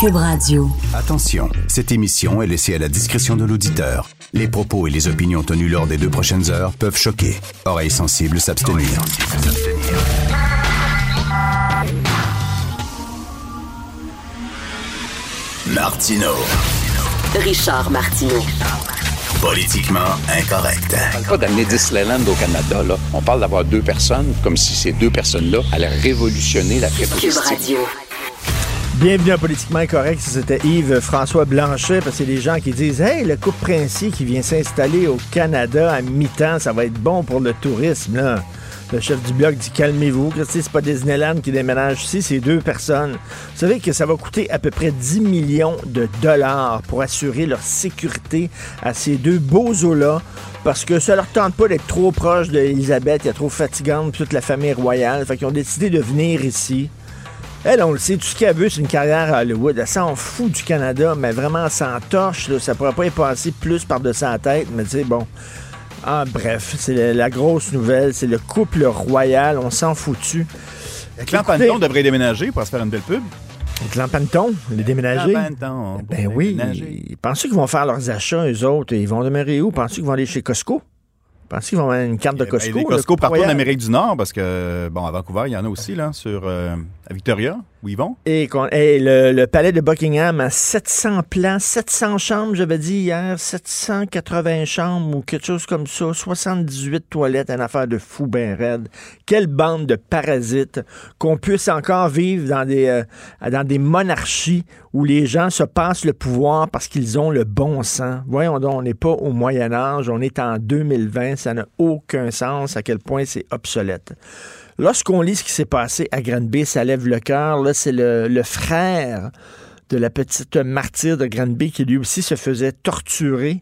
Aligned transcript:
Cube 0.00 0.14
Radio. 0.14 0.70
Attention, 0.94 1.50
cette 1.66 1.90
émission 1.90 2.40
est 2.40 2.46
laissée 2.46 2.72
à 2.74 2.78
la 2.78 2.88
discrétion 2.88 3.34
de 3.34 3.44
l'auditeur. 3.44 4.08
Les 4.32 4.46
propos 4.46 4.86
et 4.86 4.90
les 4.90 5.08
opinions 5.08 5.42
tenues 5.42 5.68
lors 5.68 5.88
des 5.88 5.96
deux 5.96 6.10
prochaines 6.10 6.50
heures 6.50 6.72
peuvent 6.72 6.96
choquer. 6.96 7.36
Oreilles 7.64 7.90
sensibles 7.90 8.40
s'abstenir. 8.40 8.86
Martino. 15.66 16.32
Richard 17.40 17.90
Martineau. 17.90 18.44
Politiquement 19.40 20.00
incorrect. 20.28 20.94
On 20.94 21.12
parle 21.12 21.24
pas 21.24 21.36
d'amener 21.38 21.64
Disneyland 21.64 22.20
au 22.20 22.34
Canada, 22.34 22.84
là. 22.84 22.96
On 23.12 23.20
parle 23.20 23.40
d'avoir 23.40 23.64
deux 23.64 23.82
personnes, 23.82 24.32
comme 24.44 24.56
si 24.56 24.74
ces 24.74 24.92
deux 24.92 25.10
personnes-là 25.10 25.58
allaient 25.72 25.88
révolutionner 25.88 26.78
la 26.78 26.88
Cube. 26.88 27.08
Radio. 27.44 27.78
Bienvenue 29.00 29.30
à 29.30 29.38
Politiquement 29.38 29.78
Incorrect. 29.78 30.20
C'était 30.20 30.58
Yves-François 30.64 31.44
Blanchet, 31.44 32.00
parce 32.00 32.10
que 32.10 32.16
c'est 32.16 32.24
des 32.24 32.40
gens 32.40 32.58
qui 32.58 32.72
disent 32.72 33.00
Hey, 33.00 33.24
le 33.24 33.36
couple 33.36 33.60
Princier 33.60 34.10
qui 34.10 34.24
vient 34.24 34.42
s'installer 34.42 35.06
au 35.06 35.18
Canada 35.30 35.92
à 35.92 36.02
mi-temps, 36.02 36.58
ça 36.58 36.72
va 36.72 36.84
être 36.84 37.00
bon 37.00 37.22
pour 37.22 37.38
le 37.38 37.54
tourisme. 37.54 38.16
Là. 38.16 38.42
Le 38.92 38.98
chef 38.98 39.22
du 39.22 39.32
bloc 39.34 39.54
dit 39.54 39.70
Calmez-vous, 39.70 40.32
c'est 40.48 40.68
pas 40.68 40.80
Disneyland 40.80 41.36
qui 41.40 41.52
déménage 41.52 42.02
ici, 42.02 42.22
c'est 42.22 42.40
deux 42.40 42.58
personnes. 42.58 43.12
Vous 43.12 43.58
savez 43.58 43.78
que 43.78 43.92
ça 43.92 44.04
va 44.04 44.16
coûter 44.16 44.50
à 44.50 44.58
peu 44.58 44.72
près 44.72 44.90
10 44.90 45.20
millions 45.20 45.76
de 45.86 46.08
dollars 46.20 46.82
pour 46.88 47.00
assurer 47.00 47.46
leur 47.46 47.60
sécurité 47.60 48.50
à 48.82 48.94
ces 48.94 49.14
deux 49.14 49.38
beaux 49.38 49.74
là 49.94 50.20
parce 50.64 50.84
que 50.84 50.98
ça 50.98 51.14
leur 51.14 51.28
tente 51.28 51.54
pas 51.54 51.68
d'être 51.68 51.86
trop 51.86 52.10
proche 52.10 52.48
d'Elisabeth, 52.48 53.22
elle 53.24 53.30
est 53.30 53.34
trop 53.34 53.48
fatigante, 53.48 54.12
toute 54.12 54.32
la 54.32 54.40
famille 54.40 54.72
royale. 54.72 55.24
Fait 55.24 55.36
qu'ils 55.36 55.46
ont 55.46 55.52
décidé 55.52 55.88
de 55.88 56.00
venir 56.00 56.44
ici. 56.44 56.90
Elle, 57.64 57.82
on 57.82 57.92
le 57.92 57.98
sait, 57.98 58.16
tout 58.16 58.24
ce 58.26 58.36
qu'elle 58.36 58.54
veut, 58.54 58.68
c'est 58.68 58.80
une 58.80 58.86
carrière 58.86 59.34
à 59.34 59.40
Hollywood. 59.40 59.76
Elle 59.78 59.86
s'en 59.86 60.14
fout 60.14 60.50
du 60.52 60.62
Canada, 60.62 61.14
mais 61.18 61.32
vraiment, 61.32 61.68
s'en 61.68 61.98
torche. 62.08 62.48
Là. 62.48 62.58
Ça 62.60 62.74
pourrait 62.74 62.92
pas 62.92 63.06
y 63.06 63.10
passer 63.10 63.50
plus 63.52 63.84
par-dessus 63.84 64.20
sa 64.20 64.38
tête, 64.38 64.68
mais 64.72 64.84
tu 64.84 64.90
sais, 64.90 65.04
bon. 65.04 65.26
Ah, 66.04 66.24
bref, 66.26 66.76
c'est 66.78 66.94
la, 66.94 67.12
la 67.12 67.30
grosse 67.30 67.72
nouvelle. 67.72 68.14
C'est 68.14 68.28
le 68.28 68.38
couple 68.38 68.84
royal. 68.84 69.58
On 69.58 69.70
s'en 69.70 69.94
foutu. 69.94 70.46
Clan 71.26 71.42
Panton 71.42 71.78
devrait 71.80 72.04
déménager 72.04 72.52
pour 72.52 72.62
se 72.64 72.70
faire 72.70 72.82
une 72.82 72.90
belle 72.90 73.00
pub. 73.00 73.22
le 73.82 73.88
Clan 73.90 74.06
Panton, 74.08 74.54
les 74.70 74.84
déménagers. 74.84 75.32
Clan 75.32 75.48
Panton, 75.58 75.98
Ben 76.08 76.28
oui. 76.32 76.54
déménager. 76.54 77.16
Pensez 77.20 77.48
qu'ils 77.48 77.56
vont 77.56 77.66
faire 77.66 77.84
leurs 77.86 78.08
achats, 78.08 78.46
eux 78.48 78.64
autres? 78.64 78.94
Ils 78.94 79.08
vont 79.08 79.24
demeurer 79.24 79.60
où? 79.60 79.72
Pensez 79.72 79.96
qu'ils 79.96 80.04
vont 80.04 80.12
aller 80.12 80.26
chez 80.26 80.42
Costco? 80.42 80.80
Pensez 81.48 81.70
qu'ils 81.70 81.78
vont 81.78 81.84
avoir 81.90 82.00
une 82.00 82.18
carte 82.18 82.36
de 82.36 82.44
Ben, 82.44 82.50
Costco? 82.50 82.78
des 82.78 82.84
Costco 82.84 83.16
partout 83.16 83.40
en? 83.42 83.48
Amérique 83.48 83.78
du 83.78 83.90
Nord, 83.90 84.16
parce 84.16 84.32
que, 84.32 84.88
bon, 84.92 85.04
à 85.04 85.10
Vancouver, 85.10 85.44
il 85.46 85.52
y 85.52 85.56
en 85.56 85.64
a 85.64 85.68
aussi, 85.68 85.96
là, 85.96 86.10
sur 86.12 86.42
euh, 86.44 86.76
à 87.10 87.14
Victoria, 87.14 87.58
où 87.82 87.88
ils 87.88 87.96
vont? 87.96 88.16
Et, 88.26 88.48
le, 88.48 89.46
palais 89.46 89.72
de 89.72 89.80
Buckingham 89.80 90.40
a 90.40 90.50
700 90.50 91.22
plans, 91.28 91.58
700 91.58 92.18
chambres, 92.18 92.54
j'avais 92.54 92.76
dit 92.76 92.98
hier, 92.98 93.38
780 93.38 94.66
chambres 94.66 95.16
ou 95.16 95.22
quelque 95.22 95.46
chose 95.46 95.64
comme 95.64 95.86
ça, 95.86 96.12
78 96.12 97.08
toilettes, 97.08 97.50
une 97.50 97.62
affaire 97.62 97.86
de 97.86 97.96
fou 97.96 98.26
ben 98.26 98.54
raide. 98.54 98.88
Quelle 99.24 99.46
bande 99.46 99.86
de 99.86 99.96
parasites 99.96 100.80
qu'on 101.18 101.38
puisse 101.38 101.68
encore 101.68 102.08
vivre 102.08 102.48
dans 102.48 102.66
des, 102.66 102.86
euh, 102.86 103.04
dans 103.50 103.66
des 103.66 103.78
monarchies 103.78 104.64
où 104.92 105.04
les 105.04 105.26
gens 105.26 105.48
se 105.48 105.62
passent 105.62 106.04
le 106.04 106.12
pouvoir 106.12 106.68
parce 106.68 106.88
qu'ils 106.88 107.18
ont 107.18 107.30
le 107.30 107.44
bon 107.44 107.82
sens. 107.82 108.20
Voyons 108.26 108.58
donc, 108.58 108.74
on 108.74 108.82
n'est 108.82 108.94
pas 108.94 109.10
au 109.10 109.32
Moyen 109.32 109.72
Âge, 109.72 110.10
on 110.10 110.20
est 110.20 110.38
en 110.38 110.58
2020, 110.58 111.36
ça 111.36 111.54
n'a 111.54 111.66
aucun 111.78 112.30
sens 112.30 112.76
à 112.76 112.82
quel 112.82 112.98
point 112.98 113.24
c'est 113.24 113.46
obsolète. 113.50 114.14
Lorsqu'on 114.80 115.22
lit 115.22 115.34
ce 115.34 115.42
qui 115.42 115.50
s'est 115.50 115.64
passé 115.64 116.06
à 116.12 116.22
Granby, 116.22 116.64
ça 116.64 116.84
lève 116.84 117.08
le 117.08 117.18
cœur. 117.18 117.60
Là, 117.64 117.74
c'est 117.74 117.90
le, 117.90 118.42
frère 118.44 119.32
de 119.90 119.96
la 119.96 120.08
petite 120.08 120.56
martyre 120.56 121.16
de 121.16 121.26
Granby 121.26 121.72
qui 121.72 121.84
lui 121.84 121.96
aussi 121.96 122.22
se 122.22 122.36
faisait 122.36 122.70
torturer, 122.70 123.60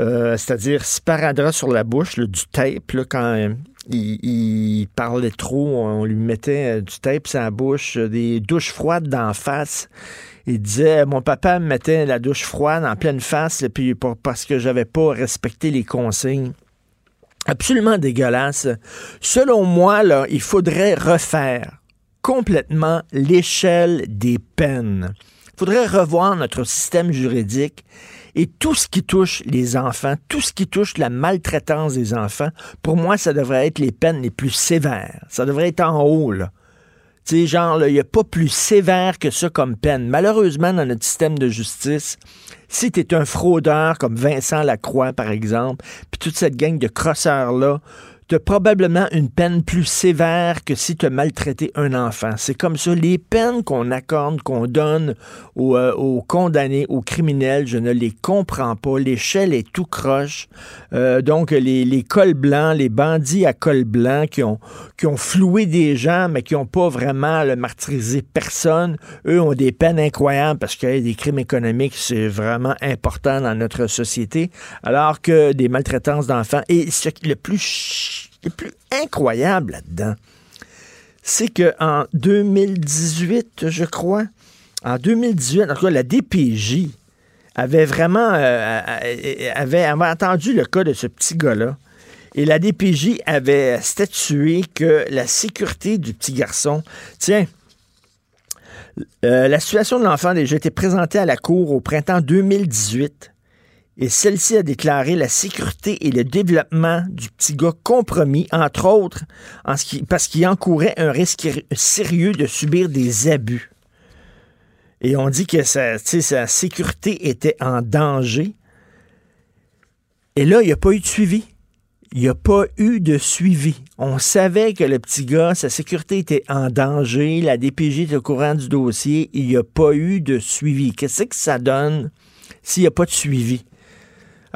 euh, 0.00 0.36
c'est-à-dire 0.36 0.84
sparadrap 0.84 1.52
sur 1.52 1.68
la 1.68 1.84
bouche, 1.84 2.18
du 2.18 2.46
tape, 2.50 2.96
quand 3.08 3.36
euh, 3.36 3.54
il, 3.90 4.88
parlait 4.96 5.30
trop, 5.30 5.86
on 5.86 6.04
lui 6.04 6.16
mettait 6.16 6.78
euh, 6.78 6.80
du 6.80 6.98
tape 6.98 7.28
sur 7.28 7.38
la 7.38 7.52
bouche, 7.52 7.96
des 7.96 8.40
douches 8.40 8.72
froides 8.72 9.08
d'en 9.08 9.34
face. 9.34 9.88
Il 10.48 10.60
disait, 10.60 11.06
mon 11.06 11.22
papa 11.22 11.60
me 11.60 11.66
mettait 11.66 12.06
la 12.06 12.18
douche 12.18 12.42
froide 12.42 12.84
en 12.84 12.96
pleine 12.96 13.20
face, 13.20 13.64
puis 13.72 13.94
parce 13.94 14.44
que 14.44 14.58
j'avais 14.58 14.84
pas 14.84 15.10
respecté 15.10 15.70
les 15.70 15.84
consignes 15.84 16.52
absolument 17.46 17.98
dégueulasse. 17.98 18.68
Selon 19.20 19.64
moi, 19.64 20.02
il 20.28 20.42
faudrait 20.42 20.94
refaire 20.94 21.78
complètement 22.22 23.02
l'échelle 23.12 24.04
des 24.08 24.38
peines. 24.38 25.14
Il 25.54 25.58
faudrait 25.58 25.86
revoir 25.86 26.36
notre 26.36 26.64
système 26.64 27.12
juridique 27.12 27.84
et 28.34 28.46
tout 28.46 28.74
ce 28.74 28.86
qui 28.86 29.02
touche 29.02 29.42
les 29.46 29.76
enfants, 29.76 30.14
tout 30.28 30.42
ce 30.42 30.52
qui 30.52 30.66
touche 30.66 30.98
la 30.98 31.08
maltraitance 31.08 31.94
des 31.94 32.12
enfants, 32.12 32.50
pour 32.82 32.96
moi, 32.96 33.16
ça 33.16 33.32
devrait 33.32 33.66
être 33.66 33.78
les 33.78 33.92
peines 33.92 34.20
les 34.20 34.30
plus 34.30 34.50
sévères. 34.50 35.24
Ça 35.30 35.46
devrait 35.46 35.68
être 35.68 35.80
en 35.80 36.02
haut, 36.02 36.30
là. 36.30 36.50
Sais, 37.28 37.48
genre, 37.48 37.84
il 37.84 37.92
n'y 37.92 37.98
a 37.98 38.04
pas 38.04 38.22
plus 38.22 38.48
sévère 38.48 39.18
que 39.18 39.30
ça 39.30 39.50
comme 39.50 39.74
peine. 39.74 40.08
Malheureusement, 40.08 40.72
dans 40.72 40.86
notre 40.86 41.02
système 41.02 41.36
de 41.36 41.48
justice, 41.48 42.18
si 42.68 42.92
tu 42.92 43.04
un 43.16 43.24
fraudeur 43.24 43.98
comme 43.98 44.14
Vincent 44.14 44.62
Lacroix, 44.62 45.12
par 45.12 45.32
exemple, 45.32 45.84
puis 46.12 46.20
toute 46.20 46.36
cette 46.36 46.54
gang 46.54 46.78
de 46.78 46.86
crosseurs-là, 46.86 47.80
tu 48.28 48.34
as 48.34 48.40
probablement 48.40 49.06
une 49.12 49.30
peine 49.30 49.62
plus 49.62 49.84
sévère 49.84 50.64
que 50.64 50.74
si 50.74 50.96
tu 50.96 51.06
as 51.06 51.10
maltraité 51.10 51.70
un 51.76 51.94
enfant. 51.94 52.30
C'est 52.36 52.54
comme 52.56 52.76
ça. 52.76 52.92
Les 52.94 53.18
peines 53.18 53.62
qu'on 53.62 53.92
accorde, 53.92 54.42
qu'on 54.42 54.66
donne 54.66 55.14
aux, 55.54 55.76
euh, 55.76 55.92
aux 55.94 56.22
condamnés, 56.22 56.86
aux 56.88 57.02
criminels, 57.02 57.68
je 57.68 57.78
ne 57.78 57.92
les 57.92 58.10
comprends 58.10 58.74
pas. 58.74 58.98
L'échelle 58.98 59.54
est 59.54 59.70
tout 59.72 59.84
croche. 59.84 60.48
Euh, 60.92 61.22
donc, 61.22 61.52
les, 61.52 61.84
les 61.84 62.02
cols 62.02 62.34
blancs, 62.34 62.76
les 62.76 62.88
bandits 62.88 63.46
à 63.46 63.52
col 63.52 63.84
blanc 63.84 64.24
qui 64.28 64.42
ont, 64.42 64.58
qui 64.96 65.06
ont 65.06 65.16
floué 65.16 65.66
des 65.66 65.94
gens, 65.96 66.28
mais 66.28 66.42
qui 66.42 66.54
n'ont 66.54 66.66
pas 66.66 66.88
vraiment 66.88 67.44
le 67.44 67.54
martyrisé 67.54 68.22
personne, 68.22 68.96
eux 69.28 69.40
ont 69.40 69.54
des 69.54 69.70
peines 69.70 70.00
incroyables 70.00 70.58
parce 70.58 70.74
que 70.74 70.86
hey, 70.88 71.00
des 71.02 71.14
crimes 71.14 71.38
économiques, 71.38 71.94
c'est 71.94 72.26
vraiment 72.26 72.74
important 72.82 73.40
dans 73.40 73.54
notre 73.54 73.86
société, 73.86 74.50
alors 74.82 75.20
que 75.20 75.52
des 75.52 75.68
maltraitances 75.68 76.26
d'enfants. 76.26 76.62
Et 76.68 76.90
ce 76.90 77.08
qui- 77.08 77.28
le 77.28 77.36
plus, 77.36 78.15
le 78.46 78.50
plus 78.50 78.72
incroyable 78.90 79.72
là-dedans, 79.72 80.14
c'est 81.22 81.48
qu'en 81.48 82.04
2018, 82.14 83.68
je 83.68 83.84
crois, 83.84 84.24
en 84.84 84.96
2018, 84.96 85.62
en 85.62 85.74
tout 85.74 85.86
cas, 85.86 85.90
la 85.90 86.02
DPJ 86.02 86.88
avait 87.56 87.86
vraiment 87.86 88.32
euh, 88.32 88.80
euh, 89.02 89.50
avait, 89.54 89.90
entendu 89.90 90.52
le 90.52 90.64
cas 90.64 90.84
de 90.84 90.92
ce 90.92 91.06
petit 91.06 91.36
gars-là. 91.36 91.76
Et 92.34 92.44
la 92.44 92.58
DPJ 92.58 93.18
avait 93.24 93.80
statué 93.80 94.62
que 94.74 95.06
la 95.10 95.26
sécurité 95.26 95.96
du 95.96 96.12
petit 96.12 96.34
garçon, 96.34 96.82
tiens, 97.18 97.46
euh, 99.24 99.48
la 99.48 99.58
situation 99.58 99.98
de 99.98 100.04
l'enfant 100.04 100.28
a 100.28 100.34
déjà 100.34 100.56
été 100.56 100.70
présentée 100.70 101.18
à 101.18 101.24
la 101.24 101.36
Cour 101.36 101.72
au 101.72 101.80
printemps 101.80 102.20
2018 102.20 103.32
et 103.98 104.10
celle-ci 104.10 104.58
a 104.58 104.62
déclaré 104.62 105.16
la 105.16 105.28
sécurité 105.28 106.06
et 106.06 106.10
le 106.10 106.22
développement 106.22 107.02
du 107.08 107.30
petit 107.30 107.54
gars 107.54 107.72
compromis, 107.82 108.46
entre 108.52 108.86
autres, 108.86 109.24
parce 109.64 110.28
qu'il 110.28 110.46
encourait 110.46 110.94
un 110.98 111.10
risque 111.10 111.48
sérieux 111.72 112.32
de 112.32 112.46
subir 112.46 112.90
des 112.90 113.28
abus. 113.28 113.70
Et 115.00 115.16
on 115.16 115.30
dit 115.30 115.46
que 115.46 115.62
sa, 115.62 115.98
sa 115.98 116.46
sécurité 116.46 117.28
était 117.28 117.56
en 117.60 117.80
danger. 117.80 118.54
Et 120.36 120.44
là, 120.44 120.60
il 120.60 120.66
n'y 120.66 120.72
a 120.72 120.76
pas 120.76 120.92
eu 120.92 121.00
de 121.00 121.06
suivi. 121.06 121.44
Il 122.12 122.20
n'y 122.20 122.28
a 122.28 122.34
pas 122.34 122.64
eu 122.76 123.00
de 123.00 123.16
suivi. 123.16 123.82
On 123.98 124.18
savait 124.18 124.74
que 124.74 124.84
le 124.84 124.98
petit 124.98 125.24
gars, 125.24 125.54
sa 125.54 125.70
sécurité 125.70 126.18
était 126.18 126.44
en 126.48 126.68
danger. 126.70 127.40
La 127.40 127.56
DPJ 127.56 128.00
était 128.00 128.16
au 128.16 128.22
courant 128.22 128.54
du 128.54 128.68
dossier. 128.68 129.30
Il 129.32 129.46
n'y 129.46 129.56
a 129.56 129.64
pas 129.64 129.92
eu 129.92 130.20
de 130.20 130.38
suivi. 130.38 130.92
Qu'est-ce 130.92 131.24
que 131.24 131.36
ça 131.36 131.58
donne 131.58 132.10
s'il 132.62 132.82
n'y 132.82 132.86
a 132.88 132.90
pas 132.90 133.06
de 133.06 133.10
suivi? 133.10 133.64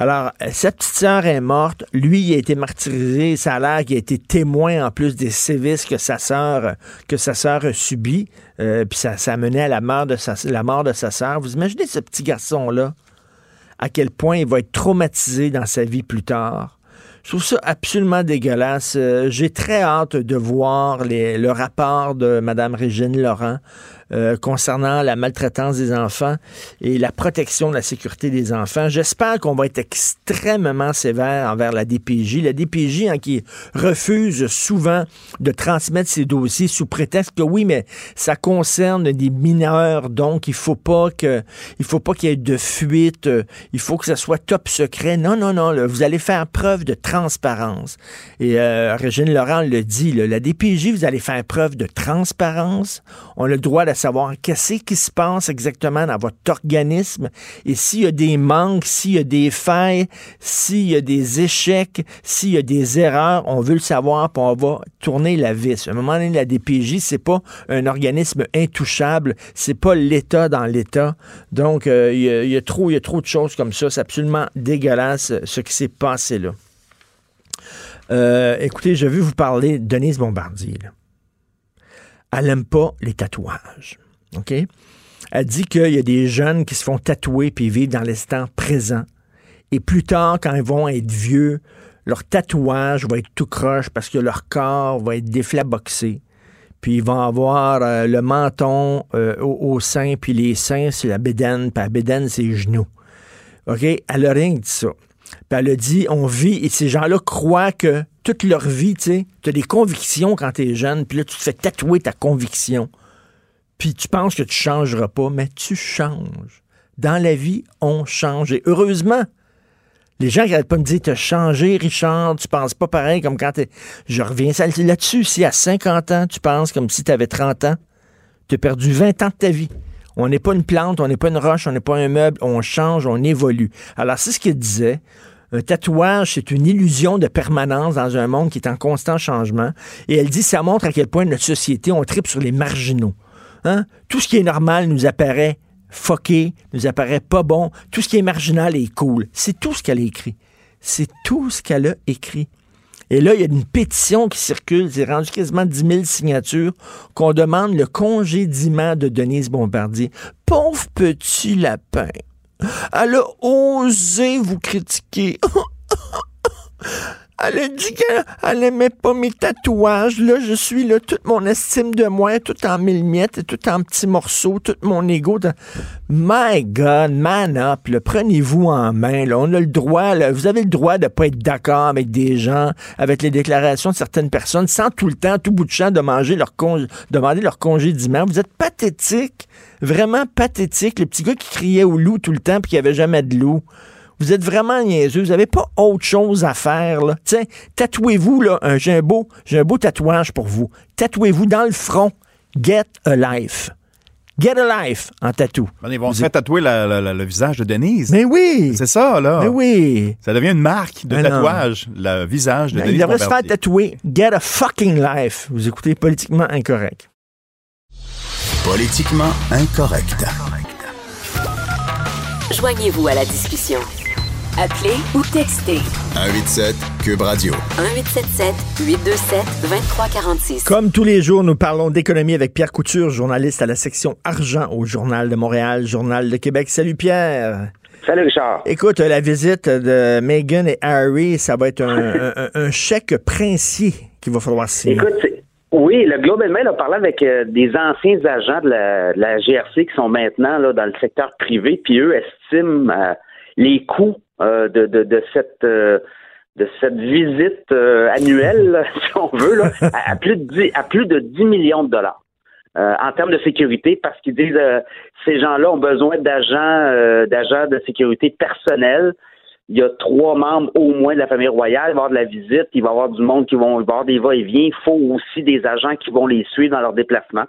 Alors, 0.00 0.32
sa 0.50 0.73
petite 0.73 0.94
sœur 0.94 1.26
est 1.26 1.43
morte. 1.43 1.85
Lui, 1.93 2.23
il 2.23 2.32
a 2.32 2.38
été 2.38 2.55
martyrisé. 2.55 3.37
Ça 3.37 3.56
a 3.56 3.61
l'air 3.61 3.85
qu'il 3.85 3.97
a 3.97 3.99
été 3.99 4.17
témoin 4.17 4.87
en 4.87 4.91
plus 4.91 5.14
des 5.14 5.29
sévices 5.29 5.85
que 5.85 5.99
sa 5.99 6.17
sœur, 6.17 6.76
que 7.06 7.19
sa 7.19 7.35
sœur 7.35 7.67
a. 7.75 8.31
Euh, 8.61 8.87
puis 8.87 8.99
ça, 8.99 9.19
ça 9.19 9.35
a 9.35 9.37
mené 9.37 9.61
à 9.61 9.69
la 9.69 9.82
mort 9.82 10.06
de 10.06 10.17
sa, 10.17 10.37
la 10.44 10.62
sœur. 11.11 11.38
Vous 11.41 11.52
imaginez 11.52 11.87
ce 11.87 11.99
petit 11.99 12.23
garçon-là, 12.23 12.94
à 13.79 13.91
quel 13.91 14.11
point 14.11 14.38
il 14.38 14.47
va 14.47 14.61
être 14.61 14.73
traumatisé 14.73 15.50
dans 15.50 15.67
sa 15.67 15.85
vie 15.85 16.03
plus 16.03 16.23
tard. 16.23 16.79
Je 17.23 17.29
trouve 17.29 17.44
ça 17.44 17.58
absolument 17.62 18.23
dégueulasse. 18.23 18.94
Euh, 18.96 19.29
j'ai 19.29 19.50
très 19.50 19.82
hâte 19.82 20.17
de 20.17 20.37
voir 20.37 21.05
le 21.05 21.50
rapport 21.50 22.14
de 22.14 22.41
Mme 22.41 22.75
Régine 22.75 23.20
Laurent 23.20 23.58
euh, 24.12 24.37
concernant 24.37 25.03
la 25.03 25.17
maltraitance 25.17 25.77
des 25.77 25.93
enfants 25.93 26.37
et 26.81 26.99
la 26.99 27.12
protection 27.12 27.71
de 27.71 27.75
la 27.75 27.83
sécurité 27.83 28.31
des 28.31 28.53
enfants. 28.53 28.89
J'espère 28.89 29.39
qu'on 29.39 29.55
va 29.55 29.67
être 29.67 29.79
extrêmement 29.79 30.93
sévère 30.93 31.51
envers 31.51 31.73
la 31.73 31.85
DPJ. 31.85 32.43
La 32.43 32.53
DPJ 32.53 33.07
hein, 33.09 33.19
qui 33.19 33.45
refuse 33.75 34.47
souvent 34.49 35.05
de 35.39 35.53
transmettre 35.53 36.11
ses 36.11 36.25
dossiers 36.25 36.69
sous 36.69 36.87
prétexte 36.87 37.33
que 37.37 37.43
oui, 37.43 37.65
mais 37.65 37.87
ça 38.15 38.37
concerne 38.37 39.12
des 39.12 39.31
mineurs, 39.31 40.11
donc 40.11 40.49
il 40.49 40.55
faut 40.55 40.75
pas 40.75 41.11
que 41.11 41.43
il 41.79 41.85
faut 41.85 42.01
pas 42.01 42.15
qu'il 42.15 42.29
y 42.29 42.33
ait 42.33 42.37
de 42.37 42.56
fuite, 42.56 43.27
euh, 43.27 43.45
il 43.73 43.81
faut 43.81 43.97
que 43.97 44.06
ça 44.06 44.17
soit 44.17 44.39
top 44.39 44.69
secret. 44.69 45.17
Non, 45.17 45.37
non, 45.37 45.53
non, 45.53 45.87
vous 45.87 46.03
allez 46.03 46.19
faire 46.19 46.47
preuve 46.47 46.85
de 46.85 46.95
transparence. 46.95 47.97
Et 48.39 48.59
euh, 48.59 48.97
Régine 48.97 49.33
Laurent 49.33 49.63
le 49.63 49.83
dit, 49.83 50.13
la 50.13 50.41
DPJ, 50.41 50.89
vous 50.93 51.05
allez 51.05 51.21
faire 51.21 51.43
preuve 51.45 51.77
de 51.77 51.87
transparence. 51.87 53.03
On 53.37 53.45
a 53.45 53.49
le 53.49 53.59
droit 53.59 53.85
de 53.85 53.95
savoir 54.00 54.35
qu'est-ce 54.41 54.75
qui 54.75 54.97
se 54.97 55.11
passe 55.11 55.49
exactement 55.49 56.06
dans 56.06 56.19
votre 56.19 56.37
organisme 56.49 57.29
et 57.64 57.75
s'il 57.75 58.00
y 58.00 58.06
a 58.06 58.12
des 58.12 58.37
manques, 58.37 58.85
s'il 58.85 59.12
y 59.12 59.19
a 59.19 59.25
des 59.25 59.50
failles, 59.50 60.06
s'il 60.38 60.88
y 60.88 60.97
a 60.97 61.00
des 61.00 61.41
échecs, 61.41 62.05
s'il 62.23 62.50
y 62.50 62.58
a 62.58 62.62
des 62.62 62.99
erreurs, 62.99 63.44
on 63.47 63.61
veut 63.61 63.75
le 63.75 63.81
savoir, 63.81 64.31
puis 64.31 64.43
on 64.43 64.55
va 64.55 64.81
tourner 65.00 65.37
la 65.37 65.52
vis. 65.52 65.88
À 65.88 65.91
un 65.91 65.94
moment 65.94 66.14
donné, 66.14 66.31
la 66.31 66.44
DPJ, 66.44 66.99
c'est 66.99 67.19
pas 67.19 67.41
un 67.69 67.87
organisme 67.87 68.44
intouchable, 68.55 69.35
c'est 69.55 69.75
pas 69.75 69.94
l'État 69.94 70.49
dans 70.49 70.64
l'État. 70.64 71.17
Donc, 71.53 71.87
euh, 71.87 72.12
il 72.12 72.50
y, 72.50 72.56
a 72.56 72.62
trop, 72.62 72.91
il 72.91 72.94
y 72.94 72.96
a 72.96 73.00
trop 73.00 73.20
de 73.20 73.26
choses 73.26 73.56
comme 73.56 73.73
ça. 73.73 73.91
C'est 73.91 74.00
absolument 74.00 74.46
dégueulasse 74.56 75.32
ce 75.44 75.61
qui 75.61 75.73
s'est 75.73 75.88
passé 75.88 76.38
là. 76.38 76.53
Euh, 78.11 78.56
écoutez, 78.61 78.96
je 78.96 79.06
vais 79.06 79.20
vous 79.20 79.35
parler 79.35 79.79
de 79.79 79.87
Denise 79.87 80.19
Bombardier. 80.19 80.79
Elle 82.32 82.47
n'aime 82.47 82.65
pas 82.65 82.94
les 83.00 83.15
tatouages. 83.15 83.99
OK? 84.37 84.53
Elle 85.32 85.44
dit 85.44 85.65
qu'il 85.65 85.93
y 85.93 85.99
a 85.99 86.03
des 86.03 86.27
jeunes 86.27 86.65
qui 86.65 86.75
se 86.75 86.85
font 86.85 86.99
tatouer 86.99 87.50
puis 87.50 87.71
vivent 87.71 87.91
dans 87.91 88.03
l'instant 88.03 88.47
présent. 88.56 89.05
Et 89.73 89.81
plus 89.81 90.03
tard, 90.03 90.38
quand 90.41 90.55
ils 90.55 90.62
vont 90.62 90.88
être 90.88 91.11
vieux, 91.11 91.61
leur 92.06 92.25
tatouage 92.25 93.06
va 93.06 93.19
être 93.19 93.29
tout 93.35 93.47
croche 93.47 93.91
parce 93.91 94.09
que 94.09 94.19
leur 94.19 94.49
corps 94.49 95.00
va 95.00 95.17
être 95.17 95.31
déflaboxé. 95.31 96.23
Puis 96.81 96.97
ils 96.97 97.03
vont 97.03 97.21
avoir 97.21 97.82
euh, 97.82 98.06
le 98.06 98.23
menton 98.23 99.05
euh, 99.15 99.37
au, 99.41 99.81
sein, 99.81 100.15
puis 100.21 100.32
les 100.32 100.55
seins, 100.55 100.91
c'est 100.91 101.09
la 101.09 101.19
bédaine, 101.19 101.71
puis 101.71 101.82
la 101.82 101.88
bédaine, 101.88 102.29
c'est 102.29 102.43
les 102.43 102.56
genoux. 102.56 102.87
OK? 103.67 103.82
Elle 103.82 104.27
a 104.27 104.32
rien 104.32 104.55
dit 104.55 104.61
ça. 104.65 104.88
Puis 105.49 105.59
elle 105.59 105.69
a 105.69 105.77
dit, 105.77 106.06
on 106.09 106.27
vit, 106.27 106.56
et 106.65 106.69
ces 106.69 106.88
gens-là 106.88 107.19
croient 107.19 107.73
que 107.73 108.03
toute 108.22 108.43
leur 108.43 108.61
vie, 108.61 108.94
tu 108.94 109.02
sais, 109.02 109.26
tu 109.43 109.50
as 109.50 109.52
des 109.52 109.62
convictions 109.62 110.37
quand 110.37 110.52
tu 110.52 110.70
es 110.70 110.75
jeune, 110.75 111.06
puis 111.06 111.19
là, 111.19 111.25
tu 111.25 111.37
te 111.37 111.43
fais 111.43 111.52
tatouer 111.52 112.00
ta 112.00 112.12
conviction. 112.12 112.88
Puis 113.78 113.94
tu 113.94 114.08
penses 114.08 114.34
que 114.34 114.43
tu 114.43 114.55
changeras 114.55 115.08
pas, 115.08 115.31
mais 115.31 115.49
tu 115.55 115.75
changes. 115.75 116.62
Dans 116.99 117.22
la 117.22 117.34
vie, 117.34 117.64
on 117.81 118.05
change. 118.05 118.52
Et 118.52 118.62
heureusement, 118.67 119.25
les 120.19 120.28
gens 120.28 120.44
qui 120.44 120.50
n'arrêtent 120.50 120.69
pas 120.69 120.76
me 120.76 120.82
dire, 120.82 121.00
t'as 121.02 121.14
changé, 121.14 121.78
Richard, 121.78 122.37
tu 122.37 122.46
penses 122.46 122.75
pas 122.75 122.88
pareil 122.88 123.22
comme 123.22 123.38
quand 123.38 123.52
t'es... 123.52 123.70
Je 124.06 124.22
reviens 124.22 124.52
là-dessus. 124.58 125.25
Si 125.25 125.44
à 125.46 125.50
50 125.50 126.11
ans, 126.11 126.26
tu 126.26 126.40
penses 126.40 126.72
comme 126.72 126.90
si 126.90 127.02
tu 127.05 127.11
avais 127.11 127.26
30 127.26 127.64
ans, 127.64 127.76
tu 128.46 128.56
as 128.56 128.58
perdu 128.58 128.93
20 128.93 129.22
ans 129.22 129.28
de 129.28 129.34
ta 129.38 129.49
vie. 129.49 129.70
On 130.17 130.28
n'est 130.28 130.38
pas 130.38 130.52
une 130.52 130.64
plante, 130.64 131.00
on 131.00 131.08
n'est 131.08 131.17
pas 131.17 131.28
une 131.28 131.38
roche, 131.38 131.67
on 131.67 131.72
n'est 131.72 131.81
pas 131.81 131.96
un 131.96 132.08
meuble, 132.08 132.37
on 132.43 132.61
change, 132.61 133.06
on 133.06 133.22
évolue. 133.22 133.70
Alors, 133.96 134.19
c'est 134.19 134.32
ce 134.32 134.40
qu'il 134.40 134.58
disait. 134.58 135.00
Un 135.52 135.62
tatouage, 135.62 136.35
c'est 136.35 136.50
une 136.50 136.67
illusion 136.67 137.19
de 137.19 137.26
permanence 137.26 137.97
dans 137.97 138.17
un 138.17 138.26
monde 138.29 138.50
qui 138.50 138.58
est 138.58 138.69
en 138.69 138.76
constant 138.76 139.19
changement. 139.19 139.73
Et 140.08 140.17
elle 140.17 140.31
dit, 140.31 140.43
ça 140.43 140.62
montre 140.62 140.85
à 140.85 140.93
quel 140.93 141.08
point 141.08 141.25
notre 141.25 141.43
société, 141.43 141.91
on 141.91 142.05
tripe 142.05 142.29
sur 142.29 142.41
les 142.41 142.52
marginaux. 142.52 143.14
Hein? 143.64 143.85
Tout 144.08 144.20
ce 144.20 144.29
qui 144.29 144.37
est 144.37 144.43
normal 144.43 144.87
nous 144.87 145.06
apparaît 145.06 145.58
foqué, 145.88 146.55
nous 146.73 146.87
apparaît 146.87 147.20
pas 147.20 147.43
bon. 147.43 147.70
Tout 147.91 148.00
ce 148.00 148.08
qui 148.08 148.17
est 148.17 148.23
marginal 148.23 148.76
est 148.76 148.94
cool. 148.94 149.26
C'est 149.32 149.58
tout 149.58 149.75
ce 149.75 149.82
qu'elle 149.82 149.99
a 149.99 150.02
écrit. 150.02 150.37
C'est 150.81 151.08
tout 151.25 151.50
ce 151.50 151.62
qu'elle 151.62 151.87
a 151.88 151.94
écrit. 152.06 152.49
Et 153.11 153.20
là, 153.20 153.35
il 153.35 153.41
y 153.41 153.43
a 153.43 153.46
une 153.46 153.64
pétition 153.64 154.29
qui 154.29 154.38
circule, 154.38 154.88
c'est 154.91 155.05
rendu 155.05 155.32
quasiment 155.32 155.67
10 155.67 155.85
000 155.85 156.05
signatures, 156.05 156.73
qu'on 157.14 157.32
demande 157.32 157.75
le 157.75 157.87
congédiement 157.87 158.94
de 158.94 159.08
Denise 159.08 159.50
Bombardier. 159.50 160.12
Pauvre 160.46 160.87
petit 160.94 161.56
lapin. 161.56 162.06
Elle 162.93 163.17
a 163.17 163.25
osé 163.41 164.39
vous 164.39 164.59
critiquer. 164.59 165.39
Elle 167.43 167.59
a 167.59 167.69
dit 167.69 167.95
qu'elle 167.95 168.59
n'aimait 168.59 168.91
pas 168.91 169.15
mes 169.15 169.31
tatouages. 169.31 170.21
Là, 170.21 170.35
je 170.41 170.53
suis 170.53 170.87
là, 170.87 171.01
toute 171.01 171.27
mon 171.27 171.47
estime 171.47 171.95
de 171.95 172.05
moi, 172.05 172.39
tout 172.39 172.67
en 172.67 172.79
mille 172.79 173.03
miettes, 173.03 173.47
tout 173.47 173.67
en 173.67 173.83
petits 173.83 174.07
morceaux, 174.07 174.59
tout 174.59 174.75
mon 174.83 175.09
ego. 175.09 175.39
My 176.11 176.63
God, 176.63 177.13
man 177.13 177.57
up, 177.57 177.89
prenez-vous 178.05 178.65
en 178.65 178.93
main. 178.93 179.25
Là. 179.25 179.39
On 179.39 179.55
a 179.55 179.61
le 179.61 179.67
droit, 179.67 180.15
vous 180.33 180.47
avez 180.47 180.63
le 180.63 180.69
droit 180.69 180.99
de 180.99 181.07
pas 181.07 181.29
être 181.29 181.39
d'accord 181.39 181.87
avec 181.87 182.11
des 182.11 182.37
gens, 182.37 182.73
avec 182.99 183.23
les 183.23 183.31
déclarations 183.31 183.91
de 183.91 183.97
certaines 183.97 184.29
personnes, 184.29 184.67
sans 184.67 184.91
tout 184.91 185.07
le 185.07 185.15
temps, 185.15 185.39
tout 185.39 185.53
bout 185.53 185.65
de 185.65 185.71
champ, 185.71 185.91
de 185.91 186.01
manger 186.01 186.37
leur 186.37 186.53
demander 187.11 187.41
leur. 187.41 187.57
Vous 187.63 188.39
êtes 188.39 188.53
pathétique, 188.59 189.49
vraiment 189.81 190.25
pathétique. 190.27 190.99
Le 190.99 191.07
petit 191.07 191.23
gars 191.23 191.35
qui 191.35 191.49
criait 191.49 191.85
au 191.85 191.97
loup 191.97 192.19
tout 192.19 192.33
le 192.33 192.39
temps 192.39 192.61
puis 192.61 192.71
qui 192.71 192.79
avait 192.79 192.95
jamais 192.95 193.23
de 193.23 193.37
loup. 193.37 193.63
Vous 194.20 194.32
êtes 194.34 194.44
vraiment 194.44 194.82
niaiseux. 194.82 195.22
Vous 195.22 195.31
n'avez 195.31 195.46
pas 195.46 195.67
autre 195.76 196.05
chose 196.05 196.44
à 196.44 196.52
faire. 196.52 197.05
Là. 197.05 197.17
Tiens, 197.25 197.44
tatouez-vous, 197.75 198.43
là, 198.43 198.58
un, 198.61 198.76
j'ai, 198.76 198.93
un 198.93 199.00
beau, 199.00 199.28
j'ai 199.46 199.58
un 199.58 199.64
beau 199.64 199.78
tatouage 199.78 200.32
pour 200.32 200.46
vous. 200.46 200.70
Tatouez-vous 200.96 201.46
dans 201.46 201.64
le 201.64 201.72
front. 201.72 202.12
Get 202.61 202.84
a 203.06 203.17
life. 203.17 203.70
Get 204.38 204.58
a 204.58 204.87
life 204.87 205.11
en 205.20 205.32
tatou. 205.32 205.69
ils 205.90 206.00
vont 206.00 206.12
se 206.12 206.20
faire 206.20 206.31
tatouer 206.31 206.62
le 206.62 207.25
visage 207.25 207.58
de 207.58 207.64
Denise. 207.64 208.11
Mais 208.11 208.25
oui! 208.25 208.72
C'est 208.75 208.87
ça, 208.87 209.20
là. 209.20 209.40
Mais 209.43 209.49
oui! 209.49 210.17
Ça 210.20 210.32
devient 210.32 210.50
une 210.52 210.61
marque 210.61 211.06
de 211.06 211.20
tatouage, 211.20 211.88
le 211.94 212.25
visage 212.25 212.72
de 212.72 212.81
Denise. 212.81 212.94
Il 212.94 213.00
devrait 213.00 213.19
se 213.19 213.28
faire 213.28 213.43
tatouer 213.43 213.99
Get 214.05 214.32
a 214.32 214.40
fucking 214.40 215.00
life. 215.00 215.49
Vous 215.50 215.69
écoutez 215.69 215.94
Politiquement 215.94 216.46
Incorrect. 216.50 217.11
Politiquement 218.64 219.31
Incorrect. 219.50 220.25
Joignez-vous 222.50 223.08
à 223.08 223.14
la 223.14 223.25
discussion. 223.25 223.81
Appelez 224.58 224.99
ou 225.14 225.23
textez. 225.32 225.79
187 226.14 226.75
Cube 227.05 227.20
Radio. 227.23 227.52
1877 227.79 228.85
827 228.85 229.38
2346. 229.62 230.64
Comme 230.64 230.91
tous 230.91 231.05
les 231.05 231.23
jours, 231.23 231.44
nous 231.44 231.55
parlons 231.55 231.91
d'économie 231.91 232.35
avec 232.35 232.52
Pierre 232.52 232.73
Couture, 232.73 233.11
journaliste 233.11 233.62
à 233.62 233.67
la 233.67 233.76
section 233.76 234.17
argent 234.25 234.69
au 234.73 234.85
Journal 234.85 235.29
de 235.29 235.37
Montréal, 235.37 235.87
Journal 235.87 236.29
de 236.29 236.37
Québec. 236.37 236.69
Salut 236.69 236.97
Pierre. 236.97 237.70
Salut 238.05 238.23
Richard. 238.23 238.62
Écoute, 238.67 238.99
la 238.99 239.20
visite 239.20 239.69
de 239.69 240.20
Meghan 240.20 240.67
et 240.67 240.79
Harry, 240.82 241.38
ça 241.38 241.56
va 241.56 241.69
être 241.69 241.82
un, 241.82 242.70
chèque 242.70 243.14
princier 243.25 243.93
qu'il 244.20 244.32
va 244.32 244.41
falloir 244.41 244.69
signer. 244.69 244.96
Écoute, 244.96 245.25
oui, 245.73 246.05
le 246.05 246.19
Globe 246.19 246.43
and 246.44 246.50
Mail 246.50 246.67
a 246.67 246.73
parlé 246.73 246.96
avec 246.96 247.23
euh, 247.23 247.44
des 247.46 247.70
anciens 247.76 248.19
agents 248.25 248.61
de 248.62 248.69
la, 248.69 249.38
GRC 249.38 249.87
qui 249.87 249.94
sont 249.94 250.08
maintenant 250.08 250.58
là, 250.58 250.73
dans 250.73 250.86
le 250.86 250.93
secteur 251.01 251.31
privé, 251.39 251.81
puis 251.84 252.01
eux 252.01 252.17
estiment 252.17 252.93
euh, 252.93 253.15
les 253.56 253.84
coûts 253.86 254.17
euh, 254.41 254.69
de, 254.69 254.87
de, 254.87 255.03
de, 255.05 255.23
cette 255.32 255.63
de 255.63 256.69
cette 256.81 256.97
visite 256.97 257.73
annuelle, 257.73 258.85
si 259.06 259.17
on 259.17 259.29
veut, 259.37 259.56
là, 259.56 259.70
à, 260.06 260.17
plus 260.17 260.37
de 260.37 260.44
10, 260.44 260.70
à 260.75 260.82
plus 260.82 261.06
de 261.06 261.19
10 261.20 261.44
millions 261.44 261.85
de 261.85 261.91
dollars. 261.91 262.23
en 262.77 263.13
termes 263.13 263.31
de 263.31 263.39
sécurité, 263.39 263.99
parce 264.03 264.20
qu'ils 264.20 264.35
disent 264.35 264.59
ces 265.25 265.41
gens-là 265.41 265.70
ont 265.70 265.79
besoin 265.79 266.19
d'agents 266.19 267.27
d'agents 267.27 267.67
de 267.67 267.81
sécurité 267.87 268.31
personnels 268.31 269.15
il 269.70 269.79
y 269.79 269.82
a 269.82 269.89
trois 270.01 270.35
membres 270.35 270.73
au 270.75 270.93
moins 270.93 271.15
de 271.15 271.20
la 271.20 271.29
famille 271.29 271.47
royale, 271.47 271.93
il 271.93 271.94
va 271.94 272.03
y 272.03 272.05
avoir 272.05 272.11
de 272.11 272.15
la 272.17 272.25
visite, 272.25 272.69
il 272.75 272.82
va 272.82 272.89
y 272.89 272.91
avoir 272.91 273.09
du 273.09 273.23
monde 273.23 273.47
qui 273.47 273.55
vont, 273.55 273.81
il 273.81 273.87
va 273.87 273.93
y 273.93 273.94
avoir 273.94 274.05
des 274.05 274.19
va-et-vient, 274.19 274.65
il 274.65 274.75
faut 274.85 274.99
aussi 275.15 275.44
des 275.44 275.65
agents 275.65 275.94
qui 275.94 276.11
vont 276.11 276.27
les 276.27 276.44
suivre 276.51 276.75
dans 276.75 276.81
leur 276.81 276.93
déplacement. 276.93 277.44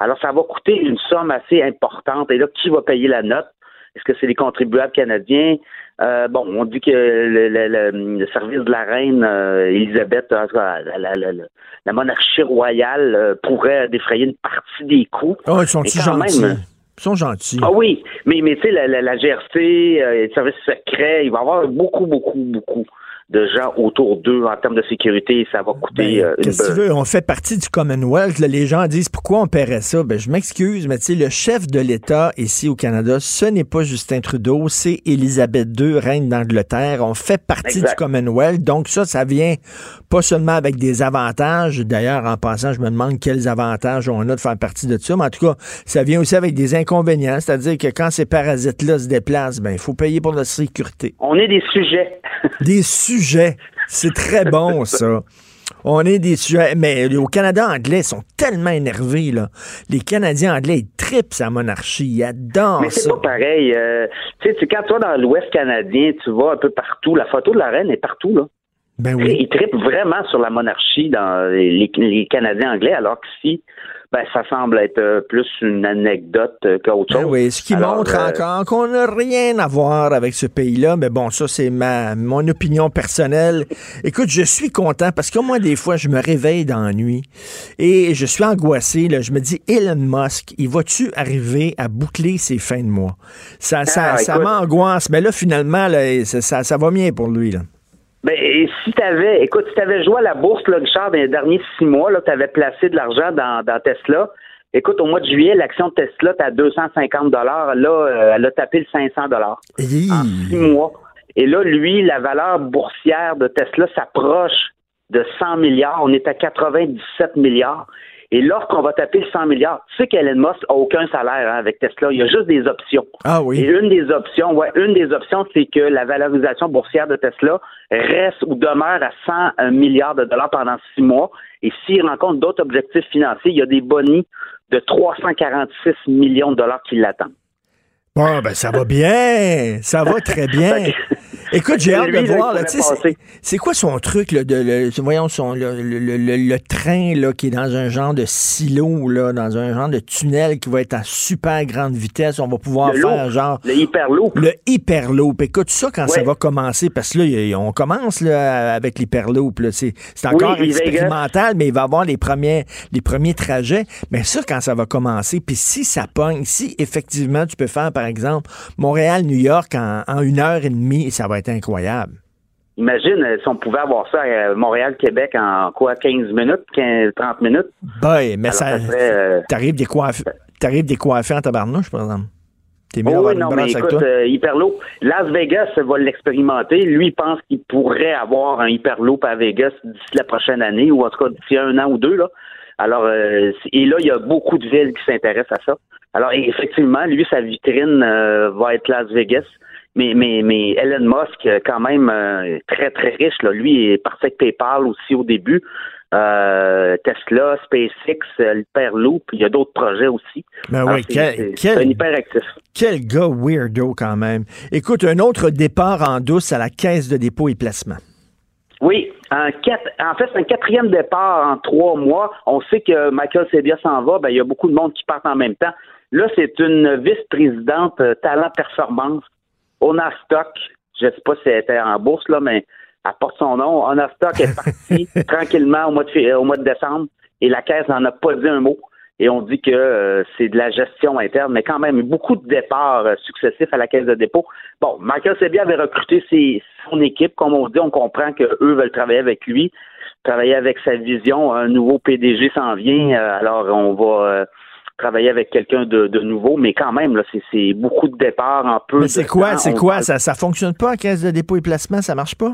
Alors, 0.00 0.18
ça 0.20 0.32
va 0.32 0.42
coûter 0.42 0.74
une 0.74 0.96
somme 1.10 1.30
assez 1.30 1.62
importante. 1.62 2.30
Et 2.30 2.38
là, 2.38 2.46
qui 2.54 2.70
va 2.70 2.80
payer 2.80 3.06
la 3.06 3.22
note? 3.22 3.46
Est-ce 3.94 4.04
que 4.04 4.18
c'est 4.18 4.26
les 4.26 4.34
contribuables 4.34 4.92
canadiens? 4.92 5.56
Euh, 6.00 6.28
bon, 6.28 6.46
on 6.46 6.64
dit 6.64 6.80
que 6.80 6.90
le, 6.90 8.26
service 8.32 8.60
de 8.60 8.70
la 8.70 8.84
reine 8.84 9.24
euh, 9.24 9.70
Elisabeth, 9.70 10.26
la, 10.30 10.80
la, 10.96 11.92
monarchie 11.92 12.42
royale 12.42 13.14
euh, 13.16 13.34
pourrait 13.42 13.88
défrayer 13.88 14.26
une 14.26 14.36
partie 14.36 14.84
des 14.84 15.06
coûts. 15.06 15.36
Oh, 15.48 15.58
ils 15.60 15.66
sont 15.66 15.80
Même, 15.80 16.58
ils 16.98 17.02
sont 17.02 17.16
gentils. 17.16 17.58
Ah 17.62 17.72
oui, 17.72 18.04
mais, 18.26 18.40
mais 18.42 18.54
tu 18.56 18.62
sais, 18.62 18.70
la, 18.70 18.86
la, 18.86 19.16
GRC, 19.16 19.56
euh, 19.56 20.26
le 20.26 20.30
service 20.34 20.54
secret, 20.64 21.24
il 21.24 21.32
va 21.32 21.38
y 21.38 21.40
avoir 21.40 21.66
beaucoup, 21.66 22.06
beaucoup, 22.06 22.34
beaucoup 22.36 22.84
de 23.30 23.46
gens 23.54 23.74
autour 23.76 24.16
d'eux 24.22 24.44
en 24.44 24.56
termes 24.56 24.74
de 24.74 24.82
sécurité, 24.88 25.46
ça 25.52 25.58
va 25.58 25.72
coûter 25.74 26.22
Ben, 26.22 26.24
euh, 26.24 26.34
une 26.38 26.44
Qu'est-ce 26.44 26.62
que 26.62 26.68
tu 26.70 26.74
beurre. 26.76 26.86
veux? 26.88 26.94
On 26.94 27.04
fait 27.04 27.20
partie 27.20 27.58
du 27.58 27.68
Commonwealth. 27.68 28.38
là. 28.38 28.48
les 28.48 28.66
gens 28.66 28.86
disent 28.86 29.10
pourquoi 29.10 29.42
on 29.42 29.46
paierait 29.46 29.82
ça? 29.82 30.02
Ben, 30.02 30.18
je 30.18 30.30
m'excuse, 30.30 30.88
mais 30.88 30.96
tu 30.96 31.04
sais, 31.04 31.14
le 31.14 31.28
chef 31.28 31.66
de 31.66 31.78
l'État 31.78 32.32
ici 32.38 32.70
au 32.70 32.74
Canada, 32.74 33.18
ce 33.20 33.44
n'est 33.44 33.64
pas 33.64 33.82
Justin 33.82 34.20
Trudeau, 34.20 34.68
c'est 34.68 35.02
Élisabeth 35.04 35.68
II, 35.78 35.98
reine 35.98 36.30
d'Angleterre. 36.30 37.00
On 37.04 37.12
fait 37.12 37.36
partie 37.44 37.80
Exact. 37.80 37.90
du 37.90 37.94
Commonwealth. 37.96 38.64
Donc 38.64 38.88
ça, 38.88 39.04
ça 39.04 39.26
vient 39.26 39.56
pas 40.08 40.22
seulement 40.22 40.52
avec 40.52 40.76
des 40.76 41.02
avantages. 41.02 41.80
D'ailleurs, 41.80 42.24
en 42.24 42.38
passant, 42.38 42.72
je 42.72 42.80
me 42.80 42.88
demande 42.88 43.20
quels 43.20 43.46
avantages 43.46 44.08
on 44.08 44.26
a 44.26 44.36
de 44.36 44.40
faire 44.40 44.56
partie 44.56 44.86
de 44.86 44.96
ça. 44.96 45.16
Mais 45.16 45.24
en 45.24 45.30
tout 45.30 45.44
cas, 45.46 45.54
ça 45.84 46.02
vient 46.02 46.18
aussi 46.20 46.34
avec 46.34 46.54
des 46.54 46.74
inconvénients. 46.74 47.40
C'est-à-dire 47.40 47.76
que 47.76 47.88
quand 47.88 48.10
ces 48.10 48.24
parasites-là 48.24 48.98
se 49.00 49.06
déplacent, 49.08 49.60
ben, 49.60 49.72
il 49.72 49.78
faut 49.78 49.92
payer 49.92 50.22
pour 50.22 50.32
la 50.32 50.44
sécurité. 50.44 51.14
On 51.20 51.34
est 51.34 51.48
des 51.48 51.62
sujets. 51.74 52.20
Des 52.62 52.82
sujets. 52.82 53.16
C'est 53.86 54.14
très 54.14 54.44
bon, 54.50 54.84
ça. 54.84 55.22
On 55.84 56.00
est 56.00 56.18
des 56.18 56.36
sujets. 56.36 56.74
Mais 56.76 57.14
au 57.16 57.26
Canada 57.26 57.68
anglais, 57.68 57.98
ils 57.98 58.04
sont 58.04 58.22
tellement 58.36 58.70
énervés, 58.70 59.30
là. 59.32 59.48
Les 59.90 60.00
Canadiens 60.00 60.56
anglais, 60.56 60.78
ils 60.78 60.90
tripent 60.96 61.34
sa 61.34 61.50
monarchie. 61.50 62.06
Ils 62.06 62.24
adorent 62.24 62.80
Mais 62.82 62.90
c'est 62.90 63.08
pas 63.08 63.16
pareil. 63.18 63.74
euh, 63.74 64.06
tu 64.40 64.54
sais, 64.58 64.66
quand 64.66 64.82
tu 64.86 64.92
vas 64.94 64.98
dans 64.98 65.20
l'Ouest 65.20 65.50
canadien, 65.50 66.12
tu 66.24 66.30
vas 66.30 66.52
un 66.52 66.56
peu 66.56 66.70
partout. 66.70 67.14
La 67.14 67.26
photo 67.26 67.52
de 67.52 67.58
la 67.58 67.68
reine 67.68 67.90
est 67.90 67.96
partout, 67.98 68.34
là. 68.34 68.46
Ben 68.98 69.14
oui. 69.14 69.36
Ils 69.38 69.48
trippent 69.48 69.76
vraiment 69.76 70.24
sur 70.28 70.40
la 70.40 70.50
monarchie 70.50 71.08
dans 71.08 71.48
les, 71.52 71.88
les 71.96 72.26
Canadiens 72.28 72.72
anglais, 72.72 72.92
alors 72.92 73.18
qu'ici, 73.20 73.62
ben, 74.10 74.22
ça 74.32 74.42
semble 74.48 74.78
être 74.78 74.96
euh, 74.98 75.20
plus 75.28 75.46
une 75.60 75.84
anecdote 75.84 76.56
euh, 76.64 76.78
qu'autre 76.82 77.12
Ben 77.14 77.22
chose. 77.22 77.30
oui, 77.30 77.50
ce 77.50 77.62
qui 77.62 77.74
Alors, 77.74 77.96
montre 77.96 78.14
euh, 78.16 78.30
encore 78.30 78.64
qu'on 78.64 78.88
n'a 78.88 79.04
rien 79.06 79.58
à 79.58 79.66
voir 79.66 80.14
avec 80.14 80.32
ce 80.32 80.46
pays-là. 80.46 80.96
Mais 80.96 81.10
bon, 81.10 81.28
ça, 81.28 81.46
c'est 81.46 81.68
ma 81.68 82.14
mon 82.14 82.46
opinion 82.48 82.88
personnelle. 82.88 83.66
Écoute, 84.04 84.30
je 84.30 84.42
suis 84.42 84.70
content 84.70 85.10
parce 85.12 85.30
que 85.30 85.38
moi, 85.40 85.58
des 85.58 85.76
fois, 85.76 85.96
je 85.96 86.08
me 86.08 86.22
réveille 86.22 86.64
dans 86.64 86.80
la 86.80 86.94
nuit 86.94 87.20
et 87.78 88.14
je 88.14 88.24
suis 88.24 88.44
angoissé. 88.44 89.08
Là. 89.08 89.20
Je 89.20 89.30
me 89.32 89.40
dis, 89.40 89.60
Elon 89.68 89.96
Musk, 89.96 90.54
il 90.56 90.68
va-tu 90.70 91.10
arriver 91.14 91.74
à 91.76 91.88
boucler 91.88 92.38
ses 92.38 92.56
fins 92.58 92.82
de 92.82 92.88
mois? 92.88 93.16
Ça, 93.58 93.84
ça, 93.84 94.14
Ah, 94.14 94.16
ça 94.18 94.38
m'angoisse. 94.38 95.10
Mais 95.10 95.20
là, 95.20 95.32
finalement, 95.32 95.86
là, 95.86 96.24
ça, 96.24 96.40
ça, 96.40 96.64
ça 96.64 96.76
va 96.78 96.90
bien 96.90 97.12
pour 97.12 97.28
lui. 97.28 97.50
Là. 97.50 97.60
Ben, 98.24 98.34
et 98.36 98.68
si 98.84 98.92
t'avais, 98.92 99.42
écoute, 99.42 99.66
si 99.68 99.74
t'avais 99.74 100.02
joué 100.02 100.18
à 100.18 100.22
la 100.22 100.34
bourse, 100.34 100.66
là, 100.66 100.78
Richard, 100.78 101.10
dans 101.10 101.18
les 101.18 101.28
derniers 101.28 101.60
six 101.78 101.84
mois, 101.84 102.10
là, 102.10 102.20
t'avais 102.20 102.48
placé 102.48 102.88
de 102.88 102.96
l'argent 102.96 103.30
dans, 103.32 103.64
dans 103.64 103.78
Tesla. 103.80 104.30
Écoute, 104.74 105.00
au 105.00 105.06
mois 105.06 105.20
de 105.20 105.26
juillet, 105.26 105.54
l'action 105.54 105.88
de 105.88 105.94
Tesla, 105.94 106.34
t'as 106.34 106.50
250 106.50 107.30
dollars. 107.30 107.74
Là, 107.74 107.90
euh, 107.90 108.32
elle 108.34 108.44
a 108.44 108.50
tapé 108.50 108.80
le 108.80 108.86
500 108.92 109.28
dollars 109.28 109.60
en 109.78 110.24
six 110.48 110.56
mois. 110.56 110.92
Et 111.36 111.46
là, 111.46 111.62
lui, 111.62 112.02
la 112.02 112.18
valeur 112.18 112.58
boursière 112.58 113.36
de 113.36 113.48
Tesla 113.48 113.86
s'approche 113.94 114.72
de 115.10 115.24
100 115.38 115.56
milliards. 115.58 116.00
On 116.02 116.12
est 116.12 116.26
à 116.26 116.34
97 116.34 117.36
milliards. 117.36 117.86
Et 118.30 118.42
lorsqu'on 118.42 118.82
va 118.82 118.92
taper 118.92 119.20
le 119.20 119.26
100 119.30 119.46
milliards, 119.46 119.80
tu 119.88 119.96
sais 119.96 120.06
qu'Elon 120.06 120.36
Musk 120.36 120.62
a 120.68 120.74
aucun 120.74 121.06
salaire 121.08 121.50
hein, 121.50 121.58
avec 121.58 121.78
Tesla. 121.78 122.08
Il 122.12 122.18
y 122.18 122.22
a 122.22 122.26
juste 122.26 122.46
des 122.46 122.66
options. 122.66 123.06
Ah 123.24 123.38
Et 123.40 123.44
oui. 123.44 123.60
une 123.60 123.88
des 123.88 124.10
options, 124.10 124.52
ouais, 124.54 124.70
une 124.74 124.92
des 124.92 125.10
options, 125.12 125.46
c'est 125.54 125.66
que 125.66 125.80
la 125.80 126.04
valorisation 126.04 126.68
boursière 126.68 127.06
de 127.06 127.16
Tesla 127.16 127.58
reste 127.90 128.42
ou 128.46 128.54
demeure 128.54 129.02
à 129.02 129.54
100 129.58 129.70
milliards 129.72 130.14
de 130.14 130.24
dollars 130.24 130.50
pendant 130.50 130.76
six 130.94 131.00
mois. 131.00 131.30
Et 131.62 131.72
s'il 131.86 132.02
rencontre 132.02 132.38
d'autres 132.40 132.62
objectifs 132.62 133.06
financiers, 133.10 133.50
il 133.50 133.56
y 133.56 133.62
a 133.62 133.66
des 133.66 133.80
bonnies 133.80 134.26
de 134.70 134.78
346 134.78 135.94
millions 136.06 136.50
de 136.50 136.56
dollars 136.56 136.82
qui 136.82 136.96
l'attendent. 136.96 137.32
Bon, 138.14 138.40
ben 138.40 138.52
ça 138.52 138.70
va 138.70 138.84
bien. 138.84 139.78
Ça 139.80 140.04
va 140.04 140.20
très 140.20 140.46
bien. 140.48 140.74
Écoute, 141.52 141.76
j'ai 141.80 141.94
hâte 141.94 142.10
de 142.10 142.26
voir. 142.36 142.54
c'est- 143.42 143.58
quoi 143.58 143.74
son 143.74 143.98
truc, 143.98 144.32
là, 144.32 144.44
de, 144.44 144.54
le- 144.54 144.90
voyons, 145.02 145.28
son, 145.28 145.54
le, 145.54 145.82
le- 145.82 145.98
le- 146.16 146.36
le 146.36 146.58
train 146.60 147.14
là, 147.14 147.32
qui 147.32 147.46
est 147.48 147.50
dans 147.50 147.74
un 147.74 147.88
genre 147.88 148.12
de 148.14 148.24
silo, 148.26 149.08
là, 149.08 149.32
dans 149.32 149.56
un 149.56 149.72
genre 149.74 149.88
de 149.88 149.98
tunnel 149.98 150.58
qui 150.58 150.68
va 150.68 150.80
être 150.82 150.94
à 150.94 151.02
super 151.04 151.64
grande 151.64 151.94
vitesse. 151.94 152.38
On 152.38 152.48
va 152.48 152.58
pouvoir 152.58 152.92
faire 152.94 153.24
loop, 153.24 153.32
genre 153.32 153.60
le 153.64 153.74
hyperloop. 153.74 154.38
le 154.38 154.52
hyperloop. 154.66 155.42
Écoute 155.42 155.70
ça 155.70 155.90
quand 155.92 156.06
ça 156.08 156.22
va 156.22 156.34
commencer, 156.34 156.90
parce 156.90 157.10
que 157.10 157.18
là, 157.18 157.58
on 157.58 157.72
commence 157.72 158.20
là, 158.20 158.74
avec 158.74 158.98
l'hyperloop. 158.98 159.60
C'est 159.70 159.94
encore 160.26 160.56
Oui, 160.60 160.68
expérimental, 160.68 161.54
mais 161.56 161.68
il 161.68 161.72
va 161.72 161.80
y 161.82 161.84
avoir 161.84 162.04
les 162.04 162.16
premiers, 162.16 162.64
les 162.92 163.00
premiers 163.00 163.34
trajets. 163.34 163.84
Mais 164.10 164.22
ça, 164.22 164.40
quand 164.46 164.60
ça 164.60 164.74
va 164.74 164.86
commencer, 164.86 165.40
puis 165.40 165.56
si 165.56 165.84
ça 165.84 166.06
pogne, 166.12 166.44
si 166.44 166.74
effectivement 166.78 167.46
tu 167.46 167.56
peux 167.56 167.66
faire, 167.66 167.90
par 167.92 168.04
exemple, 168.04 168.50
Montréal-New 168.76 169.38
York 169.38 169.74
en, 169.74 170.02
en 170.06 170.20
une 170.22 170.38
heure 170.38 170.64
et 170.64 170.70
demie, 170.70 171.10
ça 171.10 171.26
va 171.26 171.37
être 171.38 171.48
incroyable. 171.48 172.14
Imagine 172.76 173.24
euh, 173.24 173.38
si 173.42 173.48
on 173.48 173.56
pouvait 173.56 173.80
avoir 173.80 174.08
ça 174.10 174.20
à 174.20 174.54
Montréal-Québec 174.54 175.32
en 175.34 175.72
quoi, 175.72 175.96
15 175.96 176.30
minutes, 176.32 176.64
15, 176.74 177.12
30 177.16 177.40
minutes? 177.40 177.66
Boy, 178.00 178.36
mais 178.36 178.48
Alors, 178.48 178.52
ça. 178.54 178.76
euh, 178.96 179.40
T'arrives 179.48 179.74
décoiffé, 179.74 180.22
décoiffé 180.84 181.34
en 181.34 181.40
tabarnouche, 181.40 181.90
par 181.90 182.02
exemple. 182.02 182.26
T'es 182.94 183.02
mieux 183.02 183.12
Oh 183.18 183.26
oui, 183.26 183.34
une 183.34 183.40
non, 183.40 183.50
mais 183.50 183.70
écoute, 183.70 184.02
euh, 184.02 184.26
Hyperloop, 184.26 184.74
Las 185.02 185.26
Vegas 185.30 185.68
va 185.76 185.98
l'expérimenter. 185.98 186.82
Lui, 186.86 187.08
il 187.08 187.12
pense 187.12 187.38
qu'il 187.48 187.60
pourrait 187.68 188.14
avoir 188.14 188.60
un 188.60 188.68
Hyperloop 188.68 189.24
à 189.24 189.34
Vegas 189.34 189.72
d'ici 189.84 190.06
la 190.14 190.24
prochaine 190.24 190.62
année, 190.62 190.90
ou 190.90 191.04
en 191.04 191.10
tout 191.10 191.22
cas 191.24 191.30
d'ici 191.30 191.58
un 191.58 191.76
an 191.78 191.90
ou 191.90 191.98
deux. 191.98 192.14
Là. 192.16 192.28
Alors, 192.78 193.02
euh, 193.04 193.50
et 193.72 193.84
là, 193.86 193.96
il 193.98 194.06
y 194.06 194.10
a 194.10 194.18
beaucoup 194.18 194.56
de 194.56 194.66
villes 194.68 194.92
qui 194.94 195.04
s'intéressent 195.12 195.58
à 195.58 195.62
ça. 195.66 195.76
Alors, 196.14 196.30
effectivement, 196.32 197.04
lui, 197.04 197.26
sa 197.28 197.40
vitrine 197.42 198.02
euh, 198.02 198.50
va 198.50 198.74
être 198.74 198.88
Las 198.88 199.08
Vegas. 199.10 199.44
Mais, 199.98 200.14
mais, 200.14 200.42
mais 200.44 200.74
Elon 200.74 201.00
Musk, 201.06 201.44
euh, 201.44 201.58
quand 201.66 201.80
même, 201.80 202.08
euh, 202.08 202.58
très, 202.68 202.90
très 202.92 203.16
riche. 203.16 203.34
Là. 203.42 203.50
Lui, 203.50 203.90
est 203.90 203.98
parti 203.98 204.26
avec 204.26 204.38
PayPal 204.38 204.86
aussi 204.86 205.16
au 205.16 205.24
début. 205.24 205.60
Euh, 206.14 206.96
Tesla, 207.04 207.58
SpaceX, 207.64 208.20
euh, 208.38 208.60
Hyperloop, 208.60 209.24
il 209.32 209.40
y 209.40 209.44
a 209.44 209.48
d'autres 209.48 209.72
projets 209.74 210.06
aussi. 210.06 210.44
Ben 210.70 210.84
oui, 210.86 211.04
quel, 211.04 211.52
quel- 211.54 211.90
hyperactif. 211.90 212.44
quel 212.72 213.00
gars 213.06 213.28
weirdo 213.28 213.92
quand 213.94 214.16
même. 214.16 214.44
Écoute, 214.70 215.02
un 215.02 215.18
autre 215.18 215.50
départ 215.50 216.08
en 216.08 216.20
douce 216.20 216.52
à 216.52 216.58
la 216.58 216.70
caisse 216.70 217.08
de 217.08 217.16
dépôt 217.16 217.48
et 217.48 217.56
placement. 217.56 217.98
Oui, 218.80 219.10
en, 219.32 219.50
quatre, 219.64 219.90
en 219.98 220.14
fait, 220.14 220.30
c'est 220.32 220.38
un 220.38 220.44
quatrième 220.44 220.90
départ 220.90 221.50
en 221.50 221.56
trois 221.58 221.96
mois. 221.96 222.30
On 222.46 222.60
sait 222.70 222.80
que 222.80 223.10
Michael 223.10 223.48
Sebia 223.50 223.76
s'en 223.82 224.02
va. 224.04 224.20
Ben, 224.20 224.28
il 224.28 224.36
y 224.36 224.40
a 224.40 224.44
beaucoup 224.44 224.68
de 224.68 224.74
monde 224.74 224.92
qui 224.94 225.02
part 225.04 225.20
en 225.24 225.34
même 225.34 225.56
temps. 225.56 225.74
Là, 226.12 226.28
c'est 226.36 226.56
une 226.60 227.02
vice-présidente 227.02 228.00
euh, 228.00 228.14
talent 228.22 228.50
Ona 229.80 230.10
Stock, 230.24 230.48
je 231.00 231.06
ne 231.06 231.10
sais 231.10 231.22
pas 231.24 231.34
si 231.42 231.48
elle 231.48 231.60
était 231.60 231.78
en 231.78 231.98
bourse, 231.98 232.28
là, 232.28 232.40
mais 232.40 232.66
elle 233.04 233.12
porte 233.20 233.36
son 233.38 233.56
nom. 233.56 233.84
Ona 233.84 234.10
Stock 234.16 234.40
est 234.40 234.54
partie 234.54 235.08
tranquillement 235.26 235.86
au 235.86 235.92
mois, 235.92 236.04
de, 236.04 236.34
au 236.34 236.44
mois 236.44 236.56
de 236.56 236.64
décembre 236.64 237.06
et 237.40 237.48
la 237.48 237.62
caisse 237.62 237.88
n'en 237.88 238.04
a 238.04 238.12
pas 238.12 238.34
dit 238.34 238.48
un 238.48 238.60
mot. 238.60 238.78
Et 239.20 239.28
on 239.28 239.42
dit 239.42 239.60
que 239.60 239.70
euh, 239.72 240.22
c'est 240.36 240.48
de 240.48 240.56
la 240.56 240.70
gestion 240.70 241.18
interne, 241.18 241.52
mais 241.52 241.64
quand 241.64 241.80
même, 241.80 242.02
beaucoup 242.02 242.36
de 242.36 242.46
départs 242.46 243.04
euh, 243.04 243.16
successifs 243.24 243.72
à 243.72 243.76
la 243.76 243.88
caisse 243.88 244.06
de 244.06 244.14
dépôt. 244.14 244.46
Bon, 244.80 244.96
Michael 245.00 245.36
Sebia 245.40 245.62
avait 245.62 245.74
recruté 245.74 246.24
ses, 246.30 246.62
son 246.88 247.00
équipe. 247.00 247.34
Comme 247.34 247.52
on 247.52 247.68
dit, 247.68 247.80
on 247.80 247.90
comprend 247.90 248.32
qu'eux 248.32 248.56
veulent 248.60 248.92
travailler 248.92 249.18
avec 249.18 249.44
lui, 249.46 249.72
travailler 250.22 250.54
avec 250.54 250.78
sa 250.84 250.94
vision. 250.94 251.52
Un 251.52 251.66
nouveau 251.66 251.98
PDG 251.98 252.52
s'en 252.54 252.76
vient, 252.76 253.18
euh, 253.18 253.38
alors 253.40 253.66
on 253.66 253.94
va 253.94 254.26
euh, 254.26 254.44
travailler 254.98 255.30
avec 255.30 255.50
quelqu'un 255.50 255.84
de, 255.86 256.06
de 256.08 256.20
nouveau, 256.20 256.56
mais 256.56 256.74
quand 256.74 256.92
même, 256.92 257.16
là, 257.16 257.22
c'est, 257.52 257.72
beaucoup 257.74 258.08
de 258.08 258.16
départs 258.18 258.66
en 258.66 258.80
peu 258.86 259.00
Mais 259.00 259.08
c'est 259.08 259.26
quoi, 259.26 259.56
c'est 259.56 259.74
quoi? 259.74 260.02
Ça, 260.02 260.18
ça 260.18 260.34
fonctionne 260.34 260.74
pas, 260.74 260.90
la 260.90 260.96
caisse 260.96 261.22
de 261.22 261.30
dépôt 261.30 261.56
et 261.56 261.60
placement? 261.62 262.02
Ça 262.02 262.14
marche 262.14 262.34
pas? 262.34 262.52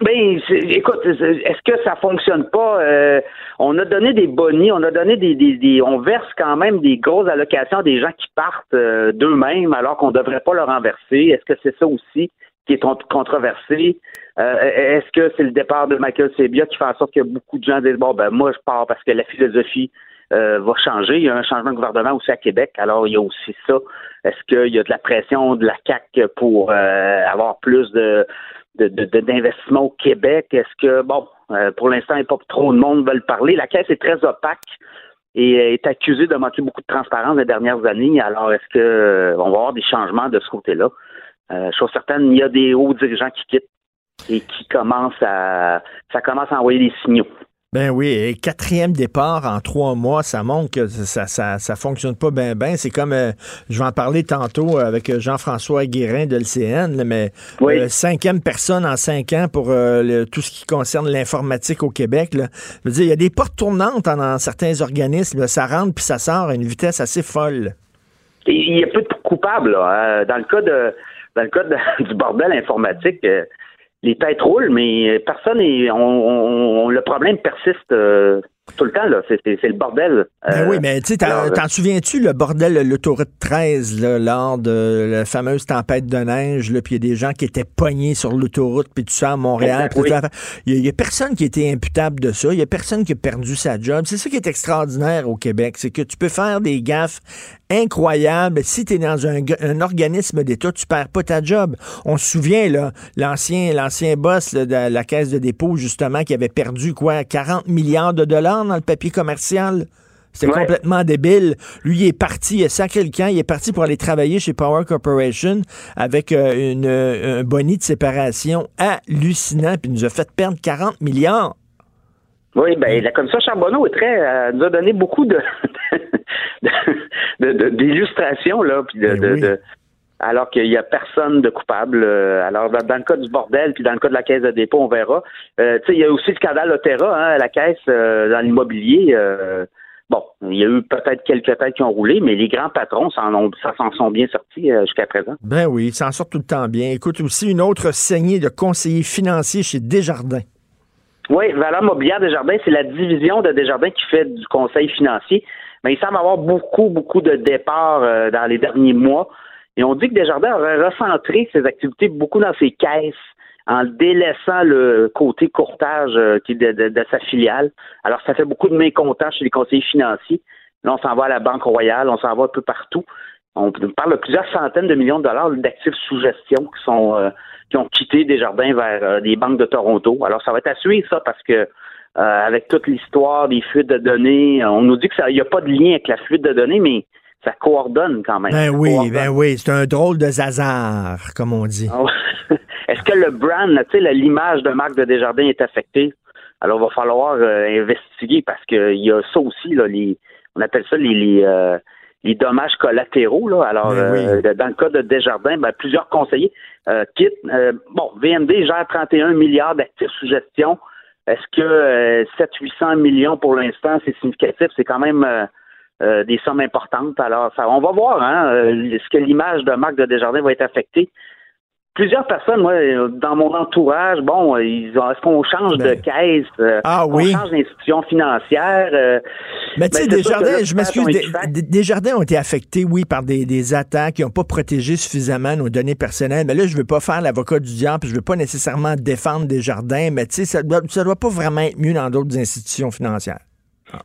Ben, 0.00 0.40
écoute, 0.50 1.00
est-ce 1.04 1.62
que 1.70 1.82
ça 1.84 1.94
fonctionne 1.96 2.48
pas? 2.50 2.80
Euh, 2.80 3.20
On 3.58 3.76
a 3.78 3.84
donné 3.84 4.14
des 4.14 4.26
bonnies, 4.26 4.72
on 4.72 4.82
a 4.82 4.90
donné 4.90 5.16
des, 5.18 5.34
des, 5.34 5.58
des- 5.58 5.82
on 5.82 5.98
verse 6.00 6.28
quand 6.38 6.56
même 6.56 6.80
des 6.80 6.96
grosses 6.96 7.28
allocations 7.28 7.78
à 7.78 7.82
des 7.82 8.00
gens 8.00 8.12
qui 8.16 8.26
partent 8.34 8.72
euh, 8.72 9.12
d'eux-mêmes 9.12 9.74
alors 9.74 9.98
qu'on 9.98 10.10
devrait 10.12 10.40
pas 10.40 10.54
leur 10.54 10.68
renverser. 10.68 11.26
Est-ce 11.34 11.44
que 11.44 11.58
c'est 11.62 11.76
ça 11.78 11.86
aussi 11.86 12.30
qui 12.66 12.72
est 12.74 12.78
con- 12.78 12.96
controversé? 13.10 13.98
Euh, 14.38 14.54
Est-ce 14.62 15.10
que 15.12 15.30
c'est 15.36 15.42
le 15.42 15.50
départ 15.50 15.88
de 15.88 15.96
Michael 15.96 16.30
Sebia 16.38 16.64
qui 16.64 16.76
fait 16.78 16.84
en 16.84 16.94
sorte 16.94 17.12
que 17.12 17.20
beaucoup 17.20 17.58
de 17.58 17.64
gens 17.64 17.80
disent 17.82 17.98
bon 17.98 18.14
ben 18.14 18.30
moi 18.30 18.52
je 18.52 18.58
pars 18.64 18.86
parce 18.86 19.02
que 19.04 19.10
la 19.10 19.24
philosophie 19.24 19.90
euh, 20.32 20.60
va 20.60 20.74
changer. 20.82 21.16
Il 21.16 21.24
y 21.24 21.28
a 21.28 21.36
un 21.36 21.42
changement 21.42 21.70
de 21.70 21.76
gouvernement 21.76 22.14
aussi 22.14 22.30
à 22.30 22.36
Québec, 22.36 22.72
alors 22.78 23.06
il 23.06 23.12
y 23.12 23.16
a 23.16 23.20
aussi 23.20 23.54
ça. 23.66 23.78
Est-ce 24.24 24.42
qu'il 24.48 24.74
y 24.74 24.78
a 24.78 24.82
de 24.82 24.90
la 24.90 24.98
pression 24.98 25.56
de 25.56 25.66
la 25.66 25.76
CAC 25.84 26.20
pour 26.36 26.70
euh, 26.70 27.24
avoir 27.26 27.58
plus 27.60 27.90
de 27.92 28.26
d'investissement 28.78 29.82
au 29.82 29.90
Québec? 29.90 30.46
Est-ce 30.52 30.74
que, 30.80 31.02
bon, 31.02 31.26
euh, 31.50 31.70
pour 31.72 31.88
l'instant, 31.88 32.14
il 32.14 32.18
n'y 32.18 32.22
a 32.22 32.26
pas 32.26 32.38
trop 32.48 32.72
de 32.72 32.78
monde 32.78 33.06
veulent 33.06 33.24
parler. 33.24 33.56
La 33.56 33.66
Caisse 33.66 33.90
est 33.90 34.00
très 34.00 34.24
opaque 34.24 34.58
et 35.34 35.58
euh, 35.58 35.72
est 35.72 35.86
accusée 35.86 36.26
de 36.26 36.36
manquer 36.36 36.62
beaucoup 36.62 36.80
de 36.80 36.86
transparence 36.86 37.36
les 37.36 37.44
dernières 37.44 37.84
années. 37.84 38.20
Alors, 38.20 38.52
est-ce 38.52 38.68
que 38.72 38.78
euh, 38.78 39.36
on 39.36 39.50
va 39.50 39.58
avoir 39.58 39.72
des 39.72 39.82
changements 39.82 40.28
de 40.28 40.38
ce 40.40 40.48
côté-là? 40.48 40.88
Euh, 41.52 41.70
chose 41.76 41.90
certaine, 41.92 42.30
il 42.32 42.38
y 42.38 42.42
a 42.42 42.48
des 42.48 42.74
hauts 42.74 42.94
dirigeants 42.94 43.30
qui 43.30 43.44
quittent 43.46 43.70
et 44.28 44.40
qui 44.40 44.68
commencent 44.68 45.22
à 45.22 45.82
ça 46.12 46.20
commence 46.20 46.52
à 46.52 46.60
envoyer 46.60 46.78
des 46.78 46.92
signaux. 47.02 47.26
Ben 47.72 47.90
oui, 47.90 48.08
et 48.08 48.34
quatrième 48.34 48.90
départ 48.92 49.46
en 49.46 49.60
trois 49.60 49.94
mois, 49.94 50.24
ça 50.24 50.42
montre 50.42 50.72
que 50.72 50.88
ça 50.88 51.28
ça, 51.28 51.60
ça 51.60 51.76
fonctionne 51.76 52.16
pas 52.16 52.32
bien 52.32 52.56
ben. 52.56 52.76
C'est 52.76 52.90
comme, 52.90 53.12
euh, 53.12 53.30
je 53.68 53.78
vais 53.78 53.84
en 53.84 53.92
parler 53.92 54.24
tantôt 54.24 54.78
avec 54.78 55.20
Jean-François 55.20 55.86
Guérin 55.86 56.26
de 56.26 56.36
l'CN, 56.36 57.04
mais 57.04 57.30
Oui. 57.60 57.88
cinquième 57.88 58.40
personne 58.40 58.84
en 58.84 58.96
cinq 58.96 59.32
ans 59.34 59.46
pour 59.46 59.70
euh, 59.70 60.02
le- 60.02 60.26
tout 60.26 60.40
ce 60.40 60.50
qui 60.50 60.66
concerne 60.66 61.08
l'informatique 61.08 61.84
au 61.84 61.90
Québec. 61.90 62.34
Là. 62.34 62.46
Je 62.84 62.88
veux 62.90 62.94
dire, 62.96 63.04
il 63.04 63.08
y 63.10 63.12
a 63.12 63.16
des 63.16 63.30
portes 63.30 63.54
tournantes 63.54 64.04
dans, 64.04 64.16
dans 64.16 64.38
certains 64.38 64.80
organismes. 64.80 65.38
là. 65.38 65.46
ça 65.46 65.66
rentre 65.68 65.94
puis 65.94 66.02
ça 66.02 66.18
sort 66.18 66.48
à 66.48 66.56
une 66.56 66.64
vitesse 66.64 66.98
assez 67.00 67.22
folle. 67.22 67.76
Il 68.48 68.80
y 68.80 68.82
a 68.82 68.88
peu 68.88 69.02
de 69.02 69.08
coupables. 69.22 69.70
là. 69.70 70.22
Euh, 70.22 70.24
Dans 70.24 70.38
le 70.38 70.44
cas 70.50 70.60
de 70.60 70.92
dans 71.36 71.42
le 71.42 71.48
cas 71.50 71.62
de- 71.62 72.04
du 72.08 72.14
bordel 72.16 72.50
informatique, 72.50 73.20
euh, 73.24 73.44
les 74.02 74.16
têtes 74.16 74.40
roulent, 74.40 74.70
mais 74.70 75.18
personne 75.20 75.60
est. 75.60 75.90
On, 75.90 75.96
on- 75.96 76.88
le 76.88 77.02
problème 77.02 77.38
persiste 77.38 77.92
euh, 77.92 78.40
tout 78.76 78.84
le 78.84 78.92
temps. 78.92 79.06
là. 79.08 79.20
C'est 79.28 79.40
le 79.68 79.72
bordel. 79.74 80.26
Ben 80.46 80.54
Euh, 80.54 80.66
oui, 80.70 80.78
mais 80.80 81.00
tu 81.00 81.14
sais, 81.14 81.16
t'en 81.18 81.68
souviens-tu 81.68 82.20
le 82.20 82.32
bordel 82.32 82.74
de 82.74 82.80
l'autoroute 82.80 83.28
13 83.40 84.00
là, 84.00 84.18
lors 84.18 84.58
de 84.58 85.08
la 85.10 85.24
fameuse 85.24 85.66
tempête 85.66 86.06
de 86.06 86.16
neige, 86.18 86.70
là, 86.70 86.80
puis 86.80 86.94
il 86.94 87.04
y 87.04 87.08
a 87.08 87.10
des 87.10 87.16
gens 87.16 87.32
qui 87.32 87.44
étaient 87.46 87.64
pognés 87.64 88.14
sur 88.14 88.32
l'autoroute, 88.32 88.86
puis 88.94 89.04
tout 89.04 89.12
ça 89.12 89.32
à 89.32 89.36
Montréal. 89.36 89.88
Toute 89.92 90.04
oui. 90.04 90.10
Il 90.66 90.72
y, 90.74 90.76
a- 90.76 90.78
il 90.78 90.84
y 90.86 90.88
a 90.88 90.92
personne 90.92 91.34
qui 91.34 91.44
était 91.44 91.70
imputable 91.70 92.20
de 92.20 92.30
ça. 92.32 92.52
Il 92.52 92.58
y 92.58 92.62
a 92.62 92.66
personne 92.66 93.04
qui 93.04 93.12
a 93.12 93.16
perdu 93.16 93.56
sa 93.56 93.78
job. 93.80 94.04
C'est 94.06 94.16
ça 94.16 94.30
qui 94.30 94.36
est 94.36 94.46
extraordinaire 94.46 95.28
au 95.28 95.36
Québec, 95.36 95.74
c'est 95.76 95.90
que 95.90 96.02
tu 96.02 96.16
peux 96.16 96.28
faire 96.28 96.60
des 96.60 96.80
gaffes 96.80 97.20
incroyables. 97.72 98.62
Si 98.64 98.84
tu 98.84 98.94
es 98.94 98.98
dans 98.98 99.26
un, 99.26 99.80
organisme 99.80 100.42
d'État, 100.44 100.72
tu 100.72 100.86
perds 100.86 101.08
pas 101.08 101.22
ta 101.22 101.42
job. 101.42 101.76
On 102.04 102.16
se 102.16 102.26
souvient, 102.30 102.68
là, 102.68 102.92
l'ancien, 103.16 103.72
l'ancien 103.72 104.14
boss 104.16 104.52
là, 104.52 104.66
de 104.66 104.92
la 104.92 105.04
caisse 105.04 105.30
de 105.30 105.38
dépôt, 105.38 105.76
justement, 105.76 106.22
qui 106.24 106.34
avait 106.34 106.48
perdu, 106.48 106.94
quoi, 106.94 107.24
40 107.24 107.68
milliards 107.68 108.14
de 108.14 108.24
dollars? 108.24 108.59
Dans 108.64 108.74
le 108.76 108.80
papier 108.80 109.10
commercial. 109.10 109.86
C'était 110.32 110.52
Ouais. 110.52 110.60
complètement 110.60 111.02
débile. 111.02 111.56
Lui, 111.82 111.98
il 111.98 112.06
est 112.06 112.16
parti, 112.16 112.58
il 112.58 112.64
a 112.64 112.68
sacré 112.68 113.02
le 113.02 113.10
camp, 113.10 113.26
il 113.26 113.36
est 113.38 113.42
parti 113.42 113.72
pour 113.72 113.82
aller 113.82 113.96
travailler 113.96 114.38
chez 114.38 114.52
Power 114.52 114.84
Corporation 114.84 115.62
avec 115.96 116.30
euh, 116.30 116.72
une, 116.72 116.86
euh, 116.86 117.40
un 117.40 117.42
boni 117.42 117.78
de 117.78 117.82
séparation 117.82 118.68
hallucinant, 118.78 119.74
puis 119.76 119.90
il 119.90 119.94
nous 119.94 120.04
a 120.04 120.08
fait 120.08 120.28
perdre 120.30 120.56
40 120.62 121.00
milliards. 121.00 121.56
Oui, 122.54 122.76
ben 122.76 123.02
la 123.02 123.10
commission 123.10 123.40
Charbonneau 123.40 123.86
est 123.86 123.90
très 123.90 124.20
euh, 124.20 124.52
nous 124.52 124.64
a 124.64 124.70
donné 124.70 124.92
beaucoup 124.92 125.24
de 125.24 125.38
d'illustrations 127.40 128.62
là, 128.62 128.82
puis 128.88 129.00
de, 129.00 129.06
Ben 129.08 129.20
de- 129.20 129.32
oui. 129.34 129.40
de- 129.40 129.60
alors 130.20 130.50
qu'il 130.50 130.66
y 130.66 130.76
a 130.76 130.82
personne 130.82 131.40
de 131.40 131.50
coupable. 131.50 132.04
euh, 132.04 132.46
alors 132.46 132.70
dans, 132.70 132.96
le 132.96 133.02
cas 133.02 133.16
du 133.16 133.28
bordel, 133.30 133.72
puis 133.72 133.82
dans 133.82 133.92
le 133.92 133.98
cas 133.98 134.08
de 134.08 134.14
la 134.14 134.22
caisse 134.22 134.42
de 134.42 134.50
dépôt, 134.50 134.80
on 134.80 134.88
verra. 134.88 135.22
Euh, 135.58 135.78
tu 135.80 135.86
sais, 135.86 135.92
il 135.94 136.00
y 136.00 136.04
a 136.04 136.12
aussi 136.12 136.30
le 136.30 136.36
scandale 136.36 136.70
Otera, 136.70 137.16
hein, 137.16 137.34
à 137.34 137.38
la 137.38 137.48
caisse 137.48 137.78
euh, 137.88 138.30
dans 138.30 138.40
l'immobilier. 138.40 139.14
euh, 139.14 139.64
bon, 140.10 140.22
il 140.42 140.56
y 140.56 140.64
a 140.64 140.68
eu 140.68 140.82
peut-être 140.82 141.24
quelques 141.24 141.56
têtes 141.58 141.74
qui 141.74 141.82
ont 141.82 141.90
roulé, 141.90 142.20
mais 142.20 142.34
les 142.34 142.48
grands 142.48 142.68
patrons 142.68 143.10
s'en 143.10 143.50
s'en 143.76 143.90
sont 143.92 144.10
bien 144.10 144.26
sortis 144.28 144.70
jusqu'à 144.82 145.06
présent. 145.06 145.34
Ben 145.42 145.66
oui, 145.66 145.86
il 145.86 145.94
s'en 145.94 146.12
sort 146.12 146.28
tout 146.28 146.38
le 146.38 146.44
temps 146.44 146.68
bien. 146.68 146.90
Écoute, 146.90 147.20
aussi 147.20 147.50
une 147.50 147.60
autre 147.60 147.92
saignée 147.92 148.38
de 148.38 148.48
conseiller 148.48 149.02
financier 149.02 149.62
chez 149.62 149.80
Desjardins. 149.80 150.44
Oui, 151.30 151.52
Valeur 151.52 151.82
Mobilière 151.82 152.20
Desjardins, 152.20 152.56
c'est 152.64 152.72
la 152.72 152.82
division 152.82 153.40
de 153.40 153.52
Desjardins 153.52 153.90
qui 153.90 154.04
fait 154.10 154.24
du 154.24 154.46
conseil 154.48 154.88
financier. 154.88 155.44
Mais 155.84 155.94
il 155.94 155.98
semble 155.98 156.16
avoir 156.16 156.36
beaucoup, 156.36 156.90
beaucoup 156.90 157.22
de 157.22 157.36
départs 157.36 158.00
dans 158.32 158.46
les 158.46 158.58
derniers 158.58 158.92
mois. 158.92 159.30
Et 159.76 159.84
on 159.84 159.94
dit 159.94 160.08
que 160.08 160.14
Desjardins 160.14 160.54
aurait 160.54 160.84
recentré 160.84 161.48
ses 161.52 161.64
activités 161.64 162.08
beaucoup 162.08 162.40
dans 162.40 162.54
ses 162.58 162.72
caisses 162.72 163.14
en 163.66 163.84
délaissant 163.84 164.62
le 164.64 165.10
côté 165.14 165.48
courtage 165.48 166.12
euh, 166.16 166.38
de, 166.48 166.88
de- 166.88 167.04
sa 167.10 167.18
filiale. 167.20 167.70
Alors, 168.04 168.20
ça 168.26 168.34
fait 168.34 168.44
beaucoup 168.44 168.68
de 168.68 168.76
mécontents 168.76 169.30
chez 169.30 169.44
les 169.44 169.50
conseillers 169.50 169.82
financiers. 169.82 170.40
Là, 170.82 170.94
on 170.94 170.98
s'en 170.98 171.14
va 171.14 171.26
à 171.26 171.28
la 171.28 171.40
Banque 171.40 171.62
Royale, 171.62 172.08
on 172.08 172.18
s'en 172.18 172.34
va 172.34 172.44
un 172.44 172.48
peu 172.48 172.62
partout. 172.62 173.04
On 173.54 173.70
parle 173.70 174.12
de 174.12 174.16
plusieurs 174.16 174.48
centaines 174.52 174.86
de 174.86 174.94
millions 174.94 175.18
de 175.18 175.24
dollars 175.24 175.50
d'actifs 175.50 175.94
sous 176.08 176.20
gestion 176.20 176.66
qui 176.66 176.82
sont 176.84 177.14
euh, 177.16 177.30
qui 177.70 177.76
ont 177.76 177.86
quitté 177.86 178.24
Desjardins 178.24 178.74
vers 178.74 179.02
euh, 179.02 179.20
des 179.20 179.36
banques 179.36 179.58
de 179.58 179.66
Toronto. 179.66 180.24
Alors, 180.24 180.42
ça 180.42 180.52
va 180.52 180.58
être 180.58 180.68
à 180.68 180.74
suivre, 180.76 181.06
ça, 181.08 181.20
parce 181.20 181.42
que 181.42 181.52
euh, 181.52 181.66
avec 182.16 182.68
toute 182.68 182.86
l'histoire 182.86 183.48
des 183.48 183.60
fuites 183.60 183.88
de 183.88 183.98
données, 183.98 184.64
on 184.64 184.82
nous 184.82 184.96
dit 184.96 185.08
que 185.08 185.30
n'y 185.30 185.40
a 185.40 185.44
pas 185.44 185.60
de 185.60 185.68
lien 185.68 185.90
avec 185.90 186.08
la 186.08 186.16
fuite 186.16 186.42
de 186.42 186.52
données, 186.52 186.80
mais 186.80 187.06
ça 187.44 187.52
coordonne 187.60 188.22
quand 188.24 188.40
même. 188.40 188.52
Ben 188.52 188.70
oui, 188.70 188.90
coordonne. 188.90 189.12
ben 189.12 189.28
oui, 189.28 189.56
c'est 189.58 189.70
un 189.72 189.86
drôle 189.86 190.18
de 190.18 190.26
zazar, 190.26 191.18
comme 191.34 191.52
on 191.52 191.66
dit. 191.66 191.88
Ah. 191.92 192.04
Est-ce 192.88 193.02
que 193.02 193.16
le 193.16 193.30
brand, 193.30 193.70
tu 193.90 193.98
sais, 194.02 194.12
l'image 194.12 194.62
de 194.62 194.70
marque 194.70 194.96
de 194.96 195.04
Desjardins 195.04 195.46
est 195.46 195.60
affectée? 195.60 196.12
Alors, 196.60 196.78
il 196.80 196.82
va 196.84 196.90
falloir 196.90 197.34
euh, 197.34 197.82
investiguer 197.82 198.42
parce 198.42 198.62
qu'il 198.66 198.96
y 198.96 199.10
a 199.12 199.20
ça 199.32 199.40
aussi, 199.40 199.74
là, 199.74 199.86
les, 199.86 200.18
on 200.56 200.60
appelle 200.60 200.84
ça 200.90 200.96
les, 200.96 201.14
les, 201.14 201.42
euh, 201.44 201.78
les 202.24 202.34
dommages 202.34 202.74
collatéraux. 202.80 203.48
Là. 203.48 203.62
Alors, 203.62 203.90
Ben 203.94 204.12
oui. 204.12 204.18
euh, 204.26 204.54
dans 204.54 204.66
le 204.66 204.74
cas 204.74 204.88
de 204.90 205.00
Desjardins, 205.02 205.56
ben, 205.56 205.72
plusieurs 205.78 206.08
conseillers 206.10 206.52
euh, 206.88 207.04
quittent. 207.16 207.32
Euh, 207.50 207.72
bon, 207.94 208.10
VMD 208.20 208.66
gère 208.66 208.86
31 208.88 209.32
milliards 209.34 209.74
d'actifs 209.76 210.10
sous 210.18 210.26
gestion. 210.28 210.78
Est-ce 211.26 211.40
que 211.56 211.62
euh, 211.62 212.24
700-800 212.38 212.96
millions 212.96 213.36
pour 213.38 213.54
l'instant, 213.54 213.98
c'est 214.04 214.16
significatif? 214.18 214.66
C'est 214.76 214.84
quand 214.84 214.98
même 214.98 215.24
euh, 216.02 216.24
des 216.24 216.38
sommes 216.44 216.60
importantes. 216.60 217.18
Alors, 217.20 217.52
ça, 217.56 217.68
on 217.68 217.80
va 217.80 217.92
voir 217.92 218.22
hein, 218.22 218.46
euh, 218.52 218.90
est-ce 218.92 219.08
que 219.10 219.18
l'image 219.18 219.62
de 219.64 219.72
marque 219.72 219.96
de 219.96 220.06
Desjardins 220.06 220.42
va 220.42 220.52
être 220.52 220.62
affectée. 220.62 221.10
Plusieurs 221.92 222.24
personnes, 222.28 222.60
moi, 222.60 222.72
dans 223.20 223.34
mon 223.34 223.52
entourage, 223.52 224.20
bon, 224.20 224.56
ils 224.58 224.96
ont, 224.96 225.10
est-ce 225.10 225.20
qu'on 225.20 225.42
change 225.42 225.76
Ben. 225.76 225.88
de 225.96 226.00
caisse? 226.00 226.46
euh, 226.60 226.80
Ah 226.84 227.04
on 227.06 227.14
oui. 227.16 227.32
change 227.32 227.50
d'institution 227.50 228.00
financière? 228.02 229.20
Mais 229.76 229.88
tu 229.88 229.98
sais, 229.98 230.06
Ben, 230.08 230.16
Desjardins, 230.16 230.52
là, 230.52 230.62
je 230.62 230.74
m'excuse, 230.74 231.04
des, 231.06 231.62
des- 231.62 232.14
ont 232.14 232.22
été 232.22 232.36
affectés, 232.36 232.84
oui, 232.88 233.04
par 233.04 233.24
des, 233.24 233.44
des 233.44 233.74
attaques 233.74 234.14
qui 234.14 234.22
n'ont 234.22 234.30
pas 234.30 234.44
protégé 234.44 234.96
suffisamment 234.96 235.56
nos 235.56 235.68
données 235.68 235.96
personnelles. 235.96 236.46
Mais 236.46 236.54
là, 236.54 236.66
je 236.66 236.76
veux 236.76 236.84
pas 236.84 237.00
faire 237.00 237.20
l'avocat 237.20 237.58
du 237.58 237.74
diable, 237.74 237.98
puis 238.00 238.08
je 238.10 238.14
veux 238.14 238.22
pas 238.22 238.36
nécessairement 238.36 238.94
défendre 238.94 239.46
Desjardins, 239.46 240.10
mais 240.12 240.26
tu 240.26 240.36
sais, 240.36 240.44
ça 240.44 240.62
doit, 240.62 240.80
ça 240.88 241.02
doit 241.02 241.16
pas 241.16 241.28
vraiment 241.28 241.62
être 241.62 241.78
mieux 241.78 241.92
dans 241.92 242.08
d'autres 242.08 242.38
institutions 242.38 242.92
financières. 242.92 243.40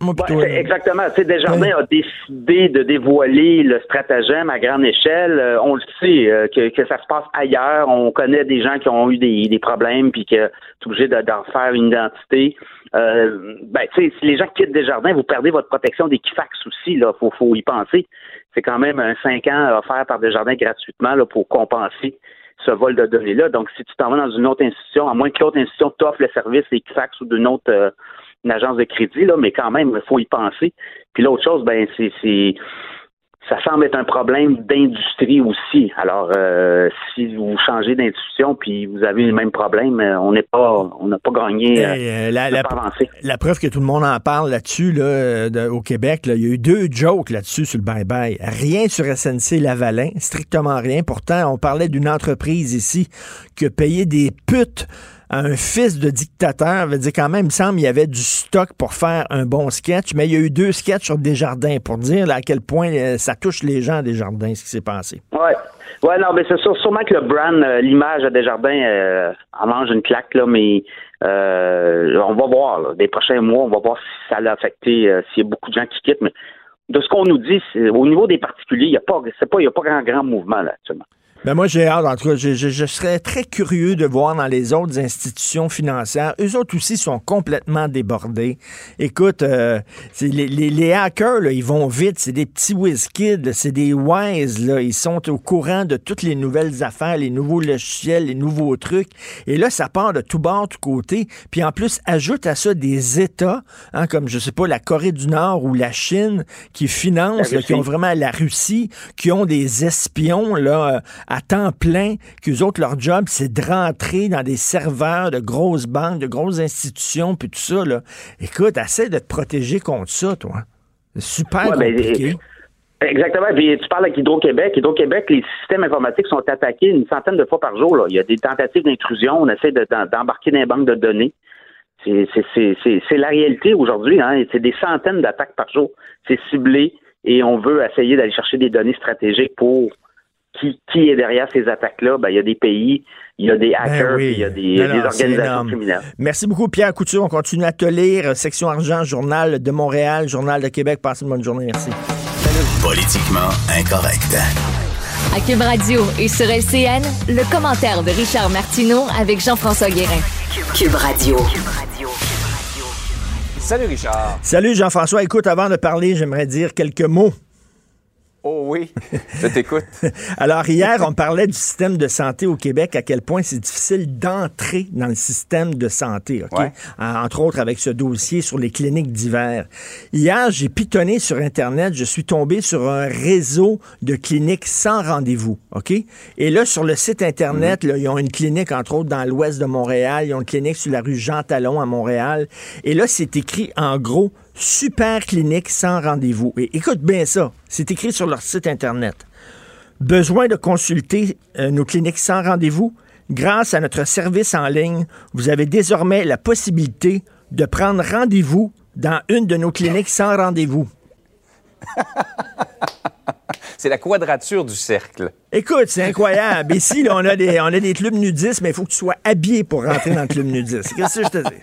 Moi, 0.02 0.14
plutôt, 0.16 0.40
là. 0.40 0.48
exactement. 0.60 1.04
Tu 1.10 1.22
sais, 1.22 1.26
Desjardins 1.26 1.78
a 1.78 1.84
décidé 1.84 2.70
de 2.70 2.84
dévoiler 2.84 3.64
le 3.64 3.80
stratagème 3.82 4.50
à 4.50 4.60
grande 4.60 4.86
échelle. 4.86 5.40
Euh, 5.40 5.62
on 5.62 5.76
le 5.76 5.82
sait 6.00 6.32
euh, 6.32 6.48
que, 6.48 6.70
que 6.70 6.86
ça 6.88 6.98
se 7.02 7.08
passe 7.08 7.26
ailleurs. 7.34 7.88
On 7.90 8.12
connaît 8.12 8.46
des 8.46 8.62
gens 8.62 8.80
qui 8.80 8.90
ont 8.90 9.10
eu 9.12 9.18
des, 9.18 9.48
des 9.48 9.60
problèmes 9.60 10.12
puis 10.12 10.26
que 10.26 10.50
obligés 10.86 11.08
de- 11.08 11.22
d'en 11.22 11.44
faire 11.46 11.74
une 11.74 11.88
identité. 11.88 12.56
Euh, 12.96 13.56
ben, 13.64 13.88
tu 13.94 14.06
sais, 14.06 14.14
si 14.20 14.26
les 14.26 14.38
gens 14.38 14.48
quittent 14.56 14.72
Desjardins, 14.72 15.14
vous 15.14 15.24
perdez 15.24 15.50
votre 15.52 15.68
protection 15.68 16.08
d'Equifax 16.08 16.50
aussi. 16.66 16.96
Là, 16.98 17.14
faut, 17.20 17.32
faut 17.32 17.56
y 17.56 17.62
penser. 17.62 18.08
C'est 18.54 18.62
quand 18.62 18.80
même 18.80 19.00
un 19.00 19.16
5 19.24 19.48
ans 19.48 19.80
offert 19.80 20.06
par 20.08 20.20
Desjardins 20.20 20.56
gratuitement 20.56 21.16
là, 21.16 21.26
pour 21.26 21.48
compenser 21.48 22.18
ce 22.66 22.72
vol 22.72 22.96
de 22.96 23.06
données-là. 23.06 23.50
Donc, 23.50 23.70
si 23.76 23.84
tu 23.84 23.94
t'en 23.98 24.10
vas 24.10 24.18
dans 24.18 24.32
une 24.32 24.48
autre 24.48 24.64
institution, 24.64 25.10
à 25.10 25.14
moins 25.14 25.30
que 25.30 25.40
l'autre 25.44 25.58
institution 25.58 25.92
t'offre 25.98 26.22
le 26.22 26.30
service 26.34 26.64
Equifax 26.72 27.20
ou 27.22 27.26
d'une 27.26 27.48
autre 27.48 27.70
euh, 27.70 27.90
une 28.46 28.52
agence 28.52 28.78
de 28.78 28.84
crédit, 28.86 29.26
là, 29.26 29.36
mais 29.38 29.52
quand 29.52 29.72
même, 29.72 29.92
il 29.94 30.02
faut 30.08 30.20
y 30.20 30.26
penser. 30.26 30.74
Puis 31.14 31.24
l'autre 31.24 31.44
chose, 31.44 31.66
ben, 31.66 31.88
c'est, 31.98 32.12
ça 33.50 33.58
semble 33.64 33.86
être 33.86 33.96
un 33.98 34.04
problème 34.04 34.58
d'industrie 34.68 35.40
aussi. 35.42 35.92
Alors, 35.98 36.32
euh, 36.36 36.90
si 37.14 37.36
vous 37.36 37.56
changez 37.66 37.96
d'institution 37.96 38.56
puis 38.56 38.86
vous 38.88 39.04
avez 39.04 39.24
le 39.24 39.34
même 39.34 39.52
problème, 39.52 40.00
euh, 40.00 40.20
on 40.20 40.32
n'est 40.32 40.42
pas, 40.44 40.90
on 41.00 41.08
n'a 41.08 41.20
pas 41.20 41.30
gagné, 41.32 41.86
euh, 41.86 42.32
la, 42.32 42.50
la- 42.50 42.64
pas 42.64 42.92
la 43.22 43.38
preuve 43.38 43.60
que 43.60 43.68
tout 43.68 43.80
le 43.80 43.86
monde 43.86 44.04
en 44.04 44.20
parle 44.20 44.50
là-dessus, 44.50 44.92
là, 44.94 45.50
de- 45.52 45.68
au 45.68 45.82
Québec, 45.82 46.26
là, 46.26 46.34
il 46.36 46.42
y 46.42 46.50
a 46.50 46.54
eu 46.54 46.58
deux 46.58 46.88
jokes 46.90 47.30
là-dessus 47.30 47.66
sur 47.66 47.80
le 47.80 47.84
bye-bye. 47.84 48.38
Rien 48.42 48.88
sur 48.88 49.06
SNC 49.06 49.60
Lavalin, 49.60 50.10
strictement 50.18 50.78
rien. 50.82 51.02
Pourtant, 51.04 51.52
on 51.54 51.58
parlait 51.60 51.88
d'une 51.90 52.10
entreprise 52.10 52.74
ici 52.74 53.08
qui 53.56 53.66
a 53.66 53.70
payé 53.70 54.06
des 54.08 54.32
putes 54.48 54.88
un 55.30 55.56
fils 55.56 56.00
de 56.00 56.10
dictateur. 56.10 56.88
veut 56.88 56.98
dire 56.98 57.12
quand 57.16 57.30
même, 57.30 57.46
il 57.48 57.52
semble, 57.52 57.80
il 57.80 57.84
y 57.84 57.88
avait 57.88 58.08
du 58.08 58.22
stock 58.22 58.70
pour 58.78 58.94
faire 58.94 59.26
un 59.30 59.46
bon 59.46 59.70
sketch, 59.70 60.14
mais 60.16 60.28
il 60.28 60.34
y 60.34 60.36
a 60.36 60.40
eu 60.40 60.50
deux 60.50 60.72
sketchs 60.72 61.06
sur 61.06 61.18
Desjardins 61.18 61.78
pour 61.84 61.98
dire 61.98 62.28
à 62.32 62.42
quel 62.42 62.62
point 62.62 62.90
euh, 62.90 63.18
ça 63.18 63.36
touche 63.36 63.64
les 63.64 63.82
gens 63.82 63.98
à 63.98 64.02
Desjardins, 64.02 64.54
ce 64.56 64.64
qui 64.64 64.70
s'est 64.70 64.82
passé. 64.82 65.22
Ouais. 65.32 65.56
Ouais, 66.04 66.20
non, 66.20 66.34
mais 66.34 66.44
c'est 66.48 66.60
sûr, 66.60 66.76
sûrement 66.78 67.04
que 67.06 67.16
le 67.16 67.22
brand, 67.22 67.56
euh, 67.64 67.82
l'image 67.82 68.24
à 68.24 68.30
Desjardins, 68.30 68.84
euh, 68.84 69.34
en 69.60 69.68
mange 69.68 69.90
une 69.90 70.02
claque, 70.02 70.34
là, 70.34 70.46
mais 70.46 70.84
on 71.22 72.34
va 72.36 72.46
voir, 72.48 72.82
là, 72.82 72.94
des 72.96 73.08
prochains 73.08 73.42
mois, 73.42 73.64
on 73.64 73.70
va 73.70 73.80
voir 73.80 73.98
si 73.98 74.34
ça 74.34 74.40
l'a 74.40 74.52
affecté, 74.52 75.12
s'il 75.34 75.44
y 75.44 75.46
a 75.46 75.50
beaucoup 75.50 75.72
de 75.72 75.76
gens 75.76 75.88
qui 75.88 76.00
quittent, 76.02 76.22
mais 76.22 76.34
de 76.90 77.02
ce 77.02 77.08
qu'on 77.08 77.24
nous 77.24 77.40
dit, 77.40 77.62
au 77.76 78.06
niveau 78.06 78.28
des 78.28 78.38
particuliers, 78.38 78.86
il 78.86 78.92
n'y 78.92 78.98
a 78.98 79.00
pas, 79.00 79.22
pas, 79.22 79.60
il 79.60 79.68
a 79.68 79.72
pas 79.72 79.82
grand, 79.82 80.04
grand 80.04 80.24
mouvement, 80.24 80.62
là, 80.62 80.74
actuellement. 80.74 81.06
Ben 81.46 81.54
moi, 81.54 81.68
j'ai 81.68 81.86
hâte. 81.86 82.06
En 82.06 82.16
tout 82.16 82.30
cas, 82.30 82.36
je, 82.36 82.56
je- 82.56 82.70
je 82.70 82.86
serais 82.88 83.20
très 83.20 83.44
curieux 83.44 83.96
de 83.96 84.08
voir 84.08 84.34
dans 84.34 84.48
les 84.48 84.74
autres 84.74 84.98
institutions 84.98 85.70
financières. 85.70 86.34
Eux 86.42 86.58
autres 86.58 86.76
aussi 86.76 86.98
sont 86.98 87.20
complètement 87.20 87.88
débordés. 87.88 88.58
Écoute, 88.98 89.44
euh, 89.44 89.80
c'est 90.12 90.28
les, 90.28 90.48
les- 90.48 90.72
les 90.72 90.92
hackers, 90.94 91.42
là, 91.42 91.52
ils 91.52 91.64
vont 91.64 91.86
vite. 91.88 92.18
C'est 92.18 92.32
des 92.32 92.48
petits 92.48 92.74
whiz-kids, 92.74 93.44
là, 93.46 93.54
c'est 93.54 93.72
des 93.72 93.94
wise. 93.94 94.66
Là. 94.66 94.82
Ils 94.82 94.92
sont 94.96 95.30
au 95.30 95.38
courant 95.38 95.86
de 95.86 95.98
toutes 95.98 96.24
les 96.24 96.34
nouvelles 96.34 96.84
affaires, 96.84 97.18
les 97.18 97.30
nouveaux 97.30 97.62
logiciels, 97.62 98.26
les 98.26 98.34
nouveaux 98.34 98.76
trucs. 98.76 99.10
Et 99.46 99.58
là, 99.58 99.70
ça 99.70 99.88
part 99.88 100.14
de 100.14 100.22
tout 100.22 100.40
bord, 100.40 100.68
tout 100.68 100.80
côté. 100.82 101.28
Puis 101.52 101.64
en 101.64 101.72
plus, 101.72 102.00
ajoute 102.06 102.48
à 102.48 102.56
ça 102.56 102.74
des 102.74 103.22
États, 103.22 103.62
hein, 103.94 104.08
comme, 104.08 104.28
je 104.28 104.40
sais 104.40 104.52
pas, 104.52 104.66
la 104.66 104.80
Corée 104.80 105.12
du 105.12 105.28
Nord 105.28 105.64
ou 105.64 105.76
la 105.76 105.92
Chine, 105.92 106.44
qui 106.74 106.88
financent, 106.88 107.52
là, 107.52 107.62
qui 107.62 107.76
ont 107.76 107.82
vraiment 107.82 108.14
la 108.16 108.32
Russie, 108.32 108.90
qui 109.16 109.32
ont 109.32 109.46
des 109.46 109.86
espions 109.86 110.56
là, 110.56 110.96
euh, 110.96 111.00
à 111.36 111.42
temps 111.42 111.72
plein, 111.72 112.16
qu'eux 112.42 112.64
autres, 112.64 112.80
leur 112.80 113.00
job, 113.00 113.26
c'est 113.28 113.52
de 113.52 113.62
rentrer 113.62 114.30
dans 114.30 114.44
des 114.44 114.56
serveurs 114.56 115.32
de 115.32 115.40
grosses 115.40 115.86
banques, 115.86 116.20
de 116.20 116.28
grosses 116.28 116.60
institutions, 116.60 117.36
puis 117.36 117.50
tout 117.50 117.60
ça. 117.60 117.84
Là. 117.84 118.02
Écoute, 118.40 118.78
essaie 118.78 119.10
de 119.10 119.20
te 119.20 119.28
protéger 119.28 119.80
contre 119.80 120.10
ça, 120.10 120.36
toi. 120.36 120.62
C'est 121.16 121.44
super 121.44 121.78
Ouais, 121.78 121.92
ben. 121.92 122.36
Exactement. 123.02 123.48
Puis 123.54 123.78
tu 123.78 123.88
parles 123.90 124.06
avec 124.06 124.18
Hydro-Québec. 124.18 124.74
Hydro-Québec, 124.78 125.26
les 125.30 125.44
systèmes 125.60 125.84
informatiques 125.84 126.28
sont 126.28 126.42
attaqués 126.48 126.88
une 126.88 127.06
centaine 127.08 127.36
de 127.38 127.46
fois 127.46 127.60
par 127.60 127.76
jour. 127.78 127.98
Là. 127.98 128.06
Il 128.10 128.16
y 128.16 128.20
a 128.20 128.24
des 128.24 128.38
tentatives 128.38 128.84
d'intrusion. 128.84 129.42
On 129.42 129.50
essaie 129.50 129.72
de- 129.72 129.86
d'embarquer 130.12 130.52
dans 130.52 130.60
les 130.60 130.66
banques 130.66 130.88
de 130.88 130.96
données. 130.96 131.34
C'est 132.06 133.18
la 133.18 133.28
réalité 133.28 133.74
aujourd'hui. 133.74 134.22
Hein. 134.22 134.46
C'est 134.52 134.62
des 134.62 134.74
centaines 134.80 135.22
d'attaques 135.22 135.56
par 135.56 135.70
jour. 135.70 135.92
C'est 136.28 136.40
ciblé 136.50 136.94
et 137.26 137.44
on 137.44 137.58
veut 137.60 137.84
essayer 137.84 138.16
d'aller 138.16 138.32
chercher 138.32 138.58
des 138.58 138.70
données 138.70 138.96
stratégiques 138.96 139.56
pour 139.58 139.92
qui, 140.60 140.80
qui 140.92 141.10
est 141.10 141.16
derrière 141.16 141.48
ces 141.54 141.68
attaques-là. 141.68 142.18
Ben, 142.18 142.30
il 142.30 142.36
y 142.36 142.40
a 142.40 142.44
des 142.44 142.56
pays, 142.56 143.04
il 143.38 143.48
y 143.48 143.52
a 143.52 143.58
des 143.58 143.74
hackers, 143.74 144.10
Ben 144.12 144.16
oui. 144.16 144.26
puis 144.26 144.34
il 144.34 144.40
y 144.40 144.44
a 144.44 144.50
des, 144.50 144.76
Non, 144.88 144.94
des 144.96 145.02
non, 145.04 145.10
c'est 145.12 145.24
organisations 145.26 145.66
criminelles. 145.66 146.02
Merci 146.18 146.48
beaucoup, 146.48 146.68
Pierre 146.68 146.94
Couture. 146.94 147.24
On 147.24 147.28
continue 147.30 147.64
à 147.66 147.72
te 147.72 147.86
lire. 147.86 148.36
Section 148.36 148.70
Argent, 148.70 149.04
Journal 149.04 149.62
de 149.62 149.72
Montréal, 149.72 150.28
Journal 150.30 150.62
de 150.62 150.68
Québec. 150.70 151.00
Passez 151.02 151.24
une 151.26 151.30
bonne 151.32 151.44
journée. 151.44 151.66
Merci. 151.66 151.90
Politiquement 152.82 153.50
incorrect. 153.78 154.36
À 155.36 155.40
Cube 155.42 155.62
Radio 155.62 156.02
et 156.20 156.28
sur 156.28 156.46
LCN, 156.46 157.02
le 157.28 157.50
commentaire 157.52 158.04
de 158.04 158.12
Richard 158.12 158.50
Martineau 158.50 159.04
avec 159.20 159.42
Jean-François 159.42 159.90
Guérin. 159.90 160.22
Cube 160.74 160.94
Radio. 160.96 161.38
Salut 163.60 163.86
Richard. 163.88 164.38
Salut, 164.44 164.76
Jean-François. 164.76 165.24
Écoute, 165.24 165.48
avant 165.48 165.70
de 165.70 165.76
parler, 165.76 166.16
j'aimerais 166.16 166.46
dire 166.46 166.74
quelques 166.74 167.02
mots. 167.02 167.34
Oh 168.48 168.66
oui, 168.68 168.94
je 169.42 169.48
t'écoute. 169.48 169.86
Alors, 170.38 170.70
hier, 170.70 171.04
on 171.04 171.14
parlait 171.14 171.48
du 171.48 171.54
système 171.54 171.98
de 171.98 172.08
santé 172.08 172.46
au 172.46 172.56
Québec, 172.56 172.96
à 172.96 173.02
quel 173.02 173.24
point 173.24 173.42
c'est 173.42 173.58
difficile 173.60 174.20
d'entrer 174.20 174.86
dans 174.92 175.08
le 175.08 175.16
système 175.16 175.74
de 175.74 175.88
santé, 175.88 176.44
OK? 176.44 176.60
Ouais. 176.60 176.72
En- 177.00 177.24
Entre 177.24 177.40
autres, 177.40 177.58
avec 177.60 177.80
ce 177.80 177.90
dossier 177.90 178.42
sur 178.44 178.60
les 178.60 178.70
cliniques 178.70 179.12
d'hiver. 179.12 179.66
Hier, 180.14 180.52
j'ai 180.52 180.70
pitonné 180.70 181.18
sur 181.18 181.38
Internet, 181.38 181.96
je 181.96 182.04
suis 182.04 182.24
tombé 182.24 182.62
sur 182.62 182.88
un 182.88 183.08
réseau 183.08 183.80
de 184.04 184.16
cliniques 184.16 184.68
sans 184.68 185.02
rendez-vous, 185.02 185.58
OK? 185.74 185.92
Et 186.38 186.52
là, 186.52 186.66
sur 186.68 186.84
le 186.84 186.96
site 186.96 187.24
Internet, 187.24 187.84
là, 187.84 187.98
ils 187.98 188.08
ont 188.08 188.20
une 188.20 188.30
clinique, 188.32 188.72
entre 188.72 188.94
autres, 188.94 189.10
dans 189.10 189.28
l'ouest 189.28 189.58
de 189.60 189.66
Montréal, 189.66 190.28
ils 190.28 190.36
ont 190.36 190.42
une 190.42 190.46
clinique 190.46 190.76
sur 190.76 190.92
la 190.92 191.02
rue 191.02 191.16
Jean-Talon 191.16 191.82
à 191.82 191.88
Montréal. 191.88 192.48
Et 192.84 192.94
là, 192.94 193.06
c'est 193.08 193.36
écrit 193.38 193.72
en 193.76 193.98
gros 193.98 194.32
Super 194.58 195.26
clinique 195.26 195.70
sans 195.70 196.02
rendez-vous. 196.02 196.54
Et 196.58 196.76
écoute 196.78 197.00
bien 197.00 197.26
ça, 197.26 197.52
c'est 197.68 197.92
écrit 197.92 198.14
sur 198.14 198.26
leur 198.26 198.42
site 198.42 198.68
Internet. 198.68 199.28
Besoin 200.00 200.48
de 200.48 200.56
consulter 200.56 201.38
euh, 201.60 201.72
nos 201.72 201.84
cliniques 201.84 202.18
sans 202.18 202.42
rendez-vous? 202.42 202.96
Grâce 203.30 203.74
à 203.74 203.82
notre 203.82 204.06
service 204.06 204.54
en 204.54 204.68
ligne, 204.68 205.08
vous 205.34 205.50
avez 205.50 205.66
désormais 205.66 206.24
la 206.24 206.38
possibilité 206.38 207.24
de 207.52 207.66
prendre 207.66 208.02
rendez-vous 208.04 208.72
dans 208.96 209.22
une 209.28 209.46
de 209.46 209.58
nos 209.58 209.72
cliniques 209.72 210.10
sans 210.10 210.38
rendez-vous. 210.38 210.88
C'est 213.78 213.90
la 213.90 213.98
quadrature 213.98 214.64
du 214.64 214.76
cercle. 214.76 215.32
Écoute, 215.52 215.88
c'est 215.88 216.04
incroyable. 216.04 216.74
Ici, 216.78 217.04
là, 217.04 217.16
on, 217.16 217.26
a 217.26 217.36
des, 217.36 217.60
on 217.60 217.66
a 217.66 217.80
des 217.80 217.94
clubs 217.94 218.14
nudistes, 218.16 218.62
mais 218.62 218.70
il 218.70 218.74
faut 218.74 218.84
que 218.84 218.90
tu 218.90 218.96
sois 218.96 219.16
habillé 219.24 219.64
pour 219.64 219.84
rentrer 219.86 220.12
dans 220.12 220.24
le 220.24 220.28
club 220.28 220.48
nudiste. 220.48 220.96
Qu'est-ce 220.96 221.20
que 221.20 221.26
je 221.26 221.30
te 221.30 221.38
dis? 221.50 221.62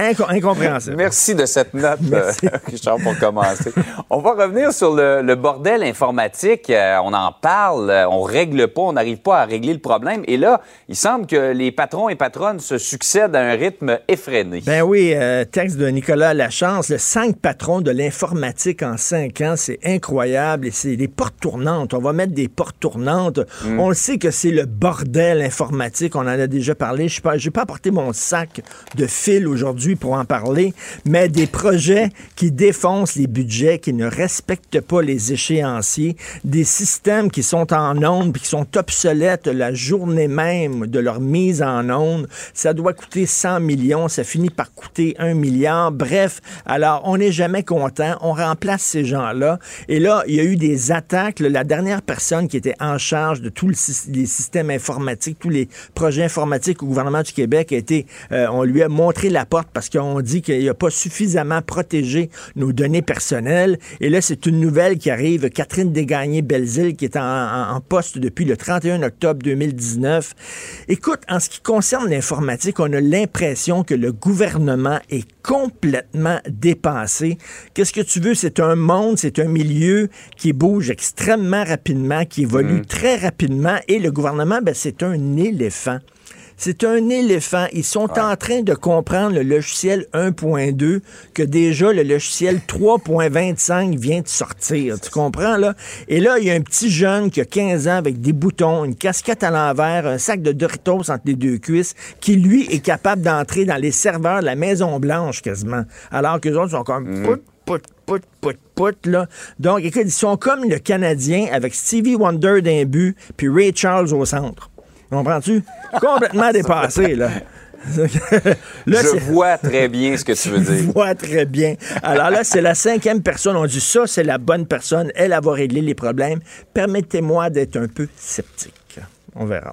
Inco- 0.00 0.24
incompréhensible. 0.28 0.96
Merci 0.96 1.34
de 1.34 1.44
cette 1.44 1.74
note, 1.74 1.98
euh. 2.12 2.32
Richard, 2.66 2.96
pour 3.02 3.18
commencer. 3.18 3.70
On 4.08 4.20
va 4.20 4.32
revenir 4.32 4.72
sur 4.72 4.94
le, 4.94 5.20
le 5.20 5.34
bordel 5.34 5.82
informatique. 5.82 6.70
Euh, 6.70 6.96
on 7.04 7.12
en 7.12 7.32
parle, 7.32 7.90
euh, 7.90 8.08
on 8.08 8.22
règle 8.22 8.68
pas, 8.68 8.80
on 8.80 8.92
n'arrive 8.94 9.18
pas 9.18 9.40
à 9.42 9.44
régler 9.44 9.74
le 9.74 9.78
problème. 9.78 10.22
Et 10.26 10.38
là, 10.38 10.62
il 10.88 10.96
semble 10.96 11.26
que 11.26 11.52
les 11.52 11.70
patrons 11.70 12.08
et 12.08 12.14
patronnes 12.16 12.60
se 12.60 12.78
succèdent 12.78 13.36
à 13.36 13.40
un 13.40 13.52
rythme 13.56 13.98
effréné. 14.08 14.62
Ben 14.64 14.80
oui, 14.82 15.12
euh, 15.14 15.44
texte 15.44 15.76
de 15.76 15.86
Nicolas 15.88 16.32
Lachance, 16.32 16.88
le 16.88 16.96
cinq 16.98 17.36
patrons 17.36 17.82
de 17.82 17.90
l'informatique 17.90 18.82
en 18.82 18.96
cinq 18.96 19.42
ans, 19.42 19.54
c'est 19.56 19.80
incroyable 19.84 20.66
et 20.68 20.70
c'est 20.70 20.96
des 20.96 21.08
portes 21.08 21.38
tournantes. 21.40 21.92
On 21.92 22.00
va 22.00 22.14
mettre 22.14 22.32
des 22.32 22.48
portes 22.48 22.76
tournantes. 22.80 23.40
On 23.78 23.88
le 23.90 23.94
sait 23.94 24.16
que 24.16 24.30
c'est 24.30 24.50
le 24.50 24.64
bordel 24.64 25.42
informatique, 25.42 26.16
on 26.16 26.20
en 26.20 26.26
a 26.28 26.46
déjà 26.46 26.74
parlé. 26.74 27.08
Je 27.08 27.20
n'ai 27.22 27.50
pas 27.50 27.62
apporté 27.62 27.90
mon 27.90 28.14
sac 28.14 28.62
de 28.96 29.06
fil 29.06 29.46
aujourd'hui 29.46 29.89
pour 29.96 30.14
en 30.14 30.24
parler, 30.24 30.74
mais 31.04 31.28
des 31.28 31.46
projets 31.46 32.10
qui 32.36 32.50
défoncent 32.50 33.16
les 33.16 33.26
budgets, 33.26 33.78
qui 33.78 33.92
ne 33.92 34.06
respectent 34.06 34.80
pas 34.80 35.02
les 35.02 35.32
échéanciers, 35.32 36.16
des 36.44 36.64
systèmes 36.64 37.30
qui 37.30 37.42
sont 37.42 37.72
en 37.72 37.90
puis 38.32 38.42
qui 38.42 38.48
sont 38.48 38.66
obsolètes 38.76 39.46
la 39.46 39.72
journée 39.72 40.28
même 40.28 40.86
de 40.86 40.98
leur 40.98 41.20
mise 41.20 41.62
en 41.62 41.88
onde. 41.90 42.28
Ça 42.54 42.72
doit 42.72 42.92
coûter 42.92 43.26
100 43.26 43.60
millions, 43.60 44.08
ça 44.08 44.24
finit 44.24 44.50
par 44.50 44.72
coûter 44.72 45.14
1 45.18 45.34
milliard. 45.34 45.92
Bref, 45.92 46.40
alors 46.66 47.02
on 47.04 47.18
n'est 47.18 47.32
jamais 47.32 47.62
content, 47.62 48.16
on 48.20 48.32
remplace 48.32 48.82
ces 48.82 49.04
gens-là. 49.04 49.58
Et 49.88 50.00
là, 50.00 50.24
il 50.26 50.34
y 50.34 50.40
a 50.40 50.44
eu 50.44 50.56
des 50.56 50.92
attaques. 50.92 51.40
La 51.40 51.64
dernière 51.64 52.02
personne 52.02 52.48
qui 52.48 52.56
était 52.56 52.76
en 52.80 52.98
charge 52.98 53.40
de 53.40 53.48
tous 53.48 53.68
les 53.68 54.26
systèmes 54.26 54.70
informatiques, 54.70 55.38
tous 55.38 55.50
les 55.50 55.68
projets 55.94 56.24
informatiques 56.24 56.82
au 56.82 56.86
gouvernement 56.86 57.22
du 57.22 57.32
Québec 57.32 57.72
a 57.72 57.76
été, 57.76 58.06
euh, 58.32 58.46
on 58.50 58.62
lui 58.62 58.82
a 58.82 58.88
montré 58.88 59.30
la 59.30 59.44
porte 59.44 59.68
parce 59.80 59.88
qu'on 59.88 60.20
dit 60.20 60.42
qu'il 60.42 60.62
n'a 60.66 60.74
pas 60.74 60.90
suffisamment 60.90 61.62
protégé 61.62 62.28
nos 62.54 62.70
données 62.70 63.00
personnelles. 63.00 63.78
Et 64.02 64.10
là, 64.10 64.20
c'est 64.20 64.44
une 64.44 64.60
nouvelle 64.60 64.98
qui 64.98 65.08
arrive. 65.08 65.48
Catherine 65.48 65.90
Desgagnés-Belzile, 65.90 66.96
qui 66.96 67.06
est 67.06 67.16
en, 67.16 67.22
en- 67.22 67.74
en 67.76 67.80
poste 67.80 68.18
depuis 68.18 68.44
le 68.44 68.58
31 68.58 69.02
octobre 69.02 69.40
2019. 69.42 70.34
Écoute, 70.88 71.20
en 71.30 71.40
ce 71.40 71.48
qui 71.48 71.60
concerne 71.60 72.10
l'informatique, 72.10 72.78
on 72.78 72.92
a 72.92 73.00
l'impression 73.00 73.82
que 73.82 73.94
le 73.94 74.12
gouvernement 74.12 74.98
est 75.08 75.26
complètement 75.42 76.40
dépassé. 76.46 77.38
Qu'est-ce 77.72 77.94
que 77.94 78.02
tu 78.02 78.20
veux? 78.20 78.34
C'est 78.34 78.60
un 78.60 78.76
monde, 78.76 79.16
c'est 79.16 79.38
un 79.38 79.48
milieu 79.48 80.10
qui 80.36 80.52
bouge 80.52 80.90
extrêmement 80.90 81.64
rapidement, 81.64 82.26
qui 82.26 82.42
évolue 82.42 82.82
très 82.86 83.16
rapidement. 83.16 83.76
Et 83.88 83.98
le 83.98 84.12
gouvernement, 84.12 84.58
ben, 84.62 84.74
c'est 84.74 85.02
un 85.02 85.38
éléphant. 85.38 86.00
C'est 86.62 86.84
un 86.84 87.08
éléphant. 87.08 87.64
Ils 87.72 87.84
sont 87.84 88.18
en 88.18 88.36
train 88.36 88.60
de 88.60 88.74
comprendre 88.74 89.34
le 89.34 89.42
logiciel 89.42 90.04
1.2 90.12 91.00
que 91.32 91.42
déjà 91.42 91.90
le 91.90 92.02
logiciel 92.02 92.60
3.25 92.68 93.98
vient 93.98 94.20
de 94.20 94.28
sortir. 94.28 95.00
Tu 95.00 95.08
comprends, 95.08 95.56
là? 95.56 95.72
Et 96.06 96.20
là, 96.20 96.38
il 96.38 96.44
y 96.44 96.50
a 96.50 96.54
un 96.54 96.60
petit 96.60 96.90
jeune 96.90 97.30
qui 97.30 97.40
a 97.40 97.46
15 97.46 97.88
ans 97.88 97.96
avec 97.96 98.20
des 98.20 98.34
boutons, 98.34 98.84
une 98.84 98.94
casquette 98.94 99.42
à 99.42 99.50
l'envers, 99.50 100.06
un 100.06 100.18
sac 100.18 100.42
de 100.42 100.52
Doritos 100.52 101.10
entre 101.10 101.22
les 101.24 101.34
deux 101.34 101.56
cuisses, 101.56 101.94
qui, 102.20 102.36
lui, 102.36 102.66
est 102.66 102.84
capable 102.84 103.22
d'entrer 103.22 103.64
dans 103.64 103.80
les 103.80 103.90
serveurs 103.90 104.40
de 104.40 104.44
la 104.44 104.54
Maison-Blanche 104.54 105.40
quasiment. 105.40 105.84
Alors 106.10 106.42
que 106.42 106.50
les 106.50 106.56
autres 106.56 106.72
sont 106.72 106.84
comme... 106.84 107.22
Pout, 107.22 107.42
pout, 107.64 107.82
pout, 108.04 108.22
pout, 108.42 108.58
pout, 108.74 109.06
là. 109.06 109.28
Donc, 109.58 109.80
écoute, 109.80 110.02
ils 110.04 110.10
sont 110.10 110.36
comme 110.36 110.68
le 110.68 110.78
Canadien 110.78 111.46
avec 111.52 111.74
Stevie 111.74 112.16
Wonder 112.16 112.60
d'un 112.60 112.84
but 112.84 113.16
puis 113.38 113.48
Ray 113.48 113.72
Charles 113.74 114.12
au 114.12 114.26
centre. 114.26 114.69
Comprends-tu? 115.10 115.62
Complètement 116.00 116.50
dépassé, 116.52 117.14
là. 117.14 117.28
Là, 117.96 118.06
Je 118.86 119.18
vois 119.18 119.58
très 119.58 119.88
bien 119.88 120.16
ce 120.16 120.24
que 120.24 120.32
tu 120.32 120.50
veux 120.50 120.58
je 120.64 120.72
dire. 120.82 120.92
vois 120.92 121.14
très 121.14 121.46
bien. 121.46 121.76
Alors 122.02 122.30
là, 122.30 122.44
c'est 122.44 122.60
la 122.60 122.74
cinquième 122.74 123.22
personne. 123.22 123.56
On 123.56 123.66
dit 123.66 123.80
ça, 123.80 124.06
c'est 124.06 124.24
la 124.24 124.38
bonne 124.38 124.66
personne. 124.66 125.10
Elle, 125.14 125.32
elle 125.32 125.42
va 125.42 125.52
régler 125.52 125.80
les 125.80 125.94
problèmes. 125.94 126.40
Permettez-moi 126.74 127.50
d'être 127.50 127.76
un 127.76 127.88
peu 127.88 128.08
sceptique. 128.16 128.74
On 129.34 129.46
verra. 129.46 129.72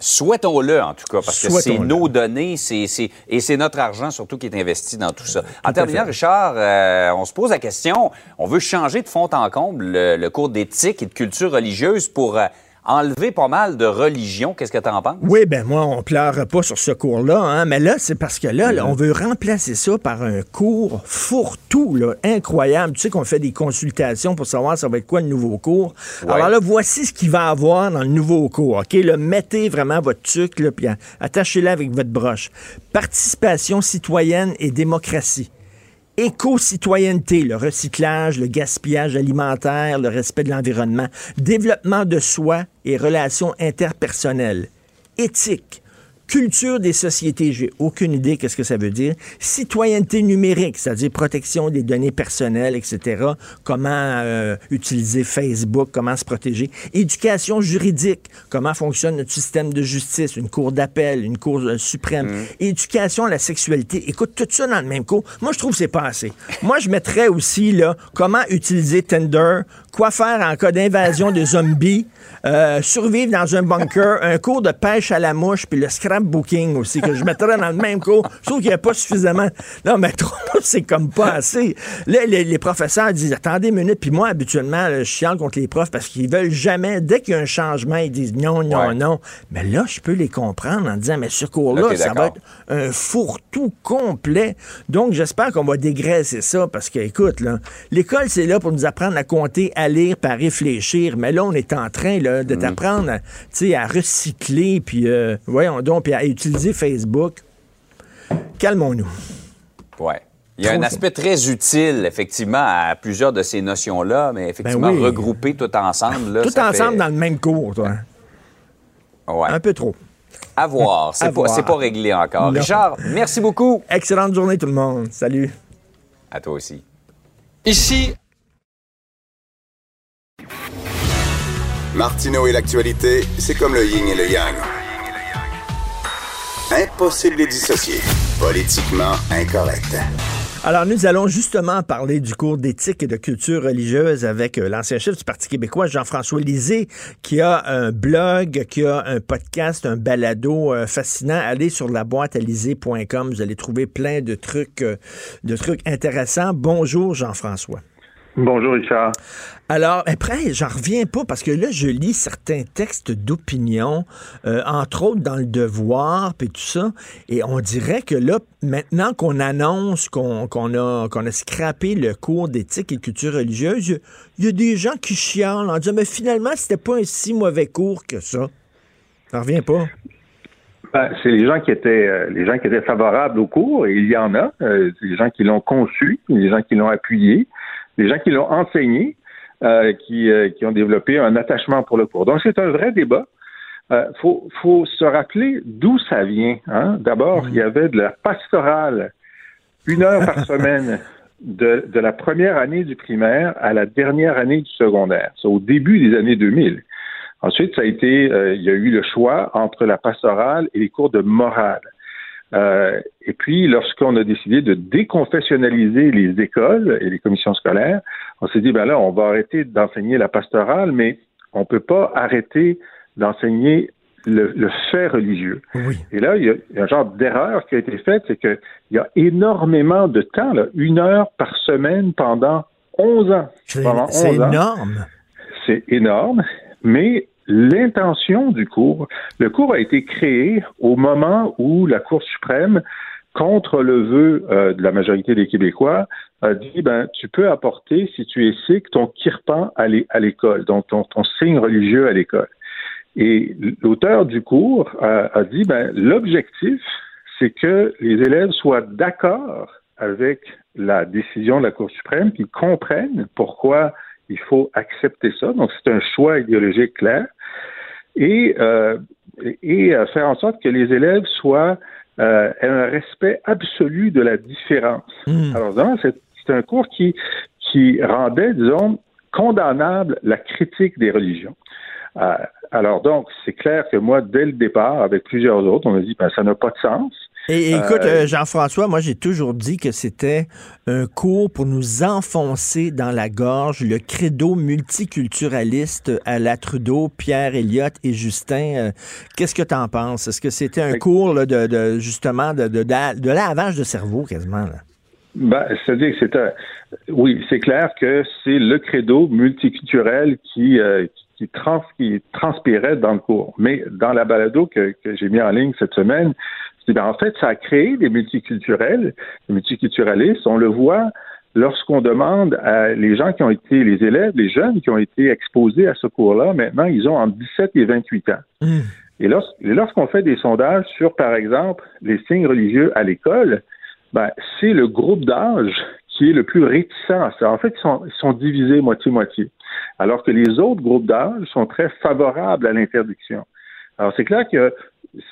Souhaitons-le, 0.00 0.80
en 0.80 0.94
tout 0.94 1.06
cas, 1.10 1.20
parce 1.24 1.42
que 1.42 1.50
c'est 1.60 1.76
nos 1.78 2.08
données 2.08 2.54
et 2.70 3.40
c'est 3.40 3.56
notre 3.56 3.80
argent 3.80 4.12
surtout 4.12 4.38
qui 4.38 4.46
est 4.46 4.54
investi 4.54 4.96
dans 4.96 5.10
tout 5.10 5.26
ça. 5.26 5.42
En 5.64 5.72
terminant. 5.72 6.04
Richard, 6.04 6.54
euh, 6.56 7.10
on 7.16 7.24
se 7.24 7.32
pose 7.32 7.50
la 7.50 7.58
question, 7.58 8.12
on 8.38 8.46
veut 8.46 8.60
changer 8.60 9.02
de 9.02 9.08
fond 9.08 9.28
en 9.32 9.50
comble 9.50 9.86
le, 9.86 10.16
le 10.16 10.30
cours 10.30 10.50
d'éthique 10.50 11.02
et 11.02 11.06
de 11.06 11.12
culture 11.12 11.50
religieuse 11.50 12.06
pour 12.06 12.38
euh, 12.38 12.46
enlevé 12.88 13.30
pas 13.30 13.48
mal 13.48 13.76
de 13.76 13.84
religion. 13.84 14.54
Qu'est-ce 14.54 14.72
que 14.72 14.78
tu 14.78 14.88
en 14.88 15.02
penses? 15.02 15.18
Oui, 15.22 15.46
ben 15.46 15.64
moi, 15.64 15.84
on 15.84 16.02
pleure 16.02 16.46
pas 16.46 16.62
sur 16.62 16.78
ce 16.78 16.90
cours-là, 16.90 17.38
hein, 17.38 17.64
mais 17.66 17.78
là, 17.78 17.96
c'est 17.98 18.14
parce 18.14 18.38
que 18.38 18.48
là, 18.48 18.72
là, 18.72 18.86
on 18.86 18.94
veut 18.94 19.12
remplacer 19.12 19.74
ça 19.74 19.98
par 19.98 20.22
un 20.22 20.40
cours 20.42 21.02
fourre-tout, 21.04 21.94
là, 21.94 22.14
incroyable. 22.24 22.94
Tu 22.94 23.00
sais 23.00 23.10
qu'on 23.10 23.24
fait 23.24 23.38
des 23.38 23.52
consultations 23.52 24.34
pour 24.34 24.46
savoir 24.46 24.78
ça 24.78 24.88
va 24.88 24.98
être 24.98 25.06
quoi 25.06 25.20
le 25.20 25.28
nouveau 25.28 25.58
cours. 25.58 25.94
Ouais. 26.26 26.32
Alors 26.32 26.48
là, 26.48 26.58
voici 26.60 27.04
ce 27.04 27.12
qu'il 27.12 27.30
va 27.30 27.50
avoir 27.50 27.90
dans 27.90 28.02
le 28.02 28.08
nouveau 28.08 28.48
cours, 28.48 28.78
OK? 28.78 28.94
Là, 28.94 29.16
mettez 29.16 29.68
vraiment 29.68 30.00
votre 30.00 30.22
tuque, 30.22 30.58
là, 30.58 30.72
puis 30.72 30.86
attachez-le 31.20 31.68
avec 31.68 31.90
votre 31.90 32.10
broche. 32.10 32.50
Participation 32.92 33.82
citoyenne 33.82 34.54
et 34.58 34.70
démocratie 34.70 35.50
éco-citoyenneté, 36.18 37.42
le 37.42 37.54
recyclage, 37.54 38.40
le 38.40 38.48
gaspillage 38.48 39.14
alimentaire, 39.14 40.00
le 40.00 40.08
respect 40.08 40.42
de 40.42 40.50
l'environnement, 40.50 41.06
développement 41.36 42.04
de 42.04 42.18
soi 42.18 42.64
et 42.84 42.96
relations 42.96 43.54
interpersonnelles, 43.60 44.68
éthique, 45.16 45.80
culture 46.28 46.78
des 46.78 46.92
sociétés, 46.92 47.52
j'ai 47.52 47.70
aucune 47.78 48.12
idée 48.12 48.36
qu'est-ce 48.36 48.56
que 48.56 48.62
ça 48.62 48.76
veut 48.76 48.90
dire, 48.90 49.14
citoyenneté 49.40 50.22
numérique, 50.22 50.78
c'est-à-dire 50.78 51.10
protection 51.10 51.70
des 51.70 51.82
données 51.82 52.12
personnelles, 52.12 52.76
etc., 52.76 53.24
comment 53.64 53.88
euh, 53.90 54.56
utiliser 54.70 55.24
Facebook, 55.24 55.88
comment 55.90 56.16
se 56.16 56.24
protéger, 56.24 56.70
éducation 56.92 57.60
juridique, 57.60 58.28
comment 58.50 58.74
fonctionne 58.74 59.16
notre 59.16 59.32
système 59.32 59.72
de 59.72 59.82
justice, 59.82 60.36
une 60.36 60.50
cour 60.50 60.70
d'appel, 60.70 61.24
une 61.24 61.38
cour 61.38 61.60
euh, 61.60 61.78
suprême, 61.78 62.44
éducation 62.60 63.24
à 63.24 63.30
la 63.30 63.38
sexualité, 63.38 64.08
écoute, 64.08 64.32
tout 64.36 64.46
ça 64.50 64.66
dans 64.66 64.80
le 64.80 64.86
même 64.86 65.04
cours, 65.04 65.24
moi 65.40 65.52
je 65.52 65.58
trouve 65.58 65.72
que 65.72 65.78
c'est 65.78 65.88
pas 65.88 66.04
assez. 66.04 66.32
Moi 66.62 66.78
je 66.78 66.90
mettrais 66.90 67.28
aussi, 67.28 67.72
là, 67.72 67.96
comment 68.12 68.42
utiliser 68.50 69.02
Tinder, 69.02 69.60
quoi 69.92 70.10
faire 70.10 70.46
en 70.46 70.54
cas 70.56 70.72
d'invasion 70.72 71.32
de 71.32 71.44
zombies, 71.44 72.06
euh, 72.44 72.82
survivre 72.82 73.32
dans 73.32 73.56
un 73.56 73.62
bunker, 73.62 74.18
un 74.22 74.36
cours 74.38 74.60
de 74.60 74.72
pêche 74.72 75.10
à 75.10 75.18
la 75.18 75.32
mouche, 75.32 75.66
puis 75.66 75.80
le 75.80 75.88
scrapbooking 76.18 76.76
aussi, 76.76 77.00
que 77.00 77.14
je 77.14 77.24
mettrais 77.24 77.56
dans 77.56 77.68
le 77.68 77.74
même 77.74 78.00
cours. 78.00 78.28
Je 78.42 78.46
trouve 78.46 78.60
qu'il 78.60 78.68
n'y 78.68 78.74
a 78.74 78.78
pas 78.78 78.94
suffisamment. 78.94 79.48
Non, 79.84 79.98
mais 79.98 80.12
trop, 80.16 80.34
c'est 80.60 80.82
comme 80.82 81.10
pas 81.10 81.32
assez. 81.32 81.74
Là, 82.06 82.26
les, 82.26 82.44
les 82.44 82.58
professeurs 82.58 83.12
disent 83.12 83.32
Attendez 83.32 83.68
une 83.68 83.76
minute, 83.76 84.00
puis 84.00 84.10
moi, 84.10 84.28
habituellement, 84.28 84.88
là, 84.88 84.98
je 85.00 85.04
chiale 85.04 85.36
contre 85.36 85.58
les 85.58 85.68
profs 85.68 85.90
parce 85.90 86.08
qu'ils 86.08 86.30
veulent 86.30 86.50
jamais, 86.50 87.00
dès 87.00 87.20
qu'il 87.20 87.32
y 87.34 87.36
a 87.36 87.40
un 87.40 87.44
changement, 87.46 87.96
ils 87.96 88.10
disent 88.10 88.34
non, 88.34 88.62
non, 88.62 88.88
Ouais. 88.88 88.94
non. 88.94 89.20
Mais 89.50 89.64
là, 89.64 89.84
je 89.86 90.00
peux 90.00 90.12
les 90.12 90.28
comprendre 90.28 90.88
en 90.90 90.96
disant 90.96 91.18
Mais 91.18 91.28
ce 91.30 91.46
cours-là, 91.46 91.96
ça 91.96 92.12
va 92.14 92.26
être 92.28 92.40
un 92.68 92.92
fourre-tout 92.92 93.72
complet. 93.82 94.56
Donc, 94.88 95.12
j'espère 95.12 95.52
qu'on 95.52 95.64
va 95.64 95.76
dégraisser 95.76 96.40
ça 96.40 96.66
parce 96.66 96.90
que, 96.90 96.98
écoute, 96.98 97.40
là, 97.40 97.58
l'école, 97.90 98.28
c'est 98.28 98.46
là 98.46 98.60
pour 98.60 98.72
nous 98.72 98.84
apprendre 98.86 99.16
à 99.16 99.24
compter, 99.24 99.72
à 99.74 99.88
lire, 99.88 100.16
à 100.22 100.34
réfléchir. 100.34 101.16
Mais 101.16 101.32
là, 101.32 101.44
on 101.44 101.52
est 101.52 101.72
en 101.72 101.88
train 101.90 102.18
là, 102.20 102.42
Mm. 102.42 102.44
de 102.44 102.54
t'apprendre 102.54 103.10
à, 103.10 103.18
à 103.82 103.86
recycler, 103.86 104.80
puis, 104.80 105.08
euh, 105.08 105.36
voyons 105.46 105.80
donc, 105.82 106.07
puis 106.08 106.14
à 106.14 106.24
utiliser 106.24 106.72
Facebook. 106.72 107.42
Calmons-nous. 108.58 109.06
Ouais. 109.98 110.22
Il 110.56 110.64
y 110.64 110.68
a 110.68 110.72
un 110.72 110.82
aspect 110.82 111.10
très 111.10 111.50
utile, 111.50 112.04
effectivement, 112.06 112.64
à 112.64 112.96
plusieurs 112.96 113.30
de 113.32 113.42
ces 113.42 113.60
notions-là, 113.60 114.32
mais 114.32 114.48
effectivement, 114.48 114.88
Ben 114.88 114.96
oui. 114.96 115.04
regrouper 115.04 115.54
tout 115.54 115.70
ensemble. 115.76 116.32
Là, 116.32 116.42
Tout 116.42 116.50
ça 116.50 116.70
ensemble 116.70 116.92
fait- 116.92 116.96
dans 116.96 117.06
le 117.08 117.12
même 117.12 117.38
cours, 117.38 117.74
toi. 117.74 117.90
Ouais. 119.28 119.48
Un 119.50 119.60
peu 119.60 119.74
trop. 119.74 119.94
À 120.56 120.66
voir. 120.66 121.14
C'est 121.14 121.30
pas, 121.30 121.62
pas 121.62 121.76
réglé 121.76 122.14
encore. 122.14 122.50
Non. 122.52 122.58
Richard, 122.58 122.96
merci 123.10 123.42
beaucoup. 123.42 123.82
Excellente 123.90 124.34
journée, 124.34 124.56
tout 124.56 124.66
le 124.66 124.72
monde. 124.72 125.08
Salut. 125.12 125.50
À 126.30 126.40
toi 126.40 126.54
aussi. 126.54 126.82
Ici, 127.66 128.14
Martineau 131.94 132.46
et 132.46 132.52
l'actualité, 132.52 133.24
c'est 133.38 133.54
comme 133.54 133.74
le 133.74 133.84
yin 133.84 134.06
et 134.08 134.14
le 134.14 134.30
yang. 134.30 134.54
Impossible 136.70 137.36
de 137.36 137.40
les 137.40 137.46
dissocier. 137.46 137.98
Politiquement 138.38 139.14
incorrect. 139.32 139.96
Alors, 140.64 140.84
nous 140.84 141.06
allons 141.06 141.26
justement 141.26 141.82
parler 141.82 142.20
du 142.20 142.34
cours 142.34 142.58
d'éthique 142.58 143.02
et 143.02 143.06
de 143.06 143.16
culture 143.16 143.62
religieuse 143.62 144.26
avec 144.26 144.58
euh, 144.58 144.68
l'ancien 144.68 144.98
chef 144.98 145.16
du 145.16 145.24
Parti 145.24 145.48
québécois, 145.48 145.86
Jean-François 145.86 146.42
Lisée, 146.42 146.86
qui 147.22 147.40
a 147.40 147.62
un 147.64 147.90
blog, 147.90 148.66
qui 148.68 148.84
a 148.84 149.02
un 149.06 149.18
podcast, 149.20 149.86
un 149.86 149.96
balado 149.96 150.74
euh, 150.74 150.86
fascinant. 150.86 151.40
Allez 151.42 151.70
sur 151.70 151.88
la 151.88 152.04
boîte 152.04 152.36
vous 152.36 153.42
allez 153.42 153.56
trouver 153.56 153.86
plein 153.86 154.20
de 154.20 154.34
trucs, 154.34 154.82
euh, 154.82 154.96
de 155.44 155.56
trucs 155.56 155.80
intéressants. 155.88 156.52
Bonjour, 156.52 157.14
Jean-François. 157.14 157.80
Bonjour 158.36 158.74
Richard. 158.74 159.12
Alors, 159.70 160.02
après, 160.06 160.54
j'en 160.54 160.68
reviens 160.68 161.04
pas 161.04 161.26
parce 161.26 161.42
que 161.42 161.50
là, 161.50 161.66
je 161.70 161.88
lis 161.88 162.14
certains 162.14 162.62
textes 162.62 163.12
d'opinion, 163.12 164.04
euh, 164.46 164.62
entre 164.64 165.02
autres 165.02 165.20
dans 165.20 165.36
le 165.36 165.44
Devoir, 165.44 166.32
puis 166.34 166.48
tout 166.48 166.60
ça, 166.60 166.90
et 167.28 167.44
on 167.44 167.60
dirait 167.60 168.00
que 168.00 168.14
là, 168.14 168.38
maintenant 168.62 169.12
qu'on 169.12 169.38
annonce 169.40 170.08
qu'on 170.08 170.46
a, 170.46 171.08
qu'on 171.10 171.26
a 171.26 171.30
scrappé 171.30 171.94
le 171.94 172.14
cours 172.14 172.48
d'éthique 172.48 172.92
et 172.92 172.96
culture 172.96 173.34
religieuse, 173.34 174.00
il 174.38 174.44
y 174.46 174.48
a- 174.48 174.52
des 174.52 174.76
gens 174.76 174.96
qui 175.02 175.14
chialent 175.14 175.68
en 175.68 175.78
disant, 175.78 175.92
mais 175.94 176.06
finalement, 176.06 176.50
c'était 176.54 176.82
pas 176.82 176.96
un 176.96 177.04
si 177.04 177.34
mauvais 177.34 177.66
cours 177.66 178.06
que 178.06 178.20
ça. 178.20 178.46
J'en 179.32 179.40
reviens 179.40 179.60
pas. 179.60 179.84
Ben, 180.94 181.10
c'est 181.22 181.30
les 181.30 181.46
gens 181.46 181.60
qui 181.60 181.70
étaient 181.70 182.06
euh, 182.08 182.30
les 182.30 182.46
gens 182.46 182.56
qui 182.56 182.68
étaient 182.68 182.80
favorables 182.80 183.38
au 183.38 183.46
cours, 183.46 183.86
et 183.86 183.92
il 183.94 184.08
y 184.10 184.16
en 184.16 184.34
a, 184.34 184.50
euh, 184.62 184.90
les 185.02 185.16
gens 185.18 185.28
qui 185.28 185.44
l'ont 185.44 185.60
conçu, 185.60 186.20
les 186.30 186.48
gens 186.48 186.62
qui 186.62 186.74
l'ont 186.74 186.88
appuyé, 186.88 187.46
les 187.98 188.08
gens 188.08 188.18
qui 188.24 188.30
l'ont 188.30 188.50
enseigné, 188.50 189.16
euh, 189.64 189.92
qui, 189.92 190.30
euh, 190.30 190.50
qui 190.50 190.64
ont 190.66 190.72
développé 190.72 191.18
un 191.18 191.34
attachement 191.34 191.82
pour 191.82 191.98
le 191.98 192.06
cours. 192.06 192.24
Donc 192.24 192.40
c'est 192.44 192.58
un 192.60 192.70
vrai 192.70 192.92
débat. 192.92 193.26
Euh, 193.90 194.04
faut, 194.20 194.48
faut 194.62 194.86
se 194.86 195.04
rappeler 195.04 195.60
d'où 195.64 195.98
ça 195.98 196.22
vient. 196.22 196.58
Hein? 196.68 196.98
D'abord, 197.00 197.48
il 197.48 197.54
y 197.54 197.60
avait 197.60 197.88
de 197.88 197.96
la 197.96 198.10
pastorale, 198.10 199.12
une 199.86 200.02
heure 200.02 200.24
par 200.24 200.44
semaine, 200.44 201.00
de, 201.40 201.84
de 201.88 202.00
la 202.00 202.12
première 202.12 202.56
année 202.56 202.84
du 202.84 202.94
primaire 202.94 203.54
à 203.58 203.72
la 203.72 203.86
dernière 203.86 204.38
année 204.38 204.60
du 204.60 204.70
secondaire. 204.70 205.32
C'est 205.40 205.48
au 205.48 205.58
début 205.58 206.08
des 206.08 206.16
années 206.16 206.36
2000. 206.36 206.82
Ensuite, 207.40 207.74
ça 207.74 207.82
a 207.82 207.84
été, 207.84 208.24
il 208.54 208.62
y 208.62 208.70
a 208.70 208.74
eu 208.74 208.90
le 208.90 209.02
choix 209.02 209.50
entre 209.54 209.86
la 209.86 209.96
pastorale 209.96 210.68
et 210.74 210.80
les 210.80 210.88
cours 210.88 211.10
de 211.10 211.20
morale. 211.20 211.80
Euh, 212.54 213.00
et 213.22 213.32
puis, 213.32 213.66
lorsqu'on 213.66 214.16
a 214.16 214.24
décidé 214.24 214.62
de 214.62 214.74
déconfessionnaliser 214.74 216.10
les 216.10 216.42
écoles 216.42 216.98
et 217.00 217.10
les 217.10 217.18
commissions 217.18 217.54
scolaires, 217.54 218.00
on 218.40 218.48
s'est 218.48 218.60
dit, 218.60 218.72
ben 218.72 218.84
là, 218.84 218.98
on 218.98 219.10
va 219.10 219.24
arrêter 219.26 219.64
d'enseigner 219.64 220.18
la 220.18 220.28
pastorale, 220.28 220.92
mais 220.92 221.18
on 221.52 221.64
peut 221.64 221.80
pas 221.80 222.12
arrêter 222.14 222.78
d'enseigner 223.16 223.90
le, 224.26 224.52
le 224.54 224.70
fait 224.90 225.06
religieux. 225.08 225.62
Oui. 225.74 225.98
Et 226.12 226.20
là, 226.20 226.36
il 226.36 226.44
y 226.44 226.50
a, 226.50 226.54
il 226.70 226.76
y 226.76 226.80
a 226.80 226.84
un 226.84 226.86
genre 226.86 227.04
d'erreur 227.06 227.66
qui 227.66 227.74
a 227.74 227.78
été 227.78 227.96
faite, 227.98 228.22
c'est 228.28 228.36
qu'il 228.38 228.58
y 228.90 228.98
a 228.98 229.08
énormément 229.16 230.08
de 230.08 230.22
temps, 230.22 230.52
là, 230.52 230.66
une 230.74 230.98
heure 230.98 231.28
par 231.38 231.56
semaine 231.58 232.12
pendant 232.12 232.64
11 232.98 233.32
ans. 233.32 233.48
C'est 233.64 233.82
Pendant 233.82 234.06
c'est 234.08 234.30
11 234.30 234.40
ans 234.40 234.50
énorme. 234.50 235.06
c'est 235.66 235.84
énorme, 235.88 236.42
mais 236.82 237.28
l'intention 237.46 238.50
du 238.50 238.66
cours, 238.66 239.08
le 239.38 239.50
cours 239.50 239.72
a 239.72 239.78
été 239.78 240.04
créé 240.04 240.62
au 240.78 240.96
moment 240.96 241.54
où 241.58 241.86
la 241.86 241.98
Cour 241.98 242.22
suprême, 242.22 242.82
contre 243.34 243.82
le 243.82 244.02
vœu 244.02 244.46
euh, 244.50 244.72
de 244.72 244.82
la 244.82 244.92
majorité 244.92 245.34
des 245.34 245.46
Québécois, 245.46 246.08
a 246.42 246.54
dit 246.54 246.82
ben 246.82 247.08
tu 247.14 247.28
peux 247.28 247.48
apporter, 247.50 248.10
si 248.14 248.24
tu 248.26 248.48
es 248.48 248.52
sikh, 248.66 248.90
ton 248.90 249.06
kirpan 249.08 249.72
à 249.76 249.88
l'é- 249.88 250.06
à 250.10 250.20
l'école, 250.20 250.64
donc 250.64 250.86
ton, 250.88 251.04
signe 251.38 251.58
religieux 251.58 252.08
à 252.08 252.12
l'école. 252.12 252.48
Et 253.16 253.56
l'auteur 253.82 254.26
du 254.26 254.42
cours 254.42 254.90
a, 255.00 255.36
a 255.38 255.44
dit 255.44 255.64
ben 255.64 255.92
l'objectif, 255.94 256.80
c'est 257.38 257.50
que 257.50 257.94
les 258.00 258.14
élèves 258.14 258.50
soient 258.50 258.82
d'accord 258.82 259.70
avec 259.98 260.40
la 260.74 261.04
décision 261.04 261.58
de 261.58 261.64
la 261.64 261.72
Cour 261.72 261.90
suprême, 261.90 262.32
qu'ils 262.32 262.46
comprennent 262.46 263.26
pourquoi 263.34 263.92
il 264.28 264.38
faut 264.38 264.70
accepter 264.74 265.32
ça. 265.40 265.52
Donc, 265.52 265.70
c'est 265.72 265.90
un 265.90 266.00
choix 266.14 266.38
idéologique 266.38 266.94
clair. 266.94 267.26
Et, 268.14 268.54
euh, 268.58 268.98
et 269.62 269.92
faire 270.12 270.28
en 270.28 270.34
sorte 270.34 270.62
que 270.62 270.68
les 270.68 270.92
élèves 270.92 271.24
soient 271.40 271.78
euh, 272.20 272.52
un 272.62 272.86
respect 272.86 273.40
absolu 273.44 274.10
de 274.10 274.20
la 274.20 274.36
différence. 274.36 275.02
Hmm. 275.26 275.54
Alors, 275.54 275.98
c'est 276.02 276.14
c'est 276.48 276.54
un 276.54 276.62
cours 276.62 276.88
qui, 276.88 277.14
qui 277.60 278.02
rendait, 278.02 278.54
disons, 278.54 278.98
condamnable 279.32 280.18
la 280.22 280.38
critique 280.38 280.98
des 280.98 281.10
religions. 281.10 281.56
Euh, 282.16 282.36
alors, 282.70 283.02
donc, 283.02 283.28
c'est 283.44 283.52
clair 283.52 283.84
que 283.90 283.96
moi, 283.96 284.20
dès 284.20 284.46
le 284.46 284.52
départ, 284.52 285.02
avec 285.02 285.24
plusieurs 285.24 285.62
autres, 285.64 285.86
on 285.86 285.94
a 285.94 286.00
dit, 286.00 286.16
ben, 286.18 286.30
ça 286.34 286.42
n'a 286.42 286.54
pas 286.54 286.70
de 286.70 286.78
sens. 286.78 287.12
Et, 287.50 287.70
et 287.70 287.76
écoute, 287.76 288.02
Euh, 288.02 288.24
euh, 288.24 288.26
Jean-François, 288.26 288.88
moi 288.88 289.00
j'ai 289.00 289.14
toujours 289.14 289.54
dit 289.54 289.78
que 289.78 289.90
c'était 289.90 290.48
un 290.86 291.06
cours 291.06 291.50
pour 291.50 291.64
nous 291.64 292.02
enfoncer 292.02 292.90
dans 292.90 293.10
la 293.10 293.30
gorge 293.30 293.80
le 293.80 293.98
credo 293.98 294.54
multiculturaliste 294.54 296.12
à 296.26 296.38
la 296.38 296.56
Trudeau, 296.58 297.08
Pierre 297.08 297.54
Elliott 297.54 297.94
et 298.04 298.12
Justin. 298.12 298.74
Euh, 298.76 298.90
Qu'est-ce 299.36 299.54
que 299.54 299.62
tu 299.62 299.74
en 299.74 299.88
penses? 299.88 300.28
Est-ce 300.28 300.40
que 300.42 300.50
c'était 300.50 300.82
un 300.82 300.92
Oui. 300.92 300.98
cours 300.98 301.32
là, 301.32 301.46
de, 301.46 301.66
de- 301.66 301.98
justement 301.98 302.52
de, 302.52 302.68
de, 302.68 302.82
de, 302.82 303.20
de 303.20 303.30
lavage 303.30 303.76
de 303.78 303.84
cerveau 303.84 304.24
quasiment? 304.24 304.64
Là? 304.64 304.80
Ben, 305.34 305.64
c'est-à-dire 305.86 306.12
que 306.12 306.16
c'est 306.20 306.36
un... 306.36 306.50
Oui, 307.08 307.42
c'est 307.48 307.60
clair 307.60 307.90
que 308.00 308.24
c'est 308.44 308.58
le 308.58 308.78
credo 308.78 309.28
multiculturel 309.28 310.38
qui, 310.52 310.78
euh, 310.80 311.06
qui, 311.36 311.46
trans, 311.48 311.82
qui 311.98 312.22
transpirait 312.32 312.96
dans 312.96 313.12
le 313.12 313.18
cours. 313.20 313.54
Mais 313.58 313.84
dans 313.90 314.12
la 314.12 314.24
balado 314.24 314.66
que, 314.66 314.94
que 315.04 315.14
j'ai 315.16 315.28
mis 315.28 315.40
en 315.40 315.50
ligne 315.50 315.72
cette 315.78 315.92
semaine, 315.94 316.32
ben, 316.94 317.04
en 317.04 317.14
fait, 317.14 317.34
ça 317.40 317.48
a 317.48 317.54
créé 317.54 317.96
des 317.96 318.08
multiculturels, 318.08 319.14
des 319.48 319.54
multiculturalistes. 319.54 320.46
On 320.46 320.56
le 320.56 320.68
voit 320.68 321.10
lorsqu'on 321.54 322.00
demande 322.00 322.54
à 322.62 322.94
les 322.94 323.16
gens 323.16 323.32
qui 323.32 323.42
ont 323.42 323.50
été, 323.50 323.82
les 323.84 324.04
élèves, 324.04 324.32
les 324.34 324.48
jeunes 324.48 324.80
qui 324.80 324.90
ont 324.90 324.98
été 324.98 325.30
exposés 325.30 325.88
à 325.88 325.94
ce 325.94 326.06
cours-là, 326.06 326.52
maintenant, 326.54 326.84
ils 326.84 327.08
ont 327.08 327.16
entre 327.16 327.36
17 327.36 327.70
et 327.74 327.84
28 327.84 328.28
ans. 328.30 328.38
Mmh. 328.60 328.78
Et 329.20 329.28
lorsqu'on 329.28 330.06
fait 330.06 330.22
des 330.22 330.36
sondages 330.36 330.86
sur, 330.96 331.16
par 331.16 331.34
exemple, 331.34 331.84
les 332.02 332.18
signes 332.28 332.46
religieux 332.46 332.92
à 332.96 333.02
l'école, 333.02 333.62
ben, 334.12 334.30
c'est 334.60 334.72
le 334.72 334.86
groupe 334.86 335.24
d'âge 335.24 335.74
qui 336.06 336.30
est 336.30 336.32
le 336.32 336.44
plus 336.44 336.64
réticent 336.64 337.10
à 337.10 337.32
ça. 337.38 337.50
En 337.50 337.58
fait, 337.58 337.74
ils 337.76 337.80
sont, 337.80 338.02
ils 338.06 338.12
sont 338.20 338.32
divisés 338.32 338.80
moitié-moitié, 338.80 339.50
alors 339.98 340.22
que 340.22 340.30
les 340.30 340.58
autres 340.58 340.82
groupes 340.82 341.06
d'âge 341.06 341.44
sont 341.52 341.66
très 341.66 341.88
favorables 342.02 342.66
à 342.66 342.72
l'interdiction. 342.72 343.44
Alors, 343.98 344.12
c'est 344.16 344.24
clair 344.24 344.44
que 344.50 344.72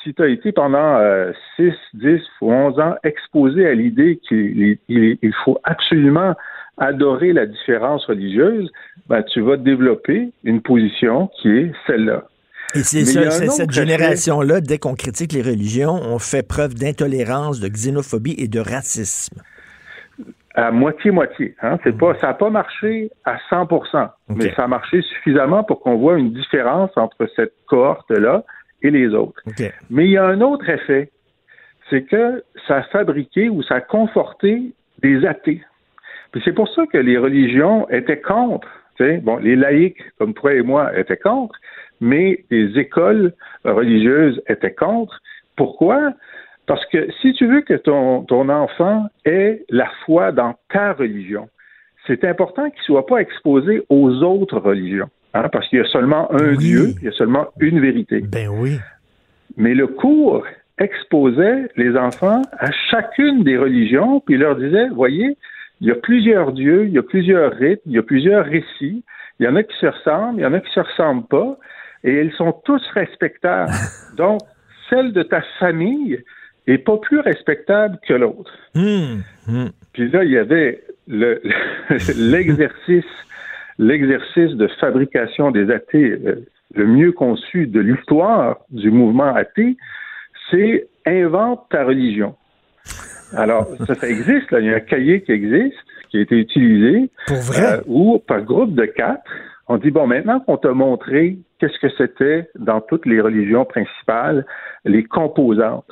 si 0.02 0.14
tu 0.14 0.22
as 0.22 0.28
été 0.28 0.52
pendant 0.52 0.98
euh, 0.98 1.32
6, 1.56 1.72
10 1.94 2.20
ou 2.40 2.52
11 2.52 2.80
ans 2.80 2.94
exposé 3.04 3.66
à 3.66 3.74
l'idée 3.74 4.18
qu'il 4.28 4.78
il 4.88 5.34
faut 5.44 5.58
absolument 5.64 6.34
adorer 6.78 7.32
la 7.32 7.46
différence 7.46 8.04
religieuse, 8.06 8.70
ben, 9.08 9.22
tu 9.22 9.40
vas 9.40 9.56
développer 9.56 10.30
une 10.44 10.60
position 10.60 11.30
qui 11.40 11.48
est 11.48 11.72
celle-là. 11.86 12.24
Et 12.74 12.82
c'est 12.82 13.04
cette 13.04 13.70
génération-là, 13.70 14.60
dès 14.60 14.78
qu'on 14.78 14.94
critique 14.94 15.32
les 15.32 15.42
religions, 15.42 15.94
on 15.94 16.18
fait 16.18 16.46
preuve 16.46 16.74
d'intolérance, 16.74 17.60
de 17.60 17.68
xénophobie 17.68 18.34
et 18.38 18.48
de 18.48 18.60
racisme. 18.60 19.40
À 20.54 20.70
moitié-moitié. 20.70 21.54
Hein? 21.62 21.78
C'est 21.84 21.96
pas, 21.96 22.14
ça 22.20 22.28
n'a 22.28 22.34
pas 22.34 22.50
marché 22.50 23.10
à 23.24 23.36
100% 23.50 24.08
mais 24.30 24.52
ça 24.54 24.64
a 24.64 24.66
marché 24.66 25.02
suffisamment 25.02 25.62
pour 25.64 25.80
qu'on 25.80 25.96
voit 25.96 26.18
une 26.18 26.32
différence 26.32 26.90
entre 26.96 27.28
cette 27.36 27.52
cohorte-là 27.68 28.42
et 28.82 28.90
les 28.90 29.14
autres. 29.14 29.42
Mais 29.90 30.06
il 30.06 30.10
y 30.10 30.16
a 30.16 30.24
un 30.24 30.40
autre 30.40 30.68
effet, 30.68 31.10
c'est 31.90 32.02
que 32.02 32.42
ça 32.66 32.78
a 32.78 32.82
fabriqué 32.84 33.48
ou 33.48 33.62
ça 33.62 33.76
a 33.76 33.80
conforté 33.80 34.72
des 35.02 35.24
athées. 35.26 35.62
Puis 36.32 36.42
c'est 36.44 36.52
pour 36.52 36.68
ça 36.74 36.86
que 36.86 36.98
les 36.98 37.18
religions 37.18 37.88
étaient 37.90 38.20
contre. 38.20 38.68
Bon, 39.22 39.36
les 39.36 39.56
laïcs, 39.56 40.02
comme 40.18 40.32
toi 40.34 40.54
et 40.54 40.62
moi, 40.62 40.98
étaient 40.98 41.18
contre, 41.18 41.54
mais 42.00 42.44
les 42.50 42.78
écoles 42.78 43.34
religieuses 43.64 44.40
étaient 44.48 44.74
contre. 44.74 45.20
Pourquoi? 45.56 46.12
Parce 46.66 46.84
que 46.86 47.10
si 47.20 47.32
tu 47.34 47.46
veux 47.46 47.60
que 47.60 47.74
ton, 47.74 48.22
ton 48.24 48.48
enfant 48.48 49.06
ait 49.24 49.64
la 49.68 49.88
foi 50.04 50.32
dans 50.32 50.54
ta 50.70 50.94
religion, 50.94 51.48
c'est 52.06 52.24
important 52.24 52.70
qu'il 52.70 52.80
ne 52.80 52.84
soit 52.84 53.06
pas 53.06 53.18
exposé 53.18 53.84
aux 53.88 54.22
autres 54.22 54.58
religions. 54.58 55.10
Hein, 55.36 55.48
parce 55.52 55.68
qu'il 55.68 55.78
y 55.78 55.82
a 55.82 55.88
seulement 55.88 56.32
un 56.32 56.54
Dieu, 56.54 56.94
il 56.98 57.04
y 57.04 57.08
a 57.08 57.12
seulement 57.12 57.48
une 57.60 57.80
vérité. 57.80 58.20
Ben 58.20 58.48
oui. 58.48 58.78
Mais 59.56 59.74
le 59.74 59.86
cours 59.86 60.46
exposait 60.78 61.68
les 61.76 61.94
enfants 61.96 62.42
à 62.58 62.70
chacune 62.90 63.44
des 63.44 63.58
religions, 63.58 64.20
puis 64.20 64.36
il 64.36 64.40
leur 64.40 64.56
disait, 64.56 64.88
voyez, 64.88 65.36
il 65.80 65.88
y 65.88 65.90
a 65.90 65.94
plusieurs 65.94 66.52
dieux, 66.52 66.86
il 66.86 66.92
y 66.92 66.98
a 66.98 67.02
plusieurs 67.02 67.52
rites, 67.52 67.82
il 67.84 67.92
y 67.92 67.98
a 67.98 68.02
plusieurs 68.02 68.46
récits, 68.46 69.04
il 69.38 69.44
y 69.44 69.48
en 69.48 69.56
a 69.56 69.62
qui 69.62 69.76
se 69.78 69.86
ressemblent, 69.86 70.40
il 70.40 70.42
y 70.42 70.46
en 70.46 70.54
a 70.54 70.60
qui 70.60 70.72
se 70.72 70.80
ressemblent 70.80 71.26
pas, 71.26 71.58
et 72.02 72.22
ils 72.22 72.32
sont 72.32 72.52
tous 72.64 72.82
respectables. 72.94 73.72
Donc, 74.16 74.40
celle 74.88 75.12
de 75.12 75.22
ta 75.22 75.42
famille 75.58 76.22
est 76.66 76.78
pas 76.78 76.96
plus 76.96 77.20
respectable 77.20 77.98
que 78.08 78.14
l'autre. 78.14 78.52
Hum, 78.74 79.22
hum. 79.48 79.70
Puis 79.92 80.08
là, 80.10 80.24
il 80.24 80.30
y 80.30 80.38
avait 80.38 80.82
l'exercice 82.16 83.04
l'exercice 83.78 84.52
de 84.52 84.68
fabrication 84.80 85.50
des 85.50 85.70
athées 85.70 86.18
euh, 86.26 86.46
le 86.74 86.86
mieux 86.86 87.12
conçu 87.12 87.66
de 87.66 87.80
l'histoire 87.80 88.58
du 88.70 88.90
mouvement 88.90 89.34
athée, 89.34 89.76
c'est 90.50 90.88
invente 91.06 91.66
ta 91.70 91.84
religion. 91.84 92.34
Alors, 93.32 93.66
ça, 93.86 93.94
ça 93.94 94.08
existe, 94.08 94.50
là. 94.50 94.60
Il 94.60 94.66
y 94.66 94.72
a 94.72 94.76
un 94.76 94.80
cahier 94.80 95.22
qui 95.22 95.32
existe, 95.32 95.76
qui 96.10 96.18
a 96.18 96.20
été 96.20 96.36
utilisé. 96.36 97.10
Pour 97.26 97.36
vrai? 97.38 97.78
Euh, 97.78 97.80
où, 97.86 98.18
par 98.18 98.42
groupe 98.42 98.74
de 98.74 98.84
quatre, 98.84 99.22
on 99.68 99.78
dit, 99.78 99.90
bon, 99.90 100.06
maintenant 100.06 100.40
qu'on 100.40 100.56
t'a 100.56 100.72
montré 100.72 101.38
qu'est-ce 101.58 101.78
que 101.80 101.92
c'était 101.96 102.48
dans 102.58 102.80
toutes 102.80 103.06
les 103.06 103.20
religions 103.20 103.64
principales, 103.64 104.46
les 104.84 105.04
composantes, 105.04 105.86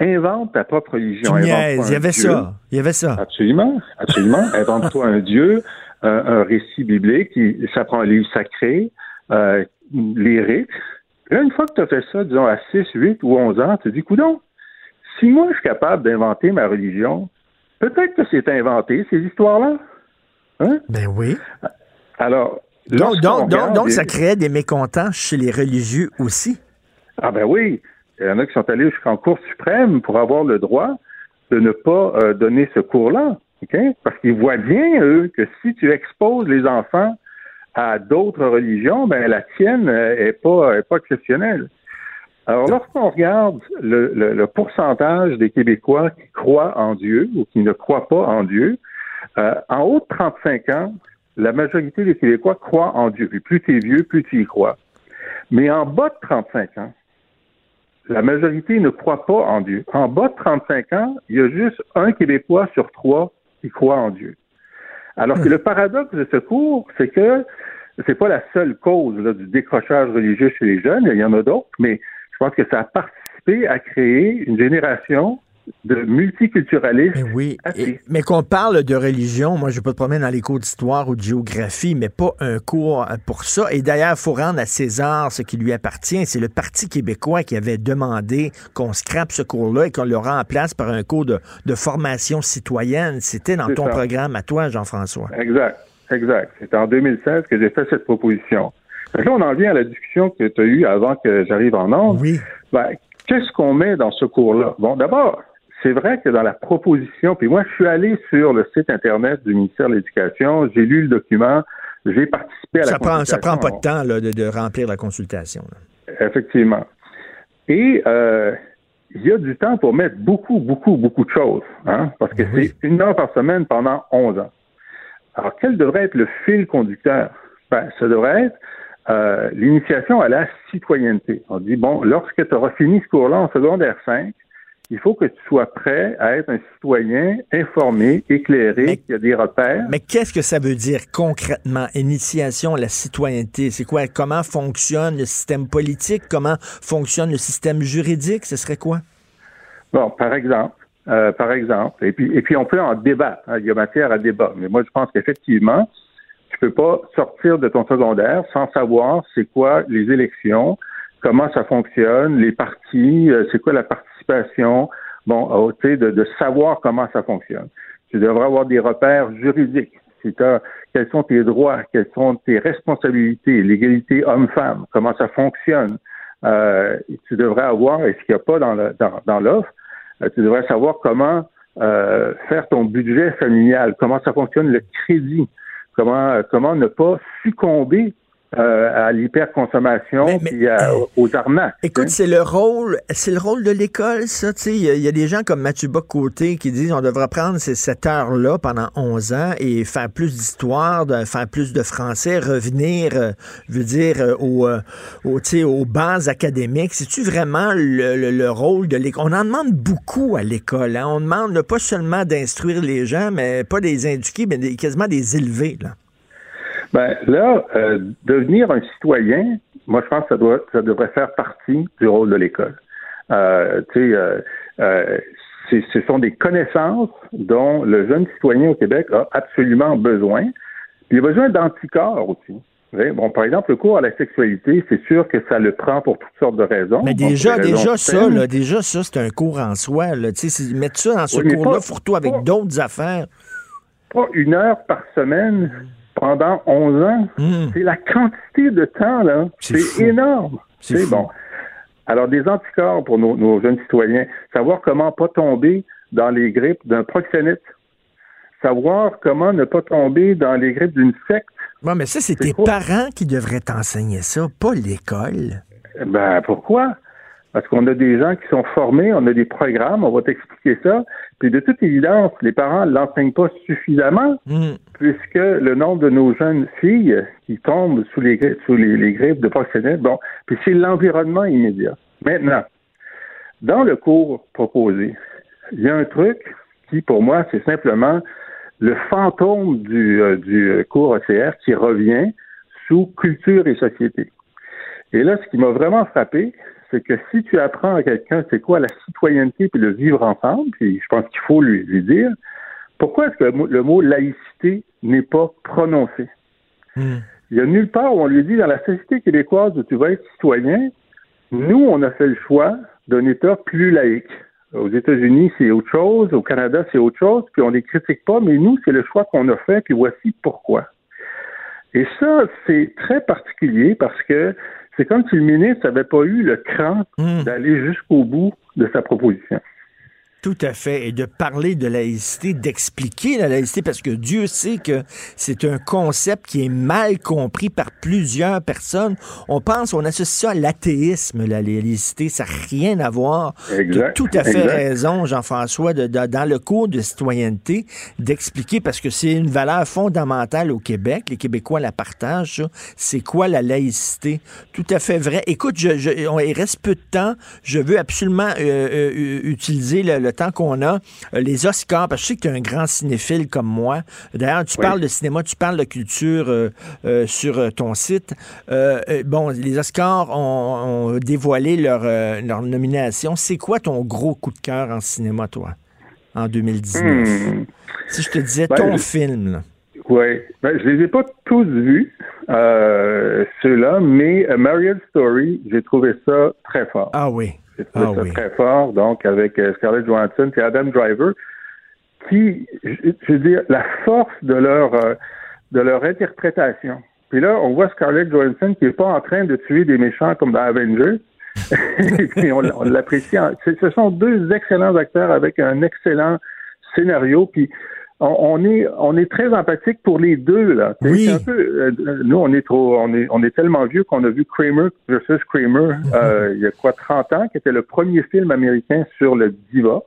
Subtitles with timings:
[0.00, 1.36] invente ta propre religion.
[1.38, 2.54] il y avait ça.
[2.70, 3.16] Il y avait ça.
[3.18, 4.44] Absolument, absolument.
[4.54, 5.62] Invente-toi un Dieu,
[6.02, 7.30] un, récit biblique,
[7.74, 8.92] ça prend un livre sacré,
[9.30, 10.68] euh, les rites.
[11.30, 13.76] Là, une fois que tu as fait ça, disons, à 6, 8 ou 11 ans,
[13.78, 14.40] tu te dis, coudon,
[15.18, 17.28] si moi je suis capable d'inventer ma religion,
[17.80, 19.78] peut-être que c'est inventé, ces histoires-là.
[20.60, 20.78] Hein?
[20.88, 21.36] Ben oui.
[22.18, 22.60] Alors.
[22.88, 26.58] Donc, donc, donc, donc ça crée des mécontents chez les religieux aussi.
[27.20, 27.82] Ah ben oui.
[28.18, 30.96] Il y en a qui sont allés jusqu'en Cour suprême pour avoir le droit
[31.50, 33.38] de ne pas euh, donner ce cours-là.
[34.04, 37.16] Parce qu'ils voient bien, eux, que si tu exposes les enfants
[37.74, 41.68] à d'autres religions, ben la tienne est pas, est pas exceptionnelle.
[42.46, 47.72] Alors, lorsqu'on regarde le, le, pourcentage des Québécois qui croient en Dieu ou qui ne
[47.72, 48.78] croient pas en Dieu,
[49.36, 50.94] euh, en haut de 35 ans,
[51.36, 53.28] la majorité des Québécois croient en Dieu.
[53.44, 54.78] Plus tu es vieux, plus tu y crois.
[55.50, 56.92] Mais en bas de 35 ans,
[58.08, 59.84] la majorité ne croit pas en Dieu.
[59.92, 63.96] En bas de 35 ans, il y a juste un Québécois sur trois qui croit
[63.96, 64.36] en Dieu.
[65.16, 67.44] Alors que le paradoxe de ce cours, c'est que
[68.06, 71.42] c'est pas la seule cause du décrochage religieux chez les jeunes, il y en a
[71.42, 72.00] d'autres, mais
[72.32, 75.40] je pense que ça a participé à créer une génération
[75.84, 77.16] de multiculturalistes.
[77.16, 77.58] Mais oui,
[78.08, 81.16] mais qu'on parle de religion, moi je peux te promener dans les cours d'histoire ou
[81.16, 83.66] de géographie, mais pas un cours pour ça.
[83.72, 86.24] Et d'ailleurs, il faut rendre à César ce qui lui appartient.
[86.26, 90.74] C'est le Parti québécois qui avait demandé qu'on scrape ce cours-là et qu'on le remplace
[90.74, 91.38] par un cours de,
[91.74, 93.20] formation citoyenne.
[93.20, 95.28] C'était dans ton programme à toi, Jean-François.
[95.38, 95.78] Exact,
[96.10, 96.52] exact.
[96.58, 98.72] C'était en 2016 que j'ai fait cette proposition.
[99.14, 101.92] là, on en vient à la discussion que tu as eue avant que j'arrive en
[101.92, 102.20] Onde.
[102.20, 102.40] Oui.
[102.72, 102.90] Ben,
[103.26, 104.74] qu'est-ce qu'on met dans ce cours-là?
[104.78, 105.42] Bon, d'abord,
[105.82, 109.44] c'est vrai que dans la proposition, puis moi, je suis allé sur le site Internet
[109.44, 111.62] du ministère de l'Éducation, j'ai lu le document,
[112.04, 113.42] j'ai participé à ça la prend, consultation.
[113.42, 115.62] Ça prend pas de temps là, de, remplir la consultation.
[116.20, 116.86] Effectivement.
[117.68, 118.54] Et euh,
[119.14, 122.42] il y a du temps pour mettre beaucoup, beaucoup, beaucoup de choses, hein, parce que
[122.54, 124.50] c'est une heure par semaine pendant 11 ans.
[125.34, 127.30] Alors, quel devrait être le fil conducteur?
[127.70, 128.56] Ben, ça devrait être
[129.10, 131.42] euh, l'initiation à la citoyenneté.
[131.48, 134.34] On dit, bon, lorsque tu auras fini ce cours-là en secondaire 5,
[134.90, 139.34] il faut que tu sois prêt à être un citoyen informé, éclairé, qui a des
[139.34, 139.86] repères.
[139.90, 143.70] Mais qu'est-ce que ça veut dire concrètement, initiation à la citoyenneté?
[143.70, 144.06] C'est quoi?
[144.06, 146.22] Comment fonctionne le système politique?
[146.30, 148.46] Comment fonctionne le système juridique?
[148.46, 149.00] Ce serait quoi?
[149.92, 150.74] Bon, par exemple,
[151.08, 153.42] euh, par exemple, et puis, et puis on peut en débattre.
[153.46, 154.54] Hein, il y a matière à débat.
[154.56, 155.88] Mais moi, je pense qu'effectivement,
[156.50, 160.78] tu peux pas sortir de ton secondaire sans savoir c'est quoi les élections,
[161.20, 163.82] comment ça fonctionne, les partis, euh, c'est quoi la
[164.28, 164.88] participation,
[165.26, 167.68] bon, sais, de, de, savoir comment ça fonctionne.
[168.10, 169.94] Tu devrais avoir des repères juridiques.
[170.22, 170.34] Si
[170.92, 175.98] quels sont tes droits, quelles sont tes responsabilités, l'égalité homme-femme, comment ça fonctionne.
[176.44, 179.62] Euh, tu devrais avoir, et ce qu'il n'y a pas dans l'offre, dans, dans
[180.22, 181.48] euh, tu devrais savoir comment
[181.80, 185.48] euh, faire ton budget familial, comment ça fonctionne le crédit,
[185.94, 188.14] comment, comment ne pas succomber
[188.56, 190.68] euh, à l'hyperconsommation et
[191.16, 191.74] aux arnaques.
[191.82, 192.08] Écoute, hein.
[192.08, 194.52] c'est le rôle, c'est le rôle de l'école, ça.
[194.66, 197.74] Il y, y, a des gens comme Mathieu Bocoté qui disent on devrait prendre ces,
[197.74, 203.32] cette heure-là pendant 11 ans et faire plus d'histoire, faire plus de français, revenir, euh,
[203.68, 204.68] je veux dire, euh, au,
[205.24, 206.94] au, aux bases académiques.
[206.94, 209.24] C'est-tu vraiment le, le, rôle de l'école?
[209.26, 210.96] On en demande beaucoup à l'école.
[210.96, 211.06] Hein?
[211.06, 215.78] On demande pas seulement d'instruire les gens, mais pas des éduquer, mais quasiment des élever.
[215.80, 215.90] Là.
[216.92, 221.34] Ben là, euh, devenir un citoyen, moi je pense que ça doit, ça devrait faire
[221.34, 222.76] partie du rôle de l'école.
[223.30, 224.40] Euh, tu sais, euh,
[224.80, 225.18] euh
[225.70, 230.46] ce sont des connaissances dont le jeune citoyen au Québec a absolument besoin.
[231.10, 232.58] il a besoin d'anticorps aussi.
[233.14, 236.18] Bon, par exemple, le cours à la sexualité, c'est sûr que ça le prend pour
[236.18, 237.02] toutes sortes de raisons.
[237.04, 240.16] Mais déjà, déjà ça, là, déjà ça, c'est un cours en soi.
[240.16, 240.30] Là.
[240.74, 243.26] Mettre ça dans ce cours-là, fourre-toi avec d'autres affaires.
[244.10, 245.70] Pas une heure par semaine
[246.18, 247.28] pendant 11 ans.
[247.38, 247.68] Hmm.
[247.72, 249.48] C'est la quantité de temps, là.
[249.60, 250.58] C'est énorme.
[250.80, 251.28] C'est bon.
[252.06, 257.04] Alors, des anticorps pour nos, jeunes citoyens, savoir comment pas tomber dans les grippes d'un
[257.04, 257.62] proxénète,
[258.62, 261.48] savoir comment ne pas tomber dans les grippes d'une secte.
[261.82, 265.62] Bon, mais ça, c'est tes parents qui devraient t'enseigner ça, pas l'école.
[266.06, 266.96] Ben, pourquoi?
[267.52, 270.78] Parce qu'on a des gens qui sont formés, on a des programmes, on va t'expliquer
[270.82, 271.04] ça.
[271.38, 274.74] Puis de toute évidence, les parents ne l'enseignent pas suffisamment, hmm.
[274.98, 279.48] Puisque le nombre de nos jeunes filles qui tombent sous les, sous les, griffes de
[279.48, 281.96] proxénètes, bon, puis c'est l'environnement immédiat.
[282.24, 282.64] Maintenant,
[283.62, 285.14] dans le cours proposé,
[285.72, 286.38] il y a un truc
[286.90, 288.20] qui, pour moi, c'est simplement
[288.80, 292.32] le fantôme du, euh, du cours OCR qui revient
[292.86, 294.30] sous culture et société.
[295.12, 296.52] Et là, ce qui m'a vraiment frappé,
[296.90, 300.70] c'est que si tu apprends à quelqu'un c'est quoi la citoyenneté puis le vivre ensemble,
[300.72, 302.30] puis je pense qu'il faut lui, dire,
[302.98, 304.47] pourquoi est-ce que le mot, laïcité
[305.02, 306.28] n'est pas prononcé?
[306.96, 307.18] Hmm.
[307.50, 309.96] Il y a nulle part où on lui dit dans la société québécoise où tu
[309.96, 310.90] vas être citoyen,
[311.50, 314.30] nous, on a fait le choix d'un État plus laïque.
[314.74, 318.22] Aux États-Unis, c'est autre chose, au Canada, c'est autre chose, puis on ne les critique
[318.26, 320.88] pas, mais nous, c'est le choix qu'on a fait, puis voici pourquoi.
[321.94, 324.54] Et ça, c'est très particulier parce que
[324.96, 327.44] c'est comme si le ministre n'avait pas eu le cran hmm.
[327.44, 329.60] d'aller jusqu'au bout de sa proposition.
[330.48, 331.08] Tout à fait.
[331.08, 335.02] Et de parler de laïcité, d'expliquer la laïcité, parce que Dieu sait que
[335.36, 339.16] c'est un concept qui est mal compris par plusieurs personnes.
[339.48, 342.30] On pense, on associe ça à l'athéisme, la laïcité.
[342.30, 343.52] Ça n'a rien à voir.
[343.68, 347.84] Tu as tout à fait raison, Jean-François, de, dans le cours de citoyenneté,
[348.18, 351.24] d'expliquer, parce que c'est une valeur fondamentale au Québec.
[351.28, 352.64] Les Québécois la partagent,
[352.96, 354.40] C'est quoi la laïcité?
[354.72, 355.42] Tout à fait vrai.
[355.46, 357.34] Écoute, je, il reste peu de temps.
[357.62, 361.00] Je veux absolument euh, euh, utiliser le le temps qu'on a,
[361.34, 364.02] euh, les Oscars, parce que je sais que tu es un grand cinéphile comme moi.
[364.34, 366.70] D'ailleurs, tu parles de cinéma, tu parles de culture euh,
[367.04, 368.34] euh, sur ton site.
[369.24, 372.02] bon, les Oscars ont, dévoilé leur,
[372.42, 373.36] leur nomination.
[373.36, 375.74] C'est quoi ton gros coup de cœur en cinéma, toi,
[376.34, 377.02] en 2019?
[377.04, 377.64] Hmm.
[378.10, 379.62] Si je te disais ben, ton film,
[380.08, 382.12] Oui, ben, je les ai pas tous vus,
[382.48, 387.10] ceux-là, mais Marion Story, j'ai trouvé ça très fort.
[387.12, 387.52] Ah oui.
[387.78, 391.32] C'est ah très fort, donc avec euh, Scarlett Johansson et Adam Driver,
[392.28, 395.14] qui, je, veux dire, la force de leur euh,
[395.70, 397.00] de leur interprétation.
[397.30, 400.34] Puis là, on voit Scarlett Johansson qui est pas en train de tuer des méchants
[400.34, 401.20] comme dans Avengers.
[402.18, 403.36] et puis on, l'apprécie.
[403.64, 406.38] Ce sont deux excellents acteurs avec un excellent
[406.94, 407.46] scénario.
[407.46, 407.70] Puis
[408.20, 410.94] on, est on est très empathique pour les deux là.
[411.02, 411.28] Oui.
[411.48, 411.92] Euh,
[412.24, 415.42] nous on est trop on est on est tellement vieux qu'on a vu Kramer versus
[415.44, 419.36] Kramer euh, il y a quoi 30 ans qui était le premier film américain sur
[419.36, 420.04] le divorce.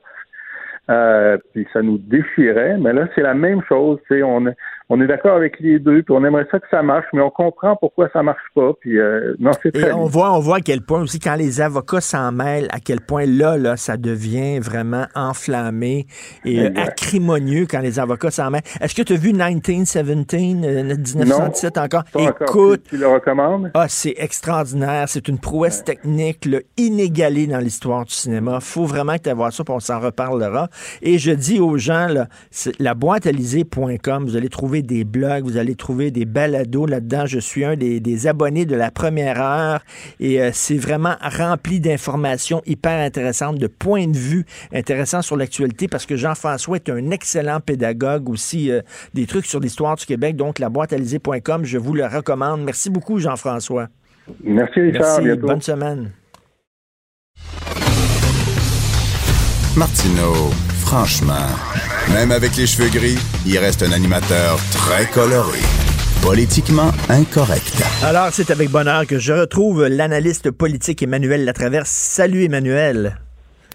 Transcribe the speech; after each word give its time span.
Euh, 0.90 1.38
puis 1.52 1.66
ça 1.72 1.80
nous 1.80 1.96
déchirait, 1.96 2.76
mais 2.78 2.92
là 2.92 3.08
c'est 3.14 3.22
la 3.22 3.34
même 3.34 3.62
chose. 3.68 3.98
On, 4.10 4.46
on 4.88 5.00
est 5.00 5.06
d'accord 5.06 5.36
avec 5.36 5.58
les 5.60 5.78
deux, 5.78 6.02
puis 6.02 6.14
on 6.14 6.24
aimerait 6.24 6.46
ça 6.50 6.58
que 6.58 6.66
ça 6.70 6.82
marche, 6.82 7.06
mais 7.12 7.20
on 7.20 7.30
comprend 7.30 7.76
pourquoi 7.76 8.08
ça 8.12 8.22
marche 8.22 8.42
pas. 8.54 8.72
Puis 8.80 8.98
euh, 8.98 9.34
non, 9.38 9.52
c'est 9.62 9.74
Et 9.76 9.92
on 9.92 10.06
voit, 10.06 10.32
on 10.32 10.40
voit 10.40 10.56
à 10.56 10.60
quel 10.60 10.82
point 10.82 11.02
aussi 11.02 11.18
quand 11.18 11.34
les 11.34 11.60
avocats 11.60 12.00
s'en 12.00 12.32
mêlent, 12.32 12.68
à 12.70 12.80
quel 12.80 13.00
point 13.00 13.26
là, 13.26 13.56
là, 13.56 13.76
ça 13.76 13.96
devient 13.96 14.58
vraiment 14.58 15.06
enflammé 15.14 16.06
et 16.44 16.66
euh, 16.66 16.70
acrimonieux 16.76 17.66
quand 17.68 17.80
les 17.80 17.98
avocats 17.98 18.30
s'en 18.30 18.50
mêlent. 18.50 18.62
Est-ce 18.80 18.94
que 18.94 19.02
tu 19.02 19.12
as 19.14 19.16
vu 19.16 19.32
1917, 19.32 20.06
1917 20.06 21.76
euh, 21.76 21.80
encore? 21.80 22.04
Écoute, 22.18 22.82
tu 22.88 22.96
le 22.96 23.08
recommandes? 23.08 23.70
Ah, 23.74 23.86
c'est 23.88 24.14
extraordinaire. 24.18 25.08
C'est 25.08 25.28
une 25.28 25.38
prouesse 25.38 25.84
technique 25.84 26.44
là, 26.44 26.58
inégalée 26.76 27.46
dans 27.46 27.58
l'histoire 27.58 28.04
du 28.04 28.12
cinéma. 28.14 28.60
Faut 28.60 28.84
vraiment 28.84 29.16
que 29.16 29.22
tu 29.22 29.32
voir 29.32 29.52
ça, 29.52 29.64
puis 29.64 29.74
on 29.74 29.80
s'en 29.80 30.00
reparlera. 30.00 30.68
Et 31.00 31.18
je 31.18 31.30
dis 31.30 31.60
aux 31.60 31.78
gens, 31.78 32.06
là, 32.08 32.26
la 32.78 32.94
boîte 32.94 33.26
vous 33.26 34.36
allez 34.36 34.48
trouver 34.48 34.81
trouver 34.82 34.98
des 34.98 35.04
blogs, 35.04 35.44
vous 35.44 35.56
allez 35.56 35.74
trouver 35.74 36.10
des 36.10 36.24
balados 36.24 36.86
là-dedans. 36.86 37.26
Je 37.26 37.38
suis 37.38 37.64
un 37.64 37.76
des, 37.76 38.00
des 38.00 38.26
abonnés 38.26 38.66
de 38.66 38.76
la 38.76 38.90
première 38.90 39.40
heure 39.40 39.80
et 40.20 40.40
euh, 40.40 40.50
c'est 40.52 40.76
vraiment 40.76 41.14
rempli 41.20 41.80
d'informations 41.80 42.62
hyper 42.66 42.98
intéressantes, 42.98 43.58
de 43.58 43.66
points 43.66 44.08
de 44.08 44.16
vue 44.16 44.44
intéressants 44.72 45.22
sur 45.22 45.36
l'actualité 45.36 45.88
parce 45.88 46.06
que 46.06 46.16
Jean-François 46.16 46.76
est 46.76 46.90
un 46.90 47.10
excellent 47.10 47.60
pédagogue 47.60 48.28
aussi, 48.28 48.70
euh, 48.70 48.82
des 49.14 49.26
trucs 49.26 49.46
sur 49.46 49.60
l'histoire 49.60 49.96
du 49.96 50.06
Québec. 50.06 50.36
Donc, 50.36 50.58
la 50.58 50.68
boîte 50.68 50.92
je 50.92 51.78
vous 51.78 51.94
le 51.94 52.06
recommande. 52.06 52.62
Merci 52.62 52.90
beaucoup, 52.90 53.18
Jean-François. 53.18 53.88
Merci, 54.44 54.80
Richard. 54.80 55.22
Merci. 55.22 55.40
Bonne 55.40 55.62
semaine. 55.62 56.10
Martineau, 59.76 60.50
franchement, 60.80 61.48
même 62.12 62.32
avec 62.32 62.56
les 62.56 62.66
cheveux 62.66 62.90
gris, 62.90 63.18
il 63.46 63.58
reste 63.58 63.82
un 63.82 63.92
animateur 63.92 64.58
très 64.70 65.06
coloré. 65.06 65.60
Politiquement 66.22 66.92
incorrect. 67.08 67.82
Alors, 68.04 68.28
c'est 68.32 68.50
avec 68.50 68.70
bonheur 68.70 69.06
que 69.06 69.18
je 69.18 69.32
retrouve 69.32 69.86
l'analyste 69.86 70.50
politique 70.50 71.02
Emmanuel 71.02 71.44
Latraverse. 71.44 71.90
Salut 71.90 72.44
Emmanuel. 72.44 73.16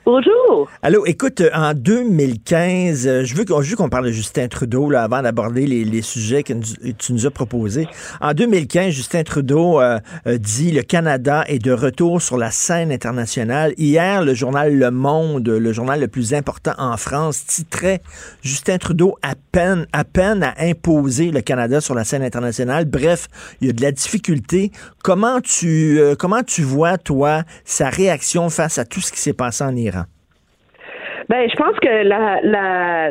Bonjour. 0.10 0.70
Allô, 0.84 1.06
écoute, 1.06 1.44
en 1.54 1.74
2015, 1.74 3.08
euh, 3.08 3.26
je 3.26 3.36
veux 3.36 3.44
qu'on 3.44 3.90
parle 3.90 4.06
de 4.06 4.12
Justin 4.12 4.48
Trudeau 4.48 4.90
là, 4.90 5.04
avant 5.04 5.22
d'aborder 5.22 5.68
les, 5.68 6.02
sujets 6.02 6.44
que 6.44 6.54
tu 6.98 7.12
nous 7.12 7.26
as 7.26 7.30
proposés. 7.30 7.90
En 8.22 8.34
2015, 8.34 8.94
Justin 8.94 9.24
Trudeau 9.24 9.82
euh, 9.82 10.00
dit 10.26 10.72
le 10.72 10.82
Canada 10.84 11.44
est 11.48 11.60
de 11.60 11.74
retour 11.74 12.22
sur 12.22 12.38
la 12.38 12.52
scène 12.52 12.94
internationale. 12.94 13.74
Hier, 13.78 14.24
le 14.24 14.34
journal 14.34 14.74
Le 14.74 14.92
Monde, 14.92 15.50
le 15.50 15.74
journal 15.74 16.00
le 16.00 16.08
plus 16.08 16.34
important 16.34 16.72
en 16.78 16.96
France, 16.96 17.46
titrait 17.46 18.02
Justin 18.42 18.78
Trudeau 18.78 19.18
à 19.22 19.34
peine, 19.52 19.88
à 19.92 20.06
peine 20.06 20.42
à 20.42 20.54
imposer 20.60 21.32
le 21.32 21.42
Canada 21.42 21.82
sur 21.82 21.96
la 21.96 22.06
scène 22.06 22.24
internationale. 22.24 22.86
Bref, 22.86 23.28
il 23.60 23.68
y 23.68 23.70
a 23.72 23.74
de 23.74 23.82
la 23.82 23.92
difficulté. 23.92 24.72
Comment 25.04 25.42
tu, 25.42 26.00
euh, 26.00 26.16
comment 26.16 26.44
tu 26.44 26.62
vois, 26.62 26.98
toi, 26.98 27.44
sa 27.66 27.90
réaction 27.90 28.50
face 28.50 28.78
à 28.78 28.86
tout 28.86 29.02
ce 29.02 29.12
qui 29.12 29.20
s'est 29.20 29.34
passé 29.34 29.66
en 29.66 29.76
Iran? 29.76 29.97
Ben, 31.30 31.50
je 31.50 31.56
pense 31.56 31.78
que 31.80 32.04
la, 32.04 32.40
la, 32.42 33.10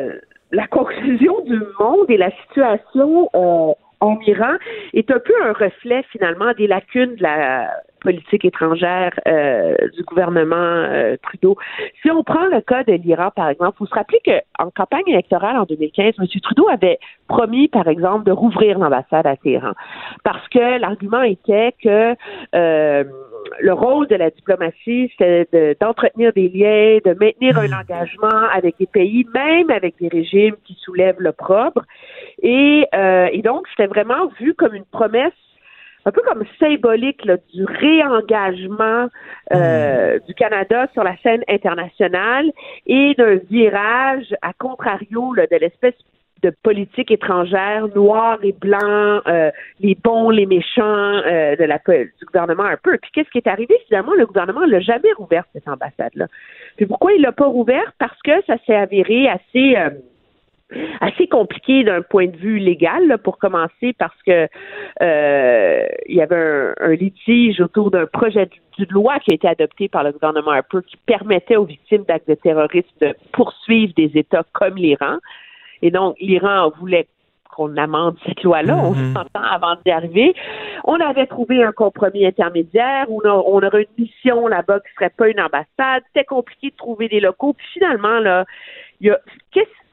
la 0.51 0.67
conclusion 0.67 1.41
du 1.45 1.59
monde 1.79 2.09
et 2.09 2.17
la 2.17 2.31
situation 2.31 3.29
euh, 3.35 3.73
en 3.99 4.19
Iran 4.25 4.55
est 4.93 5.11
un 5.11 5.19
peu 5.19 5.33
un 5.43 5.53
reflet 5.53 6.03
finalement 6.11 6.51
des 6.57 6.67
lacunes 6.67 7.15
de 7.15 7.23
la 7.23 7.69
politique 8.01 8.45
étrangère 8.45 9.11
euh, 9.27 9.75
du 9.95 10.03
gouvernement 10.03 10.55
euh, 10.55 11.15
Trudeau. 11.23 11.57
Si 12.01 12.11
on 12.11 12.23
prend 12.23 12.45
le 12.45 12.61
cas 12.61 12.83
de 12.83 12.93
l'Iran, 12.93 13.29
par 13.35 13.49
exemple, 13.49 13.77
vous 13.79 13.85
vous 13.85 13.95
rappelez 13.95 14.21
qu'en 14.25 14.69
campagne 14.71 15.07
électorale 15.07 15.57
en 15.57 15.63
2015, 15.63 16.13
M. 16.19 16.25
Trudeau 16.41 16.67
avait 16.69 16.99
promis, 17.27 17.67
par 17.67 17.87
exemple, 17.87 18.25
de 18.25 18.31
rouvrir 18.31 18.79
l'ambassade 18.79 19.27
à 19.27 19.35
Téhéran 19.35 19.73
parce 20.23 20.47
que 20.49 20.79
l'argument 20.79 21.21
était 21.21 21.73
que 21.83 22.15
euh, 22.55 23.03
le 23.59 23.73
rôle 23.73 24.07
de 24.07 24.15
la 24.15 24.29
diplomatie, 24.29 25.11
c'était 25.17 25.75
d'entretenir 25.79 26.33
des 26.33 26.49
liens, 26.49 26.99
de 27.05 27.17
maintenir 27.17 27.57
un 27.57 27.67
hmm. 27.67 27.81
engagement 27.81 28.47
avec 28.53 28.75
des 28.79 28.87
pays, 28.87 29.25
même 29.33 29.69
avec 29.69 29.95
des 29.99 30.09
régimes 30.09 30.55
qui 30.65 30.75
soulèvent 30.81 31.19
l'opprobre. 31.19 31.83
Et, 32.41 32.85
euh, 32.93 33.29
et 33.31 33.41
donc, 33.41 33.67
c'était 33.69 33.87
vraiment 33.87 34.27
vu 34.39 34.53
comme 34.53 34.73
une 34.73 34.85
promesse 34.85 35.33
un 36.07 36.11
peu 36.11 36.21
comme 36.21 36.43
symbolique 36.57 37.29
du 37.53 37.65
réengagement 37.65 39.09
euh, 39.53 40.15
hmm. 40.15 40.19
du 40.25 40.33
Canada 40.35 40.87
sur 40.93 41.03
la 41.03 41.17
scène 41.17 41.43
internationale 41.49 42.49
et 42.85 43.13
d'un 43.17 43.35
virage 43.49 44.33
à 44.41 44.53
contrario 44.53 45.35
de 45.35 45.57
l'espèce 45.57 45.95
de 46.43 46.51
politique 46.63 47.11
étrangère 47.11 47.87
noir 47.93 48.37
et 48.43 48.53
blanc, 48.53 49.21
euh, 49.27 49.51
les 49.79 49.95
bons, 49.95 50.29
les 50.29 50.45
méchants 50.45 50.81
euh, 50.83 51.55
de 51.55 51.63
la 51.63 51.79
du 51.87 52.25
gouvernement 52.25 52.63
un 52.63 52.77
peu. 52.81 52.97
Puis 53.01 53.11
qu'est-ce 53.13 53.29
qui 53.29 53.39
est 53.39 53.47
arrivé 53.47 53.75
finalement? 53.87 54.13
Le 54.13 54.25
gouvernement 54.25 54.65
n'a 54.65 54.79
jamais 54.79 55.11
rouvert 55.17 55.43
cette 55.51 55.67
ambassade-là. 55.67 56.27
Puis 56.77 56.85
pourquoi 56.85 57.13
il 57.13 57.21
l'a 57.21 57.31
pas 57.31 57.47
rouvert 57.47 57.91
Parce 57.99 58.21
que 58.23 58.31
ça 58.45 58.55
s'est 58.65 58.75
avéré 58.75 59.27
assez 59.27 59.75
euh, 59.75 59.89
assez 60.99 61.27
compliqué 61.27 61.83
d'un 61.83 62.01
point 62.01 62.27
de 62.27 62.35
vue 62.35 62.59
légal 62.59 63.07
là, 63.07 63.17
pour 63.17 63.37
commencer 63.37 63.93
parce 63.97 64.21
que 64.25 64.47
il 65.01 66.15
y 66.15 66.21
avait 66.21 66.35
un, 66.35 66.73
un 66.79 66.93
litige 66.93 67.61
autour 67.61 67.91
d'un 67.91 68.05
projet 68.05 68.49
de 68.85 68.93
loi 68.93 69.19
qui 69.19 69.31
a 69.31 69.35
été 69.35 69.47
adopté 69.47 69.87
par 69.87 70.03
le 70.03 70.11
gouvernement 70.11 70.51
Harper 70.51 70.79
qui 70.85 70.97
permettait 71.05 71.55
aux 71.55 71.65
victimes 71.65 72.03
d'actes 72.03 72.27
de 72.27 72.35
terrorisme 72.35 72.87
de 73.01 73.15
poursuivre 73.31 73.93
des 73.95 74.11
États 74.15 74.43
comme 74.53 74.75
l'Iran. 74.75 75.17
Et 75.81 75.91
donc, 75.91 76.15
l'Iran 76.19 76.71
voulait 76.79 77.07
qu'on 77.57 77.75
amende 77.77 78.17
cette 78.25 78.43
loi-là. 78.43 78.77
On 78.77 78.93
mhm. 78.93 79.13
s'entend 79.13 79.41
avant 79.41 79.75
d'y 79.83 79.91
arriver. 79.91 80.35
On 80.83 80.99
avait 80.99 81.25
trouvé 81.25 81.63
un 81.63 81.71
compromis 81.71 82.25
intermédiaire 82.25 83.09
où 83.09 83.21
on, 83.25 83.63
aurait 83.63 83.87
une 83.97 84.05
mission 84.05 84.47
là-bas 84.47 84.79
qui 84.81 84.93
serait 84.93 85.13
pas 85.15 85.27
une 85.27 85.41
ambassade. 85.41 86.03
C'était 86.07 86.25
compliqué 86.25 86.69
de 86.69 86.75
trouver 86.75 87.09
des 87.09 87.19
locaux. 87.19 87.53
Puis 87.53 87.67
finalement, 87.73 88.19
là, 88.19 88.45
il 89.01 89.07
y 89.07 89.09
a 89.09 89.19
qu'est-ce 89.51 89.86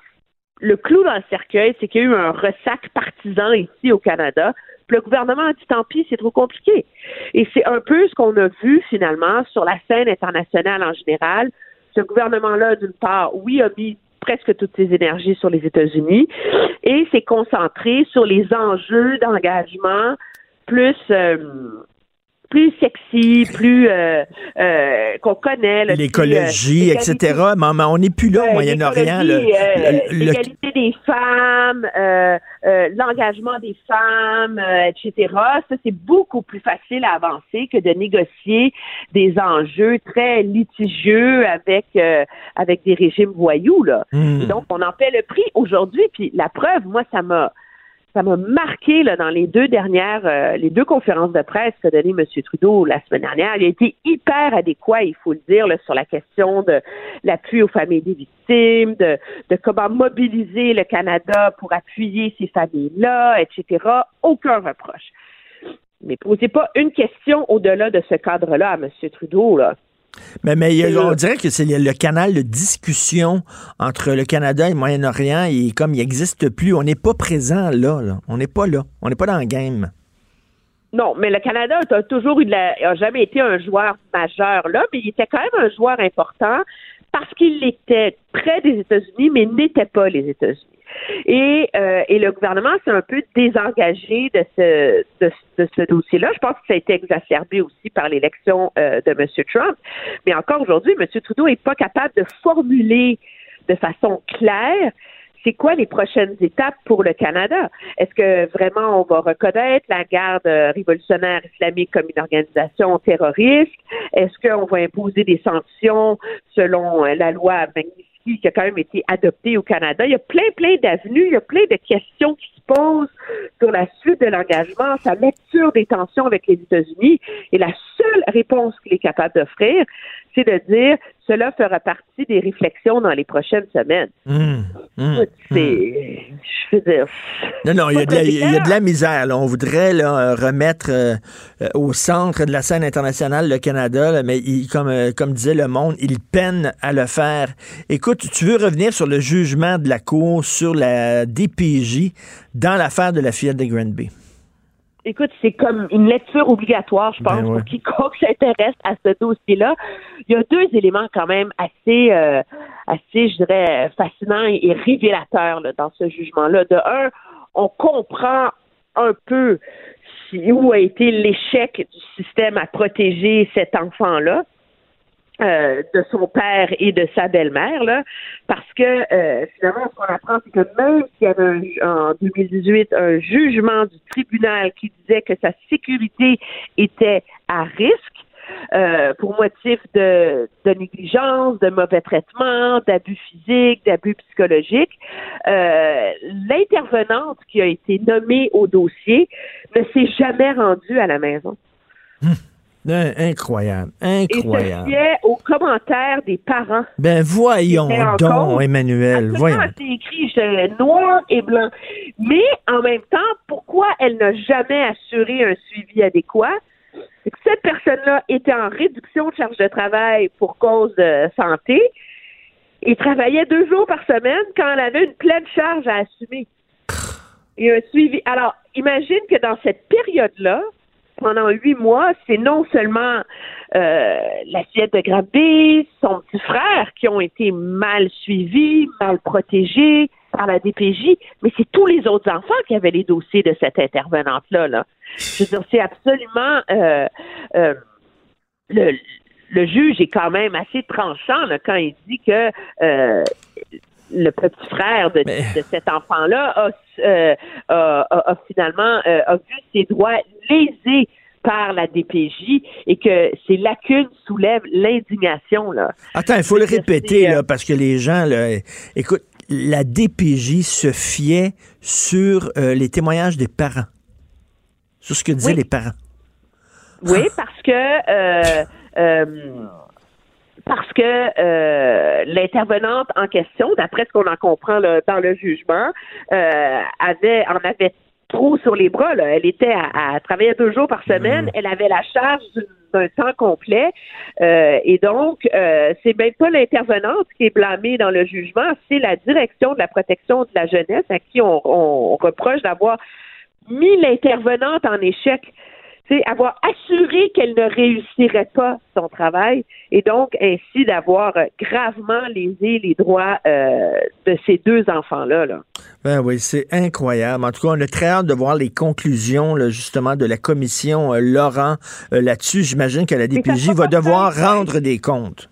le 0.65 0.77
clou 0.79 1.05
dans 1.05 1.15
le 1.15 1.23
cercueil, 1.29 1.75
c'est 1.79 1.89
qu'il 1.89 2.01
y 2.03 2.05
a 2.05 2.09
eu 2.09 2.15
un 2.15 2.33
ressac 2.33 2.89
partisan 2.95 3.53
ici 3.53 3.93
au 3.93 3.99
Canada. 3.99 4.55
Puis 4.87 4.97
le 4.97 5.03
gouvernement 5.03 5.43
a 5.43 5.53
dit 5.53 5.67
tant 5.69 5.85
pis, 5.85 6.07
c'est 6.09 6.17
trop 6.17 6.31
compliqué. 6.31 6.87
Et 7.35 7.47
c'est 7.53 7.65
un 7.67 7.81
peu 7.81 8.09
ce 8.09 8.15
qu'on 8.15 8.37
a 8.37 8.49
vu 8.63 8.83
finalement 8.89 9.45
sur 9.53 9.65
la 9.65 9.77
scène 9.89 10.09
internationale 10.09 10.83
en 10.83 10.93
général. 10.95 11.51
Ce 11.95 12.01
gouvernement-là, 12.01 12.77
d'une 12.77 12.93
part, 12.93 13.37
oui, 13.37 13.61
a 13.61 13.69
mis 13.77 13.99
presque 14.21 14.57
toutes 14.57 14.75
ses 14.75 14.93
énergies 14.95 15.35
sur 15.35 15.51
les 15.51 15.65
États-Unis 15.67 16.29
et 16.83 17.07
s'est 17.13 17.23
concentré 17.23 18.07
sur 18.11 18.25
les 18.25 18.47
enjeux 18.55 19.19
d'engagement 19.19 20.17
plus 20.67 20.97
euh, 21.11 21.37
plus 22.51 22.73
sexy, 22.81 23.47
plus 23.53 23.89
euh, 23.89 24.25
euh, 24.59 25.19
qu'on 25.21 25.35
connaît. 25.35 25.85
L'écologie, 25.97 26.91
etc. 26.91 27.53
Mais, 27.57 27.85
on 27.85 27.99
n'est 27.99 28.11
plus 28.11 28.31
là 28.31 28.45
au 28.49 28.53
Moyen-Orient. 28.53 29.23
L'égalité 29.23 30.73
des 30.75 30.95
femmes, 31.05 31.87
l'engagement 32.97 33.59
des 33.61 33.77
femmes, 33.87 34.61
etc. 34.89 35.33
Ça, 35.69 35.77
c'est 35.85 35.95
beaucoup 35.95 36.43
plus 36.43 36.61
facile 36.61 37.05
à 37.05 37.15
avancer 37.15 37.69
que 37.73 37.79
de 37.79 37.91
négocier 37.99 38.73
des 39.13 39.35
enjeux 39.39 39.99
très 40.05 40.43
litigieux 40.43 41.47
avec 41.47 41.87
avec 42.57 42.83
des 42.85 42.95
régimes 42.95 43.33
voyous. 43.35 43.83
Là. 43.83 44.05
Hmm. 44.13 44.47
Donc, 44.47 44.65
on 44.71 44.81
en 44.83 44.93
fait 44.93 45.11
le 45.11 45.23
prix 45.23 45.45
aujourd'hui. 45.55 46.05
Puis 46.13 46.31
la 46.35 46.49
preuve, 46.49 46.87
moi, 46.87 47.03
ça 47.13 47.23
m'a 47.23 47.53
ça 48.15 48.23
m'a 48.23 48.37
marqué 48.37 49.03
là, 49.03 49.17
dans 49.17 49.29
les 49.29 49.49
deux 49.49 49.67
dernières, 49.67 50.25
euh, 50.25 50.57
les 50.57 50.71
deux 50.71 50.85
conférences 50.85 51.33
de 51.33 51.43
presse 51.43 51.75
qu'a 51.83 51.91
donné 51.91 52.11
M. 52.11 52.25
Trudeau 52.45 52.85
la 52.85 53.05
semaine 53.07 53.23
dernière. 53.23 53.57
Il 53.57 53.65
a 53.65 53.69
été 53.69 53.97
hyper 54.05 54.55
adéquat, 54.55 55.03
il 55.03 55.17
faut 55.17 55.33
le 55.33 55.41
dire, 55.49 55.67
sur 55.85 55.95
la 55.95 56.05
question 56.05 56.63
de 56.63 56.81
l'appui 57.25 57.61
aux 57.63 57.69
familles 57.69 58.03
des 58.03 58.15
victimes, 58.15 58.95
de, 58.95 59.19
de 59.51 59.57
comment 59.57 59.91
mobiliser 59.91 60.75
le 60.75 60.85
Canada 60.85 61.53
pour 61.59 61.73
appuyer 61.73 62.35
ces 62.39 62.47
familles-là, 62.47 63.41
etc. 63.41 63.85
Aucun 64.23 64.59
reproche. 64.59 65.11
Mais 66.01 66.17
posez 66.17 66.49
pas 66.49 66.71
une 66.77 66.93
question 66.93 67.51
au-delà 67.51 67.91
de 67.91 68.01
ce 68.09 68.15
cadre-là 68.15 68.71
à 68.71 68.75
M. 68.75 68.91
Trudeau. 69.11 69.57
Là. 69.57 69.75
Mais, 70.43 70.57
mais 70.57 70.97
on 70.97 71.13
dirait 71.13 71.37
que 71.37 71.51
c'est 71.51 71.65
le, 71.65 71.93
canal 71.93 72.35
de 72.35 72.43
discussion 72.43 73.43
entre 73.79 74.13
le 74.13 74.25
Canada 74.25 74.67
et 74.67 74.71
le 74.71 74.77
Moyen-Orient 74.77 75.47
et 75.51 75.73
comme 75.73 75.95
il 75.95 75.99
n'existe 75.99 76.51
plus, 76.51 76.75
on 76.75 76.83
n'est 76.83 76.95
pas 76.95 77.15
présent 77.15 77.71
là, 77.73 78.19
On 78.29 78.37
n'est 78.37 78.47
pas 78.47 78.67
là. 78.67 78.83
On 79.03 79.09
n'est 79.09 79.15
pas 79.15 79.27
dans 79.27 79.39
le 79.39 79.47
game. 79.47 79.91
Non, 80.93 81.15
mais 81.17 81.29
le 81.29 81.41
Canada 81.41 81.81
a 81.91 82.03
toujours 82.05 82.41
eu 82.41 82.53
a 82.53 82.95
jamais 82.95 83.25
été 83.25 83.41
un 83.41 83.59
joueur 83.59 83.97
majeur 84.13 84.69
là, 84.69 84.85
mais 84.93 85.01
il 85.01 85.09
était 85.09 85.27
quand 85.27 85.41
même 85.41 85.67
un 85.67 85.71
joueur 85.71 85.99
important 85.99 86.61
parce 87.11 87.33
qu'il 87.35 87.63
était 87.65 88.17
près 88.33 88.61
des 88.61 88.79
États-Unis, 88.81 89.31
mais 89.31 89.47
n'était 89.47 89.87
pas 89.87 90.09
les 90.09 90.29
États-Unis. 90.29 90.74
Et, 91.27 91.69
euh, 91.77 92.03
et 92.09 92.19
le 92.19 92.33
gouvernement 92.33 92.75
s'est 92.85 92.91
un 92.91 93.03
peu 93.03 93.23
désengagé 93.35 94.31
de 94.35 94.45
ce, 94.57 95.05
de, 95.21 95.69
ce 95.77 95.83
dossier-là. 95.83 96.31
Je 96.35 96.39
pense 96.39 96.55
que 96.55 96.67
ça 96.69 96.75
a 96.75 96.77
été 96.77 96.95
exacerbé 96.95 97.61
aussi 97.61 97.91
par 97.91 98.09
l'élection 98.09 98.73
euh, 98.79 99.01
de 99.05 99.11
M. 99.11 99.27
Trump. 99.53 99.77
Mais 100.27 100.35
encore 100.35 100.61
aujourd'hui, 100.61 100.95
M. 100.99 101.07
Trudeau 101.23 101.47
n'est 101.47 101.57
pas 101.57 101.75
capable 101.75 102.15
de 102.17 102.25
formuler 102.43 103.19
de 103.69 103.75
façon 103.77 104.23
claire 104.29 104.93
c'est 105.45 105.53
quoi 105.53 105.75
les 105.75 105.87
prochaines 105.87 106.37
étapes 106.41 106.75
pour 106.87 107.05
le 107.05 107.13
Canada? 107.13 107.71
Est-ce 107.99 108.15
que 108.15 108.51
vraiment 108.53 109.01
on 109.01 109.03
va 109.03 109.21
reconnaître 109.21 109.85
la 109.89 110.05
garde 110.05 110.47
révolutionnaire 110.47 111.43
islamique 111.53 111.91
comme 111.93 112.07
une 112.15 112.23
organisation 112.23 112.99
terroriste? 112.99 113.73
Est-ce 114.15 114.33
qu'on 114.43 114.65
va 114.65 114.79
imposer 114.79 115.25
des 115.25 115.41
sanctions 115.45 116.19
selon 116.55 117.05
euh, 117.05 117.15
la 117.15 117.31
loi 117.31 117.67
Magnitsky 117.77 118.14
qui 118.25 118.49
a 118.49 118.51
quand 118.51 118.63
même 118.63 118.79
été 118.79 119.05
adopté 119.07 119.59
au 119.59 119.63
Canada. 119.63 120.07
Il 120.07 120.13
y 120.13 120.15
a 120.15 120.19
plein, 120.19 120.51
plein 120.57 120.77
d'avenues, 120.83 121.27
il 121.27 121.33
y 121.33 121.37
a 121.37 121.41
plein 121.41 121.65
de 121.71 121.77
questions 121.77 122.35
qui 122.35 122.47
se 122.57 122.61
posent 122.67 123.13
sur 123.61 123.71
la 123.71 123.87
suite 124.01 124.21
de 124.21 124.27
l'engagement, 124.27 124.97
sa 125.03 125.15
lecture 125.15 125.73
des 125.73 125.85
tensions 125.85 126.27
avec 126.27 126.47
les 126.47 126.55
États-Unis. 126.55 127.21
Et 127.53 127.59
la 127.59 127.73
seule 127.97 128.25
réponse 128.29 128.75
qu'il 128.81 128.95
est 128.95 128.99
capable 128.99 129.35
d'offrir, 129.35 129.85
c'est 130.35 130.47
de 130.47 130.61
dire 130.73 130.97
cela 131.27 131.53
fera 131.53 131.81
partie 131.81 132.25
des 132.29 132.41
réflexions 132.41 133.01
dans 133.01 133.11
les 133.13 133.25
prochaines 133.25 133.67
semaines. 133.73 134.11
Hum, 134.27 134.65
hum, 134.99 135.19
hum. 135.19 135.27
c'est, 135.51 136.19
je 136.71 136.77
veux 136.77 136.83
dire, 136.83 137.07
Non, 137.65 137.75
non, 137.75 137.91
il 137.91 137.99
y 137.99 138.03
a 138.03 138.07
de 138.07 138.11
la, 138.15 138.21
pas 138.21 138.25
il 138.25 138.35
y 138.53 138.57
a 138.57 138.61
de 138.61 138.69
la 138.69 138.81
misère. 138.81 139.27
là. 139.27 139.37
On 139.39 139.47
voudrait 139.47 139.93
là, 139.95 140.35
remettre 140.35 140.91
euh, 140.91 141.15
euh, 141.63 141.69
au 141.75 141.93
centre 141.93 142.45
de 142.45 142.53
la 142.53 142.63
scène 142.63 142.85
internationale 142.85 143.49
le 143.49 143.59
Canada, 143.59 144.13
là, 144.13 144.23
mais 144.23 144.39
il- 144.39 144.69
comme, 144.69 144.89
euh, 144.89 145.13
comme 145.17 145.33
disait 145.33 145.55
le 145.55 145.67
monde, 145.69 145.95
il 145.99 146.19
peine 146.21 146.73
à 146.83 146.93
le 146.93 147.07
faire. 147.07 147.49
Écoute, 147.89 148.27
tu 148.33 148.45
veux 148.45 148.57
revenir 148.57 148.93
sur 148.93 149.07
le 149.07 149.21
jugement 149.21 149.79
de 149.79 149.89
la 149.89 149.99
Cour 149.99 150.45
sur 150.45 150.75
la 150.75 151.25
DPJ 151.27 152.13
dans 152.55 152.77
l'affaire 152.77 153.13
de 153.13 153.21
la 153.21 153.33
fillette 153.33 153.57
de 153.57 153.65
Granby? 153.65 154.11
Écoute, 155.07 155.31
c'est 155.43 155.53
comme 155.53 155.87
une 155.91 156.07
lecture 156.09 156.49
obligatoire, 156.49 157.13
je 157.13 157.23
pense, 157.23 157.35
Ben 157.43 157.45
ouais. 157.47 157.53
pour 157.59 157.65
quiconque 157.65 158.17
s'intéresse 158.21 158.75
à 158.85 158.95
ce 159.05 159.15
dossier-là. 159.21 159.75
Il 160.29 160.35
y 160.35 160.39
a 160.39 160.43
deux 160.51 160.67
éléments 160.73 161.09
quand 161.13 161.27
même 161.27 161.51
assez, 161.59 162.11
euh, 162.11 162.43
assez, 162.87 163.29
je 163.29 163.37
dirais, 163.37 163.91
fascinants 163.97 164.47
et 164.47 164.73
révélateurs 164.73 165.61
là, 165.61 165.73
dans 165.77 165.91
ce 165.99 166.09
jugement-là. 166.09 166.65
De 166.65 166.77
un, 166.77 167.11
on 167.55 167.69
comprend 167.69 168.49
un 168.97 169.13
peu 169.27 169.59
si- 170.31 170.51
où 170.53 170.73
a 170.73 170.79
été 170.79 171.11
l'échec 171.11 171.87
du 171.93 172.23
système 172.25 172.57
à 172.57 172.67
protéger 172.67 173.51
cet 173.55 173.75
enfant-là. 173.77 174.45
Euh, 175.41 175.83
de 175.93 176.05
son 176.11 176.27
père 176.29 176.69
et 176.79 176.93
de 176.93 177.09
sa 177.15 177.29
belle-mère, 177.29 177.83
là, 177.85 178.05
parce 178.47 178.73
que 178.77 179.13
euh, 179.13 179.47
finalement, 179.57 179.91
ce 179.91 179.95
qu'on 179.97 180.15
apprend, 180.15 180.39
c'est 180.45 180.51
que 180.53 180.67
même 180.79 181.05
s'il 181.19 181.27
y 181.27 181.31
avait 181.31 181.81
un 181.83 182.11
en 182.11 182.15
2018 182.21 182.93
un 182.93 183.19
jugement 183.19 183.85
du 183.87 183.99
tribunal 184.11 184.73
qui 184.73 184.93
disait 185.01 185.23
que 185.23 185.35
sa 185.41 185.53
sécurité 185.69 186.39
était 186.77 187.23
à 187.49 187.65
risque, 187.65 188.25
euh, 188.73 189.15
pour 189.19 189.37
motif 189.37 189.81
de, 189.95 190.49
négligence, 190.67 191.59
de 191.61 191.71
mauvais 191.71 192.01
traitement, 192.01 192.81
d'abus 192.87 193.19
physiques, 193.31 193.85
d'abus 193.87 194.15
psychologiques. 194.15 194.99
Euh, 195.47 196.11
L'intervenante 196.49 197.39
qui 197.49 197.61
a 197.61 197.67
été 197.67 198.01
nommée 198.07 198.51
au 198.53 198.67
dossier 198.67 199.29
ne 199.77 199.83
s'est 199.93 200.11
jamais 200.19 200.53
rendue 200.53 200.99
à 200.99 201.07
la 201.07 201.19
maison. 201.19 201.57
Hein, 202.23 202.35
incroyable, 202.93 203.93
Et 204.03 204.27
se 204.31 204.39
incroyable. 204.39 204.89
fiait 204.89 205.17
aux 205.23 205.37
commentaires 205.37 206.21
des 206.27 206.39
parents. 206.39 206.85
Ben 206.99 207.23
voyons 207.23 207.89
donc. 208.19 208.61
Emmanuel, 208.63 209.31
Absolument, 209.35 209.39
voyons. 209.39 209.59
C'est 209.79 209.85
écrit 209.85 210.33
noir 210.79 211.23
et 211.31 211.43
blanc. 211.43 211.71
Mais 212.19 212.45
en 212.69 212.83
même 212.83 213.01
temps, 213.11 213.19
pourquoi 213.47 213.87
elle 214.01 214.17
n'a 214.19 214.35
jamais 214.35 214.83
assuré 214.85 215.45
un 215.45 215.55
suivi 215.71 216.03
adéquat? 216.03 216.53
C'est 217.25 217.31
que 217.31 217.39
cette 217.43 217.63
personne-là 217.63 218.23
était 218.29 218.53
en 218.53 218.69
réduction 218.69 219.31
de 219.31 219.35
charge 219.35 219.57
de 219.57 219.67
travail 219.69 220.29
pour 220.39 220.59
cause 220.59 220.95
de 220.97 221.29
santé 221.37 221.81
et 222.83 222.95
travaillait 222.97 223.47
deux 223.47 223.67
jours 223.67 223.87
par 223.87 224.05
semaine 224.07 224.45
quand 224.57 224.71
elle 224.75 224.81
avait 224.81 225.05
une 225.05 225.15
pleine 225.15 225.45
charge 225.55 225.87
à 225.87 226.01
assumer. 226.01 226.47
Et 227.57 227.73
un 227.73 227.81
suivi. 227.91 228.21
Alors, 228.27 228.55
imagine 228.75 229.21
que 229.31 229.41
dans 229.41 229.57
cette 229.63 229.89
période-là, 229.89 230.61
pendant 231.17 231.49
huit 231.49 231.75
mois, 231.75 232.13
c'est 232.27 232.39
non 232.39 232.65
seulement 232.73 233.23
euh, 233.75 234.19
la 234.47 234.65
fillette 234.65 234.93
de 234.93 235.01
Grabé, 235.01 235.89
son 236.01 236.21
petit 236.21 236.39
frère 236.41 236.93
qui 236.95 237.09
ont 237.09 237.21
été 237.21 237.53
mal 237.53 238.09
suivis, 238.11 238.89
mal 239.01 239.19
protégés 239.21 240.11
par 240.33 240.47
la 240.47 240.59
DPJ, 240.59 241.17
mais 241.43 241.53
c'est 241.57 241.71
tous 241.71 241.87
les 241.87 242.07
autres 242.09 242.31
enfants 242.31 242.55
qui 242.67 242.75
avaient 242.75 242.91
les 242.91 243.05
dossiers 243.05 243.43
de 243.43 243.55
cette 243.61 243.79
intervenante-là. 243.79 244.69
Là. 244.69 244.85
Je 245.17 245.45
veux 245.45 245.49
dire, 245.49 245.63
c'est 245.71 245.81
absolument 245.81 246.61
euh, 246.71 247.07
euh, 247.55 247.75
le, 248.69 248.93
le 249.51 249.67
juge 249.67 250.01
est 250.01 250.09
quand 250.09 250.31
même 250.31 250.55
assez 250.55 250.83
tranchant 250.83 251.47
quand 251.65 251.77
il 251.77 251.95
dit 252.09 252.19
que 252.19 252.51
le 254.13 254.31
petit 254.31 254.67
frère 254.71 255.11
de, 255.13 255.21
de 255.21 255.65
cet 255.71 255.89
enfant-là 255.89 256.51
a, 256.57 256.71
euh, 257.01 257.35
a- 257.69 258.07
a- 258.11 258.31
a 258.33 258.37
finalement 258.47 259.01
euh, 259.07 259.21
a 259.27 259.37
vu 259.37 259.55
ses 259.73 259.85
droits 259.85 260.19
lésés 260.51 261.09
par 261.43 261.73
la 261.75 261.87
DPJ 261.87 262.63
et 262.87 262.97
que 262.97 263.31
ces 263.47 263.57
lacunes 263.59 264.09
soulèvent 264.27 264.63
l'indignation. 264.73 265.73
là. 265.73 265.91
Attends, 266.15 266.37
il 266.37 266.43
faut 266.43 266.57
le 266.59 266.65
répéter, 266.65 267.29
euh, 267.29 267.35
là, 267.37 267.43
parce 267.43 267.65
que 267.65 267.73
les 267.75 267.99
gens, 267.99 268.25
là, 268.25 268.59
écoute, 268.97 269.23
la 269.51 269.85
DPJ 269.85 270.63
se 270.63 270.91
fiait 270.93 271.53
sur 271.83 272.51
euh, 272.57 272.75
les 272.75 272.89
témoignages 272.89 273.37
des 273.37 273.49
parents, 273.49 273.85
sur 275.01 275.15
ce 275.17 275.23
que 275.23 275.33
disaient 275.33 275.51
Oui. 275.51 275.57
les 275.59 275.65
parents. 275.65 275.93
Oui, 277.03 277.29
parce 277.37 277.61
que 277.63 277.71
euh, 278.11 278.65
euh, 278.97 279.67
parce 280.67 280.91
que 280.93 281.03
euh, 281.03 282.25
l'intervenante 282.27 283.09
en 283.17 283.27
question, 283.27 283.71
d'après 283.77 284.05
ce 284.07 284.13
qu'on 284.13 284.27
en 284.27 284.37
comprend 284.37 284.79
là, 284.79 285.01
dans 285.07 285.21
le 285.21 285.35
jugement, 285.35 285.91
euh, 286.33 286.81
avait 286.99 287.45
en 287.49 287.57
avait 287.69 287.93
trop 288.29 288.57
sur 288.59 288.75
les 288.75 288.89
bras. 288.89 289.15
Là. 289.15 289.37
Elle 289.37 289.47
était 289.47 289.73
à, 289.73 290.15
à 290.15 290.21
travailler 290.21 290.55
deux 290.55 290.73
jours 290.73 290.89
par 290.89 291.03
semaine. 291.05 291.51
Elle 291.55 291.67
avait 291.67 291.89
la 291.89 292.03
charge 292.03 292.43
d'un 292.93 293.09
temps 293.09 293.33
complet. 293.37 293.91
Euh, 294.41 294.79
et 294.85 294.99
donc, 294.99 295.41
euh, 295.53 295.93
c'est 296.03 296.17
même 296.17 296.33
pas 296.39 296.51
l'intervenante 296.51 297.27
qui 297.37 297.47
est 297.47 297.55
blâmée 297.55 297.99
dans 297.99 298.11
le 298.11 298.25
jugement, 298.25 298.73
c'est 298.89 298.99
la 298.99 299.17
direction 299.17 299.75
de 299.75 299.79
la 299.79 299.89
protection 299.89 300.43
de 300.45 300.51
la 300.55 300.67
jeunesse 300.67 301.05
à 301.11 301.19
qui 301.19 301.41
on, 301.41 301.61
on 301.65 302.17
reproche 302.17 302.63
d'avoir 302.63 302.99
mis 303.69 303.97
l'intervenante 304.01 304.85
en 304.87 305.01
échec. 305.01 305.43
C'est 306.09 306.23
avoir 306.27 306.61
assuré 306.63 307.31
qu'elle 307.35 307.55
ne 307.55 307.75
réussirait 307.75 308.51
pas 308.55 308.79
son 308.95 309.09
travail 309.09 309.65
et 309.91 310.03
donc 310.03 310.37
ainsi 310.41 310.85
d'avoir 310.85 311.37
euh, 311.37 311.47
gravement 311.59 312.27
lésé 312.35 312.79
les 312.79 312.95
droits 312.99 313.39
euh, 313.47 313.93
de 314.27 314.37
ces 314.45 314.61
deux 314.65 314.85
enfants-là. 314.89 315.47
Là. 315.47 315.63
Ben 316.05 316.21
oui, 316.21 316.39
c'est 316.39 316.67
incroyable. 316.71 317.43
En 317.47 317.51
tout 317.51 317.63
cas, 317.63 317.69
on 317.69 317.81
a 317.81 317.87
très 317.87 318.07
hâte 318.07 318.27
de 318.27 318.35
voir 318.35 318.57
les 318.57 318.69
conclusions, 318.69 319.55
là, 319.55 319.71
justement, 319.71 320.17
de 320.17 320.27
la 320.27 320.37
commission 320.37 321.15
euh, 321.15 321.21
Laurent 321.21 321.77
euh, 322.13 322.21
là-dessus. 322.21 322.63
J'imagine 322.63 323.07
que 323.07 323.15
la 323.15 323.27
DPJ 323.27 323.71
va 323.71 323.87
devoir 323.87 324.35
rendre 324.35 324.81
des 324.81 324.99
comptes. 324.99 325.49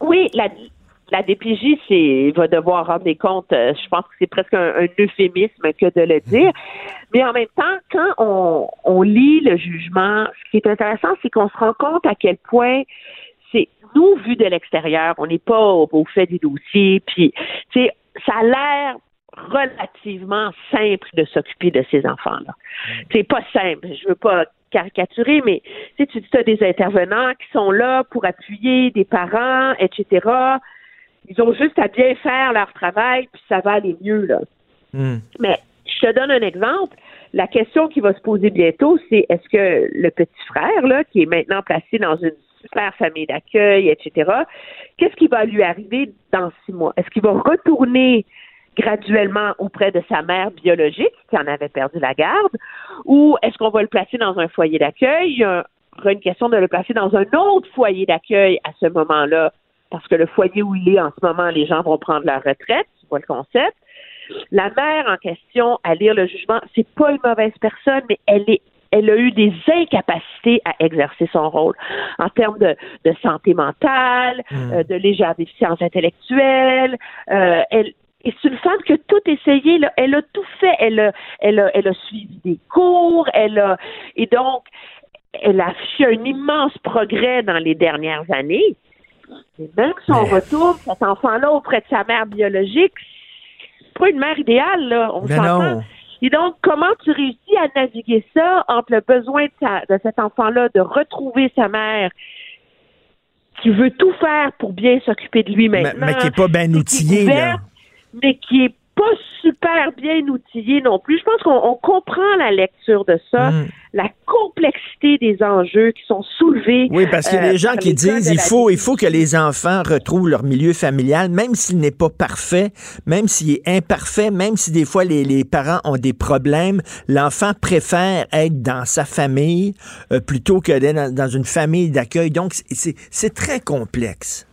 Oui, 0.00 0.28
la, 0.34 0.48
la 1.12 1.22
DPJ 1.22 1.78
c'est, 1.86 2.32
va 2.34 2.48
devoir 2.48 2.86
rendre 2.86 3.04
des 3.04 3.16
comptes. 3.16 3.52
euh, 3.52 3.74
je 3.74 3.88
pense 3.88 4.02
que 4.04 4.14
c'est 4.18 4.26
presque 4.26 4.54
un, 4.54 4.72
un 4.80 4.86
euphémisme 4.98 5.72
que 5.74 5.86
de 5.94 6.06
le 6.06 6.20
dire. 6.20 6.52
Mais 7.14 7.22
en 7.22 7.32
même 7.32 7.48
temps, 7.54 7.76
quand 7.90 8.14
on, 8.16 8.68
on 8.84 9.02
lit 9.02 9.40
le 9.40 9.56
jugement, 9.58 10.26
ce 10.26 10.50
qui 10.50 10.56
est 10.56 10.66
intéressant, 10.66 11.14
c'est 11.20 11.30
qu'on 11.30 11.48
se 11.50 11.56
rend 11.56 11.74
compte 11.78 12.06
à 12.06 12.14
quel 12.14 12.38
point 12.38 12.82
c'est 13.52 13.68
nous, 13.94 14.16
vu 14.24 14.36
de 14.36 14.46
l'extérieur, 14.46 15.14
on 15.18 15.26
n'est 15.26 15.38
pas 15.38 15.60
au, 15.60 15.86
au 15.92 16.04
fait 16.06 16.26
des 16.26 16.38
dossiers, 16.38 17.00
puis 17.06 17.32
tu 17.70 17.84
sais, 17.84 17.90
ça 18.24 18.32
a 18.40 18.42
l'air 18.42 18.96
relativement 19.36 20.50
simple 20.70 21.08
de 21.14 21.24
s'occuper 21.26 21.70
de 21.70 21.84
ces 21.90 22.06
enfants-là. 22.06 22.54
C'est 23.12 23.24
pas 23.24 23.40
simple, 23.52 23.86
je 24.00 24.08
veux 24.08 24.14
pas 24.14 24.46
caricaturer, 24.70 25.42
mais 25.44 25.60
tu 25.98 26.06
sais, 26.06 26.22
tu 26.22 26.38
as 26.38 26.42
des 26.42 26.58
intervenants 26.62 27.32
qui 27.34 27.46
sont 27.52 27.70
là 27.70 28.04
pour 28.04 28.24
appuyer 28.24 28.90
des 28.90 29.04
parents, 29.04 29.74
etc. 29.78 30.26
Ils 31.28 31.40
ont 31.40 31.52
juste 31.52 31.78
à 31.78 31.88
bien 31.88 32.14
faire 32.16 32.52
leur 32.52 32.72
travail, 32.72 33.28
puis 33.32 33.42
ça 33.48 33.60
va 33.60 33.72
aller 33.72 33.96
mieux, 34.00 34.26
là. 34.26 34.40
Hmm. 34.92 35.18
Mais 35.38 35.58
je 35.86 36.06
te 36.06 36.12
donne 36.12 36.30
un 36.30 36.40
exemple. 36.40 36.96
La 37.32 37.46
question 37.46 37.88
qui 37.88 38.00
va 38.00 38.12
se 38.12 38.20
poser 38.20 38.50
bientôt, 38.50 38.98
c'est 39.08 39.24
est-ce 39.28 39.48
que 39.48 39.88
le 39.92 40.10
petit 40.10 40.46
frère, 40.46 40.86
là, 40.86 41.04
qui 41.04 41.22
est 41.22 41.26
maintenant 41.26 41.62
placé 41.62 41.98
dans 41.98 42.16
une 42.16 42.34
super 42.60 42.94
famille 42.96 43.26
d'accueil, 43.26 43.88
etc., 43.88 44.30
qu'est-ce 44.98 45.16
qui 45.16 45.28
va 45.28 45.44
lui 45.44 45.62
arriver 45.62 46.12
dans 46.32 46.50
six 46.64 46.72
mois? 46.72 46.92
Est-ce 46.96 47.08
qu'il 47.10 47.22
va 47.22 47.32
retourner 47.32 48.24
graduellement 48.76 49.52
auprès 49.58 49.90
de 49.90 50.02
sa 50.08 50.22
mère 50.22 50.50
biologique, 50.50 51.12
qui 51.28 51.36
en 51.36 51.46
avait 51.46 51.68
perdu 51.68 51.98
la 51.98 52.14
garde, 52.14 52.56
ou 53.04 53.36
est-ce 53.42 53.56
qu'on 53.58 53.70
va 53.70 53.82
le 53.82 53.88
placer 53.88 54.18
dans 54.18 54.38
un 54.38 54.48
foyer 54.48 54.78
d'accueil? 54.78 55.32
Il 55.32 55.38
y 55.38 55.44
a 55.44 55.66
une 56.04 56.20
question 56.20 56.48
de 56.48 56.56
le 56.56 56.68
placer 56.68 56.94
dans 56.94 57.14
un 57.14 57.26
autre 57.38 57.68
foyer 57.74 58.06
d'accueil 58.06 58.58
à 58.64 58.70
ce 58.80 58.86
moment-là, 58.86 59.52
parce 59.92 60.08
que 60.08 60.16
le 60.16 60.26
foyer 60.26 60.62
où 60.62 60.74
il 60.74 60.88
est 60.88 61.00
en 61.00 61.10
ce 61.10 61.24
moment, 61.24 61.50
les 61.50 61.66
gens 61.66 61.82
vont 61.82 61.98
prendre 61.98 62.26
leur 62.26 62.42
retraite, 62.42 62.88
tu 63.00 63.06
vois 63.08 63.20
le 63.20 63.26
concept. 63.26 63.76
La 64.50 64.70
mère 64.70 65.06
en 65.06 65.16
question, 65.18 65.78
à 65.84 65.94
lire 65.94 66.14
le 66.14 66.26
jugement, 66.26 66.60
c'est 66.74 66.88
pas 66.94 67.12
une 67.12 67.18
mauvaise 67.22 67.52
personne, 67.60 68.02
mais 68.08 68.18
elle 68.26 68.44
est 68.48 68.62
elle 68.94 69.08
a 69.08 69.16
eu 69.16 69.32
des 69.32 69.54
incapacités 69.68 70.60
à 70.66 70.74
exercer 70.78 71.26
son 71.32 71.48
rôle 71.48 71.74
en 72.18 72.28
termes 72.28 72.58
de, 72.58 72.76
de 73.06 73.14
santé 73.22 73.54
mentale, 73.54 74.42
euh, 74.52 74.84
de 74.84 74.94
légère 74.96 75.34
déficience 75.34 75.80
intellectuelle. 75.80 76.98
Euh, 77.30 77.62
elle, 77.70 77.94
et 78.24 78.34
c'est 78.40 78.48
une 78.48 78.58
femme 78.58 78.82
qui 78.86 78.92
a 78.92 78.98
tout 79.08 79.20
essayé. 79.24 79.78
Là. 79.78 79.90
Elle 79.96 80.14
a 80.14 80.20
tout 80.20 80.44
fait. 80.60 80.76
Elle 80.78 81.00
a, 81.00 81.12
elle, 81.40 81.58
a, 81.58 81.70
elle 81.74 81.88
a 81.88 81.94
suivi 82.06 82.38
des 82.44 82.58
cours. 82.70 83.26
Elle 83.32 83.58
a, 83.58 83.78
et 84.14 84.26
donc, 84.26 84.64
elle 85.40 85.60
a 85.62 85.68
affiché 85.68 86.06
un 86.06 86.24
immense 86.24 86.76
progrès 86.78 87.42
dans 87.42 87.58
les 87.58 87.74
dernières 87.74 88.30
années. 88.30 88.76
Mais 89.58 89.68
même 89.76 89.92
son 90.06 90.24
retour, 90.24 90.76
cet 90.84 91.02
enfant-là 91.02 91.52
auprès 91.52 91.80
de 91.80 91.86
sa 91.90 92.04
mère 92.04 92.26
biologique, 92.26 92.92
c'est 93.80 93.98
pas 93.98 94.08
une 94.10 94.18
mère 94.18 94.38
idéale, 94.38 94.88
là. 94.88 95.10
On 95.14 95.26
s'entend. 95.26 95.82
Et 96.24 96.30
donc, 96.30 96.54
comment 96.62 96.94
tu 97.02 97.10
réussis 97.10 97.56
à 97.60 97.66
naviguer 97.80 98.24
ça 98.32 98.64
entre 98.68 98.92
le 98.92 99.00
besoin 99.00 99.46
de, 99.60 99.98
cet 100.02 100.20
enfant-là 100.20 100.68
de 100.72 100.80
retrouver 100.80 101.52
sa 101.56 101.68
mère? 101.68 102.10
Qui 103.60 103.70
veut 103.70 103.90
tout 103.90 104.12
faire 104.14 104.52
pour 104.58 104.72
bien 104.72 104.98
s'occuper 105.04 105.42
de 105.42 105.52
lui 105.52 105.68
maintenant. 105.68 106.06
mais 106.06 106.14
qui 106.14 106.24
n'est 106.24 106.30
pas 106.30 106.48
bien 106.48 106.72
outillé, 106.74 107.24
là. 107.26 107.56
mais 108.20 108.36
qui 108.36 108.64
est 108.64 108.74
pas 109.02 109.16
super 109.40 109.92
bien 109.96 110.20
outillé 110.28 110.80
non 110.82 110.98
plus. 110.98 111.18
Je 111.18 111.24
pense 111.24 111.42
qu'on 111.42 111.50
on 111.50 111.74
comprend 111.76 112.36
la 112.38 112.50
lecture 112.50 113.04
de 113.04 113.18
ça, 113.30 113.50
Mm. 113.50 113.66
la 113.94 114.08
complexité 114.26 115.18
des 115.18 115.42
enjeux 115.42 115.90
qui 115.92 116.02
sont 116.06 116.22
soulevés. 116.38 116.88
Oui, 116.90 117.06
parce 117.10 117.28
qu'il 117.28 117.38
y 117.38 117.42
a 117.42 117.46
euh, 117.46 117.52
des 117.52 117.58
gens 117.58 117.70
par 117.70 117.78
qui 117.78 117.94
disent 117.94 118.30
il 118.30 118.40
faut, 118.40 118.70
il 118.70 118.78
faut 118.78 118.96
que 118.96 119.06
les 119.06 119.34
enfants 119.34 119.82
retrouvent 119.84 120.28
leur 120.28 120.44
milieu 120.44 120.72
familial, 120.72 121.28
même 121.28 121.54
s'il 121.54 121.78
n'est 121.78 121.90
pas 121.90 122.10
parfait, 122.10 122.70
même 123.06 123.28
s'il 123.28 123.50
est 123.50 123.68
imparfait, 123.68 124.30
même 124.30 124.56
si 124.56 124.70
des 124.70 124.84
fois 124.84 125.04
les, 125.04 125.24
les 125.24 125.44
parents 125.44 125.80
ont 125.84 125.96
des 125.96 126.12
problèmes, 126.12 126.80
l'enfant 127.08 127.52
préfère 127.60 128.26
être 128.32 128.62
dans 128.62 128.84
sa 128.84 129.04
famille 129.04 129.74
euh, 130.12 130.20
plutôt 130.20 130.60
que 130.60 130.78
d'être 130.78 130.94
dans, 130.94 131.14
dans 131.14 131.28
une 131.28 131.44
famille 131.44 131.90
d'accueil. 131.90 132.30
Donc, 132.30 132.52
c'est 132.70 133.34
très 133.34 133.60
complexe. 133.60 134.46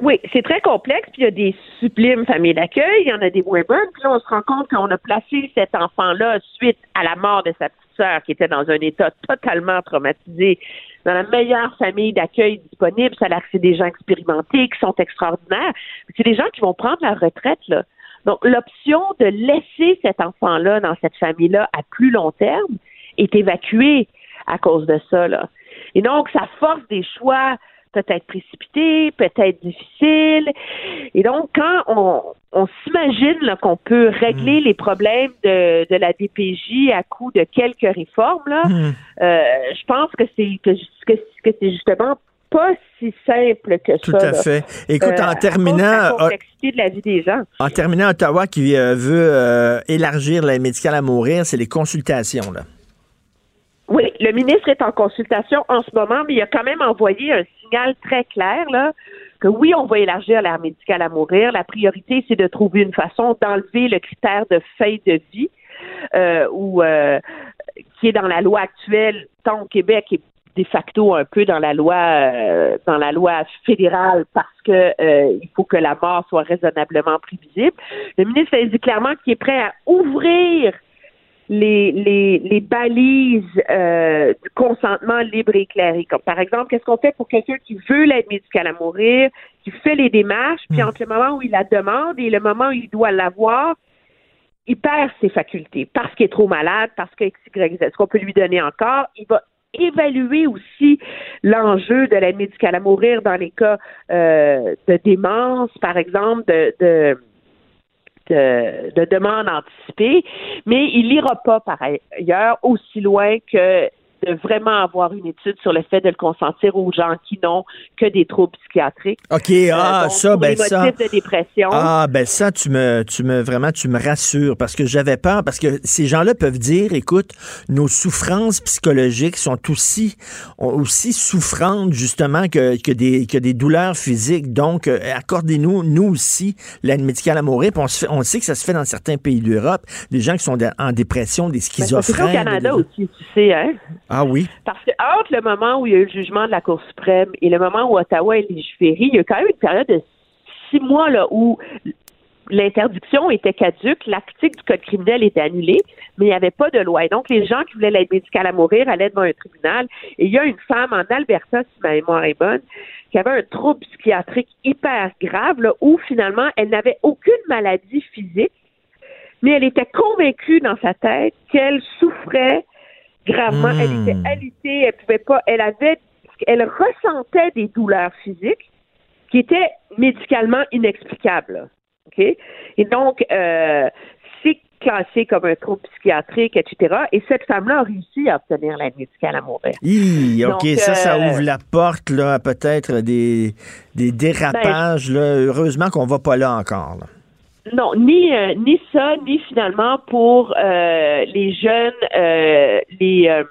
Oui, 0.00 0.20
c'est 0.32 0.42
très 0.42 0.60
complexe, 0.60 1.08
puis 1.12 1.22
il 1.22 1.24
y 1.24 1.28
a 1.28 1.30
des 1.30 1.54
sublimes 1.78 2.26
familles 2.26 2.54
d'accueil, 2.54 3.02
il 3.02 3.08
y 3.08 3.12
en 3.12 3.22
a 3.22 3.30
des 3.30 3.42
moins 3.42 3.62
bonnes, 3.68 3.88
puis 3.92 4.02
là, 4.02 4.12
on 4.12 4.18
se 4.18 4.26
rend 4.26 4.42
compte 4.42 4.68
qu'on 4.68 4.90
a 4.90 4.98
placé 4.98 5.52
cet 5.54 5.72
enfant-là 5.74 6.40
suite 6.54 6.78
à 6.94 7.04
la 7.04 7.14
mort 7.14 7.44
de 7.44 7.54
sa 7.60 7.68
petite 7.68 7.96
sœur, 7.96 8.22
qui 8.24 8.32
était 8.32 8.48
dans 8.48 8.68
un 8.68 8.78
état 8.80 9.12
totalement 9.28 9.80
traumatisé, 9.82 10.58
dans 11.04 11.14
la 11.14 11.22
meilleure 11.22 11.76
famille 11.78 12.12
d'accueil 12.12 12.58
disponible. 12.58 13.14
Ça 13.20 13.28
c'est 13.52 13.60
des 13.60 13.76
gens 13.76 13.84
expérimentés, 13.84 14.68
qui 14.68 14.78
sont 14.80 14.94
extraordinaires. 14.98 15.72
C'est 16.16 16.24
des 16.24 16.34
gens 16.34 16.48
qui 16.52 16.60
vont 16.60 16.74
prendre 16.74 16.98
la 17.00 17.14
retraite, 17.14 17.60
là. 17.68 17.84
Donc, 18.24 18.44
l'option 18.44 19.02
de 19.20 19.26
laisser 19.26 20.00
cet 20.02 20.20
enfant-là 20.20 20.80
dans 20.80 20.96
cette 21.02 21.14
famille-là 21.16 21.68
à 21.72 21.82
plus 21.90 22.10
long 22.10 22.32
terme 22.32 22.78
est 23.18 23.34
évacuée 23.34 24.08
à 24.46 24.58
cause 24.58 24.86
de 24.86 24.98
ça, 25.08 25.28
là. 25.28 25.48
Et 25.94 26.02
donc, 26.02 26.28
ça 26.30 26.48
force 26.58 26.82
des 26.88 27.04
choix 27.18 27.56
peut-être 27.94 28.24
précipités, 28.26 29.10
peut-être 29.12 29.62
difficiles. 29.62 30.50
Et 31.14 31.22
donc, 31.22 31.48
quand 31.54 31.82
on, 31.86 32.22
on 32.52 32.66
s'imagine 32.82 33.56
qu'on 33.62 33.76
peut 33.76 34.08
régler 34.20 34.60
les 34.60 34.74
problèmes 34.74 35.30
de, 35.42 35.86
de 35.88 35.96
la 35.96 36.12
DPJ 36.12 36.92
à 36.92 37.02
coup 37.02 37.30
de 37.34 37.44
quelques 37.50 37.94
réformes, 37.96 38.42
là, 38.46 38.62
Hmm. 38.66 38.92
euh, 39.22 39.40
je 39.78 39.84
pense 39.86 40.10
que 40.18 40.24
c'est 40.36 40.58
que, 40.62 40.70
que, 41.06 41.12
que 41.44 41.56
c'est 41.60 41.70
justement 41.70 42.16
pas 42.50 42.70
si 42.98 43.12
simple 43.26 43.78
que 43.84 43.98
Tout 44.00 44.12
ça. 44.12 44.28
à 44.28 44.32
là. 44.32 44.42
fait. 44.42 44.64
Écoute, 44.88 45.14
Euh, 45.18 45.22
à 45.22 45.30
en 45.30 45.34
de 45.34 45.38
terminant, 45.40 45.76
la 45.78 46.08
euh, 46.14 46.18
complexité 46.18 46.70
de 46.72 46.76
la 46.76 46.88
vie 46.88 47.00
des 47.02 47.22
gens. 47.22 47.42
en 47.58 47.68
terminant, 47.68 48.10
Ottawa 48.10 48.46
qui 48.46 48.76
euh, 48.76 48.94
veut 48.94 49.28
euh, 49.32 49.80
élargir 49.88 50.44
l'aide 50.44 50.62
médicale 50.62 50.94
à 50.94 51.02
mourir, 51.02 51.44
c'est 51.46 51.56
les 51.56 51.66
consultations. 51.66 52.52
Là. 52.52 52.60
Oui, 53.88 54.12
le 54.18 54.32
ministre 54.32 54.68
est 54.68 54.80
en 54.80 54.92
consultation 54.92 55.64
en 55.68 55.82
ce 55.82 55.94
moment, 55.94 56.22
mais 56.26 56.34
il 56.34 56.42
a 56.42 56.46
quand 56.46 56.64
même 56.64 56.80
envoyé 56.80 57.32
un 57.32 57.44
signal 57.60 57.94
très 58.02 58.24
clair 58.24 58.64
là 58.70 58.92
que 59.40 59.48
oui, 59.48 59.74
on 59.74 59.84
va 59.84 59.98
élargir 59.98 60.40
l'aire 60.40 60.58
médicale 60.58 61.02
à 61.02 61.10
mourir. 61.10 61.52
La 61.52 61.64
priorité, 61.64 62.24
c'est 62.26 62.36
de 62.36 62.46
trouver 62.46 62.80
une 62.80 62.94
façon 62.94 63.36
d'enlever 63.42 63.88
le 63.88 63.98
critère 63.98 64.46
de 64.50 64.60
fin 64.78 64.96
de 65.06 65.20
vie 65.32 65.50
euh, 66.14 66.48
ou 66.50 66.82
euh, 66.82 67.20
qui 68.00 68.08
est 68.08 68.12
dans 68.12 68.26
la 68.26 68.40
loi 68.40 68.60
actuelle, 68.60 69.26
tant 69.42 69.60
au 69.62 69.66
Québec 69.66 70.06
et 70.12 70.20
de 70.56 70.64
facto 70.64 71.14
un 71.14 71.24
peu 71.24 71.44
dans 71.44 71.58
la 71.58 71.74
loi 71.74 71.94
euh, 71.94 72.78
dans 72.86 72.96
la 72.96 73.12
loi 73.12 73.42
fédérale 73.64 74.24
parce 74.32 74.62
que 74.64 74.72
euh, 75.00 75.38
il 75.42 75.48
faut 75.54 75.64
que 75.64 75.76
la 75.76 75.96
mort 76.00 76.24
soit 76.28 76.42
raisonnablement 76.42 77.18
prévisible. 77.18 77.76
Le 78.16 78.24
ministre 78.24 78.56
a 78.56 78.64
dit 78.64 78.78
clairement 78.78 79.14
qu'il 79.22 79.32
est 79.32 79.36
prêt 79.36 79.60
à 79.60 79.74
ouvrir 79.86 80.72
les, 81.48 81.92
les, 81.92 82.38
les 82.38 82.60
balises 82.60 83.44
euh, 83.70 84.32
du 84.42 84.50
consentement 84.54 85.20
libre 85.20 85.54
et 85.54 85.62
éclairé. 85.62 86.04
Comme 86.04 86.22
par 86.22 86.38
exemple, 86.38 86.68
qu'est-ce 86.68 86.84
qu'on 86.84 86.96
fait 86.96 87.14
pour 87.16 87.28
quelqu'un 87.28 87.56
qui 87.64 87.78
veut 87.88 88.04
l'aide 88.04 88.26
médicale 88.30 88.66
à 88.66 88.72
mourir, 88.72 89.30
qui 89.62 89.70
fait 89.70 89.94
les 89.94 90.10
démarches, 90.10 90.62
puis 90.70 90.82
entre 90.82 91.02
le 91.02 91.08
moment 91.08 91.36
où 91.36 91.42
il 91.42 91.50
la 91.50 91.64
demande 91.64 92.18
et 92.18 92.30
le 92.30 92.40
moment 92.40 92.68
où 92.68 92.72
il 92.72 92.88
doit 92.88 93.10
l'avoir, 93.10 93.74
il 94.66 94.76
perd 94.76 95.10
ses 95.20 95.28
facultés 95.28 95.88
parce 95.92 96.14
qu'il 96.14 96.26
est 96.26 96.32
trop 96.32 96.48
malade, 96.48 96.90
parce 96.96 97.14
que 97.14 97.24
X, 97.24 97.38
Y, 97.54 97.78
Z. 97.78 97.90
Ce 97.92 97.96
qu'on 97.96 98.06
peut 98.06 98.18
lui 98.18 98.32
donner 98.32 98.62
encore, 98.62 99.06
il 99.16 99.26
va 99.28 99.42
évaluer 99.74 100.46
aussi 100.46 100.98
l'enjeu 101.42 102.06
de 102.06 102.16
l'aide 102.16 102.36
médicale 102.36 102.74
à 102.74 102.80
mourir 102.80 103.22
dans 103.22 103.36
les 103.36 103.50
cas 103.50 103.78
euh, 104.10 104.74
de 104.88 104.98
démence, 105.04 105.70
par 105.80 105.96
exemple, 105.96 106.44
de, 106.46 106.74
de 106.80 107.18
de, 108.28 108.92
de 108.94 109.04
demande 109.04 109.48
anticipée, 109.48 110.24
mais 110.66 110.88
il 110.92 111.08
n'ira 111.08 111.36
pas 111.36 111.60
par 111.60 111.78
ailleurs 111.82 112.58
aussi 112.62 113.00
loin 113.00 113.38
que 113.40 113.90
de 114.24 114.34
vraiment 114.42 114.82
avoir 114.82 115.12
une 115.12 115.26
étude 115.26 115.56
sur 115.62 115.72
le 115.72 115.82
fait 115.90 116.00
de 116.00 116.08
le 116.08 116.14
consentir 116.14 116.76
aux 116.76 116.90
gens 116.92 117.16
qui 117.28 117.38
n'ont 117.42 117.64
que 117.96 118.06
des 118.10 118.24
troubles 118.26 118.52
psychiatriques. 118.60 119.20
OK, 119.30 119.50
ah, 119.72 120.00
Euh, 120.00 120.02
donc, 120.04 120.12
ça, 120.12 120.30
pour 120.32 120.40
ben 120.40 120.48
les 120.50 120.56
ça. 120.56 120.90
de 120.90 121.10
dépression. 121.10 121.68
Ah, 121.72 122.06
ben 122.08 122.26
ça, 122.26 122.50
tu 122.52 122.70
me, 122.70 123.02
tu 123.04 123.22
me, 123.22 123.40
vraiment, 123.40 123.72
tu 123.72 123.88
me 123.88 123.98
rassures 124.02 124.56
parce 124.56 124.74
que 124.76 124.84
j'avais 124.86 125.16
peur, 125.16 125.42
parce 125.44 125.58
que 125.58 125.78
ces 125.84 126.06
gens-là 126.06 126.34
peuvent 126.34 126.58
dire, 126.58 126.92
écoute, 126.92 127.30
nos 127.68 127.88
souffrances 127.88 128.60
psychologiques 128.60 129.36
sont 129.36 129.58
aussi, 129.70 130.16
aussi 130.58 131.12
souffrantes, 131.12 131.92
justement, 131.92 132.48
que, 132.48 132.80
que, 132.80 132.92
des, 132.92 133.26
que 133.26 133.38
des 133.38 133.54
douleurs 133.54 133.96
physiques. 133.96 134.52
Donc, 134.52 134.88
euh, 134.88 134.98
accordez-nous, 135.16 135.82
nous 135.82 136.04
aussi, 136.10 136.56
l'aide 136.82 137.02
médicale 137.02 137.38
à 137.38 137.42
mourir. 137.42 137.72
Puis 137.72 137.82
on, 137.82 137.88
se 137.88 137.98
fait- 138.06 138.10
on 138.10 138.22
sait 138.22 138.38
que 138.38 138.44
ça 138.44 138.54
se 138.54 138.64
fait 138.64 138.72
dans 138.72 138.84
certains 138.84 139.16
pays 139.16 139.40
d'Europe, 139.40 139.82
des 140.10 140.20
gens 140.20 140.34
qui 140.34 140.44
sont 140.44 140.58
en 140.78 140.92
dépression, 140.92 141.48
des 141.48 141.54
Ben, 141.54 141.60
ça, 141.60 141.86
C'est 141.86 141.94
au 141.94 142.02
schizophrènes. 142.02 142.32
Canada 142.32 142.70
des- 142.70 142.74
aussi, 142.76 143.08
tu 143.18 143.24
sais, 143.34 143.52
hein? 143.54 143.72
Ah 144.16 144.24
oui. 144.24 144.46
Parce 144.64 144.78
que 144.84 144.92
entre 144.92 145.34
le 145.34 145.40
moment 145.40 145.80
où 145.80 145.86
il 145.86 145.92
y 145.92 145.96
a 145.96 145.98
eu 145.98 146.04
le 146.04 146.10
jugement 146.10 146.46
de 146.46 146.52
la 146.52 146.60
Cour 146.60 146.80
suprême 146.86 147.32
et 147.42 147.48
le 147.48 147.58
moment 147.58 147.90
où 147.90 147.98
Ottawa 147.98 148.38
est 148.38 148.48
légiféré, 148.48 148.96
il 149.00 149.14
y 149.14 149.18
a 149.18 149.24
quand 149.24 149.34
même 149.34 149.48
une 149.48 149.56
période 149.56 149.88
de 149.88 150.00
six 150.70 150.78
mois 150.78 151.10
là, 151.10 151.26
où 151.32 151.58
l'interdiction 152.48 153.28
était 153.28 153.52
caduque, 153.52 154.06
l'article 154.06 154.56
du 154.56 154.62
Code 154.62 154.82
criminel 154.82 155.24
était 155.24 155.40
annulé, 155.40 155.80
mais 156.16 156.26
il 156.26 156.28
n'y 156.28 156.34
avait 156.34 156.52
pas 156.52 156.70
de 156.70 156.78
loi. 156.78 157.04
Et 157.04 157.08
donc, 157.08 157.28
les 157.28 157.44
gens 157.44 157.64
qui 157.64 157.74
voulaient 157.74 157.90
l'aide 157.90 158.12
médicale 158.12 158.46
à 158.46 158.52
mourir 158.52 158.88
allaient 158.88 159.10
devant 159.10 159.22
un 159.22 159.32
tribunal. 159.32 159.88
Et 160.18 160.26
il 160.26 160.30
y 160.30 160.38
a 160.38 160.44
une 160.44 160.60
femme 160.68 160.92
en 160.92 161.02
Alberta, 161.12 161.64
si 161.64 161.80
ma 161.82 161.90
mémoire 161.90 162.22
est 162.22 162.38
bonne, 162.38 162.60
qui 163.10 163.18
avait 163.18 163.38
un 163.38 163.42
trouble 163.42 163.80
psychiatrique 163.80 164.48
hyper 164.62 165.10
grave, 165.20 165.60
là, 165.60 165.72
où 165.80 165.98
finalement, 166.06 166.50
elle 166.56 166.68
n'avait 166.68 166.98
aucune 167.02 167.32
maladie 167.48 168.04
physique, 168.12 168.52
mais 169.42 169.50
elle 169.52 169.64
était 169.64 169.88
convaincue 169.92 170.60
dans 170.60 170.76
sa 170.80 170.94
tête 170.94 171.34
qu'elle 171.50 171.82
souffrait 171.98 172.64
gravement. 173.26 173.72
Hmm. 173.72 173.80
Elle 173.80 174.02
était 174.02 174.28
alitée, 174.28 174.80
elle 174.86 174.92
pouvait 174.94 175.18
pas, 175.18 175.40
elle 175.46 175.60
avait, 175.60 175.98
elle 176.46 176.62
ressentait 176.62 177.50
des 177.54 177.68
douleurs 177.68 178.12
physiques 178.22 178.70
qui 179.30 179.38
étaient 179.38 179.70
médicalement 179.98 180.64
inexplicables. 180.72 181.68
OK? 182.06 182.18
Et 182.76 182.84
donc, 182.84 183.24
euh, 183.32 183.88
c'est 184.42 184.58
classé 184.80 185.26
comme 185.26 185.46
un 185.46 185.54
trouble 185.54 185.80
psychiatrique, 185.90 186.56
etc. 186.56 186.94
Et 187.12 187.22
cette 187.26 187.44
femme-là 187.46 187.80
a 187.80 187.82
réussi 187.82 188.28
à 188.28 188.36
obtenir 188.36 188.76
l'aide 188.76 188.96
médicale 188.96 189.36
à 189.36 189.40
mourir. 189.40 189.74
Hi, 189.82 190.44
OK, 190.44 190.50
Donc, 190.50 190.78
ça, 190.78 190.94
ça 190.94 191.14
euh, 191.16 191.30
ouvre 191.30 191.40
la 191.40 191.58
porte 191.70 192.10
là, 192.10 192.34
à 192.34 192.38
peut-être 192.38 193.00
des, 193.00 193.54
des 193.94 194.12
dérapages. 194.12 195.10
là. 195.10 195.36
Heureusement 195.36 195.88
qu'on 195.90 196.06
va 196.06 196.18
pas 196.18 196.36
là 196.36 196.52
encore. 196.56 196.98
là. 197.00 197.06
Non, 197.72 197.94
ni 197.94 198.34
euh, 198.34 198.54
ni 198.54 198.78
ça, 198.92 199.16
ni 199.26 199.38
finalement 199.38 199.98
pour 200.06 200.54
euh, 200.56 201.24
les 201.24 201.52
jeunes, 201.54 201.92
euh, 202.14 202.80
les 203.00 203.28
euh, 203.28 203.44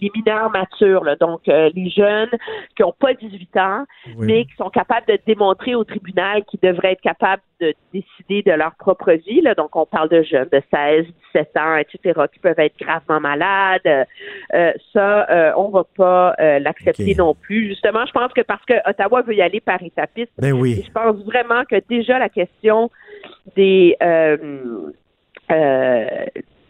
les 0.00 0.10
mineurs 0.14 0.50
matures, 0.50 1.04
là. 1.04 1.16
donc 1.16 1.40
euh, 1.48 1.70
les 1.74 1.90
jeunes 1.90 2.30
qui 2.76 2.82
n'ont 2.82 2.94
pas 2.98 3.14
18 3.14 3.56
ans, 3.56 3.84
Oui. 4.16 4.26
mais 4.26 4.44
qui 4.44 4.54
sont 4.56 4.70
capables 4.70 5.06
de 5.06 5.18
démontrer 5.26 5.74
au 5.74 5.84
tribunal 5.84 6.44
qu'ils 6.44 6.60
devraient 6.60 6.92
être 6.92 7.00
capables 7.00 7.42
de 7.60 7.74
décider 7.92 8.42
de 8.42 8.52
leur 8.56 8.74
propre 8.76 9.12
vie. 9.12 9.42
Là. 9.42 9.54
Donc, 9.54 9.76
on 9.76 9.84
parle 9.84 10.08
de 10.08 10.22
jeunes 10.22 10.48
de 10.50 10.62
16, 10.72 11.06
17 11.34 11.56
ans, 11.58 11.76
etc., 11.76 12.18
qui 12.32 12.38
peuvent 12.38 12.58
être 12.58 12.78
gravement 12.78 13.20
malades. 13.20 14.06
Euh, 14.54 14.72
ça, 14.94 15.28
euh, 15.30 15.52
on 15.56 15.68
va 15.68 15.84
pas 15.96 16.34
euh, 16.40 16.58
l'accepter 16.58 17.14
non 17.14 17.34
plus. 17.34 17.68
Justement, 17.68 18.06
je 18.06 18.12
pense 18.12 18.32
que 18.32 18.40
parce 18.40 18.64
que 18.64 18.74
Ottawa 18.88 19.22
veut 19.22 19.34
y 19.34 19.42
aller 19.42 19.60
par 19.60 19.82
étapiste, 19.82 20.32
Ben 20.38 20.52
oui. 20.52 20.82
je 20.86 20.90
pense 20.92 21.16
vraiment 21.24 21.64
que 21.64 21.76
déjà 21.88 22.18
la 22.18 22.28
question 22.30 22.90
des 23.56 23.96
euh, 24.02 24.90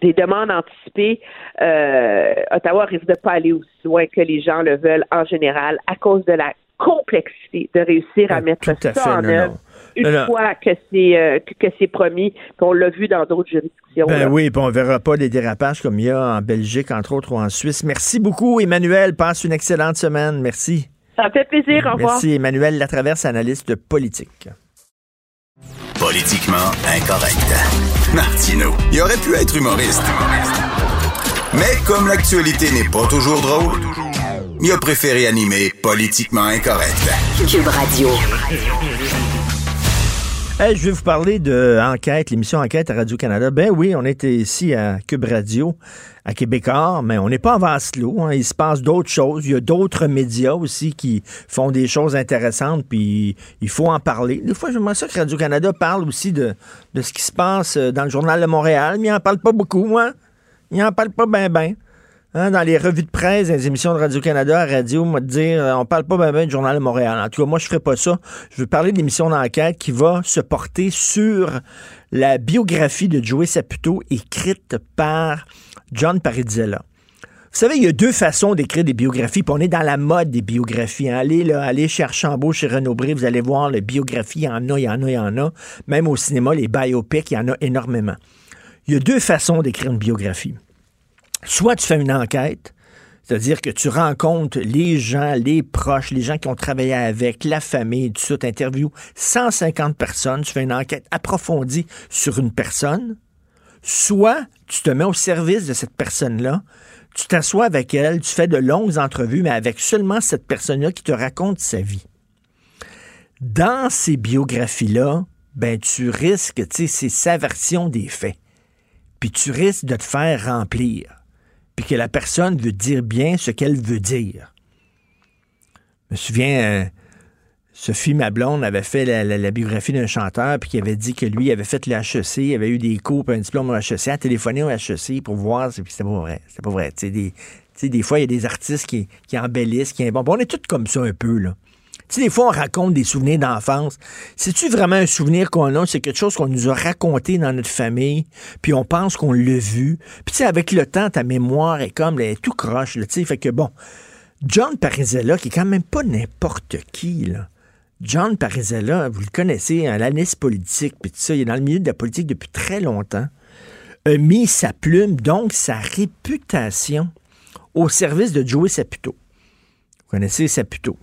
des 0.00 0.12
demandes 0.12 0.50
anticipées, 0.50 1.20
euh, 1.60 2.34
Ottawa 2.50 2.84
risque 2.84 3.06
de 3.06 3.14
pas 3.14 3.32
aller 3.32 3.52
aussi 3.52 3.68
loin 3.84 4.06
que 4.06 4.20
les 4.20 4.40
gens 4.40 4.62
le 4.62 4.76
veulent 4.76 5.04
en 5.10 5.24
général 5.24 5.78
à 5.86 5.96
cause 5.96 6.24
de 6.24 6.32
la 6.32 6.52
complexité 6.78 7.68
de 7.74 7.80
réussir 7.80 8.32
à 8.32 8.36
Ah, 8.36 8.40
mettre 8.40 8.62
tout 8.62 8.88
à 8.88 8.94
ça 8.94 9.02
fait, 9.02 9.10
en 9.10 9.24
œuvre 9.24 9.58
une 9.96 10.26
fois 10.26 10.54
que 10.54 10.70
c'est 10.90 11.16
euh, 11.16 11.38
que, 11.58 11.66
c'est 11.78 11.86
promis, 11.86 12.34
qu'on 12.58 12.72
l'a 12.72 12.90
vu 12.90 13.08
dans 13.08 13.24
d'autres 13.24 13.50
juridictions. 13.50 14.06
Ben 14.06 14.20
là. 14.20 14.28
oui, 14.28 14.50
puis 14.50 14.62
on 14.62 14.70
verra 14.70 15.00
pas 15.00 15.16
des 15.16 15.28
dérapages 15.28 15.80
comme 15.82 15.98
il 15.98 16.06
y 16.06 16.10
a 16.10 16.36
en 16.36 16.42
Belgique, 16.42 16.90
entre 16.90 17.12
autres, 17.12 17.32
ou 17.32 17.36
en 17.36 17.48
Suisse. 17.48 17.84
Merci 17.84 18.20
beaucoup, 18.20 18.60
Emmanuel. 18.60 19.14
Passe 19.14 19.44
une 19.44 19.52
excellente 19.52 19.96
semaine. 19.96 20.40
Merci. 20.40 20.88
Ça 21.16 21.24
me 21.24 21.30
fait 21.30 21.48
plaisir. 21.48 21.86
Au 21.86 21.94
revoir. 21.94 22.12
Merci, 22.12 22.34
Emmanuel 22.34 22.78
Latraverse, 22.78 23.24
analyste 23.24 23.74
politique. 23.76 24.48
Politiquement 26.00 26.70
incorrect. 26.96 27.36
Martino, 28.14 28.74
il 28.90 29.02
aurait 29.02 29.18
pu 29.18 29.34
être 29.34 29.54
humoriste. 29.54 30.02
Mais 31.52 31.76
comme 31.86 32.08
l'actualité 32.08 32.70
n'est 32.70 32.88
pas 32.88 33.06
toujours 33.06 33.42
drôle, 33.42 33.78
il 34.62 34.72
a 34.72 34.78
préféré 34.78 35.26
animer 35.26 35.70
Politiquement 35.82 36.44
Incorrect. 36.44 36.96
Cube 37.46 37.68
Radio. 37.68 38.08
Je 40.60 40.84
vais 40.84 40.90
vous 40.90 41.02
parler 41.02 41.38
de 41.38 41.80
Enquête, 41.82 42.28
l'émission 42.28 42.58
Enquête 42.58 42.90
à 42.90 42.94
Radio-Canada. 42.94 43.50
Ben 43.50 43.70
oui, 43.70 43.94
on 43.96 44.04
était 44.04 44.34
ici 44.34 44.74
à 44.74 44.98
Cube 45.04 45.24
Radio, 45.24 45.74
à 46.26 46.34
Québécois, 46.34 47.00
mais 47.02 47.16
on 47.16 47.30
n'est 47.30 47.38
pas 47.38 47.56
en 47.56 47.58
vase 47.58 47.90
hein. 47.96 48.32
Il 48.32 48.44
se 48.44 48.52
passe 48.52 48.82
d'autres 48.82 49.08
choses. 49.08 49.46
Il 49.46 49.52
y 49.52 49.54
a 49.54 49.60
d'autres 49.60 50.06
médias 50.06 50.52
aussi 50.52 50.92
qui 50.92 51.22
font 51.24 51.70
des 51.70 51.88
choses 51.88 52.14
intéressantes, 52.14 52.84
puis 52.86 53.36
il 53.62 53.68
faut 53.70 53.86
en 53.86 53.98
parler. 54.00 54.42
Des 54.44 54.52
fois, 54.52 54.70
j'aimerais 54.70 54.94
ça 54.94 55.08
que 55.08 55.18
Radio-Canada 55.18 55.72
parle 55.72 56.06
aussi 56.06 56.30
de, 56.30 56.54
de 56.92 57.02
ce 57.02 57.14
qui 57.14 57.22
se 57.22 57.32
passe 57.32 57.78
euh, 57.78 57.90
dans 57.90 58.04
le 58.04 58.10
Journal 58.10 58.38
de 58.38 58.46
Montréal, 58.46 58.98
mais 59.00 59.08
il 59.08 59.12
n'en 59.12 59.18
parle 59.18 59.38
pas 59.38 59.52
beaucoup, 59.52 59.98
hein? 59.98 60.12
Il 60.70 60.78
n'en 60.78 60.92
parle 60.92 61.10
pas 61.10 61.26
bien, 61.26 61.48
bien. 61.48 61.72
Hein, 62.32 62.52
dans 62.52 62.62
les 62.62 62.78
revues 62.78 63.02
de 63.02 63.10
presse, 63.10 63.48
les 63.48 63.66
émissions 63.66 63.92
de 63.92 63.98
Radio-Canada, 63.98 64.64
radio, 64.64 65.04
moi, 65.04 65.18
de 65.18 65.26
dire, 65.26 65.60
euh, 65.60 65.74
on 65.74 65.84
parle 65.84 66.04
pas 66.04 66.30
bien, 66.30 66.44
du 66.44 66.52
Journal 66.52 66.76
de 66.76 66.80
Montréal. 66.80 67.20
En 67.20 67.28
tout 67.28 67.42
cas, 67.42 67.48
moi, 67.48 67.58
je 67.58 67.66
ferai 67.66 67.80
pas 67.80 67.96
ça. 67.96 68.20
Je 68.52 68.60
veux 68.60 68.68
parler 68.68 68.92
d'émission 68.92 69.28
d'enquête 69.28 69.78
qui 69.78 69.90
va 69.90 70.20
se 70.22 70.38
porter 70.38 70.90
sur 70.90 71.58
la 72.12 72.38
biographie 72.38 73.08
de 73.08 73.20
Joey 73.20 73.46
Saputo 73.46 74.00
écrite 74.10 74.76
par 74.94 75.44
John 75.90 76.20
Parizzella. 76.20 76.82
Vous 77.52 77.58
savez, 77.58 77.78
il 77.78 77.82
y 77.82 77.88
a 77.88 77.92
deux 77.92 78.12
façons 78.12 78.54
d'écrire 78.54 78.84
des 78.84 78.94
biographies, 78.94 79.42
puis 79.42 79.52
on 79.52 79.58
est 79.58 79.66
dans 79.66 79.82
la 79.82 79.96
mode 79.96 80.30
des 80.30 80.42
biographies. 80.42 81.10
hein. 81.10 81.16
Allez, 81.16 81.42
là, 81.42 81.64
allez 81.64 81.88
chez 81.88 82.04
Archambault, 82.04 82.52
chez 82.52 82.68
Renaud 82.68 82.94
Bré, 82.94 83.12
vous 83.12 83.24
allez 83.24 83.40
voir, 83.40 83.70
les 83.70 83.80
biographies, 83.80 84.42
il 84.42 84.44
y 84.44 84.48
en 84.48 84.68
a, 84.68 84.78
il 84.78 84.84
y 84.84 84.88
en 84.88 85.02
a, 85.02 85.10
il 85.10 85.14
y 85.14 85.18
en 85.18 85.36
a. 85.36 85.52
Même 85.88 86.06
au 86.06 86.14
cinéma, 86.14 86.54
les 86.54 86.68
biopics, 86.68 87.32
il 87.32 87.34
y 87.34 87.38
en 87.38 87.48
a 87.48 87.56
énormément. 87.60 88.14
Il 88.86 88.94
y 88.94 88.96
a 88.96 89.00
deux 89.00 89.18
façons 89.18 89.62
d'écrire 89.62 89.90
une 89.90 89.98
biographie. 89.98 90.54
Soit 91.42 91.76
tu 91.76 91.86
fais 91.86 92.00
une 92.00 92.12
enquête, 92.12 92.74
c'est-à-dire 93.22 93.60
que 93.60 93.70
tu 93.70 93.88
rencontres 93.88 94.58
les 94.58 94.98
gens, 94.98 95.34
les 95.34 95.62
proches, 95.62 96.10
les 96.10 96.22
gens 96.22 96.36
qui 96.36 96.48
ont 96.48 96.54
travaillé 96.54 96.94
avec, 96.94 97.44
la 97.44 97.60
famille, 97.60 98.12
tout 98.12 98.22
ça, 98.22 98.36
tu 98.36 98.46
interviews 98.46 98.90
150 99.14 99.96
personnes, 99.96 100.42
tu 100.42 100.52
fais 100.52 100.62
une 100.62 100.72
enquête 100.72 101.06
approfondie 101.10 101.86
sur 102.08 102.38
une 102.38 102.52
personne, 102.52 103.16
soit 103.82 104.46
tu 104.66 104.82
te 104.82 104.90
mets 104.90 105.04
au 105.04 105.12
service 105.12 105.66
de 105.66 105.74
cette 105.74 105.94
personne-là, 105.96 106.62
tu 107.14 107.26
t'assois 107.26 107.66
avec 107.66 107.94
elle, 107.94 108.20
tu 108.20 108.30
fais 108.30 108.48
de 108.48 108.56
longues 108.56 108.98
entrevues, 108.98 109.42
mais 109.42 109.50
avec 109.50 109.80
seulement 109.80 110.20
cette 110.20 110.46
personne-là 110.46 110.92
qui 110.92 111.02
te 111.02 111.12
raconte 111.12 111.60
sa 111.60 111.80
vie. 111.80 112.04
Dans 113.40 113.90
ces 113.90 114.16
biographies-là, 114.16 115.24
ben 115.54 115.78
tu 115.78 116.10
risques, 116.10 116.66
tu 116.68 116.76
sais, 116.76 116.86
c'est 116.86 117.08
sa 117.08 117.36
version 117.36 117.88
des 117.88 118.08
faits. 118.08 118.36
Puis 119.18 119.30
tu 119.30 119.50
risques 119.50 119.84
de 119.84 119.96
te 119.96 120.02
faire 120.02 120.46
remplir. 120.46 121.19
Puis 121.80 121.88
que 121.88 121.94
la 121.94 122.08
personne 122.08 122.58
veut 122.58 122.72
dire 122.72 123.02
bien 123.02 123.38
ce 123.38 123.50
qu'elle 123.50 123.74
veut 123.74 124.00
dire. 124.00 124.52
Je 126.10 126.14
me 126.14 126.16
souviens, 126.16 126.60
euh, 126.60 126.84
Sophie 127.72 128.12
Mablonde 128.12 128.62
avait 128.64 128.82
fait 128.82 129.06
la, 129.24 129.50
biographie 129.50 129.94
d'un 129.94 130.06
chanteur, 130.06 130.58
puis 130.58 130.68
qui 130.68 130.78
avait 130.78 130.96
dit 130.96 131.14
que 131.14 131.24
lui 131.24 131.50
avait 131.50 131.64
fait 131.64 131.86
le 131.86 131.94
HEC, 131.94 132.36
il 132.36 132.54
avait 132.54 132.68
eu 132.68 132.76
des 132.76 132.98
cours, 132.98 133.24
puis 133.24 133.34
un 133.34 133.38
diplôme 133.38 133.70
au 133.70 133.74
HEC, 133.74 134.08
a 134.08 134.18
téléphoné 134.18 134.62
au 134.62 134.68
HEC 134.68 135.22
pour 135.24 135.36
voir, 135.36 135.70
puis 135.72 135.82
c'était 135.88 136.04
pas 136.04 136.20
vrai. 136.20 136.42
C'était 136.48 136.60
pas 136.60 136.68
vrai. 136.68 136.92
Tu 136.92 137.06
sais, 137.06 137.10
des, 137.10 137.88
des 137.88 138.02
fois, 138.02 138.18
il 138.18 138.22
y 138.22 138.24
a 138.24 138.26
des 138.26 138.44
artistes 138.44 138.84
qui, 138.84 139.08
qui 139.26 139.38
embellissent, 139.38 139.94
qui 139.94 140.10
bon, 140.10 140.22
On 140.26 140.36
est 140.36 140.44
tous 140.44 140.60
comme 140.68 140.86
ça 140.86 141.00
un 141.00 141.14
peu, 141.14 141.38
là. 141.38 141.56
Tu 142.10 142.20
des 142.20 142.30
fois, 142.30 142.48
on 142.48 142.50
raconte 142.50 142.92
des 142.92 143.04
souvenirs 143.04 143.38
d'enfance. 143.38 143.98
C'est-tu 144.34 144.68
vraiment 144.68 144.96
un 144.96 145.06
souvenir 145.06 145.48
qu'on 145.50 145.74
a? 145.76 145.86
C'est 145.86 146.00
quelque 146.00 146.18
chose 146.18 146.34
qu'on 146.34 146.48
nous 146.48 146.68
a 146.68 146.74
raconté 146.74 147.38
dans 147.38 147.52
notre 147.52 147.70
famille, 147.70 148.26
puis 148.62 148.74
on 148.74 148.84
pense 148.84 149.16
qu'on 149.16 149.32
l'a 149.32 149.58
vu. 149.58 149.98
Puis, 150.24 150.32
tu 150.32 150.38
sais, 150.38 150.44
avec 150.44 150.72
le 150.72 150.86
temps, 150.86 151.08
ta 151.08 151.22
mémoire 151.22 151.80
est 151.80 151.90
comme, 151.90 152.20
elle 152.20 152.32
est 152.32 152.42
tout 152.42 152.52
croche, 152.52 152.94
tu 152.94 153.06
sais. 153.08 153.24
Fait 153.24 153.38
que, 153.38 153.48
bon, 153.48 153.70
John 154.44 154.76
Parizella, 154.76 155.38
qui 155.38 155.48
est 155.48 155.52
quand 155.52 155.64
même 155.64 155.84
pas 155.84 156.02
n'importe 156.02 156.78
qui, 156.92 157.26
là. 157.26 157.48
John 158.00 158.36
Parizella, 158.36 159.08
vous 159.08 159.20
le 159.20 159.26
connaissez, 159.32 159.86
à 159.86 159.98
l'analyse 159.98 160.34
politique, 160.34 160.94
puis 161.00 161.10
tout 161.12 161.18
ça, 161.20 161.34
il 161.34 161.42
est 161.42 161.44
dans 161.44 161.54
le 161.54 161.60
milieu 161.60 161.78
de 161.78 161.86
la 161.86 161.94
politique 161.94 162.26
depuis 162.26 162.48
très 162.48 162.80
longtemps, 162.80 163.26
a 164.06 164.16
mis 164.16 164.46
sa 164.46 164.72
plume, 164.72 165.20
donc 165.20 165.52
sa 165.52 165.78
réputation, 165.78 167.08
au 167.74 167.88
service 167.88 168.32
de 168.32 168.44
Joey 168.44 168.70
Saputo. 168.70 169.12
Vous 169.12 170.06
connaissez 170.08 170.48
Saputo? 170.48 170.96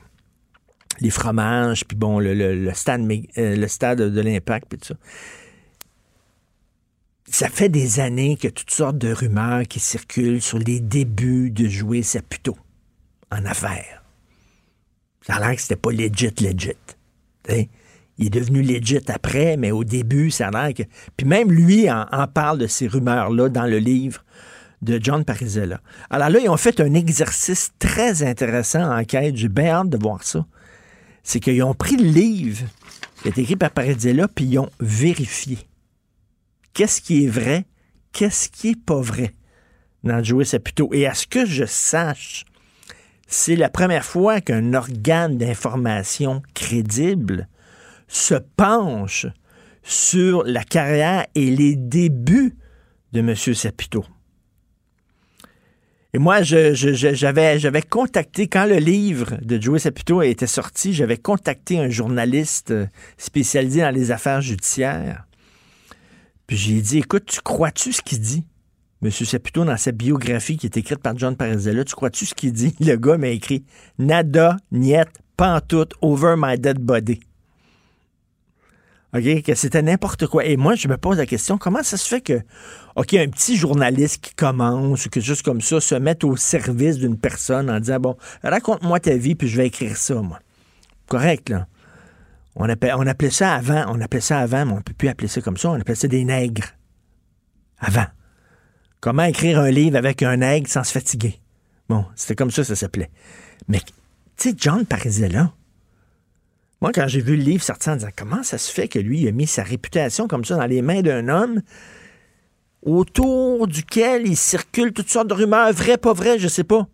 Les 1.00 1.10
fromages, 1.10 1.86
puis 1.86 1.98
bon, 1.98 2.20
le, 2.20 2.34
le- 2.34 2.74
stade, 2.74 3.02
euh, 3.38 3.56
le 3.56 3.68
stade 3.68 4.00
de 4.00 4.22
l'Impact, 4.22 4.68
puis 4.70 4.80
tout 4.80 4.88
ça. 4.88 4.96
Ça 7.30 7.50
fait 7.50 7.70
des 7.70 8.00
années 8.00 8.38
que 8.38 8.48
toutes 8.48 8.72
sortes 8.72 8.98
de 8.98 9.12
rumeurs 9.12 9.64
qui 9.64 9.80
circulent 9.80 10.42
sur 10.42 10.60
les 10.60 10.80
débuts 10.80 11.52
de 11.52 11.68
jouer 11.68 12.02
Saputo 12.02 12.58
en 13.32 13.46
affaires. 13.46 14.04
Ça 15.22 15.36
a 15.36 15.40
l'air 15.40 15.56
que 15.56 15.62
c'était 15.62 15.76
pas 15.76 15.92
legit, 15.92 16.34
legit. 16.40 16.72
Il 18.18 18.28
est 18.28 18.30
devenu 18.30 18.62
legit 18.62 19.02
après, 19.10 19.58
mais 19.58 19.72
au 19.72 19.84
début, 19.84 20.32
ça 20.32 20.48
a 20.48 20.52
l'air 20.52 20.74
que. 20.74 20.84
Puis 21.18 21.28
même 21.28 21.52
lui 21.52 21.92
en, 21.92 22.06
parle 22.34 22.60
de 22.60 22.68
ces 22.68 22.88
rumeurs-là 22.88 23.50
dans 23.50 23.66
le 23.66 23.78
livre 23.78 24.24
de 24.82 25.00
John 25.02 25.26
Parizella. 25.26 25.82
Alors 26.10 26.30
là, 26.30 26.40
ils 26.40 26.50
ont 26.50 26.58
fait 26.58 26.80
un 26.80 26.94
exercice 26.94 27.72
très 27.78 28.24
intéressant 28.24 28.84
en 28.84 29.00
enquête. 29.00 29.36
J'ai 29.36 29.50
bien 29.50 29.68
hâte 29.68 29.90
de 29.90 29.98
voir 29.98 30.24
ça 30.24 30.46
c'est 31.28 31.42
qu'ils 31.42 31.62
ont 31.62 31.74
pris 31.74 31.98
le 31.98 32.08
livre 32.08 32.66
qui 33.22 33.28
est 33.28 33.38
écrit 33.38 33.58
par 33.58 33.72
Parizella, 33.72 34.30
puis 34.30 34.46
ils 34.46 34.60
ont 34.60 34.70
vérifié. 34.80 35.58
Qu'est-ce 36.74 37.02
qui 37.02 37.26
est 37.26 37.28
vrai, 37.28 37.66
qu'est-ce 38.14 38.48
qui 38.48 38.70
est 38.70 38.82
pas 38.82 39.02
vrai 39.02 39.34
dans 40.06 40.24
Joey 40.24 40.46
Saputo. 40.46 40.90
Et 40.94 41.06
à 41.06 41.14
ce 41.14 41.28
que 41.28 41.46
je 41.46 41.66
sache, 41.66 42.46
c'est 43.28 43.58
la 43.58 43.68
première 43.68 44.06
fois 44.06 44.40
qu'un 44.40 44.74
organe 44.74 45.38
d'information 45.38 46.42
crédible 46.54 47.50
se 48.08 48.36
penche 48.36 49.26
sur 49.84 50.46
la 50.46 50.64
carrière 50.64 51.26
et 51.36 51.52
les 51.52 51.76
débuts 51.76 52.56
de 53.12 53.20
M. 53.20 53.36
Saputo. 53.36 54.06
Et 56.18 56.20
moi, 56.20 56.42
j'avais 56.42 57.82
contacté, 57.84 58.48
quand 58.48 58.66
le 58.66 58.78
livre 58.78 59.38
de 59.40 59.62
Joey 59.62 59.78
Saputo 59.78 60.24
était 60.24 60.48
sorti, 60.48 60.92
j'avais 60.92 61.18
contacté 61.18 61.78
un 61.78 61.90
journaliste 61.90 62.72
euh, 62.72 62.88
spécialisé 63.20 63.82
dans 63.82 63.94
les 63.94 64.10
affaires 64.10 64.42
judiciaires. 64.42 65.28
Puis 66.48 66.58
j'ai 66.58 66.82
dit, 66.82 66.98
écoute, 66.98 67.26
tu 67.28 67.40
crois-tu 67.42 67.94
ce 67.94 68.02
qu'il 68.02 68.20
dit? 68.20 68.44
Monsieur 69.04 69.28
Saputo, 69.28 69.64
dans 69.64 69.78
sa 69.78 69.92
biographie 69.92 70.58
qui 70.58 70.66
est 70.66 70.76
écrite 70.76 71.04
par 71.04 71.16
John 71.16 71.36
Parizella, 71.36 71.84
tu 71.84 71.94
crois-tu 71.94 72.26
ce 72.26 72.34
qu'il 72.34 72.52
dit? 72.52 72.76
Le 72.80 72.96
gars 72.96 73.20
m'a 73.20 73.28
écrit 73.28 73.64
Nada, 74.00 74.58
niet, 74.72 75.06
pantoute, 75.38 75.94
over 76.02 76.34
my 76.36 76.58
dead 76.58 76.80
body. 76.80 77.20
Que 79.22 79.56
c'était 79.56 79.82
n'importe 79.82 80.28
quoi. 80.28 80.46
Et 80.46 80.58
moi, 80.58 80.76
je 80.76 80.88
me 80.88 80.98
pose 80.98 81.18
la 81.18 81.26
question, 81.26 81.58
comment 81.58 81.84
ça 81.84 81.98
se 81.98 82.08
fait 82.08 82.22
que, 82.22 82.42
OK, 82.96 83.14
un 83.14 83.28
petit 83.28 83.58
journaliste 83.58 84.22
qui 84.22 84.36
commence 84.36 85.06
ou 85.06 85.10
quelque 85.10 85.26
chose 85.26 85.42
comme 85.42 85.62
ça 85.62 85.80
se 85.80 85.96
mette 85.96 86.24
au 86.24 86.36
service 86.36 86.98
d'une 86.98 87.18
personne 87.18 87.70
en 87.70 87.80
disant, 87.80 88.00
bon, 88.00 88.18
raconte-moi 88.44 89.00
ta 89.00 89.16
vie, 89.16 89.36
puis 89.36 89.48
je 89.48 89.58
vais 89.58 89.68
écrire 89.68 89.98
ça, 89.98 90.16
moi. 90.16 90.40
Correct, 91.08 91.50
là. 91.50 91.68
On 92.56 92.68
appelait, 92.68 92.94
on 92.94 93.06
appelait 93.06 93.30
ça 93.30 93.54
avant, 93.54 93.86
on 93.88 94.02
appelait 94.02 94.22
ça 94.22 94.40
avant, 94.40 94.66
mais 94.66 94.72
on 94.74 94.78
ne 94.78 94.82
peut 94.82 94.94
plus 94.94 95.10
appeler 95.10 95.28
ça 95.28 95.42
comme 95.42 95.58
ça, 95.58 95.70
on 95.70 95.80
appelait 95.80 95.96
ça 95.96 96.08
des 96.08 96.24
nègres. 96.24 96.66
Avant. 97.80 98.08
Comment 99.00 99.24
écrire 99.24 99.60
un 99.60 99.70
livre 99.70 99.96
avec 99.96 100.24
un 100.24 100.38
nègre 100.38 100.68
sans 100.68 100.84
se 100.84 100.92
fatiguer? 100.92 101.40
Bon, 101.88 102.06
c'était 102.16 102.36
comme 102.36 102.52
ça, 102.52 102.64
ça 102.64 102.76
s'appelait. 102.76 103.12
Mais, 103.68 103.80
tu 104.38 104.50
sais, 104.50 104.56
John 104.58 104.86
Parizella, 104.86 105.54
moi, 106.82 106.92
quand 106.94 107.08
j'ai 107.08 107.22
vu 107.22 107.36
le 107.36 107.44
livre 107.44 107.64
sortir 107.64 107.94
en 107.94 107.96
disant 107.96 108.10
comment 108.16 108.44
ça 108.44 108.58
se 108.58 108.72
fait 108.72 108.88
que 108.88 109.00
lui 109.00 109.22
il 109.22 109.28
a 109.28 109.32
mis 109.32 109.48
sa 109.48 109.64
réputation 109.64 110.28
comme 110.28 110.46
ça 110.46 110.56
dans 110.56 110.66
les 110.66 110.82
mains 110.82 111.02
d'un 111.02 111.28
homme 111.28 111.62
autour 112.84 113.68
duquel 113.68 114.28
il 114.28 114.38
circule 114.38 114.94
toutes 114.94 115.10
sortes 115.10 115.28
de 115.28 115.34
rumeurs, 115.34 115.74
vraies, 115.74 115.98
pas 115.98 116.14
vraies, 116.14 116.40
je 116.40 116.48
sais 116.48 116.64
pas. 116.64 116.88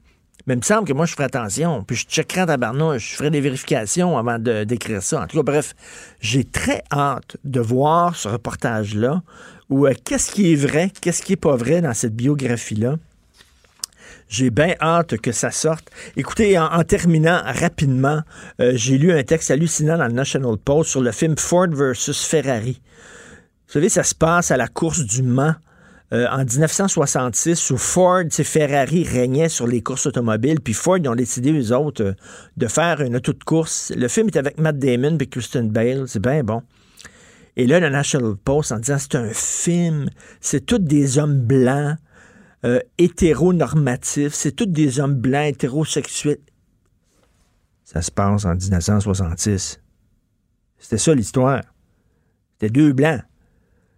Mais 0.47 0.55
il 0.55 0.57
me 0.57 0.61
semble 0.63 0.85
que 0.87 0.93
moi, 0.93 1.05
je 1.05 1.13
ferai 1.13 1.23
attention. 1.25 1.83
Puis 1.85 1.95
je 1.95 2.05
checkerai 2.05 2.41
en 2.41 2.45
tabarnouche, 2.47 3.11
je 3.11 3.15
ferai 3.15 3.29
des 3.29 3.39
vérifications 3.39 4.17
avant 4.17 4.39
de- 4.39 4.63
d'écrire 4.65 5.01
ça. 5.01 5.21
En 5.21 5.27
tout 5.27 5.37
cas, 5.37 5.43
bref, 5.43 5.73
j'ai 6.19 6.43
très 6.43 6.83
hâte 6.91 7.37
de 7.45 7.59
voir 7.61 8.15
ce 8.15 8.27
reportage-là 8.27 9.21
où 9.69 9.85
euh, 9.87 9.93
qu'est-ce 10.03 10.31
qui 10.31 10.51
est 10.51 10.55
vrai, 10.55 10.91
qu'est-ce 11.01 11.21
qui 11.21 11.33
est 11.33 11.37
pas 11.37 11.55
vrai 11.55 11.81
dans 11.81 11.93
cette 11.93 12.15
biographie-là. 12.15 12.97
J'ai 14.33 14.49
bien 14.49 14.73
hâte 14.81 15.17
que 15.17 15.31
ça 15.31 15.51
sorte. 15.51 15.91
Écoutez, 16.17 16.57
en, 16.57 16.83
terminant 16.83 17.39
rapidement, 17.45 18.23
euh, 18.59 18.71
j'ai 18.73 18.97
lu 18.97 19.11
un 19.11 19.21
texte 19.21 19.51
hallucinant 19.51 19.95
dans 19.95 20.07
le 20.07 20.13
National 20.13 20.57
Post 20.57 20.89
sur 20.89 21.01
le 21.01 21.11
film 21.11 21.37
Ford 21.37 21.67
versus 21.69 22.25
Ferrari. 22.25 22.81
Vous 23.67 23.73
savez, 23.73 23.89
ça 23.89 24.01
se 24.01 24.15
passe 24.15 24.49
à 24.49 24.57
la 24.57 24.67
course 24.67 25.01
du 25.01 25.21
Mans 25.21 25.53
euh, 26.13 26.25
en 26.31 26.45
1966 26.45 27.69
où 27.69 27.77
Ford, 27.77 28.23
c'est 28.31 28.43
Ferrari 28.43 29.03
régnait 29.03 29.49
sur 29.49 29.67
les 29.67 29.83
courses 29.83 30.07
automobiles, 30.07 30.61
puis 30.61 30.73
Ford, 30.73 30.97
ils 30.97 31.07
ont 31.07 31.15
décidé, 31.15 31.51
eux 31.51 31.71
autres, 31.71 32.03
euh, 32.03 32.13
de 32.57 32.65
faire 32.65 33.01
une 33.01 33.15
auto 33.15 33.33
de 33.33 33.43
course. 33.43 33.93
Le 33.95 34.07
film 34.07 34.29
est 34.29 34.37
avec 34.37 34.57
Matt 34.57 34.79
Damon 34.79 35.15
et 35.19 35.27
Kristen 35.27 35.69
Bale, 35.69 36.05
c'est 36.07 36.19
bien 36.19 36.43
bon. 36.43 36.63
Et 37.55 37.67
là, 37.67 37.79
le 37.79 37.89
National 37.89 38.33
Post, 38.43 38.71
en 38.71 38.79
disant 38.79 38.97
c'est 38.97 39.13
un 39.13 39.29
film, 39.31 40.09
c'est 40.41 40.65
tous 40.65 40.79
des 40.79 41.19
hommes 41.19 41.39
blancs, 41.39 41.97
euh, 42.65 42.79
hétéronormatifs, 42.97 44.33
c'est 44.33 44.53
tous 44.53 44.65
des 44.65 44.99
hommes 44.99 45.15
blancs, 45.15 45.47
hétérosexuels. 45.47 46.39
Ça 47.83 48.01
se 48.01 48.11
passe 48.11 48.45
en 48.45 48.55
1966. 48.55 49.81
C'était 50.79 50.97
ça 50.97 51.13
l'histoire. 51.13 51.61
C'était 52.53 52.71
deux 52.71 52.93
blancs. 52.93 53.21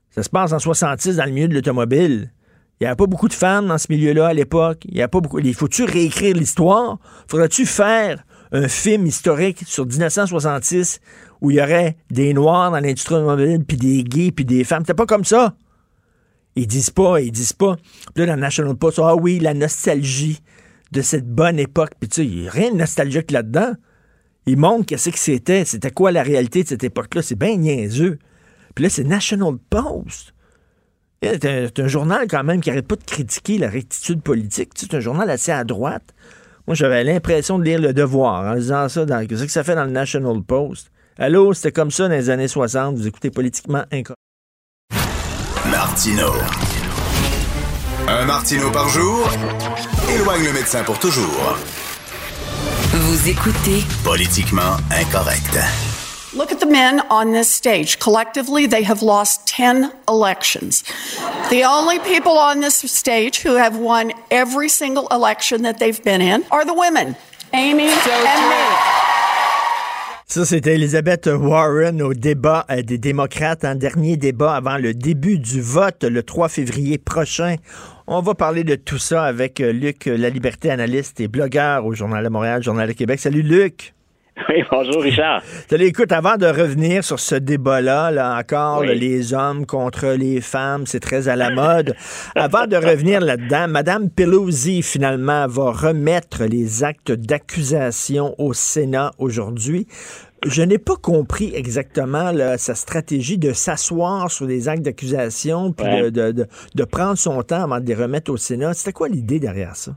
Ça 0.09 0.23
se 0.23 0.29
passe 0.29 0.51
en 0.53 0.59
66 0.59 1.17
dans 1.17 1.25
le 1.25 1.31
milieu 1.31 1.47
de 1.47 1.53
l'automobile. 1.53 2.31
Il 2.79 2.83
n'y 2.83 2.87
avait 2.87 2.95
pas 2.95 3.05
beaucoup 3.05 3.27
de 3.27 3.33
femmes 3.33 3.67
dans 3.67 3.77
ce 3.77 3.87
milieu-là 3.89 4.27
à 4.27 4.33
l'époque. 4.33 4.83
Il 4.85 4.97
y 4.97 5.01
a 5.01 5.07
pas 5.07 5.21
beaucoup. 5.21 5.39
Faut-tu 5.53 5.83
réécrire 5.83 6.35
l'histoire? 6.35 6.97
Faudrait-tu 7.27 7.65
faire 7.65 8.23
un 8.51 8.67
film 8.67 9.05
historique 9.05 9.63
sur 9.65 9.85
1966 9.85 10.99
où 11.41 11.51
il 11.51 11.57
y 11.57 11.61
aurait 11.61 11.97
des 12.11 12.33
noirs 12.33 12.71
dans 12.71 12.79
l'industrie 12.79 13.15
automobile, 13.15 13.63
puis 13.65 13.77
des 13.77 14.03
gays, 14.03 14.31
puis 14.31 14.45
des 14.45 14.63
femmes? 14.63 14.81
C'était 14.81 14.93
pas 14.93 15.05
comme 15.05 15.25
ça. 15.25 15.55
Ils 16.55 16.67
disent 16.67 16.89
pas, 16.89 17.19
ils 17.19 17.31
disent 17.31 17.53
pas. 17.53 17.75
Puis 18.13 18.25
là, 18.25 18.33
dans 18.33 18.39
National 18.39 18.75
Post, 18.75 18.99
ah 18.99 19.15
oui, 19.15 19.39
la 19.39 19.53
nostalgie 19.53 20.41
de 20.91 21.01
cette 21.01 21.27
bonne 21.27 21.59
époque. 21.59 21.91
Puis 21.99 22.09
tu 22.09 22.15
sais, 22.15 22.25
il 22.25 22.41
n'y 22.41 22.47
a 22.47 22.51
rien 22.51 22.71
de 22.71 22.77
nostalgique 22.77 23.31
là-dedans. 23.31 23.73
Ils 24.45 24.57
montrent 24.57 24.85
qu'est-ce 24.85 25.09
que 25.09 25.19
c'était, 25.19 25.65
c'était 25.65 25.91
quoi 25.91 26.11
la 26.11 26.23
réalité 26.23 26.63
de 26.63 26.69
cette 26.69 26.83
époque-là. 26.83 27.21
C'est 27.21 27.37
bien 27.37 27.57
niaiseux. 27.57 28.19
Puis 28.75 28.83
là, 28.83 28.89
c'est 28.89 29.03
National 29.03 29.55
Post. 29.69 30.33
C'est 31.21 31.79
un, 31.79 31.87
journal 31.87 32.27
quand 32.29 32.43
même 32.43 32.61
qui 32.61 32.69
n'arrête 32.69 32.87
pas 32.87 32.97
de 32.97 33.03
critiquer 33.03 33.57
la 33.57 33.69
rectitude 33.69 34.21
politique. 34.21 34.71
C'est 34.75 34.93
un 34.93 34.99
journal 34.99 35.29
assez 35.29 35.51
à 35.51 35.63
droite. 35.63 36.13
Moi, 36.67 36.75
j'avais 36.75 37.03
l'impression 37.03 37.57
de 37.57 37.63
lire 37.63 37.81
Le 37.81 37.93
Devoir 37.93 38.51
en 38.51 38.53
lisant 38.53 38.87
ça. 38.89 39.05
Dans, 39.05 39.25
qu'est-ce 39.25 39.45
que 39.45 39.51
ça 39.51 39.63
fait 39.63 39.75
dans 39.75 39.85
le 39.85 39.91
National 39.91 40.43
Post? 40.43 40.91
Allô, 41.17 41.53
c'était 41.53 41.71
comme 41.71 41.89
ça 41.89 42.07
dans 42.07 42.13
les 42.13 42.29
années 42.29 42.47
60. 42.47 42.97
Vous 42.97 43.07
écoutez 43.07 43.31
politiquement 43.31 43.85
incorrect. 43.91 44.24
Martino. 45.71 46.31
Un 48.07 48.25
Martino 48.25 48.69
par 48.71 48.87
jour 48.89 49.27
éloigne 50.09 50.43
le 50.43 50.53
médecin 50.53 50.83
pour 50.83 50.99
toujours. 50.99 51.57
Vous 52.93 53.29
écoutez 53.29 53.83
Politiquement 54.03 54.77
incorrect. 54.91 55.57
Look 56.35 56.51
at 56.51 56.59
the 56.59 56.69
men 56.69 57.01
on 57.09 57.31
this 57.31 57.49
stage. 57.49 57.97
Collectively, 57.99 58.67
they 58.67 58.83
have 58.83 59.01
lost 59.01 59.47
10 59.47 59.91
elections. 60.07 60.83
The 61.49 61.63
only 61.63 61.99
people 61.99 62.37
on 62.37 62.59
this 62.59 62.75
stage 62.91 63.41
who 63.41 63.55
have 63.55 63.77
won 63.77 64.11
every 64.29 64.69
single 64.69 65.07
election 65.07 65.63
that 65.63 65.79
they've 65.79 66.03
been 66.03 66.21
in 66.21 66.43
are 66.51 66.65
the 66.65 66.73
women, 66.73 67.15
Amy 67.53 67.87
and 67.87 68.49
me. 68.49 69.14
Ça, 70.27 70.43
c'était 70.43 70.73
Elizabeth 70.73 71.27
Warren 71.27 72.01
au 72.01 72.15
débat 72.15 72.65
euh, 72.71 72.81
des 72.81 72.97
démocrates, 72.97 73.63
un 73.63 73.75
dernier 73.75 74.17
débat 74.17 74.55
avant 74.55 74.77
le 74.77 74.95
début 74.95 75.37
du 75.37 75.61
vote 75.61 76.03
le 76.03 76.23
3 76.23 76.49
février 76.49 76.97
prochain. 76.97 77.57
On 78.07 78.21
va 78.21 78.33
parler 78.33 78.63
de 78.63 78.73
tout 78.73 78.97
ça 78.97 79.23
avec 79.23 79.61
euh, 79.61 79.71
Luc 79.71 80.05
La 80.07 80.31
Liberté, 80.31 80.71
analyste 80.71 81.19
et 81.19 81.27
blogueur 81.27 81.85
au 81.85 81.93
Journal 81.93 82.23
de 82.23 82.29
Montréal, 82.29 82.63
Journal 82.63 82.87
de 82.87 82.93
Québec. 82.93 83.19
Salut 83.19 83.43
Luc. 83.43 83.93
Oui, 84.49 84.63
bonjour 84.69 85.01
Richard. 85.01 85.41
Salut, 85.69 85.85
écoute, 85.85 86.11
avant 86.11 86.35
de 86.35 86.45
revenir 86.45 87.03
sur 87.03 87.19
ce 87.19 87.35
débat-là, 87.35 88.11
là 88.11 88.37
encore, 88.37 88.83
là, 88.83 88.93
les 88.93 89.33
hommes 89.33 89.65
contre 89.65 90.07
les 90.07 90.41
femmes, 90.41 90.85
c'est 90.85 90.99
très 90.99 91.27
à 91.29 91.35
la 91.37 91.49
mode. 91.51 91.95
avant 92.35 92.67
de 92.67 92.75
revenir 92.75 93.21
là-dedans, 93.21 93.67
Madame 93.69 94.09
Pelosi, 94.09 94.81
finalement, 94.81 95.47
va 95.47 95.71
remettre 95.71 96.43
les 96.43 96.83
actes 96.83 97.11
d'accusation 97.13 98.35
au 98.37 98.53
Sénat 98.53 99.11
aujourd'hui. 99.19 99.87
Je 100.45 100.61
n'ai 100.61 100.77
pas 100.79 100.95
compris 100.97 101.51
exactement 101.55 102.31
là, 102.31 102.57
sa 102.57 102.75
stratégie 102.75 103.37
de 103.37 103.53
s'asseoir 103.53 104.29
sur 104.29 104.45
les 104.45 104.67
actes 104.67 104.83
d'accusation 104.83 105.71
puis 105.71 105.85
Ouais. 105.87 106.01
de, 106.03 106.09
de- 106.09 106.31
de- 106.33 106.47
de 106.75 106.83
prendre 106.83 107.17
son 107.17 107.41
temps 107.41 107.63
avant 107.63 107.79
de 107.79 107.85
les 107.87 107.95
remettre 107.95 108.29
au 108.31 108.37
Sénat. 108.37 108.73
C'était 108.73 108.91
quoi 108.91 109.07
l'idée 109.07 109.39
derrière 109.39 109.75
ça? 109.75 109.95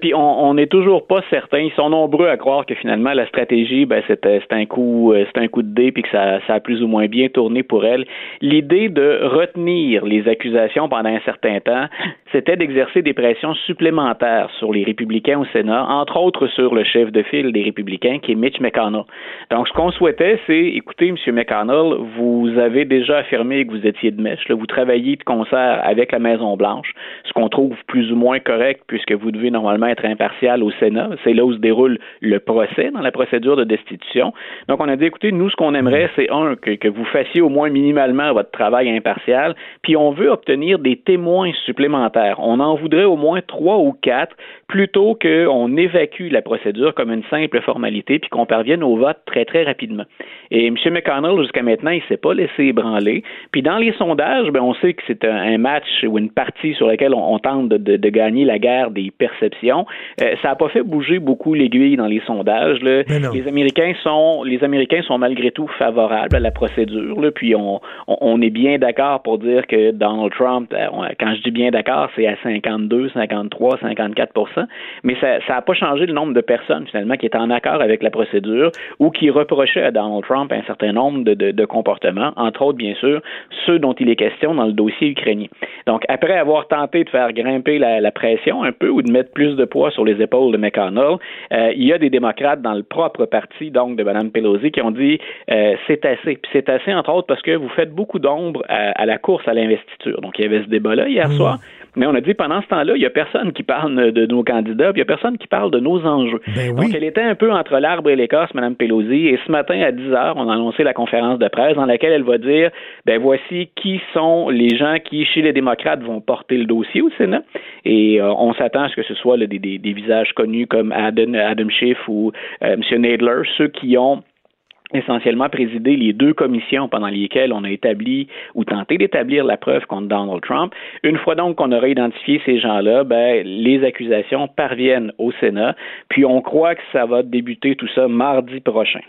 Puis 0.00 0.14
on 0.14 0.54
n'est 0.54 0.68
toujours 0.68 1.06
pas 1.06 1.20
certain. 1.28 1.58
Ils 1.58 1.72
sont 1.72 1.90
nombreux 1.90 2.28
à 2.28 2.38
croire 2.38 2.64
que 2.64 2.74
finalement 2.74 3.12
la 3.12 3.26
stratégie, 3.26 3.84
ben 3.84 4.02
c'était 4.06 4.40
un 4.50 4.64
coup, 4.64 5.12
euh, 5.12 5.26
c'est 5.26 5.40
un 5.40 5.48
coup 5.48 5.62
de 5.62 5.74
dé, 5.74 5.92
puis 5.92 6.02
que 6.02 6.08
ça, 6.08 6.40
ça 6.46 6.54
a 6.54 6.60
plus 6.60 6.82
ou 6.82 6.88
moins 6.88 7.06
bien 7.06 7.28
tourné 7.28 7.62
pour 7.62 7.84
elle. 7.84 8.06
L'idée 8.40 8.88
de 8.88 9.20
retenir 9.24 10.04
les 10.06 10.26
accusations 10.28 10.88
pendant 10.88 11.10
un 11.10 11.20
certain 11.20 11.60
temps, 11.60 11.86
c'était 12.32 12.56
d'exercer 12.56 13.02
des 13.02 13.12
pressions 13.12 13.54
supplémentaires 13.66 14.48
sur 14.58 14.72
les 14.72 14.82
républicains 14.82 15.38
au 15.38 15.44
Sénat, 15.46 15.86
entre 15.88 16.16
autres 16.18 16.46
sur 16.48 16.74
le 16.74 16.84
chef 16.84 17.12
de 17.12 17.22
file 17.22 17.52
des 17.52 17.62
républicains, 17.62 18.18
qui 18.18 18.32
est 18.32 18.34
Mitch 18.34 18.60
McConnell. 18.60 19.04
Donc 19.50 19.68
ce 19.68 19.72
qu'on 19.74 19.90
souhaitait, 19.90 20.40
c'est, 20.46 20.64
écoutez, 20.74 21.08
M. 21.08 21.16
McConnell, 21.34 21.98
vous 22.16 22.50
avez 22.58 22.86
déjà 22.86 23.18
affirmé 23.18 23.66
que 23.66 23.72
vous 23.72 23.86
étiez 23.86 24.10
de 24.10 24.22
mèche, 24.22 24.48
là, 24.48 24.54
vous 24.54 24.66
travaillez 24.66 25.16
de 25.16 25.24
concert 25.24 25.80
avec 25.84 26.12
la 26.12 26.18
Maison 26.18 26.56
Blanche, 26.56 26.92
ce 27.24 27.32
qu'on 27.34 27.48
trouve 27.48 27.76
plus 27.86 28.10
ou 28.10 28.16
moins 28.16 28.40
correct 28.40 28.82
puisque 28.86 29.12
vous 29.12 29.30
devez 29.30 29.50
être 29.86 30.04
impartial 30.04 30.62
au 30.62 30.70
Sénat. 30.72 31.10
C'est 31.24 31.32
là 31.32 31.44
où 31.44 31.52
se 31.52 31.58
déroule 31.58 31.98
le 32.20 32.38
procès 32.38 32.90
dans 32.92 33.00
la 33.00 33.10
procédure 33.10 33.56
de 33.56 33.64
destitution. 33.64 34.32
Donc, 34.68 34.80
on 34.80 34.88
a 34.88 34.96
dit, 34.96 35.04
écoutez, 35.04 35.32
nous, 35.32 35.50
ce 35.50 35.56
qu'on 35.56 35.74
aimerait, 35.74 36.10
c'est 36.16 36.30
un, 36.30 36.56
que, 36.56 36.72
que 36.72 36.88
vous 36.88 37.04
fassiez 37.06 37.40
au 37.40 37.48
moins 37.48 37.70
minimalement 37.70 38.32
votre 38.32 38.50
travail 38.50 38.90
impartial, 38.90 39.54
puis 39.82 39.96
on 39.96 40.10
veut 40.10 40.30
obtenir 40.30 40.78
des 40.78 40.96
témoins 40.96 41.52
supplémentaires. 41.64 42.36
On 42.38 42.60
en 42.60 42.74
voudrait 42.76 43.04
au 43.04 43.16
moins 43.16 43.40
trois 43.46 43.78
ou 43.78 43.92
quatre 43.92 44.36
plutôt 44.68 45.16
qu'on 45.20 45.76
évacue 45.76 46.30
la 46.30 46.42
procédure 46.42 46.94
comme 46.94 47.12
une 47.12 47.22
simple 47.30 47.60
formalité 47.62 48.18
puis 48.18 48.28
qu'on 48.30 48.46
parvienne 48.46 48.82
au 48.82 48.96
vote 48.96 49.18
très, 49.26 49.44
très 49.44 49.62
rapidement. 49.64 50.04
Et 50.50 50.66
M. 50.66 50.76
McConnell, 50.90 51.40
jusqu'à 51.40 51.62
maintenant, 51.62 51.90
il 51.90 52.02
ne 52.02 52.06
s'est 52.08 52.16
pas 52.16 52.34
laissé 52.34 52.64
ébranler. 52.64 53.22
Puis 53.52 53.62
dans 53.62 53.78
les 53.78 53.92
sondages, 53.92 54.50
ben, 54.50 54.60
on 54.60 54.74
sait 54.74 54.94
que 54.94 55.02
c'est 55.06 55.24
un, 55.24 55.56
match 55.58 56.04
ou 56.06 56.18
une 56.18 56.30
partie 56.30 56.74
sur 56.74 56.86
laquelle 56.86 57.14
on, 57.14 57.38
tente 57.38 57.68
de 57.68 58.08
gagner 58.08 58.44
la 58.44 58.58
guerre 58.58 58.90
des 58.90 59.10
perceptions. 59.10 59.55
Euh, 60.22 60.34
ça 60.42 60.48
n'a 60.48 60.54
pas 60.56 60.68
fait 60.68 60.82
bouger 60.82 61.18
beaucoup 61.18 61.54
l'aiguille 61.54 61.96
dans 61.96 62.06
les 62.06 62.20
sondages. 62.26 62.80
là. 62.82 63.02
Les 63.32 63.46
Américains 63.48 63.92
sont 64.02 64.42
les 64.44 64.62
Américains 64.64 65.02
sont 65.02 65.18
malgré 65.18 65.50
tout 65.50 65.68
favorables 65.78 66.34
à 66.36 66.40
la 66.40 66.50
procédure. 66.50 67.20
là. 67.20 67.30
Puis 67.30 67.54
on, 67.54 67.80
on, 68.06 68.16
on 68.20 68.40
est 68.42 68.50
bien 68.50 68.78
d'accord 68.78 69.22
pour 69.22 69.38
dire 69.38 69.66
que 69.66 69.90
Donald 69.92 70.32
Trump, 70.32 70.72
euh, 70.72 70.86
quand 71.20 71.34
je 71.34 71.42
dis 71.42 71.50
bien 71.50 71.70
d'accord, 71.70 72.08
c'est 72.16 72.26
à 72.26 72.36
52, 72.42 73.10
53, 73.10 73.78
54 73.80 74.32
mais 75.04 75.16
ça 75.20 75.38
n'a 75.48 75.62
pas 75.62 75.74
changé 75.74 76.06
le 76.06 76.12
nombre 76.12 76.32
de 76.34 76.40
personnes 76.40 76.86
finalement 76.90 77.16
qui 77.16 77.26
étaient 77.26 77.38
en 77.38 77.50
accord 77.50 77.80
avec 77.80 78.02
la 78.02 78.10
procédure 78.10 78.70
ou 78.98 79.10
qui 79.10 79.30
reprochaient 79.30 79.82
à 79.82 79.90
Donald 79.90 80.24
Trump 80.24 80.52
un 80.52 80.62
certain 80.66 80.92
nombre 80.92 81.24
de, 81.24 81.34
de- 81.34 81.50
de 81.52 81.64
comportements, 81.64 82.32
entre 82.36 82.62
autres 82.62 82.78
bien 82.78 82.94
sûr 82.96 83.20
ceux 83.66 83.78
dont 83.78 83.92
il 83.94 84.08
est 84.10 84.16
question 84.16 84.54
dans 84.54 84.64
le 84.66 84.72
dossier 84.72 85.08
ukrainien. 85.08 85.46
Donc 85.86 86.02
après 86.08 86.36
avoir 86.36 86.66
tenté 86.68 87.04
de 87.04 87.08
faire 87.10 87.32
grimper 87.32 87.78
la, 87.78 88.00
la 88.00 88.10
pression 88.10 88.62
un 88.64 88.72
peu 88.72 88.88
ou 88.88 89.02
de 89.02 89.10
mettre 89.10 89.32
plus 89.32 89.45
de 89.54 89.64
poids 89.64 89.90
sur 89.90 90.04
les 90.04 90.20
épaules 90.20 90.52
de 90.52 90.58
McConnell, 90.58 91.18
euh, 91.52 91.72
il 91.76 91.84
y 91.84 91.92
a 91.92 91.98
des 91.98 92.10
démocrates 92.10 92.62
dans 92.62 92.74
le 92.74 92.82
propre 92.82 93.26
parti 93.26 93.70
donc 93.70 93.96
de 93.96 94.02
Mme 94.02 94.30
Pelosi 94.30 94.72
qui 94.72 94.80
ont 94.82 94.90
dit 94.90 95.20
euh, 95.50 95.76
c'est 95.86 96.04
assez. 96.04 96.36
Puis 96.36 96.50
c'est 96.52 96.68
assez 96.68 96.92
entre 96.92 97.12
autres 97.12 97.26
parce 97.26 97.42
que 97.42 97.52
vous 97.52 97.68
faites 97.68 97.92
beaucoup 97.92 98.18
d'ombre 98.18 98.64
à, 98.68 98.90
à 98.90 99.06
la 99.06 99.18
course 99.18 99.46
à 99.46 99.54
l'investiture. 99.54 100.20
Donc 100.20 100.38
il 100.38 100.42
y 100.42 100.44
avait 100.46 100.64
ce 100.64 100.68
débat-là 100.68 101.08
hier 101.08 101.30
soir. 101.32 101.58
Mais 101.96 102.06
on 102.06 102.14
a 102.14 102.20
dit 102.20 102.34
pendant 102.34 102.60
ce 102.62 102.66
temps-là, 102.68 102.92
il 102.94 103.00
n'y 103.00 103.06
a 103.06 103.10
personne 103.10 103.52
qui 103.52 103.62
parle 103.62 104.12
de 104.12 104.26
nos 104.26 104.44
candidats, 104.44 104.92
puis 104.92 105.00
il 105.00 105.04
n'y 105.04 105.10
a 105.10 105.16
personne 105.16 105.38
qui 105.38 105.46
parle 105.46 105.70
de 105.70 105.80
nos 105.80 106.04
enjeux. 106.06 106.40
Donc 106.74 106.94
elle 106.94 107.04
était 107.04 107.22
un 107.22 107.34
peu 107.34 107.50
entre 107.50 107.78
l'arbre 107.78 108.10
et 108.10 108.16
l'écorce, 108.16 108.52
Mme 108.54 108.76
Pelosi, 108.76 109.28
et 109.28 109.38
ce 109.46 109.50
matin 109.50 109.80
à 109.80 109.92
10 109.92 110.12
heures, 110.12 110.34
on 110.36 110.48
a 110.48 110.54
annoncé 110.54 110.82
la 110.82 110.92
conférence 110.92 111.38
de 111.38 111.48
presse 111.48 111.74
dans 111.74 111.86
laquelle 111.86 112.12
elle 112.12 112.22
va 112.22 112.38
dire 112.38 112.70
ben 113.06 113.18
voici 113.20 113.70
qui 113.76 114.00
sont 114.12 114.48
les 114.50 114.76
gens 114.76 114.96
qui, 115.04 115.24
chez 115.24 115.42
les 115.42 115.52
démocrates, 115.52 116.02
vont 116.02 116.20
porter 116.20 116.58
le 116.58 116.66
dossier 116.66 117.00
au 117.02 117.10
Sénat. 117.18 117.42
Et 117.84 118.20
euh, 118.20 118.30
on 118.32 118.52
s'attend 118.54 118.82
à 118.82 118.88
ce 118.88 118.96
que 118.96 119.02
ce 119.02 119.14
soit 119.14 119.36
là, 119.36 119.46
des, 119.46 119.58
des- 119.58 119.78
des 119.78 119.92
visages 119.92 120.32
connus 120.34 120.66
comme 120.66 120.92
Adam, 120.92 121.32
Adam 121.34 121.68
Schiff 121.70 121.98
ou 122.08 122.32
euh, 122.62 122.76
M. 122.92 123.00
Nadler, 123.00 123.42
ceux 123.56 123.68
qui 123.68 123.96
ont 123.96 124.22
essentiellement 124.94 125.48
présidé 125.48 125.96
les 125.96 126.12
deux 126.12 126.32
commissions 126.32 126.88
pendant 126.88 127.08
lesquelles 127.08 127.52
on 127.52 127.64
a 127.64 127.70
établi 127.70 128.28
ou 128.54 128.64
tenté 128.64 128.98
d'établir 128.98 129.44
la 129.44 129.56
preuve 129.56 129.86
contre 129.86 130.08
Donald 130.08 130.42
Trump. 130.42 130.74
Une 131.02 131.18
fois 131.18 131.34
donc 131.34 131.56
qu'on 131.56 131.72
aura 131.72 131.88
identifié 131.88 132.40
ces 132.44 132.58
gens-là, 132.58 133.04
ben, 133.04 133.44
les 133.44 133.84
accusations 133.84 134.48
parviennent 134.48 135.12
au 135.18 135.32
Sénat, 135.32 135.74
puis 136.08 136.24
on 136.24 136.40
croit 136.40 136.74
que 136.74 136.82
ça 136.92 137.06
va 137.06 137.22
débuter 137.22 137.76
tout 137.76 137.88
ça 137.94 138.08
mardi 138.08 138.60
prochain. 138.60 139.00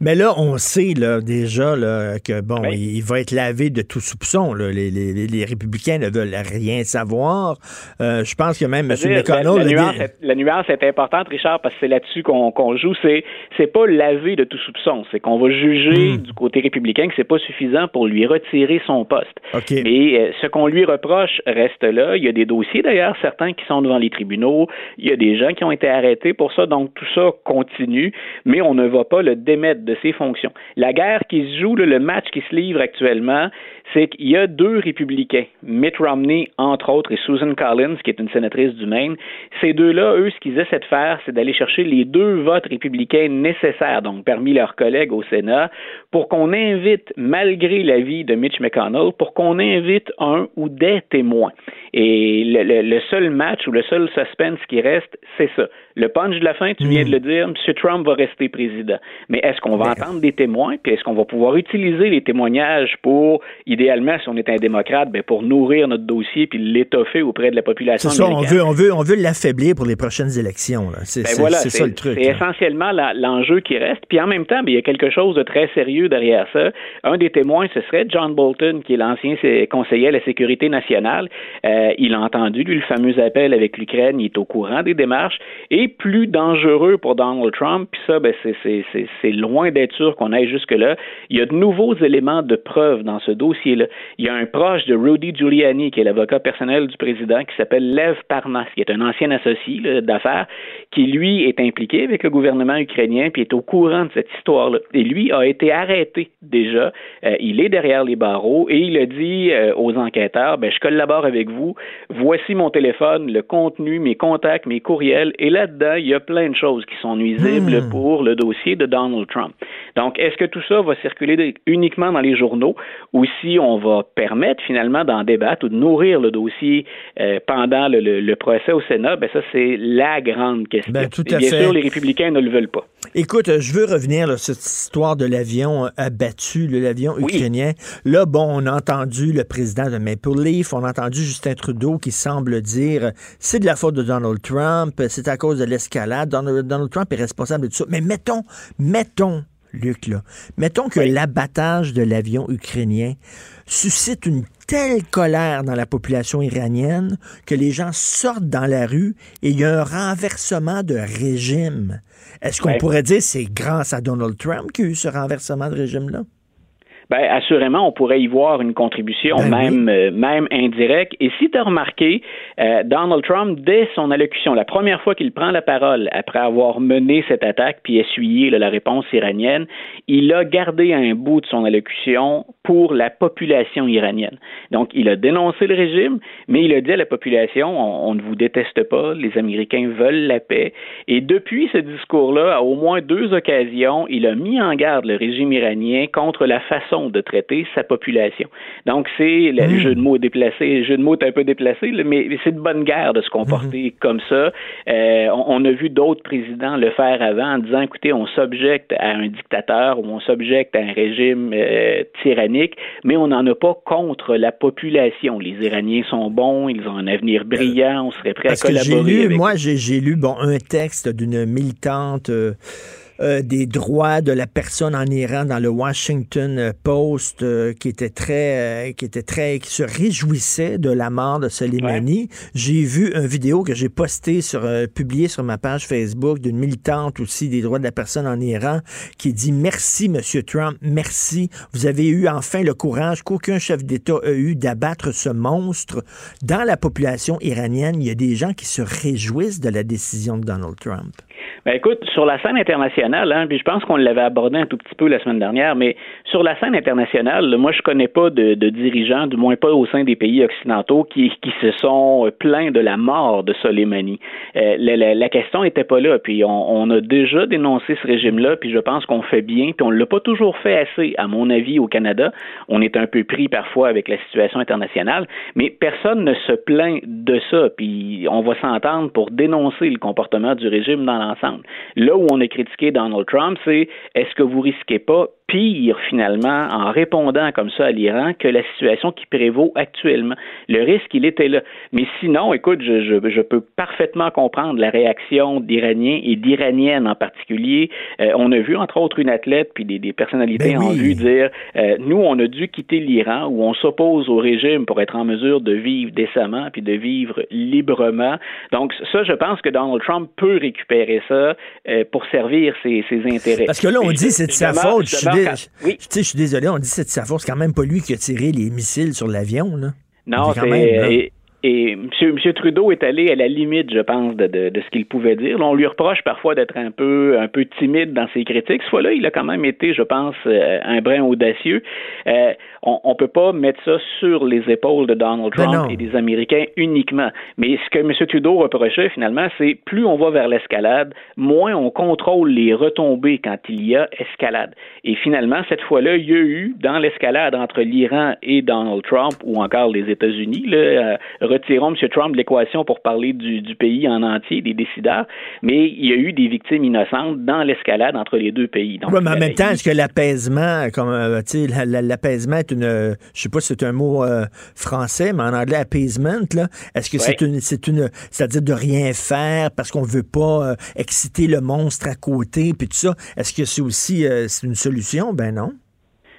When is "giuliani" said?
95.34-95.90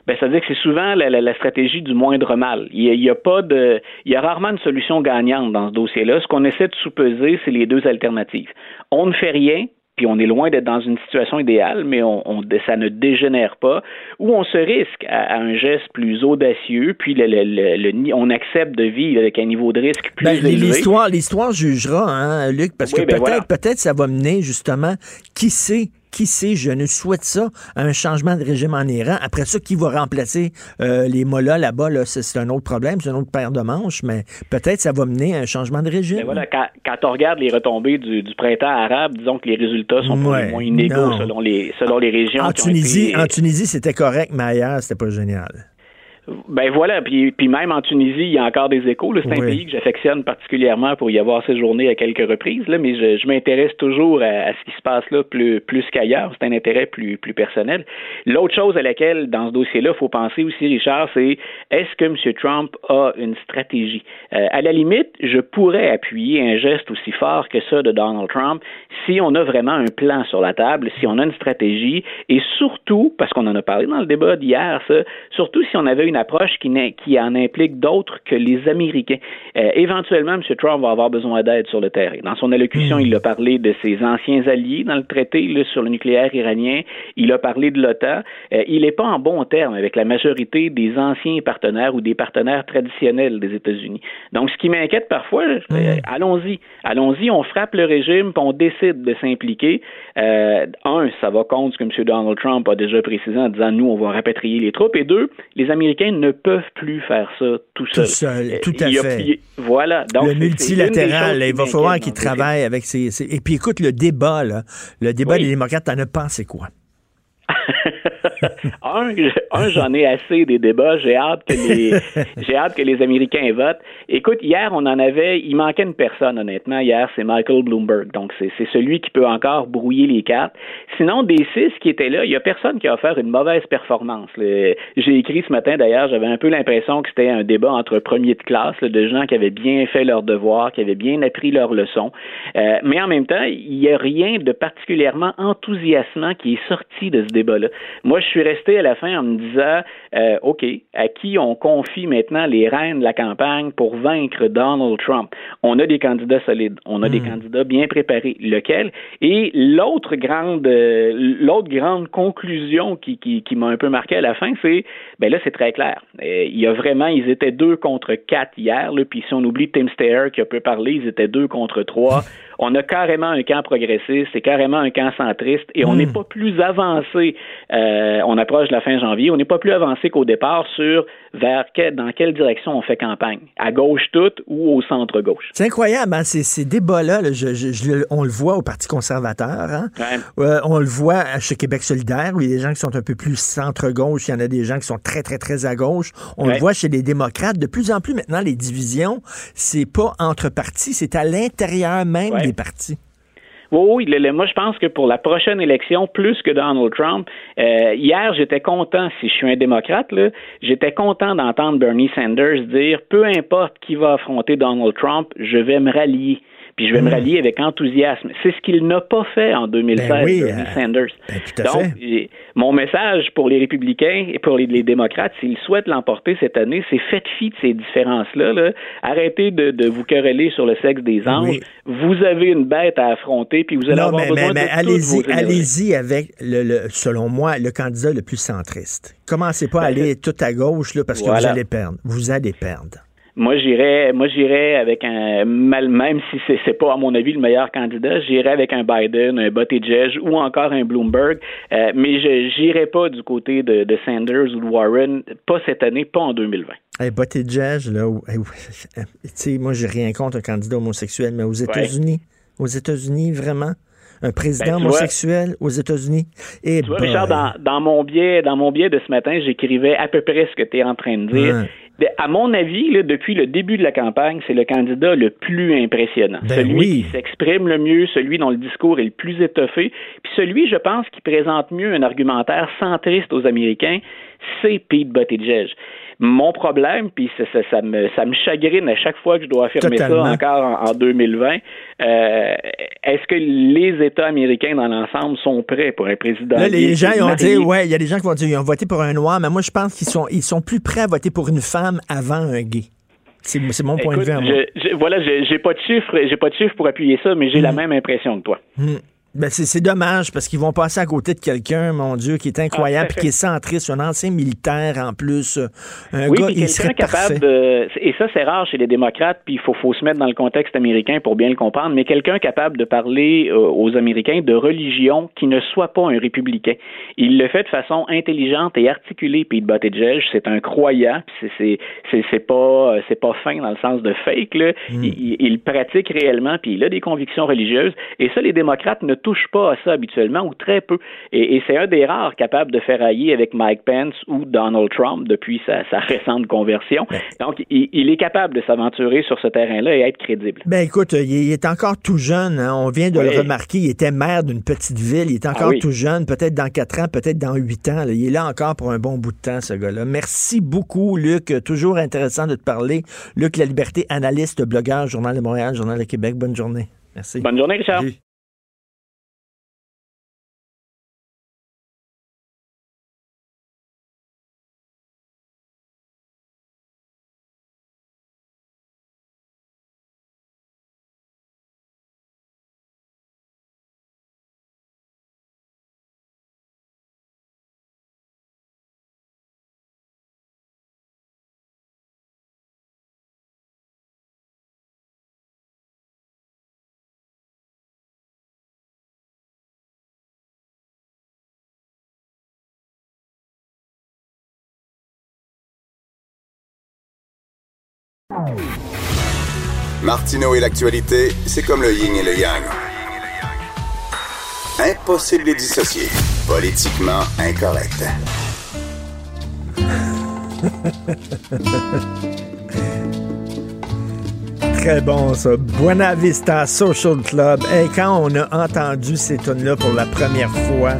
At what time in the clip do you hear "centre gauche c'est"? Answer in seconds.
184.83-185.65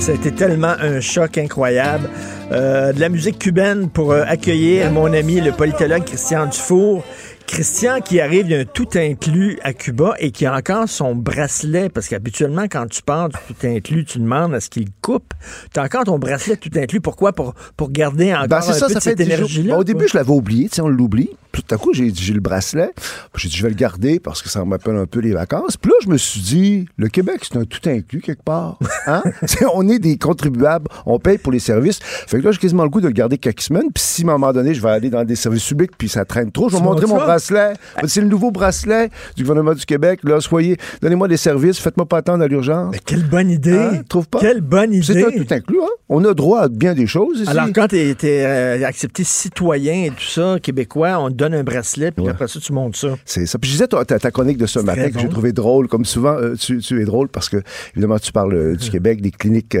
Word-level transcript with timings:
c'était 0.00 0.30
tellement 0.30 0.74
un 0.80 1.00
choc 1.00 1.36
incroyable. 1.36 2.08
Euh, 2.52 2.92
de 2.92 3.00
la 3.00 3.10
musique 3.10 3.38
cubaine 3.38 3.90
pour 3.90 4.12
euh, 4.12 4.24
accueillir 4.26 4.90
mon 4.90 5.12
ami 5.12 5.40
le 5.40 5.52
politologue 5.52 6.04
Christian 6.04 6.46
Dufour. 6.46 7.04
Christian 7.46 8.00
qui 8.00 8.20
arrive 8.20 8.48
d'un 8.48 8.64
tout 8.64 8.88
inclus 8.94 9.58
à 9.62 9.72
Cuba 9.72 10.14
et 10.18 10.30
qui 10.30 10.46
a 10.46 10.54
encore 10.54 10.88
son 10.88 11.14
bracelet, 11.16 11.88
parce 11.88 12.08
qu'habituellement, 12.08 12.64
quand 12.70 12.86
tu 12.88 13.02
pars 13.02 13.28
du 13.28 13.36
tout 13.48 13.66
inclus, 13.66 14.04
tu 14.04 14.18
demandes 14.20 14.54
à 14.54 14.60
ce 14.60 14.70
qu'il 14.70 14.86
coupe. 15.02 15.34
Tu 15.74 15.80
as 15.80 15.82
encore 15.82 16.04
ton 16.04 16.18
bracelet 16.18 16.56
tout 16.56 16.70
inclus. 16.76 17.00
Pourquoi? 17.00 17.32
Pour, 17.32 17.54
pour 17.76 17.90
garder 17.90 18.32
encore 18.32 18.48
ben, 18.48 18.56
un 18.56 18.60
ça, 18.60 18.72
peu 18.72 18.92
ça 18.92 18.94
de 18.94 19.00
cette 19.00 19.20
énergie-là. 19.20 19.76
au 19.76 19.84
début, 19.84 20.08
je 20.08 20.16
l'avais 20.16 20.30
oublié, 20.30 20.70
on 20.80 20.88
l'oublie. 20.88 21.30
Puis 21.52 21.62
tout 21.62 21.74
à 21.74 21.78
coup, 21.78 21.92
j'ai 21.92 22.12
j'ai 22.14 22.32
le 22.32 22.40
bracelet. 22.40 22.90
J'ai 23.36 23.48
dit, 23.48 23.56
je 23.56 23.62
vais 23.62 23.70
le 23.70 23.74
garder 23.74 24.20
parce 24.20 24.42
que 24.42 24.48
ça 24.48 24.64
me 24.64 24.70
rappelle 24.72 24.96
un 24.96 25.06
peu 25.06 25.20
les 25.20 25.32
vacances. 25.32 25.76
Puis 25.76 25.90
là, 25.90 25.96
je 26.02 26.08
me 26.08 26.16
suis 26.16 26.40
dit, 26.40 26.86
le 26.96 27.08
Québec, 27.08 27.40
c'est 27.42 27.56
un 27.56 27.64
tout 27.64 27.80
inclus 27.88 28.20
quelque 28.20 28.42
part. 28.42 28.78
Hein? 29.06 29.22
on 29.74 29.88
est 29.88 29.98
des 29.98 30.18
contribuables, 30.18 30.88
on 31.06 31.18
paye 31.18 31.38
pour 31.38 31.52
les 31.52 31.58
services. 31.58 32.00
Fait 32.02 32.38
que 32.38 32.44
là, 32.44 32.52
j'ai 32.52 32.58
quasiment 32.58 32.84
le 32.84 32.90
goût 32.90 33.00
de 33.00 33.06
le 33.06 33.12
garder 33.12 33.38
quelques 33.38 33.62
semaines. 33.62 33.90
Puis 33.94 34.02
si 34.02 34.22
à 34.22 34.26
un 34.26 34.32
moment 34.32 34.52
donné, 34.52 34.74
je 34.74 34.82
vais 34.82 34.90
aller 34.90 35.10
dans 35.10 35.24
des 35.24 35.36
services 35.36 35.66
publics, 35.66 35.92
puis 35.96 36.08
ça 36.08 36.24
traîne 36.24 36.50
trop, 36.52 36.68
je 36.68 36.76
vais 36.76 36.82
montrer 36.82 37.06
mon 37.06 37.16
bracelet. 37.16 37.74
C'est 38.06 38.20
le 38.20 38.28
nouveau 38.28 38.50
bracelet 38.50 39.10
du 39.36 39.42
gouvernement 39.42 39.74
du 39.74 39.84
Québec. 39.84 40.20
Là, 40.24 40.40
soyez, 40.40 40.76
donnez-moi 41.00 41.28
des 41.28 41.36
services, 41.36 41.78
faites-moi 41.78 42.06
pas 42.06 42.18
attendre 42.18 42.44
à 42.44 42.48
l'urgence. 42.48 42.92
Mais 42.92 43.00
quelle 43.04 43.24
bonne 43.24 43.50
idée! 43.50 43.72
Hein? 43.72 44.02
Trouve 44.08 44.28
pas? 44.28 44.40
Quelle 44.40 44.60
bonne 44.60 44.92
idée! 44.92 45.04
C'est 45.04 45.24
un 45.24 45.30
tout 45.30 45.46
inclus, 45.54 45.80
hein? 45.82 45.88
On 46.08 46.24
a 46.24 46.34
droit 46.34 46.62
à 46.62 46.68
bien 46.68 46.94
des 46.94 47.06
choses 47.06 47.40
ici. 47.40 47.48
Alors, 47.48 47.68
quand 47.74 47.88
tu 47.88 47.96
es, 47.96 48.16
euh, 48.24 48.84
accepté 48.84 49.24
citoyen 49.24 50.04
et 50.04 50.10
tout 50.10 50.24
ça, 50.24 50.56
québécois, 50.60 51.18
on 51.20 51.30
donne 51.40 51.54
un 51.54 51.64
bracelet, 51.64 52.10
puis 52.10 52.28
après 52.28 52.48
ça, 52.48 52.60
tu 52.60 52.72
montes 52.72 52.96
ça. 52.96 53.16
C'est 53.24 53.46
ça. 53.46 53.58
Puis 53.58 53.70
je 53.70 53.74
disais, 53.76 53.88
ta, 53.88 54.04
ta 54.04 54.30
chronique 54.30 54.58
de 54.58 54.66
ce 54.66 54.78
matin 54.78 55.10
que 55.10 55.18
j'ai 55.18 55.28
trouvé 55.28 55.52
drôle, 55.52 55.88
comme 55.88 56.04
souvent, 56.04 56.34
euh, 56.34 56.54
tu, 56.54 57.00
es 57.00 57.04
drôle 57.04 57.28
parce 57.28 57.48
que, 57.48 57.62
évidemment, 57.94 58.18
tu 58.18 58.32
parles 58.32 58.54
euh, 58.54 58.76
du 58.76 58.90
Québec, 58.90 59.20
des 59.20 59.30
cliniques 59.30 59.76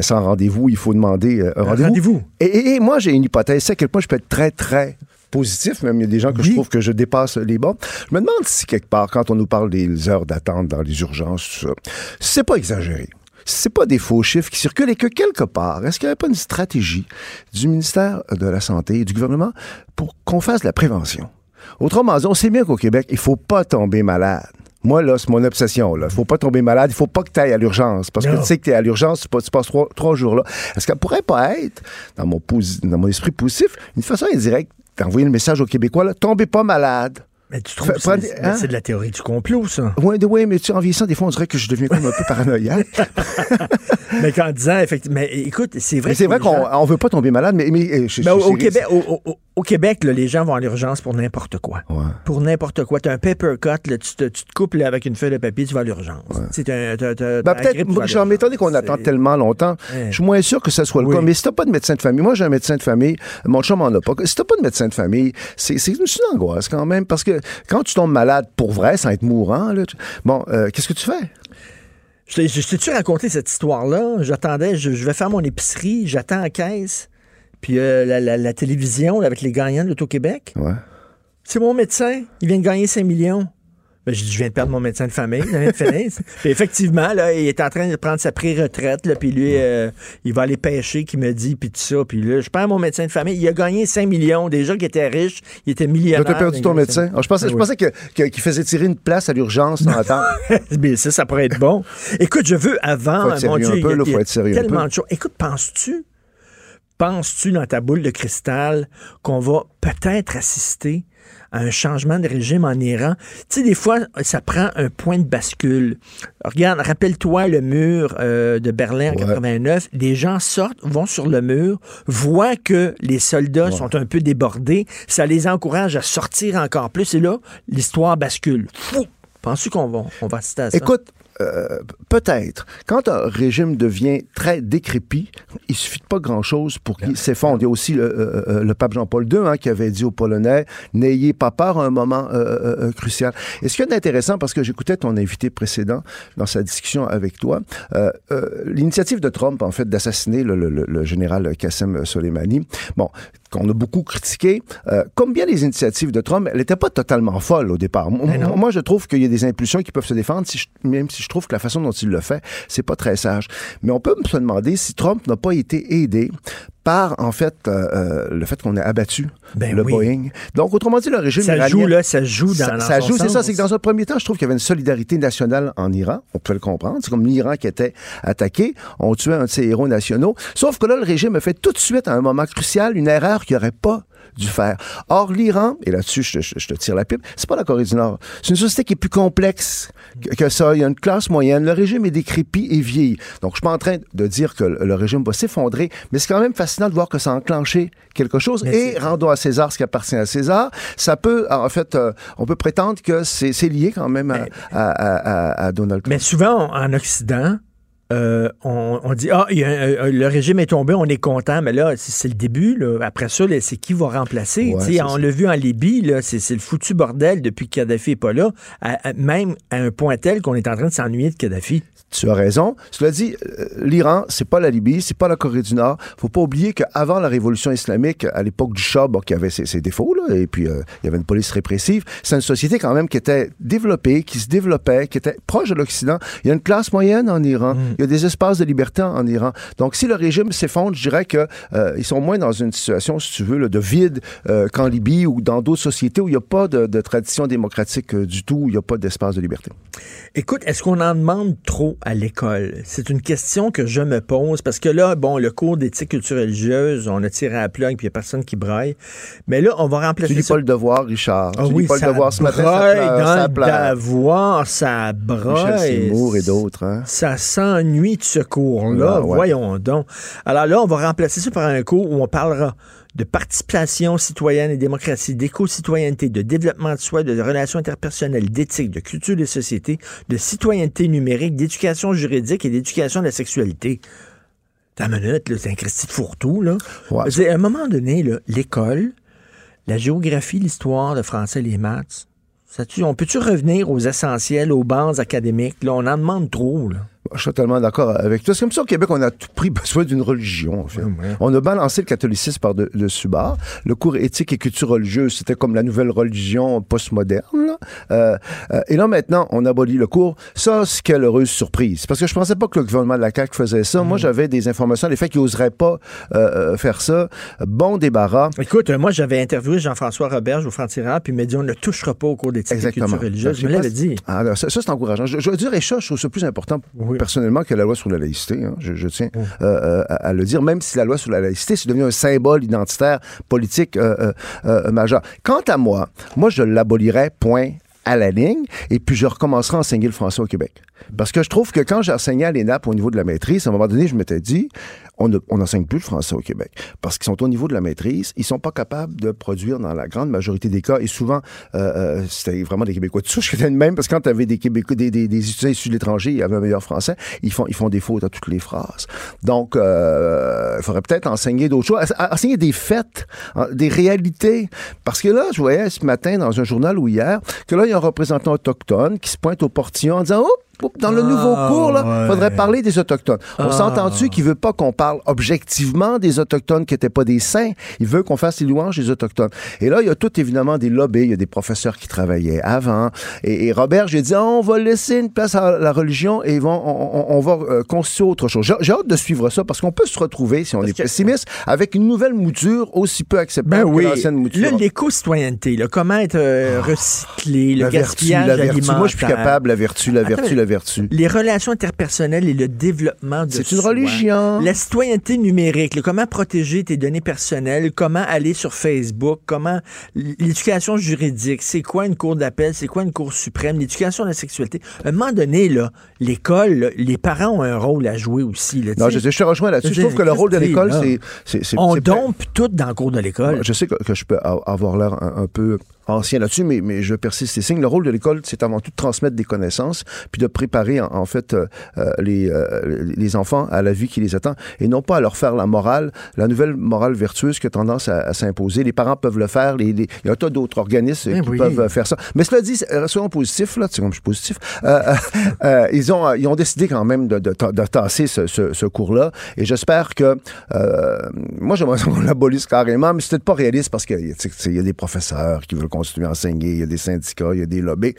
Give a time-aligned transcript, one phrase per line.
[0.00, 1.84] sans rendez-vous, il faut demander un rendez-vous.
[1.84, 2.22] Rendez-vous.
[2.40, 4.96] Et, moi, j'ai une hypothèse, c'est à quel point je peux être très, très
[5.30, 7.76] positif, même il y a des gens que je trouve que je dépasse les bords.
[8.08, 11.00] Je me demande si quelque part, quand on nous parle des heures d'attente dans les
[11.00, 11.74] urgences, tout ça,
[12.20, 13.08] c'est pas exagéré
[13.44, 16.16] c'est pas des faux chiffres qui circulent et que quelque part, est-ce qu'il n'y avait
[16.16, 17.06] pas une stratégie
[17.52, 19.52] du ministère de la Santé et du gouvernement
[19.96, 21.28] pour qu'on fasse de la prévention?
[21.80, 24.46] Autrement dit, on sait bien qu'au Québec, il faut pas tomber malade.
[24.82, 25.96] Moi, là, c'est mon obsession.
[25.96, 26.90] Il faut pas tomber malade.
[26.90, 28.10] Il faut pas que tu ailles à l'urgence.
[28.10, 30.42] Parce que tu sais que tu es à l'urgence, tu, passes trois, jours là.
[30.76, 31.82] Est-ce qu'elle pourrait pas être,
[32.16, 32.40] dans mon,
[32.82, 36.62] dans mon esprit positif, une façon indirecte d'envoyer le message aux Québécois, là, tombez pas
[36.62, 37.20] malade.
[37.50, 38.54] Mais tu trouves que hein?
[38.58, 39.94] c'est de la théorie du complot, ça?
[40.02, 42.10] Oui, oui, mais tu en vieillissant, des fois, on dirait que je deviens comme un
[42.10, 42.86] peu paranoïaque.
[44.22, 46.14] mais qu'en disant, effectivement, mais écoute, c'est vrai.
[46.14, 48.44] C'est vrai qu'on gens- on veut pas tomber malade, mais, mais je- Ben, au, je-
[48.46, 48.84] au c'est- Québec,
[49.56, 51.82] au, Québec là, les gens vont à l'urgence pour n'importe quoi.
[52.24, 52.98] Pour n'importe quoi.
[53.00, 55.30] Tu as un paper cut, là, tu, te, tu te coupes là, avec une feuille
[55.30, 56.22] de papier, tu vas à l'urgence.
[56.52, 59.76] Tu t'as- Ben, peut-être, tu j'en m'étonne qu'on attend tellement longtemps.
[59.92, 60.06] Ouais.
[60.08, 61.14] Je suis moins sûr que ce soit le Oui.
[61.16, 61.20] cas.
[61.22, 63.62] Mais si t'as pas de médecin de famille, moi j'ai un médecin de famille, mon
[63.62, 64.14] chum en a pas.
[64.24, 67.04] Si t'as pas de médecin de famille, c'est, c'est une, c'est une angoisse quand même.
[67.06, 67.33] Parce que
[67.68, 70.92] quand tu tombes malade pour vrai, sans être mourant, là, tu- bon, euh, qu'est-ce que
[70.94, 71.30] tu fais?
[72.26, 74.16] Je t'ai- je t'ai-tu raconté cette histoire-là?
[74.22, 77.10] J'attendais, je, je vais faire mon épicerie, j'attends en caisse,
[77.60, 80.54] puis euh, la, la- la télévision là, avec les gagnants de l'Auto-Québec.
[80.56, 80.72] Ouais.
[81.44, 83.46] C'est mon médecin, il vient de gagner 5 millions.
[84.06, 85.72] Ben, j'ai dit, je viens de perdre mon médecin de famille, finir.
[86.40, 89.90] puis effectivement, là, il est en train de prendre sa pré-retraite, là, puis lui, euh,
[90.24, 92.04] il va aller pêcher, qui me dit, puis tout ça.
[92.06, 93.34] Puis là, je perds mon médecin de famille.
[93.36, 94.50] Il a gagné 5 millions.
[94.50, 96.18] Déjà qu'il était riche, il était millionnaire.
[96.20, 97.06] Là, t'as perdu ton médecin.
[97.06, 99.82] 5 Alors, je pensais, je Ah pensais que- qu'il faisait tirer une place à l'urgence
[99.84, 100.26] sans attendre.
[100.72, 101.82] Bien, ça, ça pourrait être bon.
[102.20, 103.22] Écoute, je veux avant.
[103.22, 104.28] Faut être mon Dieu, un il y peu, a- là, il y a faut être
[104.28, 104.88] sérieux un Tellement peu.
[104.88, 105.04] de choses.
[105.08, 106.04] Écoute, penses-tu,
[106.98, 108.88] penses-tu dans ta boule de cristal
[109.22, 111.04] qu'on va peut-être assister
[111.54, 113.14] à un changement de régime en Iran?
[113.48, 115.98] Tu sais, des fois, ça prend un point de bascule.
[116.44, 119.88] Regarde, rappelle-toi le mur euh, de Berlin en 89.
[119.92, 124.86] Les gens sortent, vont sur le mur, voient que les soldats sont un peu débordés.
[125.06, 127.14] Ça les encourage à sortir encore plus.
[127.14, 128.66] Et là, l'histoire bascule.
[128.74, 129.06] Fou!
[129.42, 130.68] Penses-tu qu'on va, on va à ça?
[130.72, 131.78] Écoute, euh,
[132.08, 132.66] peut-être.
[132.86, 135.30] Quand un régime devient très décrépit,
[135.68, 137.58] il suffit de pas grand-chose pour qu'il s'effondre.
[137.60, 140.04] Il y a aussi le, euh, euh, le pape Jean-Paul II hein, qui avait dit
[140.04, 143.32] aux Polonais n'ayez pas peur à un moment euh, crucial.
[143.62, 146.02] Et ce qui est intéressant, parce que j'écoutais ton invité précédent
[146.36, 147.60] dans sa discussion avec toi,
[148.66, 152.66] l'initiative de Trump, en fait, d'assassiner le, le- le- le général Qassem Soleimani,
[152.96, 153.08] bon,
[153.50, 154.62] qu'on a beaucoup critiqué,
[155.14, 158.10] comme bien les initiatives de Trump, elle n'était pas totalement folle au départ.
[158.10, 161.08] Moi, je trouve qu'il y a des impulsions qui peuvent se défendre, si je- même
[161.10, 163.48] si je trouve que la façon dont il le fait, c'est pas très sage.
[163.82, 166.30] Mais on peut se demander si Trump n'a pas été aidé
[166.82, 169.92] par, en fait, euh, euh, le fait qu'on a abattu Ben le oui.
[169.92, 170.28] Boeing.
[170.54, 173.16] Donc, autrement dit, le régime Ça iranien- joue, là, ça joue dans- Ça, ça joue,
[173.16, 173.42] c'est ça.
[173.42, 175.90] C'est que dans un premier temps, je trouve qu'il y avait une solidarité nationale en
[175.94, 176.20] Iran.
[176.34, 176.98] On peut le comprendre.
[177.02, 178.74] C'est comme l'Iran qui était attaqué.
[178.98, 180.34] On tuait un de ses héros nationaux.
[180.54, 183.08] Sauf que là, le régime a fait tout de suite, à un moment crucial, une
[183.08, 184.02] erreur qu'il n'aurait pas
[184.36, 184.76] dû faire.
[185.08, 187.64] Or, l'Iran, et là-dessus, je, te- je- je te tire la pipe, c'est pas la
[187.64, 188.18] Corée du Nord.
[188.42, 189.90] C'est une société qui est plus complexe
[190.22, 190.74] que, que ça.
[190.74, 191.64] Il y a une classe moyenne.
[191.64, 193.16] Le régime est décrépit et vieilli.
[193.42, 196.18] Donc, je suis pas en train de dire que le, le régime va s'effondrer, mais
[196.18, 198.64] c'est quand même fascinant de voir que ça a enclenché quelque chose.
[198.66, 200.70] et rendons à César ce qui appartient à César.
[200.96, 204.90] Ça peut, en fait, euh, on peut prétendre que c'est lié quand même à, à-
[204.90, 205.16] à-
[205.52, 206.12] à- à Donald Trump.
[206.14, 207.58] Mais souvent, en Occident,
[208.12, 211.04] euh, on, on dit Ah, il y a un- euh, le régime est tombé, on
[211.06, 212.76] est content, mais là, c'est le début.
[212.76, 212.98] là.
[213.02, 214.72] Après ça, c'est qui va remplacer?
[214.74, 218.10] Ouais, on l'a vu en Libye, là, c'est c'est le foutu bordel depuis que Kadhafi
[218.10, 218.50] n'est pas là,
[218.80, 221.82] à- à- même à un point tel qu'on est en train de s'ennuyer de Kadhafi.
[222.14, 222.76] Tu as raison.
[222.92, 225.98] Cela dit, euh, l'Iran, c'est pas la Libye, c'est pas la Corée du Nord.
[226.16, 229.66] Faut pas oublier qu'avant la révolution islamique, à l'époque du Shah, bon, qui avait ses,
[229.66, 232.78] ses défauts, là, et puis euh, il y avait une police répressive, c'est une société
[232.78, 236.18] quand même qui était développée, qui se développait, qui était proche de l'Occident.
[236.44, 237.74] Il y a une classe moyenne en Iran.
[237.98, 239.52] Il y a des espaces de liberté en, Iran.
[239.78, 243.32] Donc, si le régime s'effondre, je dirais que euh, sont moins dans une situation, si
[243.32, 246.36] tu veux, là, de vide euh, qu'en Libye ou dans d'autres sociétés où il n'y
[246.36, 249.40] a pas de, de tradition démocratique du tout, où il n'y a pas d'espace de
[249.40, 249.70] liberté.
[250.34, 252.74] Écoute, est-ce qu'on en demande trop à l'école?
[252.84, 256.44] C'est une question que je me pose parce que là, bon, le cours d'éthique culturelle
[256.44, 258.96] religieuse, on a tiré à la plug puis il n'y a personne qui braille.
[259.46, 261.52] Mais là, on va remplacer Tu lis ça- pas le devoir, Richard.
[261.56, 262.62] Ah tu lis oui, pas ça le devoir ce matin, ça
[262.94, 263.90] pleure, dans ça le pleure.
[263.96, 266.10] devoir, ça braille.
[266.10, 266.82] Michel et d'autres.
[266.84, 267.02] Hein?
[267.06, 269.14] Ça s'ennuie de ce cours-là.
[269.16, 269.34] Ah, ouais.
[269.36, 270.06] Voyons donc.
[270.44, 272.74] Alors là, on va remplacer ça par un cours où on parlera
[273.14, 279.00] de participation citoyenne et démocratie, d'éco-citoyenneté, de développement de soi, de relations interpersonnelles, d'éthique, de
[279.00, 284.00] culture des sociétés, de citoyenneté numérique, d'éducation juridique et d'éducation de la sexualité.
[284.96, 286.76] T'as une minute, là, c'est un Christy fourre-tout, là.
[287.10, 289.12] À un moment donné, l'école,
[289.86, 292.26] la géographie, l'histoire, le français, les maths,
[292.66, 295.84] ça on peut-tu revenir aux essentiels, aux bases académiques?
[295.84, 297.06] Là, on en demande trop, là.
[297.34, 298.54] Je suis totalement d'accord avec toi.
[298.54, 300.82] C'est comme ça au Québec, on a tout pris besoin d'une religion.
[300.84, 301.02] En fait.
[301.40, 303.56] On a balancé le catholicisme par de- dessus bas.
[303.84, 307.76] Le cours éthique et culture religieuse, c'était comme la nouvelle religion postmoderne.
[308.10, 308.36] Euh,
[308.72, 310.36] euh, et là, maintenant, on abolit le cours.
[310.54, 312.06] Ça, c'est quelle heureuse surprise.
[312.06, 314.02] Parce que je pensais pas que le gouvernement de la CAQ faisait ça.
[314.02, 315.98] Moi, j'avais des informations, les faits qu'ils n'oseraient pas
[316.34, 317.28] euh, euh, faire ça.
[317.66, 318.50] Bon débarras.
[318.60, 321.72] Écoute, euh, moi, j'avais interviewé Jean-François Roberge au Franc-Tireur, puis il m'a dit on ne
[321.74, 323.58] touchera pas au cours d'éthique et culture religieuse.
[323.58, 324.14] Je me l'avais dit.
[324.26, 325.26] Alors, ça, ça, c'est encourageant.
[325.26, 326.80] Je, je veux dire, et ça, je trouve ça plus important
[327.24, 328.64] personnellement que la loi sur la laïcité.
[328.64, 328.74] hein.
[328.78, 331.40] Je, je tiens euh, euh, à, à le dire, même si la loi sur la
[331.40, 333.18] laïcité, c'est devenu un symbole identitaire
[333.48, 334.32] politique euh,
[334.92, 335.22] majeur.
[335.42, 337.70] Quant à moi, moi, je l'abolirais, point
[338.04, 340.82] à la ligne et puis je recommencerai à enseigner le français au Québec.
[341.16, 343.66] Parce que je trouve que quand j'ai enseigné à l'ENAP au niveau de la maîtrise,
[343.66, 344.68] à un moment donné, je m'étais dit,
[345.18, 346.70] on n'enseigne plus le français au Québec.
[347.00, 349.94] Parce qu'ils sont au niveau de la maîtrise, ils sont pas capables de produire dans
[349.94, 350.98] la grande majorité des cas.
[351.00, 351.40] Et souvent,
[351.74, 351.78] euh,
[352.20, 354.46] euh c'était vraiment des Québécois de souche qui étaient même, parce que quand tu avais
[354.46, 357.52] des Québécois, des, des, des étudiants issus de l'étranger, ils avaient un meilleur français, ils
[357.52, 359.06] font, ils font des fautes à toutes les phrases.
[359.42, 363.26] Donc, euh, il faudrait peut-être enseigner d'autres choses, enseigner des faits,
[363.72, 364.68] des réalités.
[365.04, 367.98] Parce que là, je voyais ce matin dans un journal ou hier que là, un
[367.98, 371.92] représentant autochtone qui se pointe au portillon en disant, oh, dans le nouveau Ah, cours,
[371.92, 372.26] là, ouais.
[372.28, 373.38] faudrait parler des Autochtones.
[373.60, 373.72] On Ah.
[373.72, 377.70] s'entend-tu qu'il veut pas qu'on parle objectivement des Autochtones qui étaient pas des saints?
[378.00, 379.50] Il veut qu'on fasse les louanges des Autochtones.
[379.80, 382.08] Et là, il y a tout évidemment des lobbies, il y a des professeurs qui
[382.08, 383.10] travaillaient avant.
[383.44, 386.66] Et, et Robert, j'ai dit, on va laisser une place à la religion et on,
[386.66, 388.66] on- on va euh, constituer autre chose.
[388.80, 391.94] J'ai hâte de suivre ça parce qu'on peut se retrouver, si on est pessimiste, avec
[391.94, 394.76] une nouvelle mouture aussi peu acceptable Ben que l'ancienne mouture.
[394.76, 398.80] L'éco-citoyenneté, comment être euh, recyclé, le la vertu, la vertu.
[398.96, 401.08] Moi, je suis capable, la vertu, la Attends, vertu, la vertu.
[401.10, 403.90] Les relations interpersonnelles et le développement de C'est une soi.
[403.90, 404.60] religion.
[404.60, 409.80] La citoyenneté numérique, comment protéger tes données personnelles, comment aller sur Facebook, comment
[410.14, 414.34] l'éducation juridique, c'est quoi une cour d'appel, c'est quoi une cour suprême, l'éducation de la
[414.34, 414.80] sexualité.
[415.04, 415.90] À un moment donné, là,
[416.20, 418.82] l'école, les parents ont un rôle à jouer aussi.
[418.82, 419.94] Là, Non, je, je te rejoins là-dessus.
[419.94, 420.92] Je trouve que le rôle de l'école,
[421.44, 423.60] c'est- On dompe tout dans le cours de l'école.
[423.62, 427.02] Je sais que, que je peux avoir l'air un, un peu ancien là-dessus, mais, mais
[427.02, 427.80] je persiste et signe.
[427.80, 431.06] Le rôle de l'école, c'est avant tout de transmettre des connaissances, puis de préparer en,
[431.12, 431.66] en fait euh,
[431.98, 435.20] euh, les, euh, les enfants à la vie qui les attend, et non pas à
[435.20, 438.84] leur faire la morale, la nouvelle morale vertueuse qui a tendance à, à s'imposer.
[438.84, 441.40] Les parents peuvent le faire, les, les- il y a un tas d'autres organismes Eh
[441.40, 441.58] qui oui.
[441.58, 442.16] peuvent euh, faire ça.
[442.34, 446.12] Mais cela dit, euh, soyons positifs, là, tu sais comme je suis positif, euh, ils,
[446.12, 449.64] ont, ils ont décidé quand même de, de, de tasser ce, ce, ce cours-là, et
[449.64, 450.36] j'espère que,
[450.74, 451.18] euh,
[451.60, 454.34] moi j'aimerais qu'on l'abolisse carrément, mais c'est peut-être pas réaliste parce qu'il
[454.66, 457.60] y a des professeurs qui veulent continuer à enseigner, il y a des syndicats, il
[457.60, 458.14] y a des lobbies.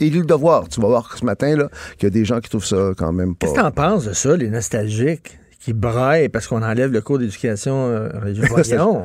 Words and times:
Et 0.00 0.10
le 0.10 0.22
devoir, 0.24 0.68
tu 0.68 0.80
vas 0.80 0.88
voir 0.88 1.16
ce 1.16 1.24
matin 1.24 1.56
là, 1.56 1.68
qu'il 1.98 2.04
y 2.04 2.06
a 2.06 2.10
des 2.10 2.24
gens 2.24 2.40
qui 2.40 2.48
trouvent 2.50 2.64
ça 2.64 2.92
quand 2.96 3.12
même 3.12 3.34
pas. 3.34 3.46
Qu'est-ce 3.46 3.56
que 3.58 3.60
t'en 3.62 3.70
penses 3.72 4.04
de 4.04 4.12
ça, 4.12 4.36
les 4.36 4.50
nostalgiques 4.50 5.38
qui 5.60 5.72
braillent 5.72 6.28
parce 6.28 6.46
qu'on 6.46 6.62
enlève 6.62 6.92
le 6.92 7.00
cours 7.00 7.18
d'éducation 7.18 7.86
euh, 7.88 8.08
Voyons. 8.50 9.02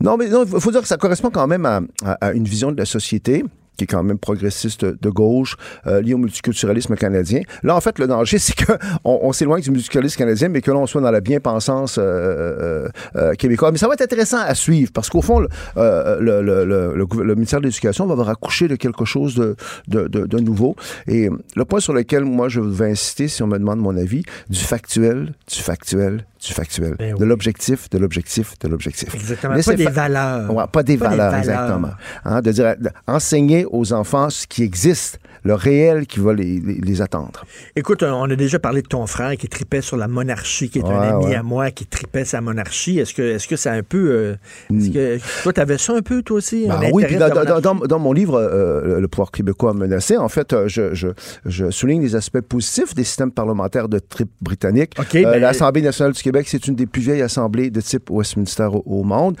Non, 0.00 0.16
mais 0.16 0.26
il 0.26 0.60
faut 0.60 0.70
dire 0.72 0.82
que 0.82 0.88
ça 0.88 0.96
correspond 0.96 1.30
quand 1.30 1.46
même 1.46 1.64
à, 1.66 1.80
à- 2.04 2.12
à 2.26 2.32
une 2.32 2.44
vision 2.44 2.72
de 2.72 2.76
la 2.78 2.84
société 2.84 3.44
qui 3.76 3.84
est 3.84 3.86
quand 3.86 4.02
même 4.02 4.18
progressiste 4.18 4.84
de 4.84 5.10
gauche, 5.10 5.56
euh, 5.86 6.00
liée 6.00 6.14
au 6.14 6.18
multiculturalisme 6.18 6.94
canadien. 6.96 7.40
Là, 7.62 7.74
en 7.76 7.80
fait, 7.80 7.98
le 7.98 8.06
danger, 8.06 8.38
c'est 8.44 8.54
qu'on 8.64 8.76
on, 9.04 9.32
s'éloigne 9.32 9.62
du 9.62 9.70
multiculturalisme 9.70 10.16
canadien, 10.18 10.48
mais 10.48 10.60
que 10.60 10.70
l'on 10.70 10.86
soit 10.86 11.00
dans 11.00 11.10
la 11.10 11.20
bien-pensance 11.20 11.98
euh, 11.98 12.02
euh, 12.04 12.88
euh, 13.16 13.32
québécoise. 13.34 13.72
Mais 13.72 13.78
ça 13.78 13.88
va 13.88 13.94
être 13.94 14.02
intéressant 14.02 14.38
à 14.40 14.54
suivre, 14.54 14.90
parce 14.92 15.08
qu'au 15.10 15.22
fond, 15.22 15.40
le, 15.40 15.48
euh, 15.76 16.20
le 16.20 17.34
ministère 17.34 17.60
de 17.60 17.66
l'Éducation 17.66 18.06
va 18.06 18.12
avoir 18.12 18.28
accouché 18.28 18.68
de 18.68 18.76
quelque 18.76 19.04
chose 19.04 19.34
de, 19.34 19.56
de, 19.88 20.08
de- 20.08 20.26
de 20.26 20.38
nouveau. 20.38 20.76
Et 21.06 21.28
le 21.56 21.64
point 21.64 21.80
sur 21.80 21.92
lequel, 21.92 22.24
moi, 22.24 22.48
je 22.48 22.60
vais 22.60 22.90
insister, 22.90 23.28
si 23.28 23.42
on 23.42 23.46
me 23.46 23.58
demande 23.58 23.78
mon 23.80 23.96
avis, 23.96 24.22
du 24.48 24.58
factuel, 24.60 25.32
du 25.52 25.60
factuel, 25.60 26.24
du 26.46 26.52
factuel. 26.52 26.96
de 26.98 27.24
l'objectif, 27.24 27.88
de 27.90 27.98
l'objectif, 27.98 28.58
de 28.60 28.68
l'objectif. 28.68 29.14
Exactement. 29.14 29.54
Pas 29.54 29.74
des 29.76 29.84
fa- 29.84 29.90
valeurs. 29.90 30.52
Ouais, 30.54 30.64
pas 30.70 30.82
des 30.82 30.96
Pas 30.98 31.08
des 31.08 31.16
valeurs, 31.16 31.30
valeurs. 31.32 31.38
exactement. 31.38 31.90
Hein, 32.24 32.40
de 32.42 32.52
dire, 32.52 32.74
enseigner 33.06 33.66
aux 33.70 33.92
enfants 33.92 34.30
ce 34.30 34.46
qui 34.46 34.62
existe, 34.62 35.18
le 35.44 35.54
réel 35.54 36.06
qui 36.06 36.20
va 36.20 36.32
les, 36.32 36.58
les- 36.60 36.80
les 36.80 37.02
attendre. 37.02 37.44
Écoute, 37.76 38.02
on 38.02 38.28
a 38.30 38.34
déjà 38.36 38.58
parlé 38.58 38.82
de 38.82 38.86
ton 38.88 39.06
frère 39.06 39.36
qui 39.36 39.48
tripait 39.48 39.80
sur 39.82 39.96
la 39.96 40.08
monarchie, 40.08 40.68
qui 40.70 40.78
est 40.78 40.84
un 40.84 41.00
ami 41.00 41.26
ouais. 41.26 41.34
à 41.36 41.42
moi 41.42 41.70
qui 41.70 41.86
tripait 41.86 42.24
sa 42.24 42.40
monarchie. 42.40 42.98
Est-ce 42.98 43.14
que, 43.14 43.22
est-ce 43.22 43.46
que 43.46 43.56
c'est 43.56 43.68
un 43.70 43.82
peu. 43.82 44.10
euh, 44.10 44.34
est-ce 44.74 44.90
que, 44.90 45.42
toi, 45.42 45.52
t'avais 45.52 45.78
ça 45.78 45.92
un 45.94 46.00
peu, 46.02 46.22
toi 46.22 46.38
aussi? 46.38 46.66
Ben 46.66 46.90
oui, 46.92 47.04
puis 47.06 47.16
dans, 47.16 47.98
mon 47.98 48.12
livre, 48.12 48.38
euh, 48.40 49.00
Le 49.00 49.08
pouvoir 49.08 49.30
québécois 49.30 49.74
menacé, 49.74 50.16
en 50.16 50.28
fait, 50.28 50.52
euh, 50.52 50.66
je, 50.68 50.94
je- 50.94 51.08
je 51.44 51.70
souligne 51.70 52.00
les 52.02 52.16
aspects 52.16 52.40
positifs 52.40 52.94
des 52.94 53.04
systèmes 53.04 53.30
parlementaires 53.32 53.88
de 53.88 53.98
type 53.98 54.30
britannique. 54.40 54.92
Euh, 54.98 55.04
ben- 55.24 55.40
L'Assemblée 55.40 55.82
nationale 55.82 56.12
du 56.14 56.22
Québec, 56.22 56.46
c'est 56.48 56.66
une 56.66 56.74
des 56.74 56.86
plus 56.86 57.02
vieilles 57.02 57.22
assemblées 57.22 57.70
de 57.70 57.80
type 57.80 58.08
Westminster 58.10 58.68
au, 58.72 58.82
au 58.86 59.02
monde. 59.04 59.36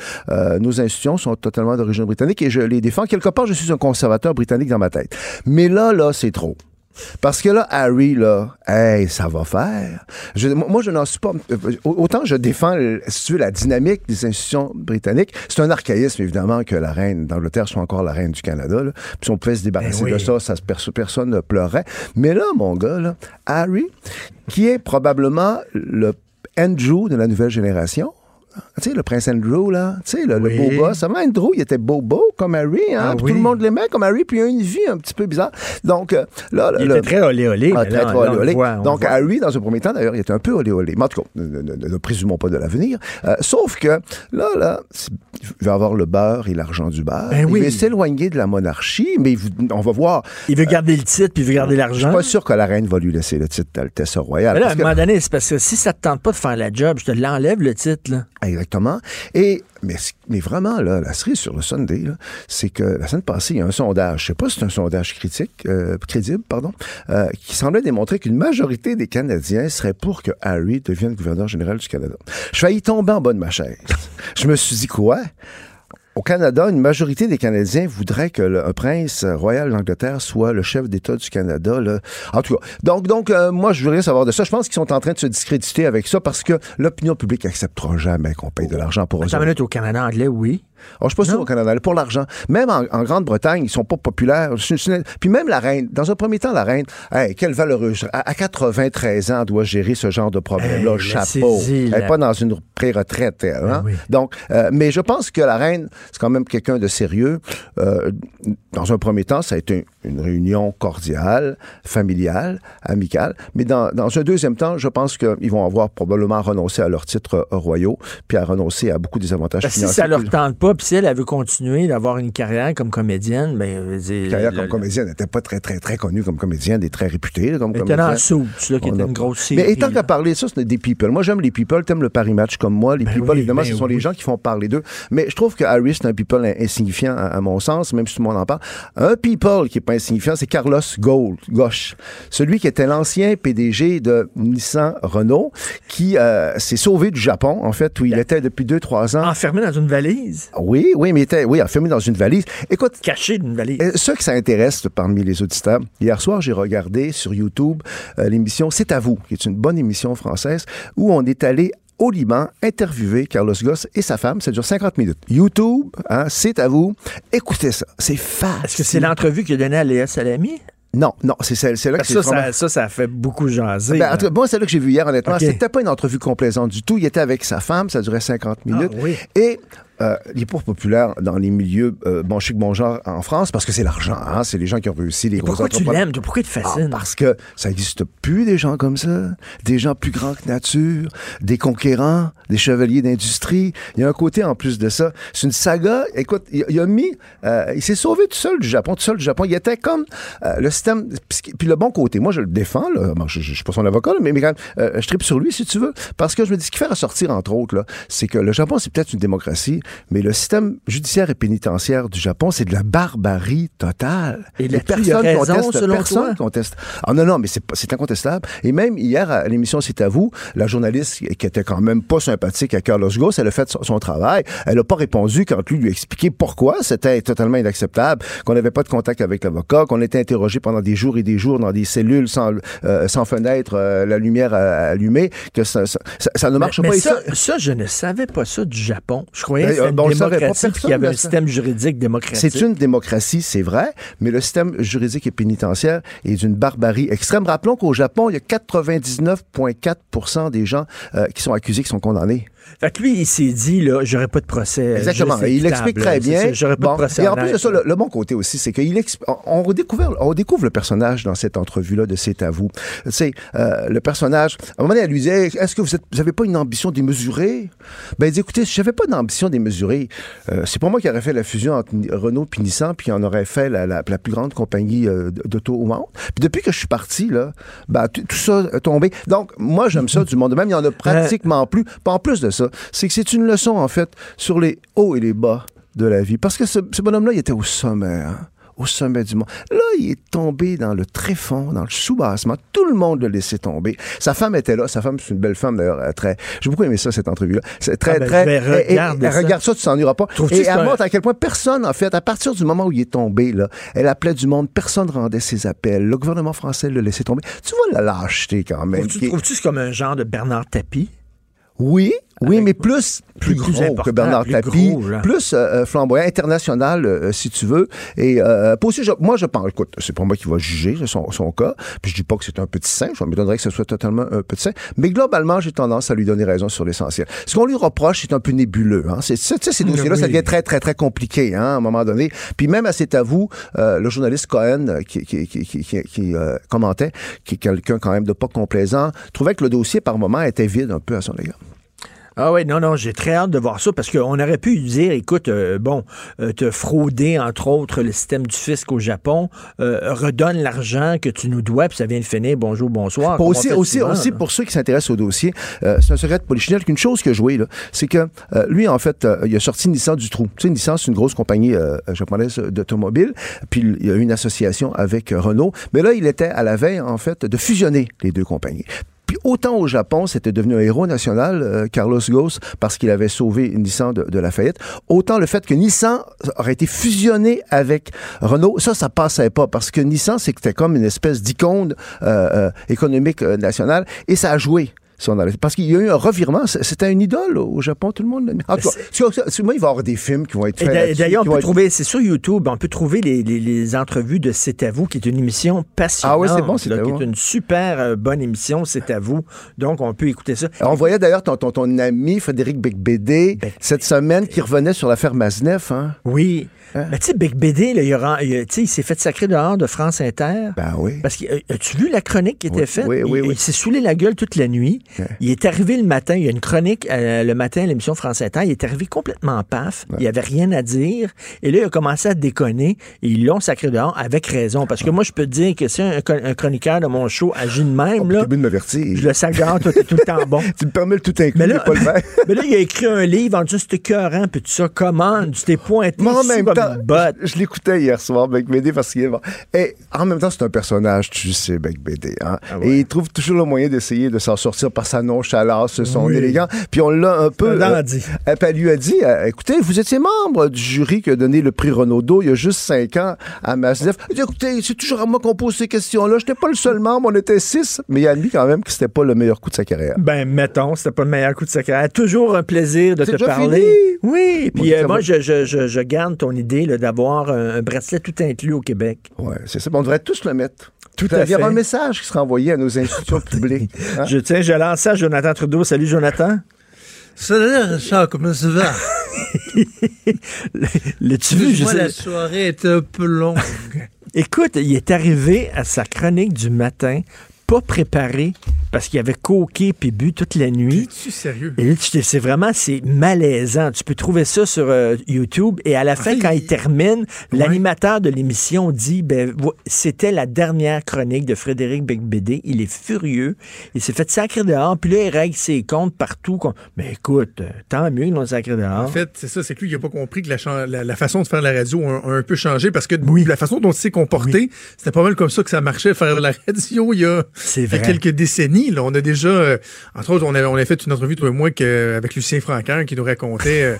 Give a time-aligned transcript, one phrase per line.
[0.60, 3.04] Nos institutions sont totalement d'origine britannique et je les défends.
[3.06, 5.16] Quelque part, je suis un conservateur britannique dans ma tête.
[5.46, 6.56] Mais là, là, c'est trop.
[7.20, 10.06] Parce que là, Harry, là, hey, ça va faire.
[10.36, 11.32] Je- moi, je n'en suis pas.
[11.50, 12.76] euh, Autant je défends,
[13.08, 15.34] si tu veux, la dynamique des institutions britanniques.
[15.48, 18.80] C'est un archaïsme, évidemment, que la reine d'Angleterre soit encore la reine du Canada.
[18.84, 18.92] Là.
[18.92, 20.24] Puis si on pouvait se débarrasser Ben oui.
[20.24, 20.54] de ça,
[20.94, 21.84] personne ne pleurerait.
[22.14, 23.86] Mais là, mon gars, là, Harry,
[24.48, 26.12] qui est probablement le
[26.56, 28.12] Andrew de la nouvelle génération.
[28.80, 30.76] Tu sais, le prince Andrew, là, tu sais, le, le Oui.
[30.76, 31.02] beau gosse.
[31.02, 33.30] Avant, Andrew, il était beau-beau comme Harry, hein, Ah puis oui.
[33.32, 35.50] tout le monde l'aimait comme Harry, puis il a une vie un petit peu bizarre.
[35.84, 37.72] Donc, euh, là, Il le- était très olé-olé.
[37.76, 38.52] ah, mais très, très olé le olé.
[38.54, 39.16] voit, Donc, le voit.
[39.16, 40.94] Harry, dans un premier temps, d'ailleurs, il était un peu olé olé.
[40.96, 42.98] Mais en tout cas, ne, ne- ne- ne présumons pas de l'avenir.
[43.24, 44.00] Euh, sauf que,
[44.32, 44.80] là, là,
[45.60, 47.30] il va avoir le beurre et l'argent du beurre.
[47.30, 47.60] Ben oui.
[47.60, 49.36] Il va s'éloigner de la monarchie, mais
[49.70, 50.22] on va voir.
[50.48, 52.08] Il veut garder le titre, puis il veut garder Je l'argent.
[52.08, 54.54] suis pas sûr que la reine va lui laisser le titre d'Altesse royale.
[54.54, 56.36] Mais là, à un moment donné, c'est parce que si ça te tente pas de
[56.36, 58.10] faire la job, je te l'enlève, le titre.
[58.10, 58.24] Là.
[58.44, 59.00] Exactement.
[59.32, 59.96] Et, mais,
[60.28, 62.04] mais vraiment, là, la cerise sur le Sunday,
[62.48, 64.66] c'est que la semaine passée, il y a un sondage, je sais pas si c'est
[64.66, 66.72] un sondage critique, euh, crédible, pardon,
[67.10, 71.78] euh, qui semblait démontrer qu'une majorité des Canadiens seraient pour que Harry devienne gouverneur général
[71.78, 72.16] du Canada.
[72.52, 73.78] Je faillis tomber en bas de ma chaise.
[74.36, 75.20] Je me suis dit, quoi?
[76.16, 80.62] Au Canada, une majorité des Canadiens voudraient que le, un prince royal d'Angleterre soit le
[80.62, 81.80] chef d'État du Canada.
[81.80, 81.98] Là.
[82.32, 84.44] En tout cas, donc, donc euh, moi, je rien savoir de ça.
[84.44, 87.44] Je pense qu'ils sont en train de se discréditer avec ça parce que l'opinion publique
[87.44, 89.26] acceptera jamais qu'on paye de l'argent pour eux.
[89.40, 90.62] Minute, au Canada anglais, oui.
[91.02, 92.24] Je suis pas sûr au Canada, pour l'argent.
[92.48, 94.50] Même en, en Grande-Bretagne, ils sont pas populaires.
[95.20, 98.06] Puis même la reine, dans un premier temps, la reine, hey, quelle valeureuse.
[98.12, 100.92] À, à 93 ans, elle doit gérer ce genre de problème-là.
[100.92, 101.60] Hey, Chapeau.
[101.68, 103.82] Elle n'est pas dans une pré-retraite, elle, hein?
[103.84, 103.92] oui.
[104.08, 107.40] Donc, euh, mais je pense que la reine, c'est quand même quelqu'un de sérieux.
[107.78, 108.10] Euh,
[108.72, 113.34] dans un premier temps, ça a été une réunion cordiale, familiale, amicale.
[113.54, 117.06] Mais dans, dans un deuxième temps, je pense qu'ils vont avoir probablement renoncé à leurs
[117.06, 117.98] titres euh, royaux,
[118.28, 119.86] puis à renoncer à beaucoup des avantages que financiers.
[119.86, 122.72] Ben, si ça leur tente pas, puis si elle, elle veut continuer d'avoir une carrière
[122.74, 125.78] comme comédienne, ben, je veux dire, carrière le- comme comédienne, elle n'était pas très, très,
[125.78, 128.18] très connue comme comédienne, et très réputée là, comme Elle était dans comédienne.
[128.58, 129.62] Suits, là, qui était a- une grosse série.
[129.62, 131.10] Mais étant qu'à parler de ça, c'est des people.
[131.10, 131.84] Moi, j'aime les people.
[131.84, 132.96] T'aimes le Paris Match comme moi.
[132.96, 134.82] Les people, oui, évidemment, ben ce sont les gens qui font parler d'eux.
[135.10, 138.06] Mais je trouve que Harris, c'est un people in- insignifiant, à, à mon sens, même
[138.06, 138.60] si tout le monde en parle.
[138.96, 141.96] Un people qui est pas insignifiant, c'est Carlos Gold, Gauche.
[142.30, 145.52] Celui qui était l'ancien PDG de Nissan Renault,
[145.88, 149.26] qui euh, s'est sauvé du Japon, en fait, où il était depuis deux, trois ans.
[149.28, 150.50] Enfermé dans une valise?
[150.58, 152.44] Oui, oui, mais il était, oui, enfermé dans une valise.
[152.70, 152.94] Écoute.
[153.02, 153.78] Caché d'une valise.
[153.80, 157.82] Euh, ceux que ça intéresse parmi les auditeurs, hier soir, j'ai regardé sur YouTube
[158.18, 160.66] euh, l'émission C'est à vous, qui est une bonne émission française,
[160.96, 164.40] où on est allé au Liban interviewer Carlos Goss et sa femme.
[164.40, 165.18] Ça dure 50 minutes.
[165.28, 166.94] YouTube, hein, c'est à vous.
[167.32, 167.86] Écoutez ça.
[167.98, 168.64] C'est facile.
[168.64, 170.60] Est-ce que c'est l'entrevue qu'il a donnée à Léa Salami?
[170.96, 173.48] Non, non, c'est là que Parce c'est que ça, vraiment- ça, ça, ça fait beaucoup
[173.48, 173.98] jaser.
[173.98, 175.38] ben, en tout cas, moi, c'est là que j'ai vu hier, honnêtement.
[175.40, 176.98] C'était pas une entrevue complaisante du tout.
[176.98, 178.92] Il était avec sa femme, ça durait 50 minutes.
[178.94, 179.16] Ah, oui.
[179.34, 179.58] Et
[180.00, 183.64] euh, les pauvres populaires dans les milieux euh, bon chic, bon genre en France, parce
[183.64, 186.10] que c'est l'argent, hein, c'est les gens qui ont réussi, les gros Pourquoi tu l'aimes?
[186.12, 186.88] Pourquoi il te fascine?
[186.88, 189.30] Ah, parce que ça n'existe plus des gens comme ça,
[189.64, 191.08] des gens plus grands que nature,
[191.40, 193.72] des conquérants, des chevaliers d'industrie.
[193.96, 195.12] Il y a un côté en plus de ça.
[195.32, 196.04] C'est une saga.
[196.14, 199.16] Écoute, il, il a mis, euh, il s'est sauvé tout seul du Japon, tout seul
[199.16, 199.44] du Japon.
[199.44, 200.04] Il était comme
[200.44, 201.08] euh, le système.
[201.58, 202.88] Puis le bon côté, moi je le défends.
[202.94, 203.14] Là.
[203.14, 205.22] Bon, je, je suis pas son avocat, là, mais, mais quand même, euh, je tripe
[205.22, 207.52] sur lui si tu veux, parce que je me dis ce qui fait ressortir entre
[207.52, 209.80] autres, c'est que le Japon c'est peut-être une démocratie,
[210.10, 214.50] mais le système judiciaire et pénitentiaire du Japon c'est de la barbarie totale.
[214.58, 216.76] Et là-dessus, il a personne conteste.
[217.02, 218.48] Ah non, non, mais c'est incontestable.
[218.62, 222.20] Et même hier, à l'émission C'est à vous, la journaliste qui était quand même pas
[222.34, 224.42] sympathique à Carlos Ghosn, elle a fait son, son travail.
[224.66, 228.70] Elle n'a pas répondu quand lui lui a expliqué pourquoi c'était totalement inacceptable, qu'on n'avait
[228.72, 231.70] pas de contact avec l'avocat, qu'on était interrogé pendant des jours et des jours dans
[231.72, 232.52] des cellules sans,
[232.84, 236.88] euh, sans fenêtre, euh, la lumière allumée, que ça, ça, ça- ça ne marche mais
[236.88, 236.96] pas.
[236.96, 239.26] Et ça, ça, je ne savais pas ça du Japon.
[239.32, 241.46] Je croyais que Ben, c'était euh, une ben, pas, démocratie qu'il y avait un système
[241.46, 242.50] juridique démocratique.
[242.50, 247.44] C'est une démocratie, c'est vrai, mais le système juridique et pénitentiaire est d'une barbarie extrême.
[247.46, 252.00] Rappelons qu'au Japon, il y a 99,4 des gens euh, qui sont accusés, qui sont
[252.00, 252.23] condamnés.
[252.24, 252.48] money.
[252.80, 254.94] Fait que lui, il s'est dit, là, j'aurais pas de procès.
[254.96, 255.36] Exactement.
[255.38, 256.52] juste il explique très bien.
[256.52, 256.92] J'aurais pas Bon.
[256.94, 257.24] de procès.
[257.24, 260.16] Et en plus de ça, le, le bon côté aussi, c'est qu'il exp- on, redécouvre,
[260.20, 262.68] on découvre le personnage dans cette entrevue-là de C'est à vous.
[263.04, 265.94] Tu sais, euh, le personnage, à un moment donné, elle lui disait, est-ce que vous
[265.94, 267.70] êtes, vous avez pas une ambition démesurée?
[268.18, 270.08] Ben, il dit, écoutez, si j'avais pas d'ambition démesurée,
[270.50, 273.22] euh, c'est pas moi qui aurais fait la fusion entre Renault et Nissan, puis on
[273.22, 276.06] aurait fait la, la- la plus grande compagnie euh, d'auto au monde.
[276.34, 277.52] Puis depuis que je suis parti, là,
[277.88, 279.10] ben, tout ça est tombé.
[279.26, 280.68] Donc, moi, j'aime ça du monde de même.
[280.68, 281.84] Il y en a pratiquement plus.
[282.02, 285.16] Pas en plus de ça, c'est que c'est une leçon, en fait, sur les hauts
[285.16, 285.66] et les bas
[285.96, 286.38] de la vie.
[286.38, 288.38] Parce que ce, ce bonhomme-là, il était au sommet, hein,
[288.76, 289.46] au sommet du monde.
[289.70, 292.56] Là, il est tombé dans le tréfonds, dans le sous-bassement.
[292.72, 293.96] Tout le monde l'a laissé tomber.
[294.18, 294.88] Sa femme était là.
[294.88, 296.00] Sa femme, c'est une belle femme, d'ailleurs.
[296.00, 296.36] euh, Très...
[296.60, 297.60] J'ai beaucoup aimé ça, cette entrevue-là.
[297.78, 298.44] C'est très, Ah ben, très...
[298.60, 299.12] vais et- ça.
[299.12, 300.26] Regarde ça, tu t'en iras pas.
[300.50, 303.02] Et elle montre à quel point personne, en fait, à partir du moment où il
[303.02, 306.04] est tombé, là, elle appelait du monde, personne rendait ses appels.
[306.04, 307.42] Le gouvernement français l'a laissé tomber.
[307.62, 309.06] Tu vois la lâcheté, quand même.
[309.06, 311.10] Trouves-tu c'est comme un genre de Bernard Tapie?
[311.78, 316.26] Oui, oui, mais plus, plus, plus gros que Bernard Tapie, gros, plus euh, euh, flamboyant,
[316.26, 317.88] international, euh, si tu veux.
[318.16, 321.30] Et euh, aussi, je- moi, je pense, écoute, c'est pas moi qui va juger son,
[321.30, 323.70] son cas, puis je dis pas que c'est un petit saint, je m'étonnerais que ce
[323.70, 327.26] soit totalement un petit saint, mais globalement, j'ai tendance à lui donner raison sur l'essentiel.
[327.46, 329.04] Ce qu'on lui reproche, c'est un peu nébuleux.
[329.08, 329.18] Hein.
[329.20, 331.80] C'est, c'est- tu sais, ces dossiers-là, ça devient très, très, très compliqué, hein, à un
[331.80, 332.30] moment donné.
[332.56, 335.64] Puis même à cet avou, le journaliste Cohen, qui, qui, qui,
[336.04, 336.34] qui,
[336.68, 337.12] commentait,
[337.44, 340.66] qui est quelqu'un quand même de pas complaisant, trouvait que le dossier, par moment, était
[340.66, 341.58] vide un peu à son égard.
[342.36, 345.12] Ah oui, non, non, j'ai très hâte de voir ça parce qu'on aurait pu dire,
[345.12, 346.04] écoute, euh, bon,
[346.40, 349.50] euh, te frauder, entre autres, le système du fisc au Japon,
[349.80, 353.40] euh, redonne l'argent que tu nous dois, puis ça vient de finir, bonjour, bonsoir.
[353.40, 355.54] Aussi, aussi, souvent, aussi pour ceux qui s'intéressent au dossier,
[355.84, 358.88] euh, c'est un secret de polichinelle qu'une chose que joué, là, c'est que euh, lui,
[358.88, 360.48] en fait, il a sorti Nissan du trou.
[360.56, 363.32] Tu sais, Nissan, c'est une grosse compagnie euh, japonaise d'automobile,
[363.70, 365.72] puis il y a eu une association avec Renault.
[365.92, 368.84] Mais là, il était à la veille, en fait, de fusionner les deux compagnies.
[369.26, 373.28] Puis autant au Japon, c'était devenu un héros national, euh, Carlos Ghosn, parce qu'il avait
[373.28, 374.78] sauvé Nissan de, de la faillite.
[375.08, 376.20] Autant le fait que Nissan
[376.56, 378.10] aurait été fusionné avec
[378.40, 382.70] Renault, ça, ça passait pas, parce que Nissan, c'était comme une espèce d'icône euh, euh,
[382.88, 384.92] économique euh, nationale, et ça a joué.
[385.60, 386.66] Parce qu'il y a eu un revirement.
[386.66, 388.52] C'était une idole au Japon, tout le monde.
[388.68, 391.16] En tout cas, moi, il va y avoir des films qui vont être faits.
[391.18, 394.40] D'ailleurs, on peut être- trouver, c'est sur YouTube, on peut trouver les, les- les entrevues
[394.40, 396.36] de C'est à vous, qui est une émission passionnante.
[396.36, 399.18] Ah oui, c'est bon, C'est à qui est une super euh, bonne émission, C'est à
[399.20, 399.40] vous.
[399.78, 400.68] Donc, on peut écouter ça.
[400.80, 405.34] On voyait d'ailleurs ton, ton, ton ami Frédéric Becbédé cette semaine qui revenait sur l'affaire
[405.34, 405.86] Maznev.
[405.90, 406.14] Hein?
[406.24, 406.68] Oui.
[406.94, 410.70] Mais tu sais, Bec BD, là, il, a s'est fait sacrer dehors de France Inter.
[410.76, 411.20] Ben oui.
[411.22, 413.04] Parce que, euh, as-tu vu la chronique qui était Oui, faite?
[413.06, 413.54] oui, oui, il oui.
[413.54, 415.02] il s'est saoulé la gueule toute la nuit.
[415.40, 418.14] Il est arrivé le matin, il y a une chronique euh, le matin à l'émission
[418.14, 418.60] France Inter.
[418.64, 420.06] Il est arrivé complètement paf.
[420.18, 421.30] Il avait rien à dire.
[421.62, 422.96] Et là, il a commencé à déconner.
[423.22, 424.86] Et ils l'ont sacré dehors avec raison.
[424.86, 427.52] Parce que moi, je peux te dire que si un, un chroniqueur de mon show
[427.56, 428.56] agit de même, là, de
[428.94, 430.60] je le sacre tout, tout le temps bon.
[430.78, 432.00] Tu me permets le tout inclus, Mais là, pas le
[432.48, 434.88] mais là, il a écrit un livre en disant c'était écœurant, puis tout ça.
[434.92, 435.44] Comment?
[435.50, 437.36] Tu t'es pointé même comme temps, une botte.
[437.40, 439.40] je, je l'écoutais hier soir, Bec BD, parce qu'il est bon.
[439.72, 442.34] Et en même temps, c'est un personnage, tu sais, Bec BD.
[442.44, 442.58] Hein?
[442.70, 446.26] Ah Et il trouve toujours le moyen d'essayer de s'en sortir par sa nonchalance, son
[446.26, 446.36] Oui.
[446.36, 446.68] élégance.
[446.90, 447.70] Puis on l'a un peu.
[447.80, 448.02] Euh,
[448.46, 451.72] elle lui a dit euh, écoutez, vous étiez membre du jury qui a donné le
[451.72, 455.38] prix Renaudot il y a juste cinq ans à dit écoutez, c'est toujours à moi
[455.40, 456.38] qu'on pose ces questions-là.
[456.38, 458.00] Je n'étais pas le seul membre, on était six.
[458.08, 460.14] Mais il a admis quand même que c'était pas le meilleur coup de sa carrière.
[460.18, 462.10] Ben, mettons, c'était pas le meilleur coup de sa carrière.
[462.10, 463.80] Toujours un plaisir de te parler.
[463.80, 463.86] fini?
[464.22, 467.82] Oui, puis euh, moi, je, je, je, je garde ton idée là, d'avoir un, un
[467.82, 469.18] bracelet tout inclus au Québec.
[469.38, 469.90] Ouais, c'est ça.
[469.92, 470.92] On devrait tous le mettre.
[471.16, 471.70] Tout Il à y aura fait.
[471.70, 473.90] un message qui sera envoyé à nos institutions publiques.
[474.18, 474.24] Hein?
[474.26, 475.84] Je tiens, je lance ça à Jonathan Trudeau.
[475.84, 476.58] Salut, Jonathan.
[477.36, 478.92] Salut, Richard, comment ça va?
[481.20, 481.74] L'as-tu vu?
[481.74, 483.58] Je Moi, sais- la soirée était un peu longue.
[484.34, 487.20] Écoute, il est arrivé à sa chronique du matin,
[487.66, 488.52] pas préparé,
[488.90, 491.08] parce qu'il avait coqué puis bu toute la nuit.
[491.10, 491.74] Es-tu sérieux?
[492.22, 493.90] C'est vraiment, c'est malaisant.
[493.90, 495.80] Tu peux trouver ça sur euh, YouTube.
[495.84, 499.54] Et à la fin, quand il, termine, l'animateur de l'émission dit, ben,
[499.86, 502.60] c'était la dernière chronique de Frédéric Becbédé.
[502.64, 503.56] Il est furieux.
[503.94, 504.96] Il s'est fait sacrer dehors.
[504.98, 506.58] Puis là, il règle ses comptes partout.
[506.96, 509.04] Mais écoute, euh, tant mieux qu'ils l'ont sacré dehors.
[509.04, 511.16] En fait, c'est ça, c'est que lui, il n'a pas compris que la, la- la
[511.16, 513.90] façon de faire la radio a, a un peu changé parce que la façon dont
[513.90, 517.20] il s'est comporté, c'était pas mal comme ça que ça marchait, faire la radio il
[517.20, 518.06] y a, C'est il y a vrai.
[518.06, 518.90] quelques décennies.
[518.90, 519.02] Là.
[519.04, 519.78] On a déjà, euh,
[520.14, 522.60] entre autres, on a, on a fait une entrevue, toi et moi, que- avec Lucien
[522.60, 523.96] Francaire qui nous racontait euh,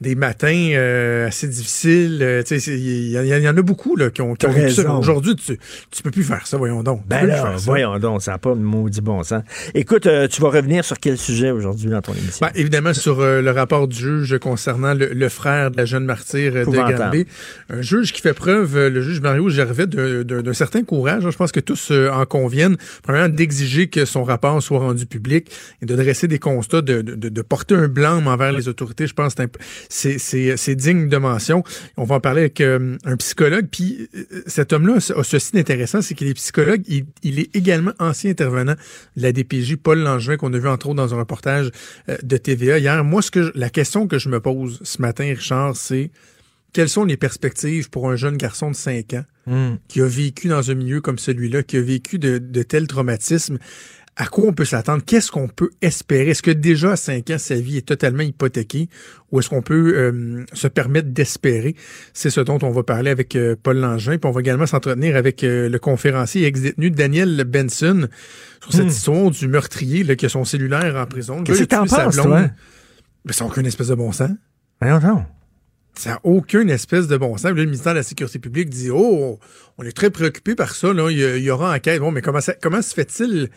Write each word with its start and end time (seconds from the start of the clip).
des 0.00 0.14
matins 0.14 0.70
euh, 0.74 1.26
assez 1.28 1.46
difficiles. 1.48 2.18
euh, 2.22 2.42
tu 2.42 2.48
sais, 2.48 2.58
c'est- 2.60 2.78
il 2.78 3.08
y, 3.10 3.12
y 3.12 3.48
en 3.48 3.56
a 3.56 3.62
beaucoup 3.62 3.96
là, 3.96 4.10
qui 4.10 4.22
ont, 4.22 4.34
qui 4.34 4.46
ont. 4.46 4.98
Aujourd'hui, 4.98 5.36
tu, 5.36 5.58
tu 5.90 6.02
peux 6.02 6.10
plus 6.10 6.24
faire 6.24 6.46
ça, 6.46 6.56
voyons 6.56 6.82
donc. 6.82 7.02
Tu 7.02 7.08
Ben 7.08 7.26
là, 7.26 7.54
voyons 7.58 7.98
donc, 7.98 8.22
ça 8.22 8.32
n'a 8.32 8.38
pas 8.38 8.50
de 8.54 8.60
maudit 8.60 9.00
bon 9.00 9.22
sens. 9.22 9.42
Écoute, 9.74 10.06
euh, 10.06 10.28
tu 10.28 10.40
vas 10.42 10.48
revenir 10.50 10.84
sur 10.84 10.98
quel 10.98 11.16
sujet 11.18 11.50
aujourd'hui 11.50 11.88
dans 11.90 12.02
ton 12.02 12.12
émission? 12.14 12.46
Ben, 12.46 12.52
évidemment, 12.54 12.92
sur 12.94 13.20
euh, 13.20 13.40
le 13.40 13.50
rapport 13.50 13.88
du 13.88 13.96
juge 13.96 14.38
concernant 14.38 14.94
le, 14.94 15.06
le 15.12 15.28
frère 15.28 15.70
de 15.70 15.76
la 15.76 15.84
jeune 15.84 16.04
martyre 16.04 16.52
de. 16.52 16.64
Granby. 16.64 17.26
Un 17.70 17.82
juge 17.82 18.12
qui 18.12 18.20
fait 18.20 18.34
preuve, 18.34 18.76
le 18.88 19.00
juge 19.00 19.20
Mario 19.20 19.48
Gervais, 19.48 19.86
d'un- 19.86 20.52
certain 20.52 20.82
courage. 20.84 21.24
hein. 21.26 21.30
Je 21.30 21.36
pense 21.36 21.52
que 21.52 21.60
tous 21.60 21.90
en 21.90 22.24
conviennent. 22.26 22.76
Premièrement, 23.02 23.28
d'exiger 23.34 23.88
que 23.88 24.04
son 24.04 24.24
rapport 24.24 24.62
soit 24.62 24.78
rendu 24.78 25.06
public 25.06 25.50
et 25.82 25.86
de 25.86 25.94
dresser 25.96 26.28
des 26.28 26.38
constats, 26.38 26.82
de, 26.82 27.02
de, 27.02 27.14
de- 27.14 27.28
de 27.28 27.42
porter 27.42 27.74
un 27.74 27.88
blâme 27.88 28.26
envers 28.28 28.52
les 28.52 28.68
autorités. 28.68 29.06
Je 29.06 29.14
pense 29.14 29.34
que 29.34 29.42
c'est 29.88 30.74
digne 30.74 31.08
de 31.08 31.16
mention. 31.16 31.62
On 31.96 32.04
va 32.04 32.16
en 32.16 32.20
parler 32.20 32.42
avec 32.42 32.60
euh, 32.60 32.96
un 33.04 33.16
psychologue. 33.16 33.66
Puis 33.70 34.08
euh, 34.14 34.42
cet 34.46 34.72
homme-là 34.72 34.96
a 35.16 35.24
ceci 35.24 35.52
d'intéressant, 35.52 36.02
c'est 36.02 36.14
qu'il 36.14 36.28
est 36.28 36.34
psychologue. 36.34 36.82
Il, 36.88 37.06
il 37.22 37.38
est 37.38 37.54
également 37.54 37.92
ancien 37.98 38.30
intervenant 38.30 38.74
de 39.16 39.22
la 39.22 39.32
DPJ, 39.32 39.76
Paul 39.76 39.98
Langevin, 40.00 40.36
qu'on 40.36 40.52
a 40.52 40.58
vu 40.58 40.68
entre 40.68 40.86
autres 40.88 40.96
dans 40.96 41.14
un 41.14 41.18
reportage 41.18 41.70
euh, 42.08 42.16
de 42.22 42.36
TVA 42.36 42.78
hier. 42.78 43.04
Moi, 43.04 43.22
ce 43.22 43.30
que 43.30 43.42
je- 43.42 43.52
la 43.54 43.70
question 43.70 44.06
que 44.06 44.18
je 44.18 44.28
me 44.28 44.40
pose 44.40 44.80
ce 44.82 45.00
matin, 45.00 45.24
Richard, 45.36 45.76
c'est 45.76 46.10
quelles 46.72 46.88
sont 46.88 47.04
les 47.04 47.16
perspectives 47.16 47.88
pour 47.90 48.10
un 48.10 48.16
jeune 48.16 48.36
garçon 48.36 48.70
de 48.70 48.76
5 48.76 49.14
ans 49.14 49.24
Hmm. 49.46 49.74
qui 49.88 50.00
a 50.00 50.06
vécu 50.06 50.48
dans 50.48 50.70
un 50.70 50.74
milieu 50.74 51.02
comme 51.02 51.18
celui-là, 51.18 51.62
qui 51.62 51.76
a 51.76 51.82
vécu 51.82 52.18
de, 52.18 52.38
de 52.38 52.62
tels 52.62 52.86
traumatismes? 52.86 53.58
À 54.16 54.26
quoi 54.26 54.44
on 54.46 54.52
peut 54.52 54.64
s'attendre? 54.64 55.02
Qu'est-ce 55.04 55.32
qu'on 55.32 55.48
peut 55.48 55.70
espérer? 55.82 56.30
Est-ce 56.30 56.42
que 56.42 56.52
déjà 56.52 56.92
à 56.92 56.96
5 56.96 57.30
ans, 57.30 57.38
sa 57.38 57.56
vie 57.56 57.78
est 57.78 57.86
totalement 57.86 58.22
hypothéquée? 58.22 58.88
Ou 59.32 59.40
est-ce 59.40 59.48
qu'on 59.48 59.60
peut 59.62 59.94
euh, 59.96 60.44
se 60.52 60.68
permettre 60.68 61.08
d'espérer? 61.08 61.74
C'est 62.12 62.30
ce 62.30 62.40
dont 62.40 62.58
on 62.62 62.70
va 62.70 62.84
parler 62.84 63.10
avec 63.10 63.34
euh, 63.34 63.56
Paul 63.60 63.78
Langevin. 63.78 64.18
Puis 64.18 64.28
on 64.28 64.30
va 64.30 64.40
également 64.40 64.66
s'entretenir 64.66 65.16
avec 65.16 65.42
euh, 65.42 65.68
le 65.68 65.78
conférencier 65.80 66.44
ex-détenu 66.46 66.92
Daniel 66.92 67.42
Benson 67.44 68.06
sur 68.62 68.72
cette 68.72 68.84
Hmm. 68.84 68.88
histoire 68.88 69.30
du 69.32 69.48
meurtrier 69.48 70.04
là, 70.04 70.14
qui 70.14 70.26
a 70.26 70.28
son 70.28 70.44
cellulaire 70.44 70.94
en 70.94 71.06
prison. 71.06 71.42
Qu'est-ce 71.42 71.60
que 71.60 71.64
t'en 71.64 71.84
penses, 71.86 72.14
toi? 72.16 72.50
Mais 73.24 73.32
ça 73.32 73.44
n'a 73.44 73.50
aucune 73.50 73.66
espèce 73.66 73.88
de 73.88 73.94
bon 73.96 74.12
sens. 74.12 74.30
Voyons 74.80 75.00
donc. 75.00 75.24
Ça 75.96 76.10
n'a 76.10 76.20
aucune 76.24 76.70
espèce 76.70 77.08
de 77.08 77.16
bon 77.16 77.36
sens. 77.36 77.44
Là, 77.44 77.50
le 77.52 77.64
ministère 77.64 77.94
de 77.94 77.98
la 77.98 78.02
Sécurité 78.04 78.38
publique 78.38 78.68
dit 78.68 78.90
Oh, 78.92 79.38
on 79.78 79.84
est 79.84 79.92
très 79.92 80.10
préoccupé 80.10 80.54
par 80.54 80.74
ça. 80.74 80.92
Là. 80.92 81.10
Il 81.10 81.42
y 81.42 81.50
aura 81.50 81.74
enquête. 81.74 82.00
Bon, 82.00 82.10
mais 82.12 82.20
comment, 82.20 82.40
ça, 82.40 82.52
comment 82.54 82.82
se 82.82 82.94
fait-il 82.94 83.48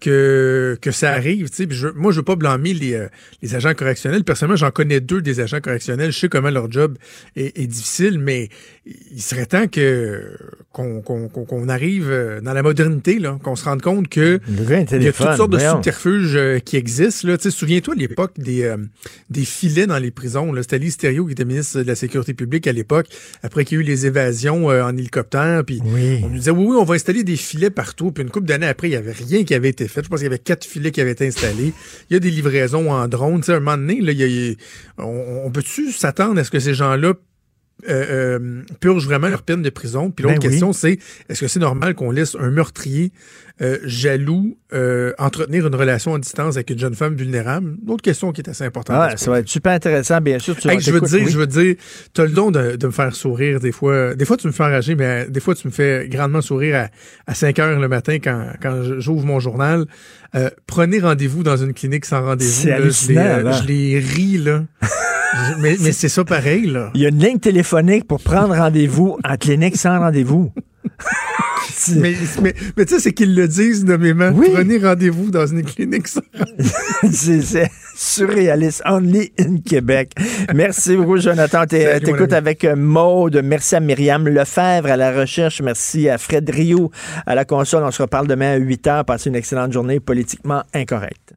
que, 0.00 0.78
que 0.80 0.90
ça 0.90 1.10
arrive? 1.12 1.50
tu 1.50 1.56
sais? 1.56 1.66
Je, 1.70 1.88
moi, 1.88 2.10
je 2.12 2.16
ne 2.16 2.20
veux 2.20 2.24
pas 2.24 2.36
blâmer 2.36 2.72
les, 2.74 2.94
euh, 2.94 3.08
les 3.42 3.54
agents 3.54 3.74
correctionnels. 3.74 4.24
Personnellement, 4.24 4.56
j'en 4.56 4.70
connais 4.70 5.00
deux 5.00 5.22
des 5.22 5.40
agents 5.40 5.60
correctionnels. 5.60 6.10
Je 6.12 6.18
sais 6.18 6.28
comment 6.28 6.50
leur 6.50 6.70
job 6.70 6.96
est, 7.36 7.56
est 7.58 7.66
difficile, 7.66 8.18
mais 8.18 8.48
il 9.12 9.20
serait 9.22 9.46
temps 9.46 9.66
que 9.68 10.36
qu'on 10.72 11.00
qu'on- 11.02 11.28
qu'on- 11.28 11.44
qu'on 11.44 11.68
arrive 11.68 12.08
euh, 12.10 12.40
dans 12.40 12.52
la 12.52 12.62
modernité, 12.62 13.18
là, 13.18 13.38
qu'on 13.42 13.56
se 13.56 13.64
rende 13.64 13.82
compte 13.82 14.08
que 14.08 14.40
il 14.96 15.02
y 15.04 15.08
a 15.08 15.12
toutes 15.12 15.36
sortes 15.36 15.50
de 15.52 15.58
subterfuges 15.74 16.36
euh, 16.36 16.58
qui 16.58 16.76
existent. 16.76 17.28
Là. 17.28 17.36
Tu 17.38 17.44
sais, 17.44 17.50
Souviens-toi 17.50 17.94
de 17.94 18.00
l'époque 18.00 18.32
des, 18.38 18.62
euh, 18.64 18.76
des 19.28 19.44
filets 19.44 19.86
dans 19.86 19.98
les 19.98 20.10
prisons. 20.10 20.52
là. 20.52 20.62
C'était 20.62 20.78
Thériault 20.90 21.26
qui 21.26 21.32
était 21.32 21.44
ministre 21.44 21.80
de 21.82 21.86
la 21.86 21.94
Sécurité 21.94 22.34
publique 22.34 22.66
à 22.66 22.72
l'époque, 22.72 23.06
après 23.42 23.64
qu'il 23.64 23.76
y 23.78 23.80
a 23.80 23.82
eu 23.82 23.86
les 23.86 24.06
évasions 24.06 24.70
euh, 24.70 24.82
en 24.82 24.96
hélicoptère. 24.96 25.64
Puis 25.64 25.80
on 26.24 26.28
nous 26.28 26.38
disait, 26.38 26.50
oui, 26.50 26.64
oui, 26.68 26.76
on 26.78 26.84
va 26.84 26.94
installer 26.94 27.22
des 27.24 27.36
filets 27.36 27.70
partout. 27.70 28.12
Puis 28.12 28.22
une 28.24 28.30
couple 28.30 28.46
d'années 28.46 28.66
après, 28.66 28.88
il 28.88 28.92
n'y 28.92 28.96
avait 28.96 29.12
rien 29.12 29.44
qui 29.44 29.54
avait 29.54 29.68
été 29.68 29.86
fait. 29.90 30.02
Je 30.04 30.08
pense 30.08 30.18
qu'il 30.20 30.24
y 30.26 30.32
avait 30.32 30.38
quatre 30.38 30.64
filets 30.64 30.90
qui 30.90 31.00
avaient 31.00 31.12
été 31.12 31.26
installés. 31.26 31.72
Il 32.08 32.14
y 32.14 32.16
a 32.16 32.20
des 32.20 32.30
livraisons 32.30 32.90
en 32.92 33.06
drone. 33.08 33.40
Tu 33.40 33.46
sais, 33.46 33.52
à 33.52 33.56
un 33.56 33.60
moment 33.60 33.76
donné, 33.76 34.00
là, 34.00 34.12
il 34.12 34.20
y 34.20 34.50
a- 34.52 35.04
on, 35.04 35.42
on 35.46 35.50
peut-tu 35.50 35.92
s'attendre 35.92 36.38
à 36.40 36.44
ce 36.44 36.50
que 36.50 36.58
ces 36.60 36.74
gens-là 36.74 37.14
euh, 37.88 38.38
euh, 38.38 38.62
purgent 38.80 39.06
vraiment 39.06 39.28
leur 39.28 39.42
peine 39.42 39.62
de 39.62 39.70
prison? 39.70 40.10
Puis 40.10 40.22
l'autre 40.24 40.36
Ben 40.38 40.44
oui. 40.44 40.50
question, 40.50 40.72
c'est 40.74 40.98
est-ce 41.28 41.40
que 41.40 41.48
c'est 41.48 41.60
normal 41.60 41.94
qu'on 41.94 42.10
laisse 42.10 42.36
un 42.38 42.50
meurtrier 42.50 43.10
euh, 43.62 43.78
jaloux 43.84 44.56
euh, 44.72 45.12
entretenir 45.18 45.66
une 45.66 45.74
relation 45.74 46.14
à 46.14 46.18
distance 46.18 46.56
avec 46.56 46.70
une 46.70 46.78
jeune 46.78 46.94
femme 46.94 47.14
vulnérable? 47.14 47.76
L'autre 47.86 48.02
question 48.02 48.32
qui 48.32 48.40
est 48.40 48.48
assez 48.48 48.64
importante. 48.64 48.96
Ah, 48.98 49.16
ça 49.16 49.30
va 49.30 49.40
être 49.40 49.48
super 49.48 49.72
intéressant, 49.72 50.20
bien 50.20 50.38
sûr. 50.38 50.56
Tu 50.56 50.68
Hey, 50.68 50.80
je 50.80 50.90
veux 50.90 51.00
dire, 51.00 51.22
oui. 51.24 51.30
je 51.30 51.38
veux 51.38 51.46
dire, 51.46 51.74
t'as 52.14 52.24
le 52.24 52.30
don 52.30 52.50
de, 52.50 52.76
de 52.76 52.86
me 52.86 52.92
faire 52.92 53.14
sourire 53.14 53.60
des 53.60 53.72
fois. 53.72 54.14
Des 54.14 54.24
fois, 54.24 54.36
tu 54.36 54.46
me 54.46 54.52
fais 54.52 54.62
enrager, 54.64 54.94
mais 54.94 55.26
des 55.28 55.40
fois, 55.40 55.54
tu 55.54 55.66
me 55.66 55.72
fais 55.72 56.06
grandement 56.08 56.40
sourire 56.40 56.76
à, 57.26 57.30
à 57.30 57.34
5 57.34 57.58
heures 57.58 57.80
le 57.80 57.88
matin 57.88 58.18
quand, 58.22 58.52
quand 58.62 58.82
j'ouvre 58.98 59.24
mon 59.26 59.40
journal. 59.40 59.86
Euh, 60.34 60.48
prenez 60.66 61.00
rendez-vous 61.00 61.42
dans 61.42 61.56
une 61.56 61.74
clinique 61.74 62.04
sans 62.04 62.22
rendez-vous. 62.22 62.68
Là. 62.68 63.52
Je 63.52 63.66
les, 63.66 63.98
ris, 63.98 64.38
là. 64.38 64.62
Mais 65.60 65.76
mais 65.80 65.92
c'est 65.92 66.08
ça 66.08 66.24
pareil, 66.24 66.66
là. 66.66 66.90
Il 66.94 67.00
y 67.02 67.06
a 67.06 67.08
une 67.08 67.18
ligne 67.18 67.38
téléphonique 67.38 68.06
pour 68.06 68.20
prendre 68.20 68.54
rendez-vous 68.54 69.16
en 69.24 69.36
clinique 69.36 69.76
sans 69.76 69.98
rendez-vous. 69.98 70.52
Mais 71.96 72.14
mais, 72.42 72.54
mais 72.76 72.84
tu 72.84 72.94
sais, 72.94 73.00
c'est 73.00 73.12
qu'ils 73.12 73.34
le 73.34 73.48
disent 73.48 73.84
nommément. 73.84 74.32
Prenez 74.32 74.78
rendez-vous 74.78 75.30
dans 75.30 75.46
une 75.46 75.64
clinique. 75.64 76.08
c'est 77.12 77.70
surréaliste. 77.96 78.82
Only 78.86 79.32
in 79.38 79.58
Québec. 79.58 80.12
Merci 80.54 80.96
beaucoup, 80.96 81.18
Jonathan. 81.18 81.66
T'écoutes 81.66 82.32
avec 82.32 82.64
euh, 82.64 82.76
Maude. 82.76 83.40
Merci 83.44 83.76
à 83.76 83.80
Myriam 83.80 84.26
Lefebvre 84.28 84.90
à 84.90 84.96
la 84.96 85.12
recherche. 85.12 85.60
Merci 85.62 86.08
à 86.08 86.18
Fred 86.18 86.48
Rioux 86.48 86.90
à 87.26 87.34
la 87.34 87.44
console. 87.44 87.84
On 87.84 87.90
se 87.90 88.02
reparle 88.02 88.26
demain 88.26 88.52
à 88.52 88.56
8 88.56 88.86
h. 88.86 89.04
Passez 89.04 89.30
une 89.30 89.36
excellente 89.36 89.72
journée 89.72 90.00
politiquement 90.00 90.62
incorrecte. 90.74 91.34